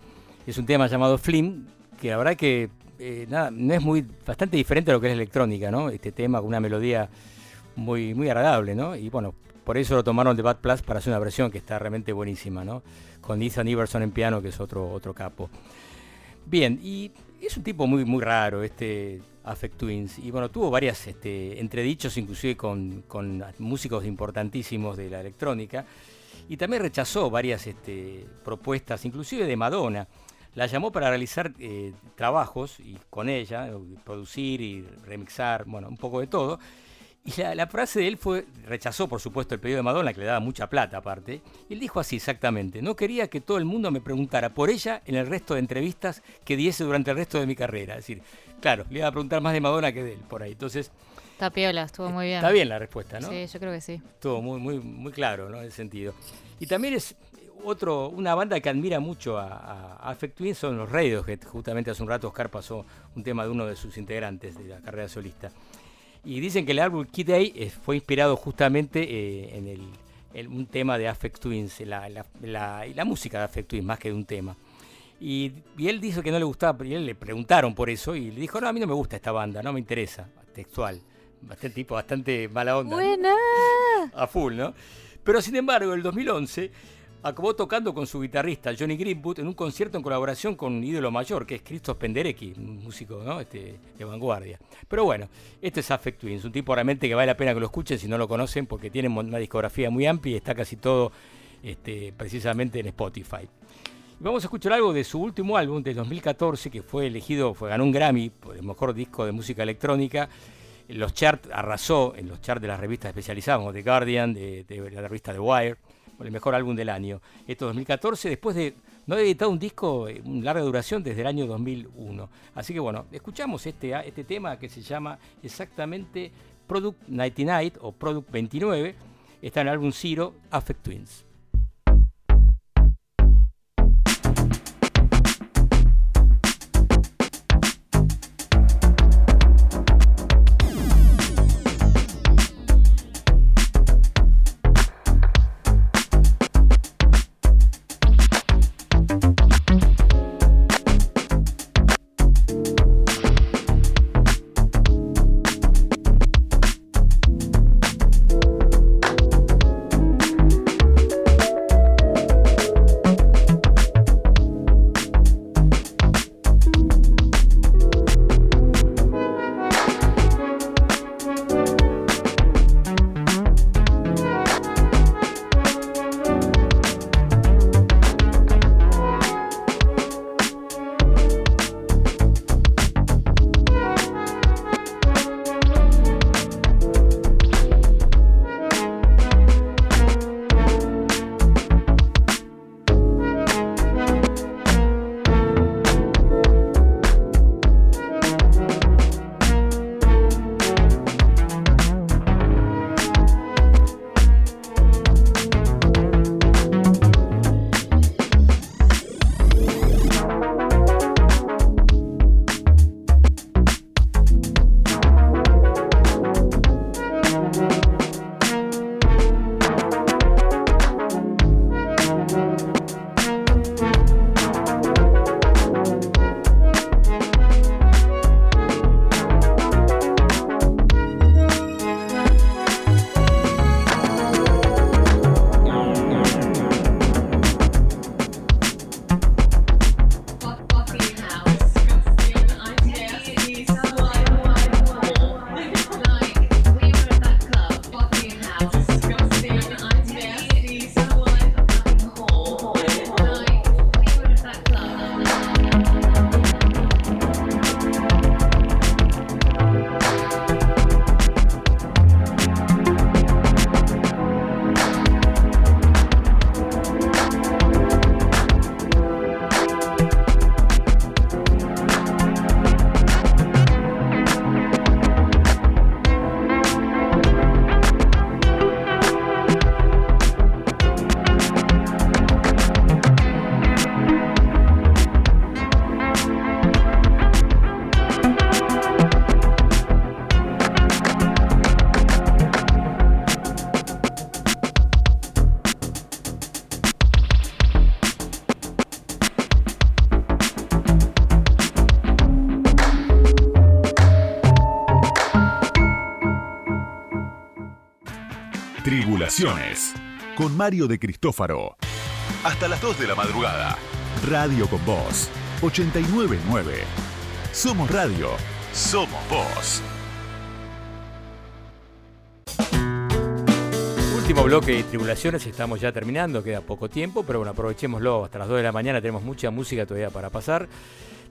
Es 0.45 0.57
un 0.57 0.65
tema 0.65 0.88
llamado 0.88 1.18
Flim, 1.18 1.68
que 1.98 2.10
la 2.10 2.18
verdad 2.18 2.35
que 2.35 2.69
eh, 2.99 3.26
nada, 3.30 3.52
no 3.52 3.73
es 3.73 3.81
muy 3.81 4.06
bastante 4.27 4.57
diferente 4.57 4.91
a 4.91 4.95
lo 4.95 4.99
que 4.99 5.07
es 5.07 5.14
electrónica, 5.14 5.72
¿no? 5.72 5.88
Este 5.88 6.11
tema 6.11 6.39
con 6.39 6.49
una 6.49 6.60
melodía 6.60 7.10
muy, 7.77 8.14
muy 8.15 8.27
agradable, 8.27 8.76
¿no? 8.76 8.98
Y 8.98 9.10
bueno, 9.10 9.34
por 9.64 9.77
eso 9.77 9.95
lo 9.95 10.03
tomaron 10.03 10.35
de 10.35 10.43
Bad 10.43 10.57
Plus 10.57 10.81
para 10.81 10.99
hacer 10.99 11.11
una 11.11 11.19
versión 11.19 11.52
que 11.52 11.60
está 11.60 11.80
realmente 11.80 12.11
buenísima, 12.11 12.65
¿no? 12.65 12.84
Con 13.22 13.41
Ethan 13.41 13.69
Iverson 13.69 14.03
en 14.03 14.11
piano, 14.11 14.41
que 14.41 14.49
es 14.49 14.60
otro, 14.60 14.91
otro 14.91 15.14
capo. 15.14 15.49
Bien, 16.45 16.81
y 16.84 17.14
es 17.41 17.56
un 17.56 17.64
tipo 17.64 17.88
muy, 17.88 18.03
muy 18.03 18.22
raro, 18.22 18.61
este 18.61 19.22
Affect 19.43 19.77
Twins. 19.77 20.19
Y 20.19 20.31
bueno, 20.31 20.49
tuvo 20.49 20.69
varias 20.69 21.07
este, 21.07 21.59
entredichos, 21.59 22.18
inclusive 22.18 22.55
con, 22.57 23.03
músicos 23.59 24.05
importantísimos 24.05 24.97
de 24.97 25.09
la 25.09 25.22
electrónica. 25.22 25.85
Y 26.49 26.57
también 26.57 26.81
rechazó 26.81 27.30
varias 27.30 27.68
este, 27.68 28.26
propuestas, 28.43 29.05
inclusive 29.05 29.45
de 29.45 29.55
Madonna. 29.55 30.07
La 30.53 30.65
llamó 30.65 30.91
para 30.91 31.09
realizar 31.09 31.53
eh, 31.59 31.93
trabajos 32.15 32.80
y 32.80 32.97
con 33.09 33.30
ella, 33.30 33.69
producir 34.03 34.59
y 34.59 34.81
remixar, 35.05 35.63
bueno, 35.65 35.88
un 35.88 35.97
poco 35.97 36.19
de 36.19 36.27
todo. 36.27 36.59
Y 37.23 37.39
la, 37.39 37.53
la 37.53 37.68
frase 37.68 37.99
de 37.99 38.07
él 38.07 38.18
fue, 38.18 38.45
rechazó 38.65 39.07
por 39.07 39.22
supuesto 39.22 39.53
el 39.53 39.61
pedido 39.61 39.77
de 39.77 39.84
Madonna, 39.84 40.11
que 40.11 40.22
le 40.22 40.26
daba 40.26 40.39
mucha 40.39 40.68
plata 40.68 40.98
aparte, 40.98 41.41
y 41.69 41.73
él 41.73 41.80
dijo 41.80 41.99
así 41.99 42.15
exactamente, 42.15 42.81
no 42.81 42.95
quería 42.95 43.30
que 43.30 43.41
todo 43.41 43.60
el 43.60 43.65
mundo 43.65 43.91
me 43.91 44.02
preguntara 44.02 44.49
por 44.49 44.72
ella 44.72 45.03
en 45.06 45.15
el 45.15 45.27
resto 45.27 45.53
de 45.53 45.60
entrevistas 45.60 46.23
que 46.43 46.57
diese 46.57 46.84
durante 46.84 47.11
el 47.11 47.18
resto 47.18 47.39
de 47.39 47.45
mi 47.45 47.56
carrera. 47.56 47.93
Es 47.93 47.99
decir, 48.07 48.23
claro, 48.60 48.85
le 48.89 48.99
iba 48.99 49.07
a 49.07 49.11
preguntar 49.11 49.39
más 49.41 49.53
de 49.53 49.61
Madonna 49.61 49.91
que 49.93 50.03
de 50.03 50.14
él 50.14 50.19
por 50.27 50.41
ahí. 50.41 50.53
Entonces, 50.53 50.91
Está 51.34 51.49
piola, 51.49 51.84
estuvo 51.84 52.10
muy 52.10 52.26
bien. 52.27 52.38
está 52.38 52.52
bien 52.52 52.69
la 52.69 52.77
respuesta, 52.77 53.19
¿no? 53.19 53.27
Sí, 53.30 53.48
yo 53.48 53.60
creo 53.60 53.72
que 53.72 53.81
sí. 53.81 53.93
Estuvo 54.14 54.41
muy, 54.43 54.60
muy, 54.60 54.80
muy 54.80 55.11
claro, 55.11 55.49
¿no? 55.49 55.60
En 55.60 55.68
ese 55.68 55.77
sentido. 55.77 56.14
Y 56.60 56.68
también 56.68 56.93
es 56.93 57.15
otro, 57.64 58.10
una 58.10 58.35
banda 58.35 58.60
que 58.60 58.69
admira 58.69 58.99
mucho 58.99 59.38
a, 59.38 59.98
a, 60.02 60.10
a 60.11 60.15
Twin 60.15 60.53
son 60.53 60.77
los 60.77 60.91
Radiohead. 60.91 61.43
Justamente 61.45 61.89
hace 61.91 62.03
un 62.03 62.10
rato 62.10 62.27
Oscar 62.27 62.49
pasó 62.49 62.85
un 63.15 63.23
tema 63.23 63.43
de 63.43 63.49
uno 63.49 63.65
de 63.65 63.76
sus 63.76 63.98
integrantes 63.98 64.56
de 64.57 64.65
la 64.65 64.80
carrera 64.81 65.07
solista. 65.10 65.52
Y 66.23 66.39
dicen 66.39 66.65
que 66.65 66.72
el 66.73 66.80
álbum 66.80 67.06
Kid 67.06 67.27
Day 67.27 67.53
eh, 67.56 67.69
fue 67.69 67.95
inspirado 67.95 68.35
justamente 68.35 69.02
eh, 69.02 69.57
en 69.57 69.68
el, 69.68 69.81
en 70.34 70.48
un 70.48 70.68
tema 70.68 70.98
de 70.98 71.07
Affect 71.07 71.39
Twins, 71.39 71.80
la, 71.81 72.07
la, 72.10 72.26
la, 72.41 72.85
la 72.93 73.06
música 73.06 73.39
de 73.39 73.45
Affect 73.45 73.69
Twins, 73.69 73.85
más 73.85 73.98
que 73.98 74.10
de 74.10 74.15
un 74.15 74.26
tema. 74.26 74.56
Y, 75.19 75.52
y 75.77 75.88
él 75.88 75.99
dijo 75.99 76.22
que 76.22 76.31
no 76.31 76.39
le 76.39 76.45
gustaba, 76.45 76.85
y 76.85 76.93
él 76.93 77.06
le 77.06 77.15
preguntaron 77.15 77.73
por 77.73 77.89
eso, 77.89 78.15
y 78.15 78.31
le 78.31 78.41
dijo, 78.41 78.60
no, 78.61 78.68
a 78.68 78.73
mí 78.73 78.80
no 78.80 78.88
me 78.88 78.93
gusta 78.93 79.15
esta 79.15 79.31
banda, 79.31 79.61
no 79.64 79.73
me 79.73 79.80
interesa, 79.80 80.27
textual. 80.53 81.02
Bastante 81.41 81.76
tipo, 81.76 81.95
bastante 81.95 82.48
mala 82.49 82.77
onda. 82.77 82.91
¿no? 82.91 82.95
Buena. 82.98 83.35
A 84.14 84.27
full, 84.27 84.56
¿no? 84.56 84.73
Pero 85.23 85.41
sin 85.41 85.56
embargo, 85.56 85.91
en 85.91 85.98
el 85.98 86.03
2011 86.03 86.72
acabó 87.23 87.56
tocando 87.56 87.93
con 87.93 88.07
su 88.07 88.22
guitarrista 88.22 88.72
Johnny 88.77 88.98
Greenwood 88.98 89.39
en 89.39 89.48
un 89.48 89.53
concierto 89.53 89.98
en 89.98 90.03
colaboración 90.03 90.56
con 90.56 90.73
un 90.73 90.84
ídolo 90.84 91.11
mayor, 91.11 91.45
que 91.45 91.56
es 91.56 91.61
Christoph 91.61 91.98
Penderecki, 91.98 92.53
un 92.57 92.84
músico 92.84 93.22
¿no? 93.23 93.39
este, 93.39 93.77
de 93.98 94.06
vanguardia. 94.06 94.60
Pero 94.88 95.06
bueno, 95.06 95.30
este 95.61 95.81
es 95.81 95.91
Affect 95.91 96.22
Twins, 96.22 96.43
un 96.45 96.52
tipo 96.52 96.73
realmente 96.73 97.07
que 97.07 97.15
vale 97.15 97.27
la 97.27 97.38
pena 97.38 97.53
que 97.53 97.60
lo 97.60 97.68
escuchen 97.68 97.99
si 97.99 98.07
no 98.07 98.18
lo 98.18 98.27
conocen, 98.27 98.65
porque 98.65 98.89
tiene 98.89 99.07
una 99.10 99.38
discografía 99.38 99.89
muy 99.89 100.06
amplia 100.06 100.34
y 100.34 100.38
está 100.38 100.56
casi 100.56 100.77
todo 100.77 101.11
este, 101.61 102.14
precisamente 102.18 102.80
en 102.80 102.88
Spotify. 102.88 103.48
Vamos 104.19 104.43
a 104.43 104.48
escuchar 104.48 104.73
algo 104.73 104.93
de 104.93 105.03
su 105.03 105.19
último 105.19 105.57
álbum 105.57 105.81
de 105.81 105.93
2014 105.95 106.69
que 106.69 106.84
fue 106.84 107.07
elegido, 107.07 107.53
fue, 107.53 107.69
ganó 107.69 107.84
un 107.84 107.91
Grammy 107.91 108.30
por 108.30 108.56
el 108.56 108.64
mejor 108.64 108.93
disco 108.93 109.26
de 109.26 109.31
música 109.31 109.64
electrónica. 109.64 110.30
Los 110.89 111.14
charts 111.14 111.49
arrasó 111.52 112.14
en 112.15 112.27
los 112.27 112.41
charts 112.41 112.61
de 112.61 112.68
las 112.68 112.80
revistas 112.80 113.10
especializadas 113.10 113.60
como 113.60 113.73
The 113.73 113.81
Guardian, 113.81 114.34
de 114.34 114.91
la 114.91 115.02
revista 115.02 115.34
The 115.34 115.39
Wire, 115.39 115.77
el 116.23 116.31
mejor 116.31 116.56
álbum 116.56 116.76
del 116.76 116.89
año. 116.89 117.22
Esto 117.48 117.65
2014, 117.65 118.30
después 118.30 118.56
de 118.56 118.76
no 119.06 119.15
haber 119.15 119.26
editado 119.26 119.52
un 119.52 119.60
disco 119.60 120.06
de 120.06 120.22
larga 120.26 120.61
duración 120.61 121.03
desde 121.03 121.22
el 121.22 121.27
año 121.27 121.48
2001. 121.48 122.30
Así 122.56 122.73
que 122.73 122.80
bueno, 122.80 123.06
escuchamos 123.11 123.65
este, 123.65 123.93
este 124.07 124.23
tema 124.23 124.57
que 124.57 124.69
se 124.69 124.81
llama 124.81 125.18
exactamente 125.41 126.31
Product 126.68 127.07
99 127.07 127.73
o 127.81 127.91
Product 127.91 128.31
29. 128.31 128.95
Está 129.41 129.61
en 129.61 129.68
el 129.68 129.73
álbum 129.73 129.91
Zero, 129.91 130.34
Affect 130.52 130.84
Twins. 130.84 131.30
Con 310.38 310.55
Mario 310.55 310.85
de 310.85 310.99
Cristófaro. 310.99 311.76
Hasta 312.43 312.68
las 312.68 312.80
2 312.80 312.99
de 312.99 313.07
la 313.07 313.15
madrugada. 313.15 313.76
Radio 314.30 314.68
con 314.68 314.85
Voz. 314.85 315.30
899. 315.63 316.84
Somos 317.51 317.89
Radio. 317.89 318.30
Somos 318.72 319.19
Voz. 319.30 319.81
Último 324.15 324.43
bloque 324.43 324.73
de 324.73 324.84
tribulaciones, 324.84 325.43
estamos 325.47 325.81
ya 325.81 325.91
terminando, 325.91 326.43
queda 326.43 326.61
poco 326.61 326.88
tiempo, 326.88 327.23
pero 327.23 327.39
bueno, 327.39 327.53
aprovechémoslo. 327.53 328.26
Hasta 328.26 328.38
las 328.38 328.47
2 328.47 328.57
de 328.57 328.63
la 328.63 328.72
mañana 328.72 329.01
tenemos 329.01 329.23
mucha 329.23 329.49
música 329.49 329.88
todavía 329.88 330.11
para 330.11 330.30
pasar. 330.30 330.69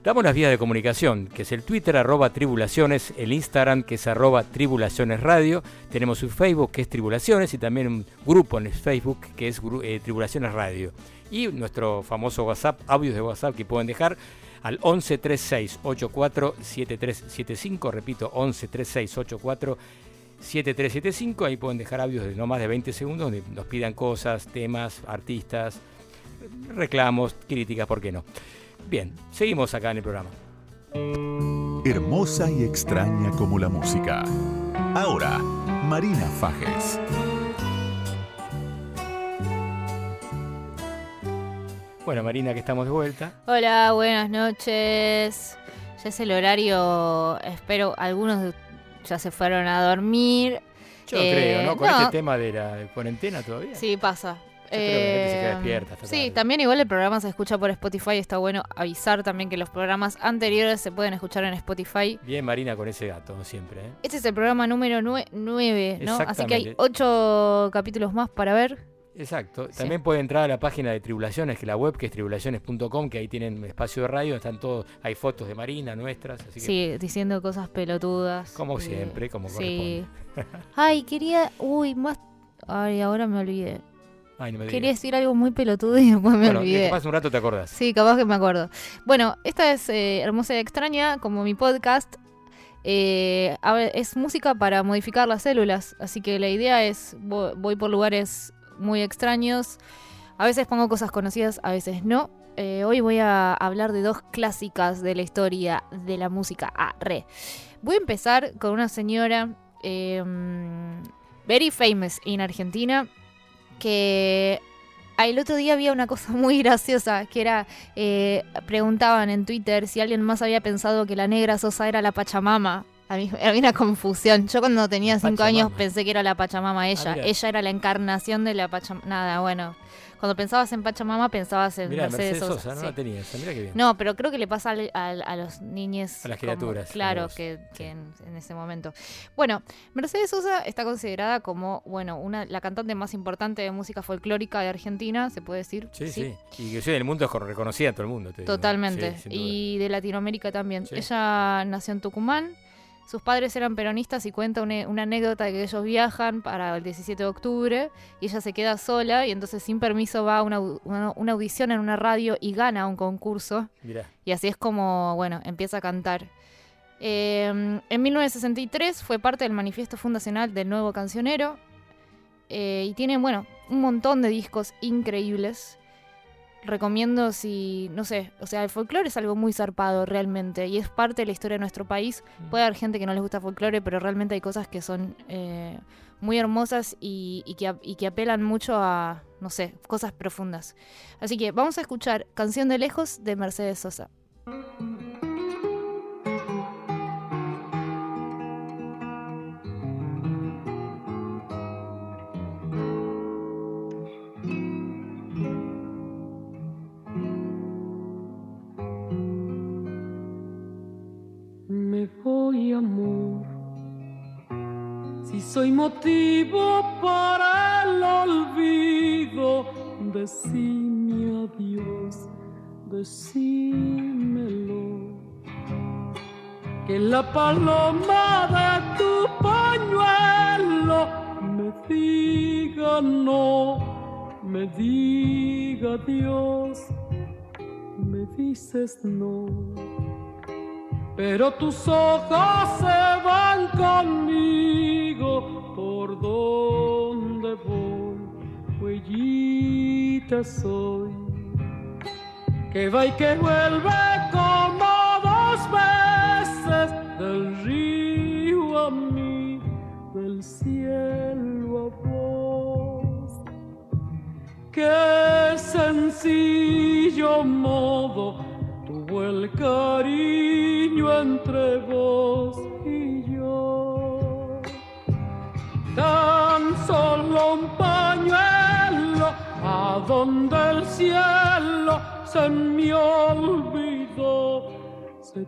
Damos 0.03 0.23
las 0.23 0.33
vías 0.33 0.49
de 0.49 0.57
comunicación, 0.57 1.27
que 1.27 1.43
es 1.43 1.51
el 1.51 1.61
Twitter 1.61 1.95
arroba 1.95 2.33
tribulaciones, 2.33 3.13
el 3.17 3.31
Instagram 3.31 3.83
que 3.83 3.95
es 3.95 4.07
arroba 4.07 4.43
tribulaciones 4.43 5.19
radio, 5.19 5.61
tenemos 5.91 6.23
un 6.23 6.31
Facebook 6.31 6.71
que 6.71 6.81
es 6.81 6.89
tribulaciones 6.89 7.53
y 7.53 7.59
también 7.59 7.85
un 7.85 8.05
grupo 8.25 8.57
en 8.57 8.71
Facebook 8.71 9.19
que 9.35 9.47
es 9.47 9.61
eh, 9.83 9.99
tribulaciones 10.03 10.53
radio. 10.53 10.91
Y 11.29 11.49
nuestro 11.49 12.01
famoso 12.01 12.45
WhatsApp, 12.45 12.81
audios 12.87 13.13
de 13.13 13.21
WhatsApp 13.21 13.55
que 13.55 13.63
pueden 13.63 13.85
dejar 13.85 14.17
al 14.63 14.79
11 14.81 15.19
36 15.19 15.79
84 15.83 16.55
7375, 16.59 17.91
repito, 17.91 18.31
11 18.33 18.67
36 18.69 19.17
84 19.19 19.77
7375, 20.39 21.45
ahí 21.45 21.57
pueden 21.57 21.77
dejar 21.77 22.01
audios 22.01 22.25
de 22.25 22.33
no 22.33 22.47
más 22.47 22.59
de 22.59 22.65
20 22.65 22.91
segundos 22.91 23.31
donde 23.31 23.43
nos 23.53 23.67
pidan 23.67 23.93
cosas, 23.93 24.47
temas, 24.47 25.03
artistas, 25.05 25.79
reclamos, 26.75 27.35
críticas, 27.47 27.85
¿por 27.85 28.01
qué 28.01 28.11
no? 28.11 28.23
Bien, 28.89 29.13
seguimos 29.31 29.73
acá 29.73 29.91
en 29.91 29.97
el 29.97 30.03
programa. 30.03 30.29
Hermosa 31.85 32.49
y 32.49 32.63
extraña 32.63 33.31
como 33.31 33.57
la 33.57 33.69
música. 33.69 34.23
Ahora, 34.95 35.37
Marina 35.39 36.25
Fajes. 36.39 36.99
Bueno, 42.05 42.23
Marina, 42.23 42.53
que 42.53 42.59
estamos 42.59 42.85
de 42.85 42.91
vuelta. 42.91 43.31
Hola, 43.45 43.93
buenas 43.93 44.29
noches. 44.29 45.57
Ya 46.03 46.09
es 46.09 46.19
el 46.19 46.31
horario, 46.31 47.39
espero, 47.41 47.93
algunos 47.97 48.53
ya 49.05 49.19
se 49.19 49.31
fueron 49.31 49.67
a 49.67 49.83
dormir. 49.83 50.59
Yo 51.07 51.17
Eh, 51.19 51.31
creo, 51.31 51.63
¿no? 51.63 51.77
Con 51.77 51.87
no, 51.87 51.99
este 52.01 52.11
tema 52.17 52.37
de 52.37 52.53
la 52.53 52.87
cuarentena 52.93 53.43
todavía. 53.43 53.75
Sí, 53.75 53.97
pasa. 53.97 54.37
Creo 54.71 54.81
que 54.81 54.93
la 54.93 54.99
gente 55.01 55.29
se 55.29 55.35
queda 55.35 55.51
Eh, 55.51 55.53
despierta 55.55 55.95
Sí, 56.07 56.15
tarde. 56.17 56.31
también 56.31 56.61
igual 56.61 56.79
el 56.79 56.87
programa 56.87 57.19
se 57.19 57.29
escucha 57.29 57.57
por 57.57 57.69
Spotify. 57.71 58.17
Está 58.17 58.37
bueno 58.37 58.63
avisar 58.75 59.21
también 59.23 59.49
que 59.49 59.57
los 59.57 59.69
programas 59.69 60.17
anteriores 60.21 60.81
se 60.81 60.91
pueden 60.91 61.13
escuchar 61.13 61.43
en 61.43 61.53
Spotify. 61.53 62.19
Bien, 62.23 62.43
Marina, 62.45 62.75
con 62.75 62.87
ese 62.87 63.07
gato, 63.07 63.43
siempre. 63.43 63.81
¿eh? 63.81 63.91
Este 64.03 64.17
es 64.17 64.25
el 64.25 64.33
programa 64.33 64.65
número 64.67 65.01
9, 65.01 65.99
¿no? 66.01 66.15
Así 66.25 66.45
que 66.45 66.55
hay 66.55 66.61
Exactamente. 66.69 66.75
ocho 66.77 67.69
capítulos 67.71 68.13
más 68.13 68.29
para 68.29 68.53
ver. 68.53 68.77
Exacto. 69.13 69.67
También 69.77 70.01
puede 70.01 70.21
entrar 70.21 70.45
a 70.45 70.47
la 70.47 70.57
página 70.57 70.91
de 70.91 71.01
Tribulaciones, 71.01 71.59
que 71.59 71.65
la 71.65 71.75
web 71.75 71.97
que 71.97 72.05
es 72.05 72.11
tribulaciones.com, 72.13 73.09
que 73.09 73.17
ahí 73.17 73.27
tienen 73.27 73.63
espacio 73.65 74.03
de 74.03 74.07
radio, 74.07 74.35
están 74.37 74.57
todos, 74.57 74.85
hay 75.03 75.15
fotos 75.15 75.49
de 75.49 75.53
Marina 75.53 75.97
nuestras, 75.97 76.39
así 76.39 76.53
que 76.53 76.59
Sí, 76.61 76.97
diciendo 76.97 77.41
cosas 77.41 77.67
pelotudas. 77.67 78.53
como 78.53 78.77
Eh, 78.79 78.81
siempre, 78.81 79.29
como 79.29 79.49
Sí. 79.49 80.05
corresponde. 80.35 80.65
Ay, 80.77 81.03
quería. 81.03 81.51
Uy, 81.59 81.93
más. 81.93 82.17
Ay, 82.67 83.01
ahora 83.01 83.27
me 83.27 83.39
olvidé. 83.39 83.81
Ay, 84.41 84.51
no 84.53 84.59
me 84.59 84.67
Quería 84.67 84.89
decir 84.89 85.13
algo 85.15 85.35
muy 85.35 85.51
pelotudo 85.51 85.99
y 85.99 86.11
después 86.11 86.33
me 86.35 86.45
Bueno, 86.45 86.59
olvidé. 86.61 86.89
capaz 86.89 87.05
un 87.05 87.11
rato 87.11 87.29
te 87.29 87.37
acordás. 87.37 87.69
Sí, 87.69 87.93
capaz 87.93 88.17
que 88.17 88.25
me 88.25 88.33
acuerdo. 88.33 88.69
Bueno, 89.05 89.35
esta 89.43 89.71
es 89.71 89.87
eh, 89.89 90.21
Hermosa 90.21 90.55
y 90.55 90.57
Extraña, 90.57 91.19
como 91.19 91.43
mi 91.43 91.53
podcast. 91.53 92.15
Eh, 92.83 93.55
a 93.61 93.73
ver, 93.73 93.91
es 93.93 94.17
música 94.17 94.55
para 94.55 94.81
modificar 94.81 95.27
las 95.27 95.43
células, 95.43 95.95
así 95.99 96.21
que 96.21 96.39
la 96.39 96.49
idea 96.49 96.83
es, 96.83 97.15
vo- 97.19 97.53
voy 97.55 97.75
por 97.75 97.91
lugares 97.91 98.53
muy 98.79 99.03
extraños, 99.03 99.77
a 100.39 100.45
veces 100.45 100.65
pongo 100.65 100.89
cosas 100.89 101.11
conocidas, 101.11 101.59
a 101.61 101.71
veces 101.71 102.03
no. 102.03 102.31
Eh, 102.57 102.83
hoy 102.83 102.99
voy 102.99 103.19
a 103.19 103.53
hablar 103.53 103.91
de 103.91 104.01
dos 104.01 104.23
clásicas 104.31 105.03
de 105.03 105.13
la 105.13 105.21
historia 105.21 105.83
de 105.91 106.17
la 106.17 106.29
música. 106.29 106.73
Ah, 106.75 106.95
re. 106.99 107.25
Voy 107.83 107.93
a 107.95 107.99
empezar 107.99 108.53
con 108.57 108.71
una 108.71 108.89
señora 108.89 109.55
eh, 109.83 110.23
very 111.47 111.69
famous 111.69 112.19
en 112.25 112.41
Argentina 112.41 113.07
que 113.81 114.61
ah, 115.17 115.27
el 115.27 115.39
otro 115.39 115.55
día 115.55 115.73
había 115.73 115.91
una 115.91 116.07
cosa 116.07 116.31
muy 116.31 116.59
graciosa 116.59 117.25
que 117.25 117.41
era 117.41 117.67
eh, 117.95 118.43
preguntaban 118.67 119.29
en 119.29 119.45
Twitter 119.45 119.87
si 119.87 119.99
alguien 119.99 120.21
más 120.21 120.41
había 120.41 120.61
pensado 120.61 121.05
que 121.05 121.15
la 121.15 121.27
negra 121.27 121.57
Sosa 121.57 121.89
era 121.89 122.01
la 122.01 122.11
Pachamama. 122.11 122.85
A 123.09 123.17
mí 123.17 123.29
había 123.43 123.59
una 123.59 123.73
confusión. 123.73 124.47
Yo 124.47 124.61
cuando 124.61 124.87
tenía 124.87 125.19
cinco 125.19 125.43
años 125.43 125.69
pensé 125.73 126.05
que 126.05 126.11
era 126.11 126.23
la 126.23 126.35
Pachamama 126.35 126.87
ella. 126.87 127.15
mira. 127.15 127.25
ella 127.25 127.49
era 127.49 127.61
la 127.61 127.69
encarnación 127.69 128.45
de 128.45 128.53
la 128.53 128.69
Pachamama. 128.69 129.05
Nada, 129.05 129.41
bueno. 129.41 129.75
Cuando 130.21 130.35
pensabas 130.35 130.71
en 130.71 130.83
Pachamama 130.83 131.27
pensabas 131.29 131.77
en 131.79 131.89
Mirá, 131.89 132.03
Mercedes, 132.03 132.39
Mercedes 132.39 132.47
Sosa. 132.47 132.61
Sosa, 132.61 132.75
no 132.75 132.81
sí. 132.81 132.85
la 132.85 132.95
tenía 132.95 133.19
esa, 133.19 133.37
mirá 133.39 133.53
qué 133.53 133.61
bien. 133.63 133.71
No, 133.75 133.97
pero 133.97 134.15
creo 134.15 134.29
que 134.31 134.37
le 134.37 134.47
pasa 134.47 134.69
al- 134.69 134.91
al- 134.93 135.23
a, 135.23 135.35
los 135.35 135.61
niños. 135.61 136.23
A 136.23 136.27
las 136.29 136.37
como- 136.39 136.51
criaturas, 136.51 136.91
claro, 136.91 137.27
que, 137.35 137.59
que 137.73 137.89
en, 137.89 138.13
en 138.27 138.37
ese 138.37 138.53
momento. 138.53 138.93
Bueno, 139.35 139.63
Mercedes 139.95 140.29
Sosa 140.29 140.59
está 140.59 140.83
considerada 140.83 141.39
como, 141.39 141.81
bueno, 141.87 142.19
una, 142.19 142.45
la 142.45 142.61
cantante 142.61 142.93
más 142.95 143.13
importante 143.15 143.63
de 143.63 143.71
música 143.71 144.01
folclórica 144.03 144.61
de 144.61 144.69
Argentina, 144.69 145.29
se 145.31 145.41
puede 145.41 145.57
decir. 145.61 145.89
Sí, 145.91 146.07
sí. 146.09 146.35
Y 146.59 146.71
que 146.73 146.81
soy 146.83 146.93
del 146.93 147.03
mundo 147.03 147.25
es 147.25 147.31
con- 147.31 147.45
reconocida 147.45 147.89
en 147.89 147.95
todo 147.95 148.03
el 148.03 148.09
mundo. 148.13 148.31
te 148.31 148.43
digo. 148.43 148.53
Totalmente. 148.53 149.15
Y 149.27 149.79
de 149.79 149.89
Latinoamérica 149.89 150.51
también. 150.51 150.85
Ella 150.91 151.65
nació 151.65 151.93
en 151.93 151.99
Tucumán. 152.01 152.51
Sus 153.11 153.21
padres 153.21 153.53
eran 153.57 153.75
peronistas 153.75 154.25
y 154.25 154.31
cuenta 154.31 154.61
una, 154.61 154.87
una 154.87 155.01
anécdota 155.03 155.43
de 155.43 155.51
que 155.51 155.63
ellos 155.63 155.83
viajan 155.83 156.41
para 156.41 156.77
el 156.77 156.81
17 156.83 157.21
de 157.23 157.27
octubre 157.27 157.91
y 158.21 158.27
ella 158.27 158.39
se 158.39 158.53
queda 158.53 158.77
sola 158.77 159.27
y 159.27 159.31
entonces 159.31 159.61
sin 159.61 159.81
permiso 159.81 160.23
va 160.23 160.37
a 160.37 160.43
una, 160.43 160.59
au- 160.59 160.79
una- 160.85 161.11
una 161.17 161.31
audición 161.33 161.71
en 161.73 161.81
una 161.81 161.97
radio 161.97 162.37
y 162.39 162.53
gana 162.53 162.87
un 162.87 162.95
concurso. 162.95 163.67
Mirá. 163.83 164.09
Y 164.23 164.31
así 164.31 164.47
es 164.47 164.55
como, 164.55 165.13
bueno, 165.17 165.41
empieza 165.43 165.75
a 165.77 165.81
cantar. 165.81 166.27
Eh, 167.01 167.81
en 167.89 168.01
1963 168.01 169.03
fue 169.03 169.19
parte 169.19 169.43
del 169.43 169.51
manifiesto 169.51 169.97
fundacional 169.97 170.53
del 170.53 170.69
nuevo 170.69 170.93
cancionero. 170.93 171.57
eh, 172.53 172.85
y 172.87 172.93
tiene, 172.93 173.17
bueno, 173.17 173.45
un 173.69 173.81
montón 173.81 174.21
de 174.21 174.29
discos 174.29 174.73
increíbles. 174.81 175.77
Recomiendo 176.63 177.31
si, 177.31 177.89
no 177.93 178.03
sé, 178.03 178.31
o 178.39 178.45
sea, 178.45 178.63
el 178.63 178.69
folclore 178.69 179.07
es 179.07 179.17
algo 179.17 179.35
muy 179.35 179.51
zarpado 179.51 180.05
realmente 180.05 180.67
y 180.67 180.77
es 180.77 180.89
parte 180.89 181.23
de 181.23 181.25
la 181.25 181.31
historia 181.31 181.55
de 181.55 181.59
nuestro 181.59 181.85
país. 181.85 182.23
Puede 182.51 182.63
haber 182.63 182.75
gente 182.77 182.99
que 182.99 183.05
no 183.07 183.13
les 183.13 183.21
gusta 183.21 183.41
folclore, 183.41 183.81
pero 183.81 183.99
realmente 183.99 184.35
hay 184.35 184.41
cosas 184.41 184.67
que 184.67 184.81
son 184.83 185.15
eh, 185.27 185.79
muy 186.19 186.37
hermosas 186.37 186.95
y, 186.99 187.41
y 187.47 187.55
que, 187.55 187.67
ap- 187.67 187.79
y 187.81 187.95
que 187.95 188.05
apelan 188.05 188.43
mucho 188.43 188.75
a, 188.75 189.23
no 189.39 189.49
sé, 189.49 189.73
cosas 189.87 190.11
profundas. 190.11 190.75
Así 191.19 191.35
que 191.35 191.51
vamos 191.51 191.79
a 191.79 191.81
escuchar 191.81 192.27
Canción 192.35 192.69
de 192.69 192.77
Lejos 192.77 193.23
de 193.23 193.35
Mercedes 193.35 193.79
Sosa. 193.79 194.09
Soy 215.53 215.69
motivo 215.69 216.81
para 217.01 217.83
el 217.83 218.01
olvido, 218.01 219.65
decime 220.13 221.45
adiós, 221.45 222.29
decímelo. 222.85 224.31
Que 226.87 226.97
la 226.99 227.21
paloma 227.33 228.47
de 228.57 228.71
tu 228.97 229.11
pañuelo 229.43 230.99
me 231.57 231.67
diga 231.89 233.01
no, 233.01 234.39
me 234.43 234.67
diga 234.67 235.95
adiós, 235.95 236.87
me 237.97 238.25
dices 238.37 239.03
no. 239.03 240.00
Pero 241.23 241.51
tus 241.51 241.87
ojos 241.87 242.79
se 242.79 243.23
van 243.23 243.67
conmigo 243.77 245.29
por 245.75 246.19
donde 246.19 247.53
voy, 247.63 248.17
huellita 248.81 250.43
soy, 250.43 251.11
que 252.73 252.89
va 252.89 253.05
y 253.05 253.11
que 253.11 253.35
vuelve 253.35 253.91
como 254.31 255.19
dos 255.21 255.59
veces 255.71 256.91
del 257.19 257.65
río 257.65 258.79
a 258.79 258.89
mí, 258.89 259.61
del 260.15 260.41
cielo 260.41 261.85
a 261.85 262.07
vos. 262.07 263.31
Qué 264.71 265.53
sencillo 265.55 267.43
modo 267.43 268.50
el 269.19 269.51
cariño 269.51 271.11
entre 271.11 271.77
vos 271.79 272.57
y 272.85 273.23
yo. 273.29 274.61
Tan 275.95 276.77
solo 276.87 277.55
un 277.55 277.67
pañuelo 277.77 279.27
a 279.63 280.01
donde 280.07 280.55
el 280.69 280.85
cielo 280.85 281.99
se 282.23 282.49
me 282.49 282.93
olvidó. 282.93 284.69
Se 285.21 285.45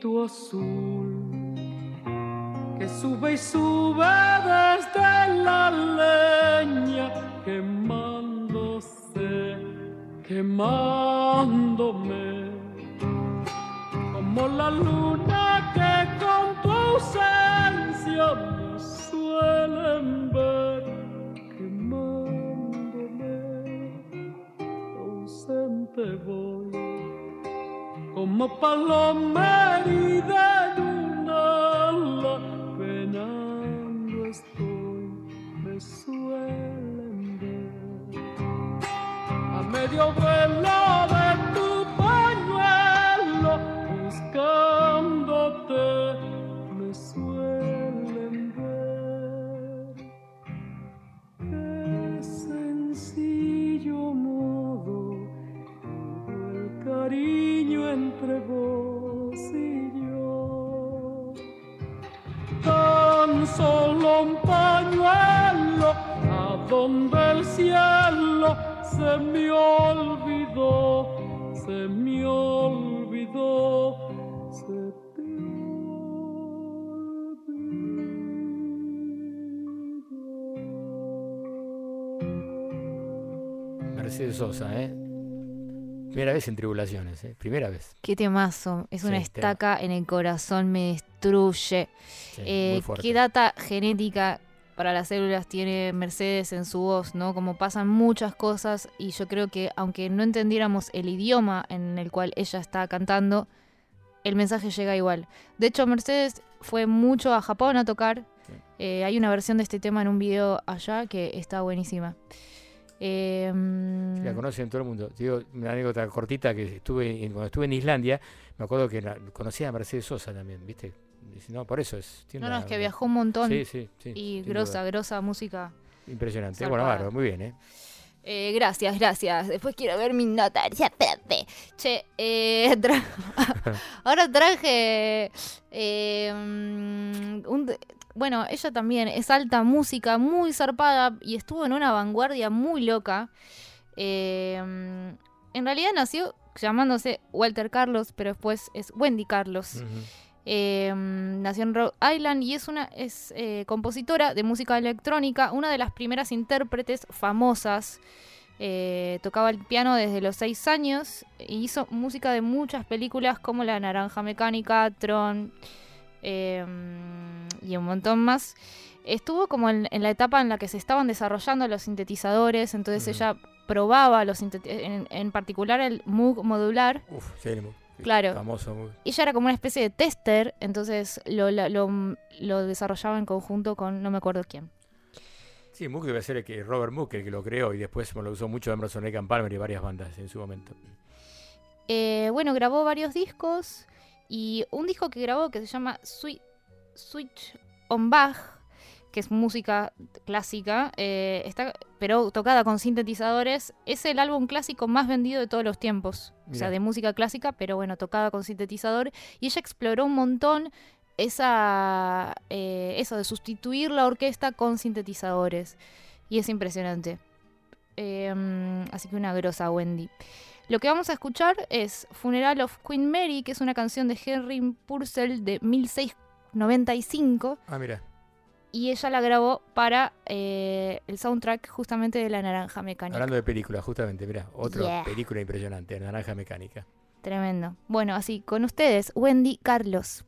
mito 0.00 0.24
azul 0.24 1.54
que 2.78 2.88
sube 2.88 3.34
y 3.34 3.36
sube 3.36 4.06
desde 4.44 5.28
la 5.44 5.70
leña, 5.70 7.10
quemándose, 7.44 8.88
quemándome, 10.26 11.30
como 14.14 14.48
la 14.48 14.70
luna 14.70 15.70
que 15.74 16.08
con 16.24 16.62
tu 16.62 16.70
ausencia 16.70 18.34
me 18.34 18.78
suelen 18.78 20.30
ver, 20.32 20.82
quemándome, 21.58 23.34
ausente 24.98 26.04
voy 26.24 26.69
como 28.20 28.60
paloma 28.60 29.78
herida 29.78 30.74
en 30.76 30.82
un 30.82 31.30
ala, 31.30 32.38
penando 32.76 34.26
estoy, 34.26 35.08
me 35.64 35.80
suelen 35.80 37.38
ver. 37.40 37.72
A 39.56 39.62
medio 39.72 40.12
vuelo 40.12 41.19
un 64.22 64.36
pañuelo 64.42 65.90
a 66.30 66.66
donde 66.68 67.30
el 67.32 67.44
cielo 67.44 68.56
se 68.82 69.16
me 69.18 69.50
olvidó, 69.50 71.06
se 71.54 71.88
me 71.88 72.26
olvidó, 72.26 73.96
se 74.50 74.92
te 75.14 75.22
Mercedes 83.94 84.36
Sosa, 84.36 84.82
¿eh? 84.82 84.99
Primera 86.10 86.32
vez 86.32 86.48
en 86.48 86.56
tribulaciones, 86.56 87.22
¿eh? 87.24 87.34
Primera 87.38 87.68
vez. 87.70 87.94
Qué 88.02 88.16
temazo. 88.16 88.86
Es 88.90 89.04
una 89.04 89.18
Sí, 89.22 89.30
tema. 89.30 89.48
estaca 89.50 89.80
en 89.80 89.90
el 89.90 90.06
corazón, 90.06 90.70
me 90.72 90.92
destruye. 90.92 91.88
Sí, 92.34 92.42
Eh. 92.44 92.82
¿Qué 93.00 93.12
data 93.12 93.54
genética 93.56 94.40
para 94.76 94.92
las 94.92 95.08
células 95.08 95.46
tiene 95.46 95.92
Mercedes 95.92 96.52
en 96.52 96.64
su 96.64 96.80
voz? 96.80 97.14
¿no? 97.14 97.34
Como 97.34 97.56
pasan 97.56 97.86
muchas 97.88 98.34
cosas 98.34 98.88
y 98.98 99.10
yo 99.10 99.28
creo 99.28 99.48
que 99.48 99.70
aunque 99.76 100.10
no 100.10 100.22
entendiéramos 100.22 100.90
el 100.92 101.08
idioma 101.08 101.64
en 101.68 101.98
el 101.98 102.10
cual 102.10 102.32
ella 102.36 102.58
está 102.58 102.88
cantando, 102.88 103.46
el 104.24 104.36
mensaje 104.36 104.70
llega 104.70 104.96
igual. 104.96 105.28
De 105.58 105.68
hecho, 105.68 105.86
Mercedes 105.86 106.42
fue 106.60 106.86
mucho 106.86 107.32
a 107.34 107.40
Japón 107.40 107.76
a 107.76 107.84
tocar. 107.84 108.24
Eh, 108.78 109.04
hay 109.04 109.16
una 109.18 109.28
versión 109.30 109.58
de 109.58 109.62
este 109.62 109.78
tema 109.78 110.00
en 110.02 110.08
un 110.08 110.18
video 110.18 110.60
allá 110.66 111.06
que 111.06 111.32
está 111.34 111.60
buenísima. 111.60 112.16
Eh, 113.02 113.50
La 114.22 114.34
conocen 114.34 114.68
todo 114.68 114.82
el 114.82 114.86
mundo. 114.88 115.10
Digo 115.18 115.40
una 115.54 115.72
anécdota 115.72 116.06
cortita 116.08 116.54
que 116.54 116.76
estuve 116.76 117.10
en- 117.24 117.32
cuando 117.32 117.46
estuve 117.46 117.64
en 117.64 117.72
Islandia, 117.72 118.20
me 118.58 118.64
acuerdo 118.66 118.88
que 118.88 119.00
la- 119.00 119.16
conocía 119.32 119.70
a 119.70 119.72
Mercedes 119.72 120.04
Sosa 120.04 120.34
también, 120.34 120.64
¿viste? 120.66 120.92
Dice, 121.34 121.52
no, 121.52 121.64
por 121.64 121.80
eso 121.80 121.96
es. 121.96 122.24
tiene 122.28 122.44
no, 122.44 122.50
no, 122.50 122.56
una- 122.56 122.64
es 122.66 122.70
que 122.70 122.76
viajó 122.78 123.06
un 123.06 123.12
montón. 123.14 123.48
Sí, 123.48 123.64
sí, 123.64 123.88
sí. 124.02 124.12
Y 124.14 124.42
grosa, 124.42 124.80
duda. 124.80 124.90
grosa 124.90 125.20
música. 125.22 125.72
Impresionante. 126.06 126.58
zarpada. 126.58 126.70
Bueno, 126.82 126.84
bárbaro, 126.88 127.12
muy 127.12 127.24
bien, 127.24 127.40
¿eh? 127.42 127.54
Eh, 128.22 128.52
gracias, 128.54 128.98
gracias. 128.98 129.48
Después 129.48 129.74
quiero 129.74 129.96
ver 129.96 130.12
mi 130.12 130.26
nota. 130.26 130.68
Ya, 130.68 130.86
espérate. 130.88 131.46
Che, 131.78 132.04
eh, 132.18 132.76
tra- 132.78 133.02
ahora 134.04 134.30
traje. 134.30 135.30
eh, 135.70 136.30
un 136.34 137.74
bueno, 138.20 138.44
ella 138.50 138.70
también 138.70 139.08
es 139.08 139.30
alta 139.30 139.62
música, 139.62 140.18
muy 140.18 140.52
zarpada 140.52 141.16
y 141.22 141.36
estuvo 141.36 141.64
en 141.64 141.72
una 141.72 141.90
vanguardia 141.90 142.50
muy 142.50 142.82
loca. 142.82 143.30
Eh, 143.96 144.58
en 145.54 145.64
realidad 145.64 145.92
nació 145.94 146.34
llamándose 146.54 147.18
Walter 147.32 147.70
Carlos, 147.70 148.12
pero 148.14 148.32
después 148.32 148.70
es 148.74 148.92
Wendy 148.94 149.24
Carlos. 149.24 149.82
Eh, 150.44 150.92
nació 150.94 151.62
en 151.62 151.74
Rhode 151.74 151.94
Island 152.14 152.42
y 152.42 152.52
es 152.52 152.68
una 152.68 152.84
es 152.94 153.32
eh, 153.34 153.64
compositora 153.66 154.34
de 154.34 154.42
música 154.42 154.76
electrónica, 154.76 155.52
una 155.52 155.70
de 155.70 155.78
las 155.78 155.90
primeras 155.90 156.30
intérpretes 156.30 157.06
famosas. 157.08 158.00
Eh, 158.58 159.18
tocaba 159.22 159.48
el 159.48 159.64
piano 159.64 159.94
desde 159.94 160.20
los 160.20 160.36
6 160.36 160.68
años 160.68 161.24
e 161.38 161.54
hizo 161.54 161.86
música 161.90 162.32
de 162.32 162.42
muchas 162.42 162.84
películas 162.84 163.38
como 163.38 163.64
La 163.64 163.80
Naranja 163.80 164.22
Mecánica, 164.22 164.90
Tron 164.90 165.54
eh, 166.22 166.64
mm, 166.66 167.64
y 167.70 167.76
un 167.76 167.84
montón 167.84 168.18
más. 168.20 168.54
Estuvo 169.04 169.48
como 169.48 169.70
en, 169.70 169.88
en 169.90 170.02
la 170.02 170.10
etapa 170.10 170.40
en 170.40 170.48
la 170.48 170.58
que 170.58 170.68
se 170.68 170.76
estaban 170.76 171.06
desarrollando 171.06 171.66
los 171.68 171.82
sintetizadores, 171.82 172.74
entonces 172.74 173.08
ella 173.08 173.36
probaba 173.66 174.24
los 174.24 174.42
en, 174.42 175.06
en 175.10 175.32
particular 175.32 175.80
el 175.80 176.02
Moog 176.04 176.44
modular. 176.44 177.02
Uf, 177.10 177.30
sí, 177.38 177.60
muy- 177.60 177.72
Claro. 178.02 178.32
Famoso, 178.32 178.74
muy. 178.74 178.90
Ella 179.04 179.22
era 179.24 179.32
como 179.34 179.46
una 179.46 179.52
especie 179.54 179.82
de 179.82 179.90
tester, 179.90 180.54
entonces 180.60 181.20
lo, 181.26 181.50
lo, 181.50 182.16
lo 182.40 182.66
desarrollaba 182.66 183.18
en 183.18 183.26
conjunto 183.26 183.76
con 183.76 184.02
no 184.02 184.10
me 184.10 184.16
acuerdo 184.16 184.42
quién. 184.48 184.70
Sí, 185.72 185.86
Moog 185.88 186.04
debe 186.06 186.22
ser 186.22 186.38
el 186.38 186.44
que 186.44 186.62
Robert 186.62 186.92
Moog, 186.92 187.08
el 187.14 187.24
que 187.24 187.30
lo 187.30 187.42
creó 187.42 187.74
y 187.74 187.78
después 187.78 188.14
lo 188.14 188.30
usó 188.30 188.48
mucho 188.48 188.72
Emerson 188.72 189.04
Lake 189.04 189.18
and 189.18 189.28
Palmer 189.28 189.52
y 189.52 189.58
varias 189.58 189.82
bandas 189.82 190.16
en 190.18 190.28
su 190.30 190.38
momento. 190.38 190.72
Eh, 191.88 192.30
bueno, 192.32 192.54
grabó 192.54 192.84
varios 192.84 193.12
discos 193.14 193.86
y 194.30 194.64
un 194.70 194.86
disco 194.86 195.10
que 195.10 195.20
grabó 195.20 195.50
que 195.50 195.60
se 195.60 195.66
llama 195.66 195.98
Swi- 196.02 196.40
Switch 196.94 197.58
on 197.88 198.08
Bach, 198.08 198.36
que 199.10 199.18
es 199.18 199.32
música 199.32 199.92
clásica, 200.24 200.92
eh, 200.96 201.42
está, 201.44 201.72
pero 201.98 202.30
tocada 202.30 202.62
con 202.62 202.78
sintetizadores, 202.78 203.74
es 203.84 204.04
el 204.04 204.20
álbum 204.20 204.46
clásico 204.46 204.86
más 204.86 205.08
vendido 205.08 205.40
de 205.40 205.48
todos 205.48 205.64
los 205.64 205.80
tiempos. 205.80 206.32
O 206.48 206.54
sea, 206.54 206.70
de 206.70 206.78
música 206.78 207.12
clásica, 207.12 207.50
pero 207.50 207.74
bueno, 207.74 207.96
tocada 207.96 208.30
con 208.30 208.44
sintetizador. 208.44 209.10
Y 209.40 209.46
ella 209.46 209.58
exploró 209.58 210.04
un 210.04 210.14
montón 210.14 210.70
esa, 211.16 212.34
eh, 212.50 212.94
eso 212.98 213.16
de 213.16 213.24
sustituir 213.24 213.90
la 213.90 214.06
orquesta 214.06 214.52
con 214.52 214.78
sintetizadores. 214.78 215.76
Y 216.28 216.38
es 216.38 216.48
impresionante. 216.48 217.18
Eh, 217.96 218.32
así 218.92 219.08
que 219.08 219.16
una 219.16 219.34
grosa 219.34 219.70
Wendy. 219.70 220.08
Lo 220.70 220.78
que 220.78 220.86
vamos 220.88 221.10
a 221.10 221.14
escuchar 221.14 221.56
es 221.68 222.06
Funeral 222.12 222.60
of 222.60 222.78
Queen 222.86 223.10
Mary, 223.10 223.42
que 223.42 223.50
es 223.50 223.60
una 223.60 223.74
canción 223.74 224.06
de 224.06 224.16
Henry 224.24 224.60
Purcell 224.86 225.42
de 225.44 225.58
1695. 225.62 227.58
Ah, 227.66 227.76
mira. 227.76 228.00
Y 228.70 228.92
ella 228.92 229.10
la 229.10 229.20
grabó 229.20 229.62
para 229.74 230.12
eh, 230.26 231.00
el 231.08 231.18
soundtrack 231.18 231.68
justamente 231.70 232.20
de 232.20 232.30
La 232.30 232.40
Naranja 232.40 232.82
Mecánica. 232.82 233.16
Hablando 233.16 233.34
de 233.34 233.42
películas, 233.42 233.84
justamente, 233.84 234.28
mira, 234.28 234.46
otra 234.54 234.82
Yeah. 234.82 235.02
película 235.04 235.40
impresionante, 235.40 235.98
Naranja 235.98 236.36
Mecánica. 236.36 236.86
Tremendo. 237.20 237.74
Bueno, 237.88 238.14
así, 238.14 238.40
con 238.40 238.62
ustedes, 238.64 239.10
Wendy 239.16 239.58
Carlos. 239.60 240.24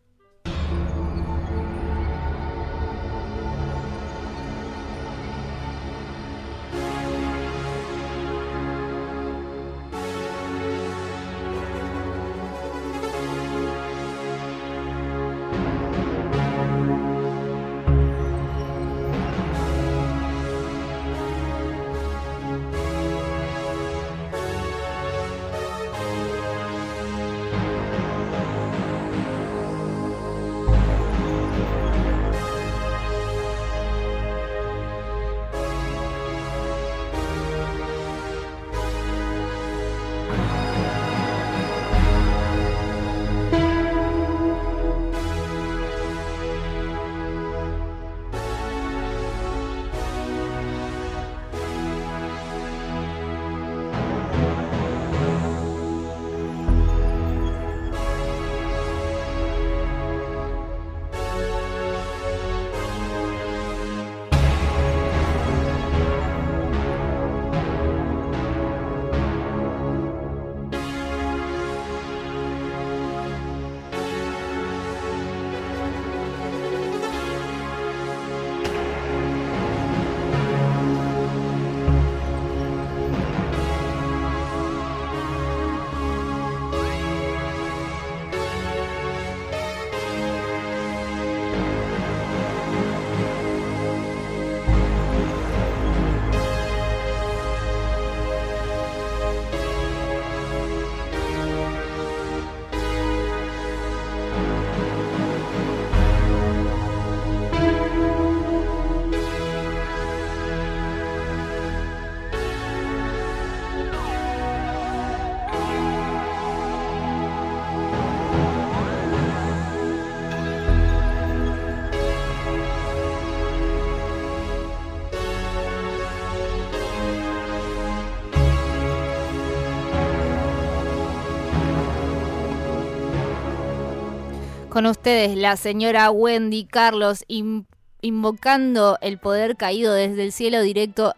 Con 134.82 134.90
ustedes, 134.90 135.36
la 135.36 135.56
señora 135.56 136.10
Wendy 136.10 136.64
Carlos, 136.64 137.24
in- 137.28 137.68
invocando 138.00 138.98
el 139.00 139.18
poder 139.20 139.56
caído 139.56 139.94
desde 139.94 140.24
el 140.24 140.32
cielo 140.32 140.60
directo 140.60 141.14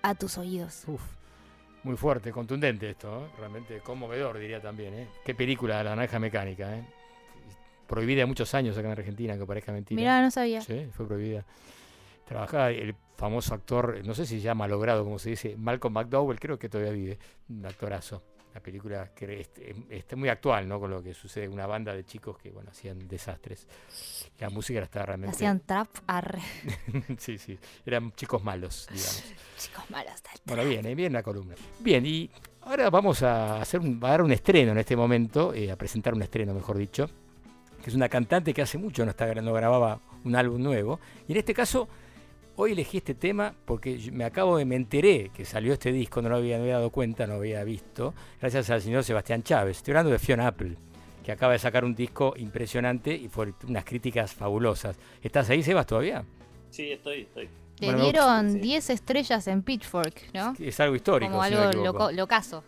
a 0.00 0.14
tus 0.14 0.38
oídos. 0.38 0.84
Uf, 0.86 1.02
muy 1.82 1.98
fuerte, 1.98 2.32
contundente 2.32 2.88
esto, 2.88 3.26
¿eh? 3.26 3.28
realmente 3.38 3.80
conmovedor 3.80 4.38
diría 4.38 4.62
también. 4.62 4.94
¿eh? 4.94 5.08
Qué 5.26 5.34
película 5.34 5.82
La 5.84 5.90
Naranja 5.90 6.18
Mecánica. 6.18 6.74
¿eh? 6.74 6.82
Prohibida 7.86 8.24
muchos 8.24 8.54
años 8.54 8.78
acá 8.78 8.86
en 8.86 8.92
Argentina, 8.98 9.36
que 9.36 9.44
parezca 9.44 9.72
mentira. 9.72 10.00
Mirá, 10.00 10.22
no 10.22 10.30
sabía. 10.30 10.62
Sí, 10.62 10.88
fue 10.94 11.06
prohibida. 11.06 11.44
Trabajaba 12.26 12.70
el 12.70 12.94
famoso 13.14 13.52
actor, 13.52 14.00
no 14.06 14.14
sé 14.14 14.24
si 14.24 14.36
se 14.36 14.40
llama 14.40 14.66
logrado, 14.66 15.04
como 15.04 15.18
se 15.18 15.28
dice, 15.28 15.54
Malcolm 15.58 15.92
McDowell, 15.92 16.40
creo 16.40 16.58
que 16.58 16.70
todavía 16.70 16.94
vive, 16.94 17.18
un 17.50 17.66
actorazo. 17.66 18.22
La 18.54 18.60
película 18.60 19.10
que 19.14 19.40
es, 19.40 19.50
es 19.88 20.16
muy 20.16 20.28
actual, 20.28 20.68
¿no? 20.68 20.80
Con 20.80 20.90
lo 20.90 21.02
que 21.02 21.14
sucede, 21.14 21.48
una 21.48 21.66
banda 21.66 21.94
de 21.94 22.04
chicos 22.04 22.36
que, 22.38 22.50
bueno, 22.50 22.70
hacían 22.70 23.06
desastres. 23.06 23.66
La 24.38 24.50
música 24.50 24.80
está 24.80 25.06
realmente... 25.06 25.36
Hacían 25.36 25.60
trap, 25.60 25.88
arre. 26.06 26.40
sí, 27.18 27.38
sí, 27.38 27.58
eran 27.86 28.12
chicos 28.12 28.42
malos, 28.42 28.88
digamos. 28.90 29.24
Chicos 29.56 29.90
malos 29.90 30.22
del 30.22 30.40
Bueno, 30.44 30.64
bien, 30.64 30.86
eh, 30.86 30.94
bien 30.94 31.12
la 31.12 31.22
columna. 31.22 31.54
Bien, 31.78 32.04
y 32.04 32.30
ahora 32.62 32.90
vamos 32.90 33.22
a 33.22 33.60
hacer 33.60 33.80
un, 33.80 34.00
a 34.02 34.08
dar 34.08 34.22
un 34.22 34.32
estreno 34.32 34.72
en 34.72 34.78
este 34.78 34.96
momento, 34.96 35.54
eh, 35.54 35.70
a 35.70 35.76
presentar 35.76 36.14
un 36.14 36.22
estreno, 36.22 36.54
mejor 36.54 36.76
dicho, 36.78 37.08
que 37.82 37.90
es 37.90 37.94
una 37.94 38.08
cantante 38.08 38.52
que 38.52 38.62
hace 38.62 38.78
mucho 38.78 39.04
no, 39.04 39.10
está, 39.10 39.32
no 39.34 39.52
grababa 39.52 40.00
un 40.24 40.36
álbum 40.36 40.62
nuevo. 40.62 41.00
Y 41.28 41.32
en 41.32 41.38
este 41.38 41.54
caso, 41.54 41.88
hoy 42.56 42.72
elegí 42.72 42.98
este 42.98 43.14
tema 43.14 43.54
porque 43.64 43.98
me 44.12 44.24
acabo 44.24 44.58
de, 44.58 44.64
me 44.64 44.76
enteré 44.76 45.30
que 45.34 45.44
salió 45.44 45.72
este 45.72 45.92
disco, 45.92 46.22
no 46.22 46.28
lo 46.28 46.36
había, 46.36 46.56
no 46.56 46.64
había 46.64 46.74
dado 46.74 46.90
cuenta, 46.90 47.26
no 47.26 47.34
lo 47.34 47.38
había 47.40 47.64
visto, 47.64 48.14
gracias 48.40 48.70
al 48.70 48.82
señor 48.82 49.04
Sebastián 49.04 49.42
Chávez. 49.42 49.78
Estoy 49.78 49.92
hablando 49.92 50.12
de 50.12 50.18
Fiona 50.18 50.46
Apple, 50.46 50.76
que 51.24 51.32
acaba 51.32 51.52
de 51.52 51.58
sacar 51.58 51.84
un 51.84 51.94
disco 51.94 52.34
impresionante 52.36 53.14
y 53.14 53.28
fue 53.28 53.52
unas 53.68 53.84
críticas 53.84 54.34
fabulosas. 54.34 54.98
¿Estás 55.22 55.48
ahí, 55.50 55.62
Sebas, 55.62 55.86
todavía? 55.86 56.24
Sí, 56.70 56.92
estoy, 56.92 57.22
estoy. 57.22 57.48
Te 57.78 57.86
Bueno, 57.86 57.98
me 57.98 58.04
dieron 58.04 58.60
10 58.60 58.90
estrellas 58.90 59.46
en 59.46 59.62
Pitchfork, 59.62 60.34
¿no? 60.34 60.54
Es 60.58 60.78
algo 60.80 60.94
histórico. 60.94 61.32
Como 61.32 61.44
si 61.44 61.54
no 61.54 61.60
algo 61.60 61.84
loco, 61.84 62.12
locazo. 62.12 62.64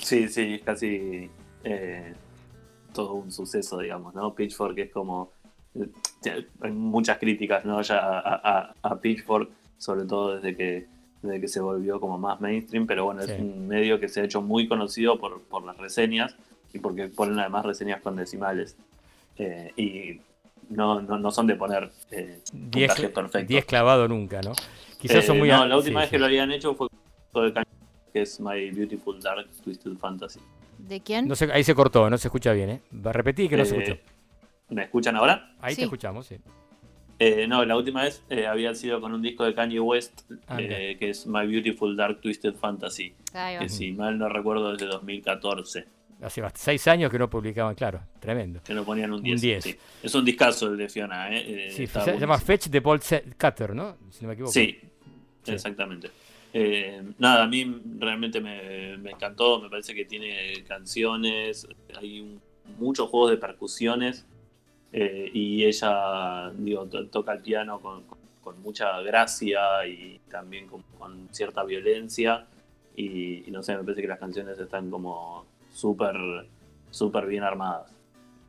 Sí, 0.00 0.28
sí, 0.28 0.54
es 0.54 0.62
casi 0.62 1.28
eh, 1.64 2.14
todo 2.92 3.14
un 3.14 3.32
suceso, 3.32 3.78
digamos, 3.78 4.14
¿no? 4.14 4.34
Pitchfork 4.34 4.78
es 4.78 4.92
como... 4.92 5.32
Hay 6.60 6.72
muchas 6.72 7.18
críticas, 7.18 7.64
¿no? 7.64 7.80
Ya 7.82 7.98
a, 7.98 8.18
a- 8.20 8.74
a 8.82 8.96
Pitchfork, 9.00 9.50
sobre 9.78 10.04
todo 10.06 10.36
desde 10.36 10.56
que, 10.56 10.86
desde 11.22 11.40
que 11.40 11.48
se 11.48 11.60
volvió 11.60 12.00
como 12.00 12.18
más 12.18 12.40
mainstream, 12.40 12.86
pero 12.86 13.04
bueno, 13.04 13.22
Sí. 13.22 13.32
es 13.32 13.38
un 13.38 13.68
medio 13.68 14.00
que 14.00 14.08
se 14.08 14.20
ha 14.20 14.24
hecho 14.24 14.42
muy 14.42 14.66
conocido 14.66 15.18
por, 15.18 15.40
por 15.42 15.64
las 15.64 15.76
reseñas 15.76 16.34
y 16.72 16.78
porque 16.78 17.08
ponen 17.08 17.38
además 17.38 17.64
reseñas 17.64 18.00
con 18.02 18.16
decimales. 18.16 18.76
Eh, 19.36 19.72
y 19.76 20.20
no, 20.74 21.00
no, 21.00 21.18
no 21.18 21.30
son 21.30 21.46
de 21.46 21.54
poner 21.54 21.90
eh, 22.10 22.40
10 22.52 22.88
puntajes 22.90 23.10
perfectos. 23.10 23.48
10 23.48 23.64
clavado 23.64 24.08
nunca, 24.08 24.40
¿no? 24.42 24.52
Quizás 25.00 25.24
son 25.24 25.36
Eh, 25.36 25.40
muy... 25.40 25.48
no, 25.48 25.64
la 25.64 25.76
última 25.76 26.00
sí, 26.00 26.04
vez 26.04 26.10
que 26.10 26.18
lo 26.18 26.26
habían 26.26 26.50
hecho 26.50 26.74
fue 26.74 26.88
con 27.32 27.44
el 27.44 27.52
cañón, 27.52 27.66
que 28.12 28.22
es 28.22 28.40
My 28.40 28.70
Beautiful 28.70 29.20
Dark 29.20 29.46
Twisted 29.62 29.96
Fantasy. 29.98 30.40
¿De 30.78 31.00
quién? 31.00 31.28
No 31.28 31.36
sé, 31.36 31.48
ahí 31.52 31.62
se 31.62 31.74
cortó, 31.74 32.10
no 32.10 32.18
se 32.18 32.26
escucha 32.28 32.52
bien, 32.52 32.70
¿eh? 32.70 32.80
Va 33.06 33.10
a 33.10 33.12
repetir 33.12 33.48
que 33.48 33.56
no 33.56 33.64
se 33.64 33.76
Eh, 33.76 33.78
escuchó. 33.78 33.98
¿Me 34.70 34.82
escuchan 34.84 35.16
ahora? 35.16 35.54
Ahí 35.60 35.74
sí. 35.74 35.80
te 35.80 35.84
escuchamos, 35.84 36.26
sí. 36.26 36.36
Eh, 37.20 37.46
no, 37.48 37.64
la 37.64 37.76
última 37.76 38.02
vez 38.04 38.22
eh, 38.30 38.46
había 38.46 38.74
sido 38.74 39.00
con 39.00 39.12
un 39.12 39.20
disco 39.20 39.44
de 39.44 39.52
Kanye 39.54 39.80
West, 39.80 40.30
Ah, 40.46 40.58
eh, 40.60 40.96
que 41.00 41.10
es 41.10 41.26
My 41.26 41.46
Beautiful 41.46 41.96
Dark 41.96 42.20
Twisted 42.20 42.54
Fantasy, 42.54 43.12
que 43.58 43.68
si 43.68 43.92
mal 43.92 44.16
no 44.18 44.28
recuerdo 44.28 44.72
desde 44.72 44.86
2014, 44.86 45.86
Hace 46.20 46.42
seis 46.54 46.88
años 46.88 47.12
que 47.12 47.18
no 47.18 47.30
publicaban, 47.30 47.74
claro, 47.76 48.00
tremendo. 48.20 48.60
que 48.64 48.74
no 48.74 48.84
ponían 48.84 49.10
un 49.12 49.18
Un 49.18 49.22
10. 49.22 49.40
10. 49.40 49.64
sí. 49.64 49.76
Es 50.02 50.14
un 50.16 50.24
discazo 50.24 50.66
el 50.68 50.76
de 50.76 50.88
Fiona, 50.88 51.32
¿eh? 51.32 51.66
Eh, 51.68 51.70
Sí, 51.70 51.86
se 51.86 52.18
llama. 52.18 52.38
Fetch 52.38 52.66
de 52.68 52.82
Paul 52.82 53.00
Cutter, 53.40 53.74
¿no? 53.74 53.96
Si 54.10 54.22
no 54.22 54.28
me 54.28 54.34
equivoco. 54.34 54.52
Sí, 54.52 54.78
Sí. 55.44 55.52
exactamente. 55.52 56.10
Eh, 56.52 57.02
nada, 57.18 57.44
a 57.44 57.46
mí 57.46 57.80
realmente 57.98 58.40
me, 58.40 58.96
me 58.98 59.10
encantó, 59.12 59.60
me 59.60 59.68
parece 59.70 59.94
que 59.94 60.04
tiene 60.06 60.64
canciones, 60.66 61.68
hay 61.96 62.20
un- 62.20 62.40
muchos 62.78 63.08
juegos 63.08 63.30
de 63.30 63.36
percusiones 63.36 64.26
eh, 64.92 65.30
y 65.32 65.64
ella, 65.64 66.50
digo, 66.56 66.86
to- 66.86 67.06
toca 67.08 67.32
el 67.32 67.40
piano 67.42 67.80
con, 67.80 68.02
con- 68.04 68.18
mucha 68.62 69.00
gracia 69.02 69.86
y 69.86 70.20
también 70.30 70.66
con, 70.68 70.82
con 70.98 71.28
cierta 71.32 71.62
violencia 71.64 72.46
y, 72.96 73.44
no 73.50 73.62
sé, 73.62 73.76
me 73.76 73.82
parece 73.84 74.00
que 74.02 74.08
las 74.08 74.18
canciones 74.18 74.58
están 74.58 74.90
como 74.90 75.44
súper, 75.70 76.16
súper 76.90 77.26
bien 77.26 77.42
armadas. 77.44 77.92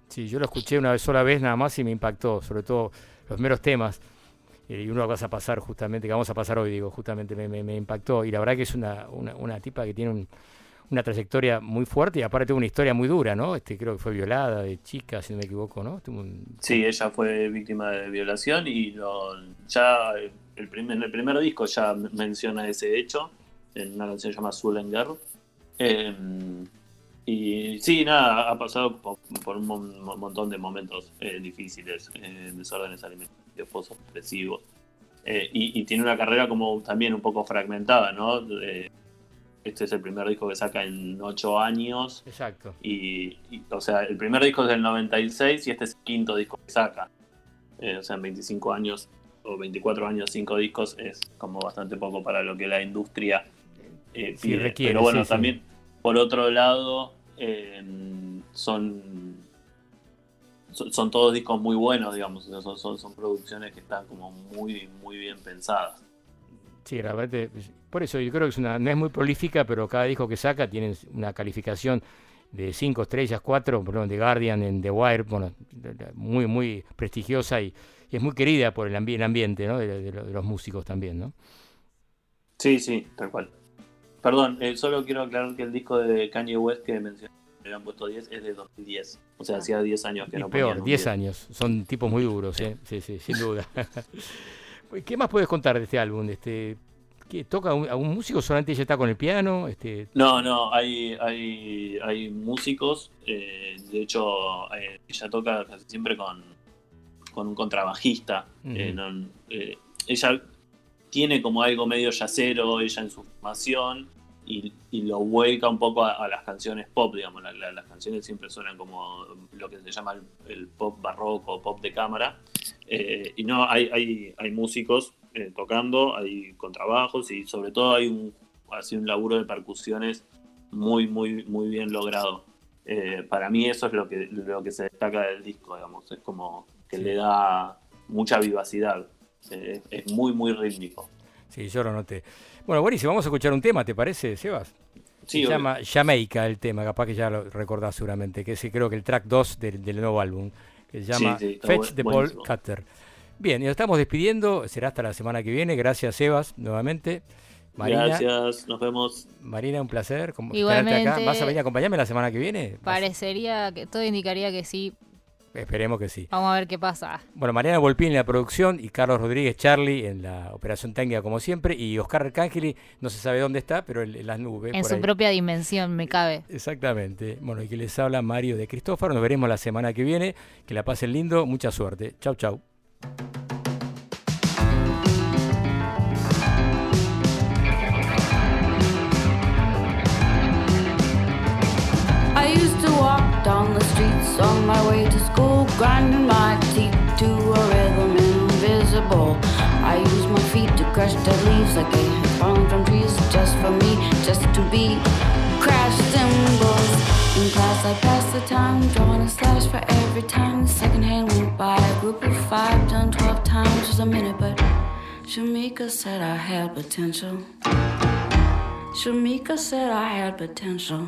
Sí, 0.07 0.28
yo 0.28 0.40
lo 0.40 0.45
escuché 0.45 0.78
una 0.80 0.94
vez 0.94 1.02
sola 1.02 1.22
vez 1.22 1.41
nada 1.41 1.56
más 1.56 1.78
y 1.78 1.84
me 1.84 1.91
impactó, 1.91 2.41
sobre 2.41 2.64
todo 2.64 2.91
los 3.30 3.40
meros 3.40 3.61
temas. 3.61 4.02
Eh, 4.68 4.84
y 4.84 4.90
uno 4.90 5.07
vas 5.07 5.22
a 5.24 5.30
pasar 5.30 5.60
justamente, 5.60 6.07
que 6.07 6.11
vamos 6.14 6.30
a 6.30 6.34
pasar 6.34 6.57
hoy, 6.60 6.72
digo, 6.72 6.90
justamente 6.90 7.36
me, 7.36 7.48
me- 7.48 7.64
me 7.64 7.76
impactó. 7.76 8.24
Y 8.26 8.32
la 8.32 8.40
verdad 8.40 8.56
que 8.56 8.64
es 8.64 8.74
una, 8.74 9.07
una, 9.10 9.36
una 9.36 9.60
tipa 9.60 9.84
que 9.86 9.94
tiene 9.94 10.11
un- 10.11 10.28
una 10.91 11.03
trayectoria 11.03 11.60
muy 11.60 11.86
fuerte 11.86 12.20
y 12.20 12.22
aparte 12.24 12.52
una 12.53 12.66
historia 12.66 12.94
muy 12.94 13.07
dura, 13.07 13.36
¿no? 13.36 13.56
Este, 13.56 13.78
creo 13.78 13.94
que 13.94 13.99
fue 14.03 14.11
violada 14.14 14.64
de 14.64 14.82
chica, 14.82 15.22
si 15.22 15.34
no 15.34 15.38
me 15.40 15.45
equivoco, 15.45 15.84
¿no? 15.84 15.99
Tuvo 16.02 16.26
Sí, 16.60 16.84
ella 16.86 17.10
fue 17.11 17.48
víctima 17.49 17.91
de 17.91 18.10
violación 18.10 18.68
y 18.68 18.91
lo- 18.91 19.36
ya 19.68 20.14
el 20.56 20.68
primer, 20.68 20.98
en 20.98 21.03
el 21.03 21.11
primer 21.11 21.38
disco 21.40 21.66
ya 21.66 21.94
menciona 21.94 22.68
ese 22.68 22.98
hecho 22.98 23.30
en 23.76 23.94
una 23.95 24.07
canción 24.07 24.34
llamada 24.34 24.52
Zulen 24.52 24.90
Girl. 24.90 25.16
Eh, 25.78 26.14
y 27.26 27.80
sí, 27.80 28.03
nada, 28.03 28.49
ha 28.49 28.57
pasado 28.57 28.98
por, 28.98 29.57
un 29.57 29.68
mon- 29.68 30.02
mon- 30.02 30.20
montón 30.20 30.49
de 30.49 30.57
momentos 30.57 31.11
eh, 31.20 31.40
difíciles, 31.40 32.10
eh, 32.16 32.52
desórdenes 32.56 33.03
alimenticios, 33.03 33.68
pozos 33.72 33.98
depresivos. 34.07 34.61
Eh, 35.24 35.48
y, 35.53 35.80
y 35.80 35.84
tiene 35.86 36.02
una 36.02 36.18
carrera 36.18 36.48
como 36.49 36.82
también 36.82 37.14
un 37.14 37.22
poco 37.22 37.45
fragmentada, 37.45 38.11
¿no? 38.14 38.41
Este 39.70 39.86
es 39.86 39.91
el 39.91 40.02
primer 40.02 40.28
disco 40.28 40.48
que 40.50 40.56
saca 40.56 40.84
en 40.84 41.22
ocho 41.22 41.60
años. 41.60 42.24
Exacto. 42.26 42.76
Y, 42.82 43.38
y, 43.50 43.64
o 43.72 43.82
sea, 43.82 44.04
el 44.04 44.18
primer 44.18 44.44
disco 44.44 44.64
es 44.64 44.70
del 44.70 44.82
96 44.82 45.68
y 45.68 45.72
este 45.72 45.84
es 45.86 45.96
el 45.96 46.04
quinto 46.04 46.36
disco 46.36 46.60
que 46.66 46.72
saca. 46.72 47.10
Eh, 47.80 47.98
o 47.98 48.04
sea, 48.04 48.16
en 48.18 48.22
25 48.24 48.74
años 48.74 49.10
o 49.44 49.58
24 49.58 50.08
años, 50.08 50.30
cinco 50.32 50.58
discos 50.58 50.96
es 51.00 51.20
como 51.38 51.60
bastante 51.60 51.96
poco 51.98 52.22
para 52.24 52.44
lo 52.44 52.58
que 52.58 52.68
la 52.68 52.82
industria 52.82 53.46
eh, 54.14 54.36
Sí, 54.38 54.50
pide. 54.50 54.58
requiere, 54.64 54.91
Pero 54.94 55.02
bueno, 55.02 55.20
sí, 55.20 55.26
sí. 55.26 55.30
también, 55.30 55.62
por 56.02 56.18
otro 56.18 56.50
lado, 56.52 57.14
eh, 57.38 57.82
son, 58.52 59.36
son 60.72 60.91
son 60.94 61.10
todos 61.12 61.34
discos 61.34 61.60
muy 61.62 61.76
buenos, 61.76 62.14
digamos. 62.14 62.48
o 62.48 62.52
sea, 62.52 62.62
son, 62.62 62.78
son, 62.78 62.98
son 62.98 63.14
producciones 63.16 63.74
que 63.74 63.80
están 63.80 64.06
como 64.08 64.32
muy, 64.32 64.90
muy 65.02 65.18
bien 65.18 65.38
pensadas. 65.40 66.04
Sí, 66.90 66.99
realmente, 67.03 67.52
por 67.91 68.02
eso 68.02 68.20
yo 68.20 68.32
creo 68.32 68.48
que 68.48 68.49
es 68.49 68.57
una, 68.57 68.80
no 68.80 68.90
es 68.90 68.98
muy 68.98 69.10
prolífica, 69.10 69.64
pero 69.64 69.88
cada 69.88 70.06
disco 70.06 70.28
que 70.28 70.36
saca 70.36 70.68
tiene 70.68 70.95
una 71.14 71.34
calificación 71.34 72.02
de 72.52 72.74
5 72.74 73.03
estrellas, 73.03 73.41
4, 73.41 73.84
perdón, 73.84 74.10
de 74.10 74.18
Guardian, 74.18 74.64
en 74.64 74.82
The 74.82 74.90
Wire, 74.90 75.22
bueno, 75.22 75.53
muy, 76.16 76.48
muy 76.48 76.84
prestigiosa 76.95 77.61
y, 77.61 77.72
y 78.10 78.16
es 78.16 78.24
muy 78.24 78.34
querida 78.34 78.74
por 78.74 78.88
el, 78.88 78.95
ambi- 78.95 79.14
el 79.14 79.22
ambiente, 79.22 79.68
¿no? 79.68 79.78
De, 79.78 79.86
de 80.02 80.11
lo- 80.11 80.24
de 80.24 80.34
los 80.34 80.44
músicos 80.44 80.84
también, 80.84 81.20
¿no? 81.20 81.32
Sí, 82.57 82.80
sí, 82.80 83.06
tal 83.16 83.30
cual. 83.30 83.52
Perdón, 84.24 84.57
eh, 84.61 84.76
solo 84.76 85.06
quiero 85.06 85.22
aclarar 85.22 85.56
que 85.56 85.61
el 85.61 85.72
disco 85.72 85.99
de 85.99 86.28
Kanye 86.32 86.57
West 86.57 86.84
que 86.84 86.99
mencioné, 86.99 87.32
le 87.64 87.72
han 87.76 87.84
puesto 87.84 88.07
10, 88.07 88.28
es 88.32 88.41
de 88.41 88.53
2010. 88.56 89.20
O 89.38 89.44
sea, 89.44 89.57
hacía 89.57 89.80
10 89.84 90.03
años 90.06 90.28
que 90.32 90.38
Y 90.38 90.40
no 90.40 90.49
peor, 90.49 90.70
ponían 90.70 90.82
un 90.82 90.86
10 90.88 91.02
10. 91.02 91.07
años, 91.07 91.48
son 91.52 91.86
tipos 91.86 92.10
muy 92.10 92.24
duros, 92.24 92.60
¿eh? 92.61 92.78
Sí, 92.86 92.99
sí, 92.99 93.20
sin 93.20 93.38
duda. 93.38 93.68
¿Qué 95.06 95.18
más 95.18 95.30
puedes 95.30 95.48
contar 95.48 95.78
de 95.78 95.84
este 95.84 95.99
álbum? 95.99 96.28
Este, 96.30 96.78
¿qué, 97.30 97.44
¿Toca 97.44 97.74
un- 97.74 97.88
algún 97.88 98.14
músico? 98.14 98.41
¿Solamente 98.41 98.72
ella 98.72 98.82
está 98.82 98.98
con 98.98 99.10
el 99.10 99.16
piano? 99.16 99.68
Este, 99.68 100.07
No, 100.16 100.41
no, 100.41 100.74
hay, 100.74 101.16
hay, 101.20 101.99
hay 102.03 102.30
músicos. 102.30 103.11
eh, 103.26 103.76
de 103.91 104.02
hecho, 104.02 104.74
eh, 104.74 104.99
ella 105.07 105.30
toca 105.30 105.66
casi 105.66 105.86
siempre 105.88 106.18
con, 106.18 106.44
con 107.32 107.48
un 107.48 107.56
contrabajista. 107.56 108.48
eh, 108.66 108.91
no- 108.94 109.28
ella 110.07 110.41
tiene 111.11 111.41
como 111.41 111.61
algo 111.61 111.86
medio 111.86 112.10
yacero, 112.11 112.80
ella 112.82 113.02
en 113.03 113.10
su 113.11 113.24
formación, 113.24 114.10
y, 114.45 114.74
y 114.90 115.03
lo 115.03 115.20
vuelca 115.20 115.70
un 115.70 115.78
poco 115.78 116.03
a, 116.03 116.14
a 116.14 116.28
las 116.28 116.44
canciones 116.44 116.88
pop, 116.91 117.14
digamos. 117.14 117.44
La- 117.44 117.52
la- 117.52 117.72
las 117.72 117.86
canciones 117.86 118.26
siempre 118.26 118.49
suenan 118.49 118.76
como 118.78 119.26
lo 119.53 119.70
que 119.70 119.80
se 119.80 119.91
llama 119.91 120.14
el, 120.14 120.22
el 120.52 120.68
pop 120.68 120.99
barroco, 120.99 121.61
pop 121.61 121.80
de 121.82 121.94
cámara. 121.94 122.40
Eh, 122.91 123.34
y 123.36 123.44
no, 123.44 123.70
hay, 123.70 123.90
hay, 123.94 124.34
hay 124.38 124.52
músicos 124.52 125.14
eh, 125.36 125.52
tocando, 125.56 126.16
hay 126.18 126.53
contrabajos 126.53 127.30
y 127.32 127.45
sobre 127.45 127.72
todo 127.72 127.94
hay 127.95 128.07
un, 128.07 128.34
así 128.72 128.95
un 128.98 129.06
laburo 129.06 129.38
de 129.38 129.45
percusiones 129.45 130.26
muy, 130.72 131.07
muy, 131.07 131.44
muy 131.45 131.68
bien 131.70 131.91
logrado. 131.91 132.45
Eh, 132.86 133.24
para 133.30 133.49
mí 133.52 133.70
eso 133.70 133.86
es 133.88 133.94
lo 133.94 134.10
que, 134.10 134.28
lo 134.32 134.64
que 134.64 134.72
se 134.72 134.84
destaca 134.84 135.22
del 135.28 135.44
disco, 135.44 135.76
digamos. 135.76 136.11
Es 136.11 136.20
como 136.20 136.66
que 136.90 136.98
Sí. 136.98 137.03
le 137.03 137.14
da 137.16 137.78
mucha 138.07 138.40
vivacidad. 138.40 139.06
Es 139.52 140.11
muy, 140.11 140.34
muy 140.34 140.53
rítmico. 140.53 141.10
sí, 141.48 141.70
yo 141.70 141.84
lo 141.84 141.94
noté. 141.94 142.24
Bueno, 142.66 142.82
buenísimo, 142.82 143.11
vamos 143.11 143.26
a 143.26 143.30
escuchar 143.30 143.53
un 143.53 143.61
tema, 143.61 143.86
¿te 143.86 143.95
parece, 143.95 144.36
Sebas? 144.36 144.74
Sí, 145.26 145.41
Se 145.41 145.48
obvio. 145.48 145.49
llama 145.57 145.78
Jamaica 145.84 146.45
el 146.48 146.57
tema, 146.57 146.84
capaz 146.84 147.06
que 147.06 147.14
ya 147.16 147.30
lo 147.30 147.44
recordás 147.45 147.95
seguramente, 147.95 148.44
que 148.44 148.53
es 148.53 148.68
creo 148.72 148.90
que 148.90 148.95
el 148.95 149.03
track 149.03 149.26
2 149.26 149.60
del, 149.60 149.82
del 149.84 149.98
nuevo 150.02 150.20
álbum, 150.22 150.52
que 150.91 151.03
se 151.03 151.11
llama 151.11 151.38
sí, 151.38 151.60
Fetch 151.61 151.94
Ball 152.03 152.14
buenísimo. 152.14 152.44
Cutter. 152.44 152.84
Bien, 153.38 153.61
y 153.61 153.66
nos 153.66 153.72
estamos 153.72 153.98
despidiendo, 153.98 154.68
será 154.68 154.90
hasta 154.90 155.02
la 155.02 155.14
semana 155.14 155.41
que 155.44 155.52
viene. 155.52 155.76
Gracias, 155.76 156.16
Sebas, 156.16 156.57
nuevamente. 156.57 157.22
Marina, 157.76 158.07
Gracias, 158.07 158.68
nos 158.68 158.80
vemos. 158.80 159.28
Marina, 159.41 159.82
un 159.82 159.88
placer. 159.88 160.34
Igualmente. 160.52 160.91
tenerte 160.91 161.10
acá. 161.10 161.26
¿Vas 161.26 161.41
a 161.41 161.45
venir 161.45 161.60
a 161.60 161.61
acompañarme 161.61 161.95
la 161.95 162.06
semana 162.06 162.32
que 162.32 162.38
viene? 162.38 162.78
Parecería 162.84 163.72
que 163.72 163.86
todo 163.86 164.03
indicaría 164.03 164.52
que 164.52 164.66
sí. 164.66 164.94
Esperemos 165.54 166.00
que 166.00 166.10
sí. 166.10 166.28
Vamos 166.32 166.52
a 166.52 166.56
ver 166.56 166.68
qué 166.68 166.78
pasa. 166.78 167.22
Bueno, 167.34 167.54
Mariana 167.54 167.80
Volpín 167.80 168.08
en 168.10 168.16
la 168.16 168.24
producción 168.24 168.80
y 168.80 168.90
Carlos 168.90 169.20
Rodríguez 169.20 169.56
Charlie 169.58 170.08
en 170.08 170.22
la 170.22 170.52
operación 170.54 170.94
técnica 170.94 171.22
como 171.22 171.40
siempre 171.40 171.76
y 171.76 171.98
Oscar 172.00 172.24
Arcángeli 172.24 172.76
no 173.02 173.10
se 173.10 173.20
sabe 173.20 173.40
dónde 173.40 173.60
está, 173.60 173.84
pero 173.84 174.02
en, 174.02 174.16
en 174.16 174.28
las 174.28 174.40
nubes. 174.40 174.74
En 174.74 174.82
por 174.82 174.90
su 174.90 174.96
ahí. 174.96 175.02
propia 175.02 175.30
dimensión, 175.30 175.96
me 175.96 176.08
cabe. 176.08 176.44
Exactamente. 176.50 177.38
Bueno, 177.42 177.62
y 177.64 177.68
que 177.68 177.78
les 177.78 177.98
habla 178.00 178.22
Mario 178.22 178.58
de 178.58 178.68
Cristófaro. 178.68 179.14
Nos 179.14 179.22
veremos 179.22 179.50
la 179.50 179.58
semana 179.58 179.94
que 179.94 180.04
viene. 180.04 180.36
Que 180.66 180.74
la 180.74 180.84
pasen 180.84 181.14
lindo. 181.14 181.46
Mucha 181.46 181.72
suerte. 181.72 182.16
Chau, 182.20 182.36
chau. 182.36 182.62
Walk 193.00 193.44
down 193.46 193.74
the 193.74 193.84
streets 193.92 194.38
on 194.40 194.66
my 194.66 194.80
way 194.90 195.06
to 195.06 195.20
school, 195.32 195.66
grinding 195.78 196.28
my 196.28 196.60
teeth 196.74 196.98
to 197.20 197.30
a 197.60 197.62
rhythm 197.72 198.12
invisible. 198.18 199.38
I 199.92 199.98
used 199.98 200.30
my 200.30 200.44
feet 200.52 200.72
to 200.78 200.84
crush 200.94 201.14
dead 201.26 201.40
leaves 201.48 201.76
like 201.78 201.90
they 201.94 202.06
had 202.06 202.28
fallen 202.40 202.68
from 202.70 202.84
trees 202.86 203.16
just 203.32 203.56
for 203.62 203.72
me, 203.72 203.92
just 204.28 204.42
to 204.56 204.62
be 204.70 205.00
crash 205.64 205.98
cymbals. 206.14 206.92
In 207.40 207.50
class, 207.56 207.86
I 207.86 207.94
passed 208.02 208.34
the 208.34 208.42
time, 208.42 208.86
drawing 208.90 209.22
a 209.22 209.30
slash 209.30 209.66
for 209.68 209.82
every 209.88 210.24
time 210.24 210.64
the 210.64 210.68
second 210.68 211.04
hand 211.04 211.32
went 211.32 211.58
by. 211.58 211.78
A 211.78 212.00
group 212.02 212.22
of 212.24 212.36
five 212.48 212.90
done 212.90 213.12
twelve 213.12 213.44
times 213.46 213.88
was 213.88 214.00
a 214.00 214.06
minute, 214.06 214.38
but 214.38 214.58
Shamika 215.24 215.90
said 215.90 216.22
I 216.22 216.36
had 216.36 216.76
potential. 216.76 217.38
Shamika 219.00 219.58
said 219.58 219.90
I 219.92 220.10
had 220.20 220.38
potential. 220.38 221.08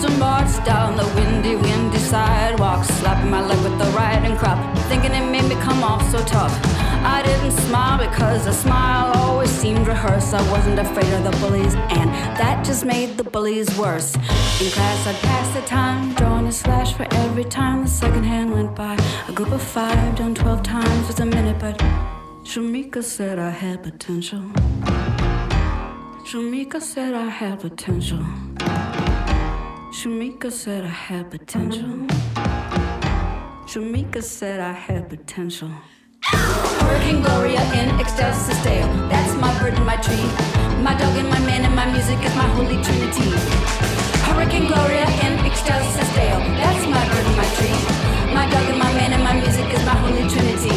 To 0.00 0.10
march 0.18 0.64
down 0.64 0.96
the 0.96 1.06
windy, 1.14 1.56
windy 1.56 1.98
sidewalk, 1.98 2.84
slapping 2.84 3.30
my 3.30 3.44
leg 3.44 3.58
with 3.62 3.78
the 3.78 3.84
riding 3.92 4.34
crop, 4.36 4.58
thinking 4.88 5.12
it 5.12 5.30
made 5.30 5.44
me 5.44 5.54
come 5.56 5.82
off 5.82 6.02
so 6.10 6.18
tough. 6.24 6.52
I 7.04 7.22
didn't 7.22 7.52
smile 7.66 7.98
because 7.98 8.46
a 8.46 8.52
smile 8.52 9.12
always 9.16 9.50
seemed 9.50 9.86
rehearsed. 9.86 10.32
I 10.32 10.42
wasn't 10.50 10.78
afraid 10.78 11.12
of 11.12 11.24
the 11.24 11.36
bullies, 11.42 11.74
and 11.74 12.08
that 12.40 12.64
just 12.64 12.86
made 12.86 13.18
the 13.18 13.24
bullies 13.24 13.68
worse. 13.76 14.14
In 14.14 14.70
class, 14.70 15.06
I'd 15.06 15.16
pass 15.16 15.54
the 15.54 15.62
time, 15.66 16.14
drawing 16.14 16.46
a 16.46 16.52
slash 16.52 16.94
for 16.94 17.06
every 17.12 17.44
time 17.44 17.82
the 17.82 17.90
second 17.90 18.24
hand 18.24 18.52
went 18.52 18.74
by. 18.74 18.96
A 19.28 19.32
group 19.32 19.52
of 19.52 19.62
five 19.62 20.16
done 20.16 20.34
12 20.34 20.62
times 20.62 21.06
was 21.08 21.20
a 21.20 21.26
minute, 21.26 21.58
but 21.58 21.76
Shamika 22.44 23.02
said 23.04 23.38
I 23.38 23.50
had 23.50 23.82
potential. 23.82 24.40
Shamika 26.24 26.80
said 26.80 27.12
I 27.12 27.28
had 27.28 27.60
potential. 27.60 28.24
Shamika 30.00 30.50
said 30.50 30.84
I 30.86 30.88
had 30.88 31.30
potential. 31.30 32.06
Shamika 33.68 34.22
said 34.22 34.58
I 34.58 34.72
had 34.72 35.10
potential. 35.10 35.70
Hurricane 36.24 37.20
Gloria 37.20 37.60
in 37.76 38.00
ecstasy 38.00 38.54
stale. 38.62 38.88
That's 39.10 39.34
my 39.34 39.52
bird 39.60 39.74
and 39.74 39.84
my 39.84 39.96
tree. 39.96 40.24
My 40.80 40.96
dog 40.96 41.14
and 41.20 41.28
my 41.28 41.38
man 41.40 41.66
and 41.66 41.76
my 41.76 41.84
music 41.92 42.16
is 42.24 42.34
my 42.34 42.48
holy 42.56 42.82
trinity. 42.82 43.28
Hurricane 44.24 44.68
Gloria 44.68 45.04
in 45.04 45.36
ecstasy 45.44 46.02
stale. 46.12 46.40
That's 46.56 46.86
my 46.88 47.04
bird 47.10 47.26
and 47.28 47.36
my 47.36 47.48
tree. 47.60 47.80
My 48.32 48.48
dog 48.48 48.70
and 48.72 48.78
my 48.78 48.90
man 48.94 49.12
and 49.12 49.22
my 49.22 49.34
music 49.34 49.68
is 49.68 49.84
my 49.84 49.96
holy 50.00 50.26
trinity. 50.32 50.76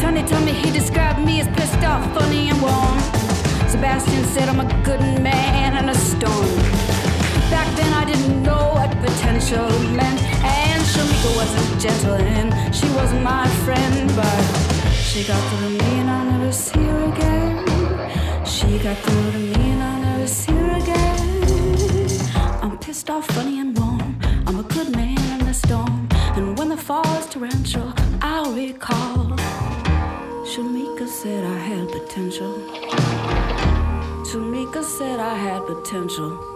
Tony 0.00 0.22
told 0.22 0.44
me 0.44 0.52
he 0.52 0.70
described 0.70 1.18
me 1.18 1.40
as 1.40 1.48
pissed 1.58 1.82
off, 1.82 2.06
funny 2.14 2.50
and 2.50 2.62
warm. 2.62 3.00
Sebastian 3.68 4.22
said 4.26 4.48
I'm 4.48 4.60
a 4.60 4.82
good 4.84 5.00
man 5.20 5.74
and 5.74 5.90
a 5.90 5.94
storm. 5.96 6.95
Back 7.50 7.76
then 7.76 7.92
I 7.92 8.04
didn't 8.04 8.42
know 8.42 8.72
what 8.74 8.90
potential 9.00 9.68
meant, 9.94 10.20
and 10.42 10.82
Shamika 10.82 11.36
wasn't 11.36 11.80
gentle 11.80 12.14
and 12.14 12.74
she 12.74 12.88
wasn't 12.90 13.22
my 13.22 13.46
friend, 13.64 14.10
but 14.16 14.42
she 14.92 15.24
got 15.24 15.40
through 15.48 15.68
to 15.68 15.84
me 15.84 16.00
and 16.00 16.10
I'll 16.10 16.24
never 16.24 16.52
see 16.52 16.80
her 16.80 17.04
again. 17.12 18.44
She 18.44 18.78
got 18.78 18.96
through 18.98 19.32
to 19.32 19.38
me 19.38 19.54
and 19.54 19.82
I'll 19.82 20.00
never 20.00 20.26
see 20.26 20.52
her 20.52 20.76
again. 20.76 22.20
I'm 22.62 22.78
pissed 22.78 23.10
off, 23.10 23.26
funny 23.28 23.60
and 23.60 23.78
warm. 23.78 24.18
I'm 24.46 24.58
a 24.58 24.64
good 24.64 24.90
man 24.94 25.40
in 25.40 25.46
the 25.46 25.54
storm, 25.54 26.08
and 26.36 26.58
when 26.58 26.68
the 26.68 26.76
fall 26.76 27.06
is 27.18 27.26
torrential, 27.26 27.92
I'll 28.22 28.52
recall. 28.52 29.36
Shamika 30.50 31.06
said 31.06 31.44
I 31.44 31.58
had 31.58 31.88
potential. 31.90 32.54
Shamika 34.28 34.82
said 34.82 35.20
I 35.20 35.34
had 35.34 35.64
potential. 35.66 36.55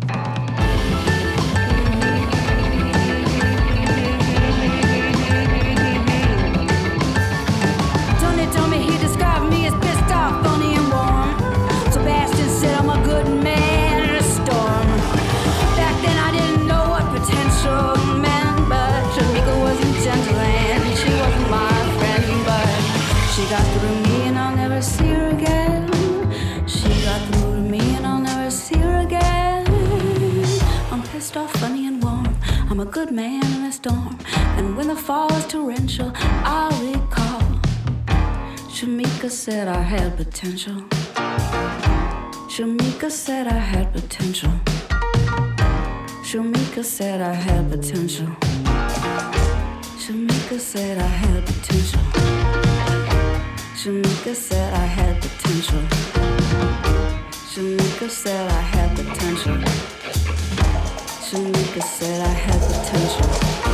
A 32.81 32.85
good 32.85 33.11
man 33.11 33.45
in 33.57 33.65
a 33.65 33.71
storm, 33.71 34.17
and 34.57 34.75
when 34.75 34.87
the 34.87 34.95
fall 34.95 35.31
is 35.33 35.45
torrential, 35.45 36.11
I'll 36.15 36.71
recall. 36.81 37.41
Shamika 38.69 39.29
said 39.29 39.67
I 39.67 39.81
had 39.81 40.17
potential. 40.17 40.81
Shamika 42.49 43.11
said 43.11 43.47
I 43.47 43.59
had 43.59 43.93
potential. 43.93 44.51
Shamika 46.23 46.83
said 46.83 47.21
I 47.21 47.33
had 47.33 47.69
potential. 47.69 48.27
Shamika 50.01 50.59
said 50.59 50.97
I 50.97 51.05
had 51.05 51.45
potential. 51.45 52.01
Shamika 53.75 54.33
said 54.33 54.73
I 54.73 54.85
had 54.97 55.21
potential. 55.21 55.83
Shamika 57.51 58.09
said 58.09 58.49
I 58.49 58.61
had 58.73 58.95
potential. 58.95 59.80
Shamika 61.31 61.81
said 61.81 62.19
I 62.19 62.27
had 62.27 62.59
potential. 62.59 63.70